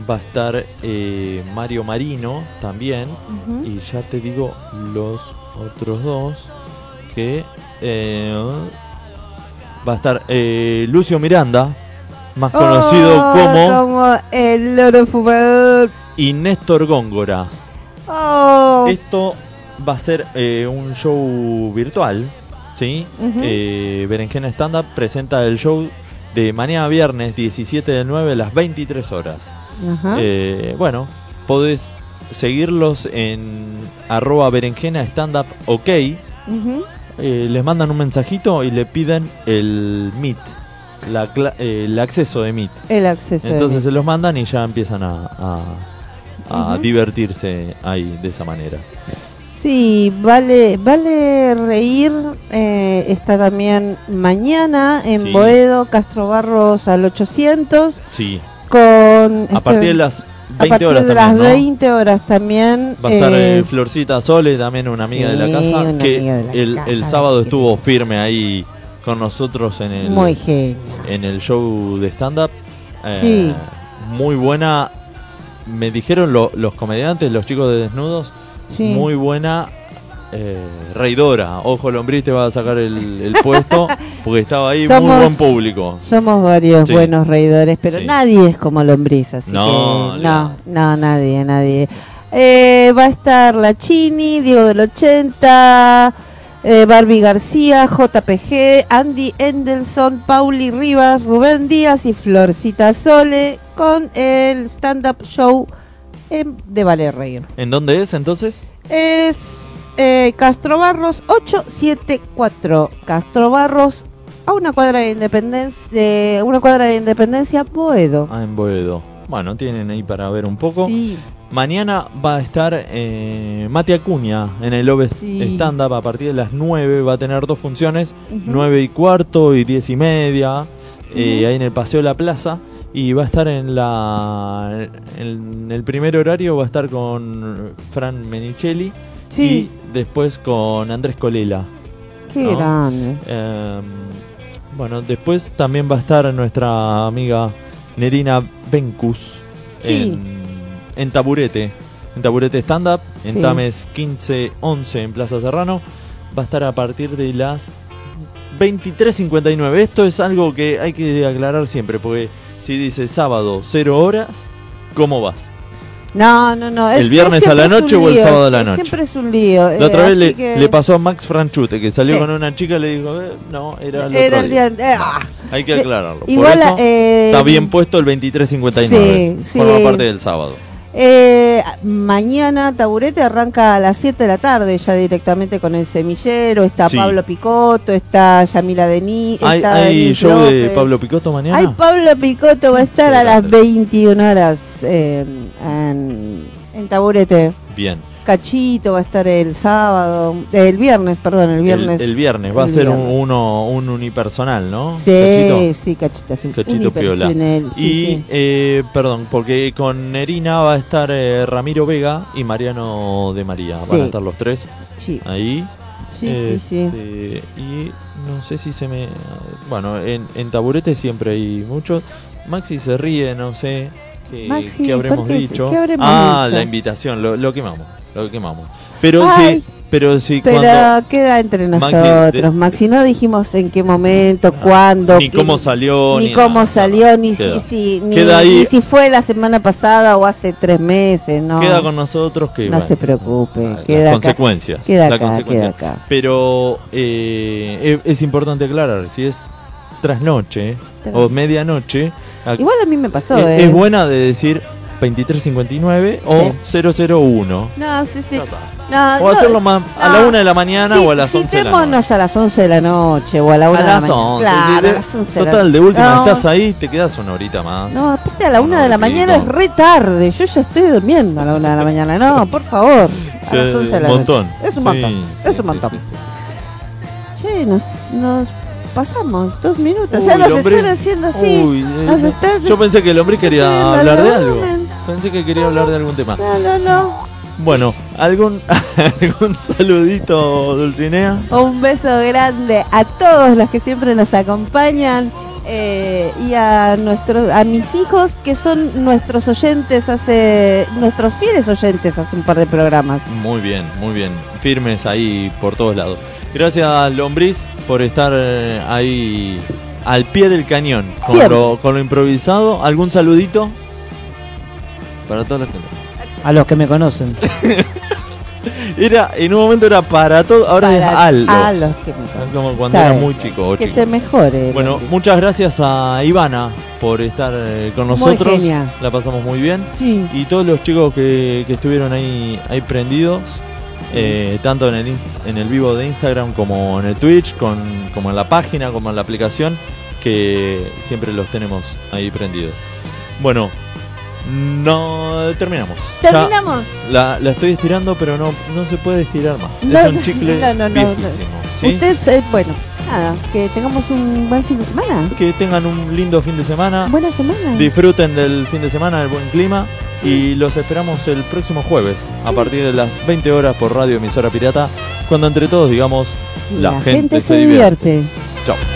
Va 0.09 0.15
a 0.15 0.17
estar 0.17 0.65
eh, 0.81 1.43
Mario 1.53 1.83
Marino 1.83 2.43
también. 2.59 3.07
Y 3.63 3.79
ya 3.79 4.01
te 4.01 4.19
digo 4.19 4.51
los 4.93 5.33
otros 5.59 6.03
dos. 6.03 6.49
Que 7.13 7.43
eh, 7.79 8.33
va 9.87 9.93
a 9.93 9.95
estar 9.95 10.23
eh, 10.27 10.87
Lucio 10.89 11.19
Miranda, 11.19 11.75
más 12.35 12.51
conocido 12.51 13.15
Oh, 13.15 13.33
como. 13.33 13.67
como 13.69 14.15
el 14.31 14.75
loro 14.75 15.05
fumador. 15.05 15.89
Y 16.17 16.33
Néstor 16.33 16.87
Góngora. 16.87 17.45
Oh. 18.07 18.87
Esto 18.89 19.35
va 19.87 19.93
a 19.93 19.99
ser 19.99 20.25
eh, 20.35 20.67
un 20.69 20.95
show 20.95 21.71
virtual. 21.73 22.29
¿Sí? 22.75 23.05
Eh, 23.41 24.07
Berenjena 24.09 24.47
Stand 24.49 24.75
Up 24.77 24.85
presenta 24.95 25.45
el 25.45 25.59
show 25.59 25.87
de 26.33 26.53
mañana 26.53 26.87
viernes 26.87 27.35
17 27.35 27.91
del 27.91 28.07
9 28.07 28.31
a 28.31 28.35
las 28.35 28.53
23 28.53 29.11
horas. 29.11 29.53
Eh, 30.17 30.75
bueno, 30.77 31.07
podés 31.45 31.91
seguirlos 32.31 33.07
en 33.13 33.77
arroba 34.09 34.49
berenjena 34.49 35.01
stand 35.03 35.35
up 35.37 35.45
ok. 35.67 35.87
Eh, 35.87 36.17
les 37.49 37.63
mandan 37.63 37.91
un 37.91 37.97
mensajito 37.97 38.63
y 38.63 38.71
le 38.71 38.87
piden 38.87 39.29
el 39.45 40.11
Meet, 40.19 40.37
la 41.11 41.29
eh, 41.59 41.83
el 41.85 41.99
acceso 41.99 42.41
de 42.41 42.53
Meet. 42.53 42.71
El 42.89 43.05
acceso 43.05 43.45
de 43.47 43.53
Entonces 43.53 43.75
Meet. 43.75 43.83
se 43.83 43.91
los 43.91 44.03
mandan 44.03 44.35
y 44.37 44.45
ya 44.45 44.63
empiezan 44.63 45.03
a, 45.03 45.25
a- 45.37 45.63
a 46.49 46.73
Ujú. 46.73 46.81
divertirse 46.81 47.75
ahí 47.83 48.17
de 48.21 48.29
esa 48.29 48.43
manera. 48.43 48.79
Sí, 49.63 50.11
vale, 50.21 50.75
vale 50.77 51.55
reír. 51.55 52.11
eh, 52.51 53.05
está 53.07 53.37
también 53.37 53.95
mañana 54.09 55.01
en 55.05 55.23
Sí. 55.23 55.31
Boedo, 55.31 55.85
Castro 55.85 56.27
Barros 56.27 56.87
al 56.89 57.05
800. 57.05 58.03
Sí. 58.09 58.41
Con 58.67 58.81
A 58.81 59.43
este- 59.45 59.61
partir 59.61 59.87
de 59.87 59.93
las 59.93 60.19
a 60.21 60.25
20 60.63 60.69
partir 60.69 60.87
horas 60.87 61.07
de 61.07 61.15
también, 61.15 61.15
las 61.15 61.47
¿no? 61.47 61.53
20 61.55 61.91
horas 61.91 62.21
también. 62.27 62.97
Va 63.03 63.09
a 63.09 63.13
estar 63.13 63.31
eh, 63.31 63.59
eh, 63.59 63.63
Florcita 63.63 64.19
Sole, 64.19 64.57
también 64.57 64.89
una 64.89 65.05
amiga 65.05 65.29
de 65.29 65.37
la 65.37 65.49
casa, 65.59 65.97
que 65.97 66.19
la 66.21 66.51
el, 66.53 66.75
casa, 66.75 66.89
el 66.91 66.99
la 67.01 67.07
sábado 67.07 67.41
estuvo 67.41 67.77
firme 67.77 68.17
ahí 68.17 68.65
con 69.05 69.17
nosotros 69.19 69.79
en 69.79 69.91
el, 69.93 70.09
Muy 70.09 70.37
en 71.07 71.23
el 71.23 71.39
show 71.39 71.97
de 71.99 72.07
stand-up. 72.09 72.51
Eh, 73.05 73.17
Sí. 73.21 73.53
Muy 74.11 74.35
buena. 74.35 74.91
Me 75.65 75.89
dijeron 75.89 76.33
lo- 76.33 76.51
los 76.55 76.73
comediantes, 76.73 77.31
los 77.31 77.45
chicos 77.45 77.69
de 77.71 77.77
Desnudos, 77.83 78.33
Sí. 78.75 78.83
muy 78.83 79.15
buena 79.15 79.69
eh, 80.31 80.57
reidora. 80.95 81.59
Ojo, 81.59 81.91
Lombriz 81.91 82.23
te 82.23 82.31
va 82.31 82.45
a 82.47 82.51
sacar 82.51 82.77
el, 82.79 83.21
el 83.21 83.33
puesto 83.43 83.87
porque 84.23 84.39
estaba 84.41 84.71
ahí 84.71 84.79
muy 84.79 84.87
Somos- 84.87 85.19
buen 85.19 85.35
público. 85.35 85.99
Somos 86.01 86.43
varios 86.43 86.87
Sí. 86.87 86.93
buenos 86.93 87.27
reidores, 87.27 87.77
pero 87.81 87.99
Sí. 87.99 88.05
nadie 88.05 88.49
es 88.49 88.57
como 88.57 88.83
lombriz, 88.83 89.33
así 89.35 89.51
No, 89.51 90.13
que 90.17 90.23
no, 90.23 90.55
no, 90.65 90.97
nadie, 90.97 91.45
nadie. 91.45 91.87
Eh, 92.31 92.91
va 92.97 93.03
a 93.03 93.07
estar 93.09 93.53
la 93.53 93.75
Chini, 93.77 94.39
Diego 94.39 94.63
del 94.65 94.79
80, 94.79 96.13
eh, 96.63 96.85
Barbie 96.87 97.19
García, 97.19 97.85
JPG, 97.85 98.87
Andy 98.89 99.33
Endelson, 99.37 100.23
Pauli 100.25 100.71
Rivas, 100.71 101.21
Rubén 101.23 101.67
Díaz 101.67 102.07
y 102.07 102.13
Florcita 102.13 102.93
Sole 102.95 103.59
con 103.75 104.09
el 104.15 104.65
stand-up 104.65 105.17
show 105.23 105.67
en- 106.41 106.57
de 106.67 106.83
Vale 106.83 107.11
Reír. 107.11 107.43
¿En 107.57 107.69
dónde 107.69 108.01
es 108.01 108.13
entonces? 108.13 108.63
Es 108.89 109.37
eh, 109.97 110.33
Castro 110.35 110.77
Barros 110.79 111.23
874. 111.27 112.89
Castro 113.05 113.49
Barros 113.49 114.05
a 114.45 114.53
una 114.53 114.73
cuadra 114.73 114.99
de 114.99 115.11
Independencia, 115.11 115.87
de 115.91 116.41
una 116.45 116.59
cuadra 116.59 116.85
de 116.85 116.97
Independencia, 116.97 117.63
Boedo. 117.63 118.27
Ah, 118.31 118.43
en 118.43 118.55
Boedo. 118.55 119.01
Bueno, 119.27 119.55
tienen 119.55 119.89
ahí 119.89 120.03
para 120.03 120.29
ver 120.29 120.45
un 120.45 120.57
poco. 120.57 120.87
Sí. 120.87 121.17
Mañana 121.51 122.07
va 122.25 122.37
a 122.37 122.41
estar 122.41 122.73
eh, 122.89 123.67
Mati 123.69 123.93
Acuña 123.93 124.49
en 124.61 124.73
el 124.73 124.89
Oves 124.89 125.11
Sí. 125.11 125.39
Stand 125.55 125.81
Up 125.81 125.93
a 125.93 126.01
partir 126.01 126.27
de 126.29 126.33
las 126.33 126.51
9. 126.51 127.01
Va 127.03 127.13
a 127.13 127.17
tener 127.17 127.45
dos 127.45 127.59
funciones, 127.59 128.15
Ujú. 128.31 128.41
9 128.47 128.81
y 128.81 128.87
cuarto 128.89 129.53
y 129.55 129.63
10 129.63 129.89
y 129.91 129.95
media, 129.95 130.65
eh, 131.15 131.37
Ujú. 131.37 131.47
ahí 131.47 131.55
en 131.55 131.61
el 131.61 131.71
Paseo 131.71 131.99
de 131.99 132.03
la 132.03 132.17
Plaza. 132.17 132.57
Y 132.93 133.13
va 133.13 133.23
a 133.23 133.25
estar 133.25 133.47
en 133.47 133.73
la 133.73 134.87
en 135.17 135.71
el 135.71 135.83
primer 135.83 136.15
horario 136.15 136.55
va 136.57 136.63
a 136.63 136.65
estar 136.67 136.87
con 136.89 137.73
Fran 137.91 138.29
Menicelli 138.29 138.91
Sí. 139.29 139.43
y 139.43 139.69
después 139.93 140.37
con 140.37 140.91
Andrés 140.91 141.15
Colela. 141.15 141.65
Qué 142.31 142.43
¿no? 142.43 142.55
grande. 142.57 143.17
Eh, 143.25 143.81
bueno, 144.77 145.01
después 145.01 145.51
también 145.55 145.89
va 145.91 145.95
a 145.95 145.99
estar 145.99 146.31
nuestra 146.33 147.07
amiga 147.07 147.51
Nerina 147.97 148.43
Bencus 148.71 149.41
Sí. 149.79 150.11
en, 150.13 150.37
en 150.95 151.11
Taburete. 151.11 151.71
En 152.15 152.21
Taburete 152.21 152.59
Stand 152.59 152.87
Up, 152.87 153.01
en 153.25 153.35
Sí. 153.35 153.41
Tames 153.41 153.87
1511 153.95 155.01
en 155.03 155.13
Plaza 155.13 155.41
Serrano. 155.41 155.81
Va 156.37 156.43
a 156.43 156.45
estar 156.45 156.63
a 156.63 156.71
partir 156.73 157.17
de 157.17 157.33
las 157.33 157.73
23.59. 158.59 159.75
Esto 159.79 160.05
es 160.05 160.19
algo 160.19 160.53
que 160.53 160.79
hay 160.79 160.93
que 160.93 161.25
aclarar 161.25 161.65
siempre, 161.67 161.97
porque 161.99 162.29
si 162.65 162.77
dice 162.77 163.07
sábado 163.07 163.61
0 163.63 163.99
horas, 163.99 164.49
¿cómo 164.93 165.21
vas? 165.21 165.47
No, 166.13 166.55
no, 166.55 166.69
no. 166.69 166.91
¿El 166.91 167.05
es- 167.05 167.09
viernes 167.09 167.41
es 167.41 167.47
a 167.47 167.55
la 167.55 167.67
noche 167.67 167.95
o 167.95 168.07
el 168.07 168.19
sábado 168.19 168.45
a 168.45 168.49
la 168.51 168.63
noche? 168.63 168.83
Siempre 168.83 169.03
es 169.03 169.15
un 169.15 169.31
lío. 169.31 169.67
La 169.79 169.87
otra 169.87 170.05
eh, 170.05 170.09
vez 170.09 170.17
le, 170.17 170.25
así 170.27 170.33
que- 170.35 170.55
le 170.57 170.69
pasó 170.69 170.93
a 170.93 170.97
Max 170.99 171.25
Franchute, 171.25 171.81
que 171.81 171.91
salió 171.91 172.13
Sí. 172.15 172.19
con 172.19 172.29
una 172.29 172.53
chica 172.55 172.75
y 172.75 172.79
le 172.79 172.97
dijo, 172.99 173.19
eh, 173.21 173.31
no, 173.51 173.77
era 173.81 174.05
el 174.05 174.15
Era 174.15 174.37
otro 174.37 174.45
el 174.45 174.51
día. 174.51 174.67
eh, 174.67 174.95
ah. 174.99 175.21
Hay 175.51 175.63
que 175.63 175.73
aclararlo. 175.73 176.19
Por 176.21 176.29
Igual, 176.29 176.59
eso 176.61 176.75
eh, 176.77 177.31
está 177.31 177.41
bien 177.43 177.67
puesto 177.69 177.97
el 177.97 178.05
23.59. 178.05 178.87
Sí, 178.87 179.43
sí. 179.53 179.57
Forma 179.59 179.83
parte 179.83 180.03
del 180.03 180.19
sábado. 180.19 180.55
Eh, 180.95 181.63
mañana 181.81 182.71
Taburete 182.75 183.23
arranca 183.23 183.75
a 183.75 183.79
las 183.79 183.97
7 183.97 184.23
de 184.23 184.27
la 184.27 184.37
tarde 184.37 184.77
ya 184.77 184.93
directamente 184.93 185.59
con 185.59 185.73
el 185.73 185.87
semillero. 185.87 186.63
Está 186.63 186.87
Sí. 186.89 186.97
Pablo 186.97 187.23
Picoto, 187.23 187.91
está 187.91 188.43
Yamila 188.43 188.87
Denis. 188.87 189.41
¿Hay, 189.41 189.57
está 189.57 189.75
hay 189.75 190.13
show 190.13 190.39
de. 190.45 190.71
Pablo 190.75 190.99
Picoto 190.99 191.33
mañana? 191.33 191.57
Ay, 191.57 191.67
Pablo 191.75 192.15
Picoto 192.15 192.73
va 192.73 192.79
a 192.79 192.83
estar 192.83 193.13
a 193.13 193.23
las 193.23 193.49
21 193.49 194.31
horas 194.31 194.83
eh, 194.83 195.25
en, 195.65 196.43
en 196.75 196.87
Taburete. 196.87 197.53
Bien. 197.75 198.12
Cachito 198.23 198.93
va 198.93 198.99
a 198.99 199.01
estar 199.01 199.27
el 199.27 199.53
sábado, 199.55 200.35
eh, 200.51 200.69
el 200.69 200.77
viernes, 200.77 201.17
perdón, 201.21 201.49
el 201.49 201.61
viernes. 201.63 201.99
El, 202.01 202.09
el 202.11 202.15
viernes 202.15 202.55
va 202.55 202.63
a 202.63 202.69
ser 202.69 202.89
un, 202.89 202.99
uno, 202.99 203.67
un 203.67 203.89
unipersonal, 203.89 204.71
¿no? 204.71 204.97
Sí, 204.97 205.11
Cachito? 205.11 205.73
sí, 205.83 205.95
Cachito 205.95 206.33
es 206.33 206.45
un 206.45 206.51
Cachito 206.53 206.91
Piola. 206.91 207.29
sí, 207.29 207.35
y, 207.77 208.05
sí. 208.05 208.25
eh, 208.29 208.83
perdón, 208.93 209.27
porque 209.29 209.73
con 209.75 210.11
Nerina 210.11 210.61
va 210.61 210.73
a 210.73 210.77
estar 210.77 211.09
eh, 211.11 211.45
Ramiro 211.45 211.85
Vega 211.85 212.27
y 212.35 212.43
Mariano 212.43 213.33
de 213.35 213.43
María. 213.43 213.77
Van 213.77 213.85
Sí. 213.85 214.01
a 214.01 214.05
estar 214.05 214.21
los 214.21 214.37
tres 214.37 214.67
Sí. 214.97 215.21
ahí. 215.25 215.67
Sí, 216.09 216.27
sí, 216.27 216.59
sí. 216.59 216.79
Este, 216.81 217.43
Y 217.57 217.91
no 218.27 218.43
sé 218.43 218.57
si 218.57 218.71
se 218.71 218.87
me. 218.87 219.07
Bueno, 219.69 219.99
en, 220.01 220.27
en 220.35 220.51
taburete 220.51 220.95
siempre 220.95 221.31
hay 221.31 221.65
muchos. 221.67 222.03
Maxi 222.47 222.79
se 222.79 222.97
ríe, 222.97 223.33
no 223.35 223.53
sé. 223.53 223.89
¿Qué, 224.29 224.47
Maxi, 224.47 224.85
qué 224.85 224.93
habremos 224.93 225.27
dicho? 225.27 225.69
¿Qué 225.69 225.77
habremos 225.77 226.05
ah, 226.07 226.43
dicho? 226.45 226.57
la 226.57 226.63
invitación, 226.63 227.21
lo, 227.21 227.35
lo 227.35 227.53
quemamos. 227.53 227.87
Lo 228.15 228.29
quemamos. 228.29 228.67
Pero 229.01 229.27
Ay, 229.29 229.57
sí, 229.57 229.63
pero 229.89 230.19
sí, 230.21 230.41
Pero 230.43 230.61
cuando. 230.61 231.07
queda 231.09 231.39
entre 231.39 231.67
Maxi, 231.67 231.91
nosotros, 231.93 232.31
de- 232.43 232.49
Maxi. 232.51 232.87
No 232.87 233.03
dijimos 233.03 233.53
en 233.53 233.69
qué 233.69 233.83
momento, 233.83 234.51
cuándo. 234.53 235.17
Ni 235.19 235.29
cómo 235.29 235.57
salió, 235.57 236.17
Ni, 236.19 236.27
ni 236.29 236.33
cómo 236.33 236.55
nada, 236.55 236.65
salió, 236.65 237.17
ni 237.17 237.35
Queda. 237.35 237.59
si, 237.59 237.99
si, 237.99 238.01
ni, 238.01 238.65
si 238.65 238.81
fue 238.81 239.09
la 239.09 239.21
semana 239.21 239.61
pasada 239.61 240.17
o 240.17 240.25
hace 240.25 240.53
tres 240.53 240.79
meses, 240.79 241.43
¿no? 241.43 241.59
Queda 241.59 241.81
con 241.81 241.95
nosotros 241.95 242.51
que. 242.51 242.65
No 242.65 242.71
bueno, 242.77 242.85
se 242.87 242.97
preocupe, 242.97 243.59
las 243.69 243.81
queda 243.83 244.09
acá. 244.09 244.11
consecuencias. 244.13 244.79
Queda 244.85 245.09
la 245.09 245.15
acá, 245.15 245.25
consecuencia. 245.27 245.73
queda 245.73 245.89
acá. 245.91 246.05
Pero 246.07 246.79
eh, 246.91 247.99
es, 248.05 248.11
es 248.13 248.21
importante 248.21 248.65
aclarar, 248.65 249.09
si 249.09 249.25
es 249.25 249.45
trasnoche 250.01 250.75
Tras- 251.03 251.13
o 251.13 251.29
medianoche, 251.29 252.11
Igual 252.57 252.75
a 252.81 252.85
mí 252.85 252.97
me 252.97 253.09
pasó, 253.09 253.37
es, 253.37 253.45
¿eh? 253.61 253.63
es 253.65 253.71
buena 253.71 254.05
de 254.07 254.17
decir 254.17 254.61
2359 255.09 256.21
o 256.25 256.53
001. 256.63 257.69
No, 257.77 258.05
sí, 258.05 258.21
sí. 258.21 258.39
No, 258.91 259.15
o 259.17 259.19
no, 259.21 259.29
hacerlo 259.29 259.59
más 259.61 259.81
a 259.99 260.09
la 260.09 260.21
no. 260.21 260.27
1 260.29 260.37
de 260.37 260.43
la 260.43 260.53
mañana 260.53 260.95
Sí, 260.97 261.03
o 261.05 261.11
a 261.11 261.15
las 261.15 261.33
11 261.33 261.57
de 261.57 261.63
la 261.63 261.71
noche. 261.85 262.13
a 262.13 262.17
las 262.17 262.35
11 262.35 262.61
de 262.63 262.67
la 262.67 262.81
noche 262.81 263.41
o 263.41 263.51
a 263.51 263.57
la 263.57 263.69
1 263.69 263.79
A 263.79 263.81
de 263.81 263.87
la 263.87 263.99
mañana. 264.01 264.15
11. 264.15 264.43
Claro, 264.43 264.81
de- 264.81 264.89
a 264.89 264.93
las 264.93 265.15
11 265.15 265.39
de 265.39 265.45
la- 265.45 265.51
Total, 265.51 265.71
de 265.71 265.79
última 265.79 266.15
No, 266.15 266.25
estás 266.25 266.45
ahí, 266.45 266.73
te 266.73 266.87
quedas 266.89 267.17
una 267.17 267.33
horita 267.33 267.63
más. 267.63 267.91
No, 267.91 268.11
aparte 268.11 268.45
a 268.45 268.49
la 268.49 268.61
1 268.61 268.79
de 268.81 268.89
la 268.89 268.97
mañana 268.97 269.35
es 269.37 269.45
re 269.45 269.69
tarde. 269.69 270.29
Yo 270.31 270.45
ya 270.45 270.61
estoy 270.61 270.81
durmiendo 270.83 271.41
a 271.41 271.45
la 271.45 271.55
1 271.55 271.69
de 271.69 271.75
la 271.75 271.83
mañana. 271.83 272.17
No, 272.17 272.45
por 272.45 272.61
favor. 272.63 273.09
A 273.49 273.55
las 273.55 273.67
Eh, 273.73 273.75
11 273.77 273.93
de 273.95 273.99
la 274.01 274.07
un 274.09 274.15
montón. 274.15 274.47
noche. 274.47 274.67
Es 274.67 274.77
un 274.77 274.83
montón. 274.83 275.11
Sí, 275.43 275.49
es 275.49 275.59
un 275.59 275.65
montón. 275.65 275.89
sí, 275.91 275.97
sí, 276.09 276.15
Che, 277.41 277.65
nos, 277.65 277.83
nos 278.13 278.47
pasamos 278.93 279.59
dos 279.61 279.77
minutos. 279.79 280.19
Uy, 280.21 280.25
ya 280.27 280.37
nos 280.37 280.51
hombre- 280.53 280.77
están 280.77 280.91
haciendo 280.91 281.27
así. 281.27 281.63
Uy, 281.65 281.79
eh, 281.81 282.05
nos 282.05 282.23
están... 282.23 282.63
Yo 282.63 282.77
pensé 282.77 283.01
que 283.01 283.11
el 283.11 283.19
hombre 283.19 283.37
quería 283.37 283.93
hablar 283.99 284.21
de 284.23 284.33
algo. 284.35 284.61
Pensé 285.05 285.31
que 285.31 285.43
quería 285.43 285.65
hablar 285.65 285.87
de 285.87 285.97
algún 285.97 286.15
tema. 286.15 286.37
No, 286.37 286.59
no, 286.59 286.79
no. 286.79 287.33
Bueno, 287.59 287.93
¿algún, 288.17 288.61
algún 289.21 289.55
saludito, 289.55 290.75
Dulcinea? 290.75 291.43
Un 291.51 291.81
beso 291.81 292.07
grande 292.19 292.83
a 292.91 293.05
todos 293.05 293.55
los 293.55 293.69
que 293.69 293.79
siempre 293.79 294.15
nos 294.15 294.33
acompañan 294.33 295.31
eh, 295.65 296.31
y 296.45 296.53
a 296.55 296.97
nuestros 296.97 297.51
a 297.51 297.63
mis 297.63 297.95
hijos 297.95 298.35
que 298.43 298.55
son 298.55 299.05
nuestros 299.05 299.47
oyentes 299.47 300.09
hace 300.09 300.85
nuestros 300.97 301.33
fieles 301.35 301.67
oyentes 301.67 302.17
hace 302.17 302.35
un 302.35 302.43
par 302.43 302.57
de 302.57 302.65
programas. 302.65 303.21
Muy 303.27 303.61
bien, 303.61 303.85
muy 303.99 304.13
bien. 304.13 304.31
Firmes 304.61 305.05
ahí 305.05 305.51
por 305.61 305.75
todos 305.75 305.95
lados. 305.95 306.19
Gracias, 306.53 307.13
Lombriz, 307.13 307.67
por 307.87 308.01
estar 308.01 308.31
eh, 308.35 308.81
ahí 308.87 309.61
al 310.05 310.25
pie 310.25 310.49
del 310.49 310.65
cañón 310.65 311.13
con 311.25 311.49
lo, 311.49 311.79
con 311.81 311.93
lo 311.95 311.99
improvisado. 311.99 312.83
¿Algún 312.83 313.11
saludito? 313.11 313.69
Para 315.27 315.43
todos 315.45 315.61
los 315.61 315.69
que... 315.69 315.75
A 316.43 316.51
los 316.51 316.65
que 316.67 316.75
me 316.75 316.87
conocen. 316.87 317.35
Era, 318.97 319.31
en 319.35 319.53
un 319.53 319.61
momento 319.61 319.85
era 319.87 320.01
para 320.01 320.43
todo, 320.43 320.67
ahora 320.67 320.93
es 320.95 321.01
Para- 321.01 321.23
a 321.25 321.31
los. 321.31 321.49
a 321.49 321.73
los 321.73 321.95
que 321.97 322.11
me 322.11 322.27
conocen. 322.27 322.53
Como 322.53 322.73
cuando 322.73 322.97
Está 322.97 323.07
era 323.07 323.09
bien. 323.15 323.23
muy 323.23 323.37
chico. 323.37 323.75
Que 323.77 323.85
chico. 323.85 323.95
se 323.95 324.05
mejore. 324.05 324.71
Bueno, 324.71 324.99
muchas 325.09 325.35
gracias 325.37 325.79
a 325.79 326.23
Ivana 326.23 326.69
por 327.01 327.19
estar 327.21 327.51
eh, 327.55 327.91
con 327.95 328.07
Muy 328.07 328.17
nosotros. 328.17 328.53
genia. 328.53 328.93
La 329.01 329.11
pasamos 329.11 329.43
muy 329.43 329.59
bien. 329.59 329.83
Sí. 329.93 330.25
Y 330.33 330.45
todos 330.45 330.65
los 330.65 330.81
chicos 330.83 331.13
que, 331.13 331.63
que 331.67 331.73
estuvieron 331.73 332.13
ahí, 332.13 332.59
ahí 332.69 332.79
prendidos, 332.81 333.41
eh, 334.13 334.59
tanto 334.61 334.87
en 334.89 334.95
el, 334.95 335.13
en 335.45 335.57
el 335.57 335.67
vivo 335.67 335.95
de 335.95 336.07
Instagram 336.07 336.53
como 336.53 336.99
en 337.01 337.07
el 337.07 337.15
Twitch, 337.15 337.55
con, 337.57 338.09
como 338.13 338.29
en 338.29 338.35
la 338.35 338.47
página, 338.47 338.91
como 338.91 339.09
en 339.09 339.15
la 339.15 339.23
aplicación, 339.23 339.77
que 340.21 340.89
siempre 341.01 341.33
los 341.33 341.47
tenemos 341.47 341.83
ahí 342.11 342.31
prendidos. 342.31 342.71
Bueno, 343.41 343.69
no 344.51 345.51
terminamos. 345.57 345.97
Ya 346.21 346.31
Terminamos. 346.31 346.83
la, 347.09 347.39
la 347.39 347.51
estoy 347.51 347.71
estirando, 347.71 348.15
pero 348.15 348.37
no, 348.37 348.53
no 348.75 348.85
se 348.85 348.97
puede 348.97 349.21
estirar 349.23 349.57
más. 349.57 349.83
No, 349.83 349.99
es 349.99 350.05
un 350.07 350.21
chicle 350.21 350.59
no, 350.59 350.73
no, 350.73 350.89
no, 350.89 350.89
no. 350.89 351.15
viejísimo. 351.15 351.47
¿sí? 351.79 351.87
Usted, 351.87 352.17
eh, 352.27 352.43
bueno, 352.51 352.73
nada, 353.07 353.35
que 353.51 353.69
tengamos 353.69 354.09
un 354.09 354.49
buen 354.49 354.63
fin 354.63 354.77
de 354.79 354.85
semana. 354.85 355.29
Que 355.37 355.53
tengan 355.53 355.85
un 355.85 356.15
lindo 356.15 356.41
fin 356.41 356.57
de 356.57 356.63
semana. 356.63 357.07
Buena 357.09 357.31
semana. 357.31 357.77
Disfruten 357.77 358.35
del 358.35 358.67
fin 358.67 358.81
de 358.81 358.89
semana, 358.89 359.19
del 359.19 359.29
buen 359.29 359.47
clima. 359.49 359.85
Y 360.23 360.55
los 360.55 360.77
esperamos 360.77 361.27
el 361.27 361.43
próximo 361.43 361.83
jueves 361.83 362.15
a 362.45 362.51
partir 362.53 362.83
de 362.83 362.93
las 362.93 363.25
20 363.27 363.51
horas 363.51 363.75
por 363.75 363.93
Radio 363.93 364.17
Emisora 364.17 364.49
Pirata. 364.49 364.87
Cuando 365.27 365.47
entre 365.47 365.67
todos 365.67 365.89
digamos, 365.89 366.29
la, 366.79 367.01
gente, 367.01 367.41
se 367.41 367.57
divierte. 367.57 368.21
divierte. 368.21 368.92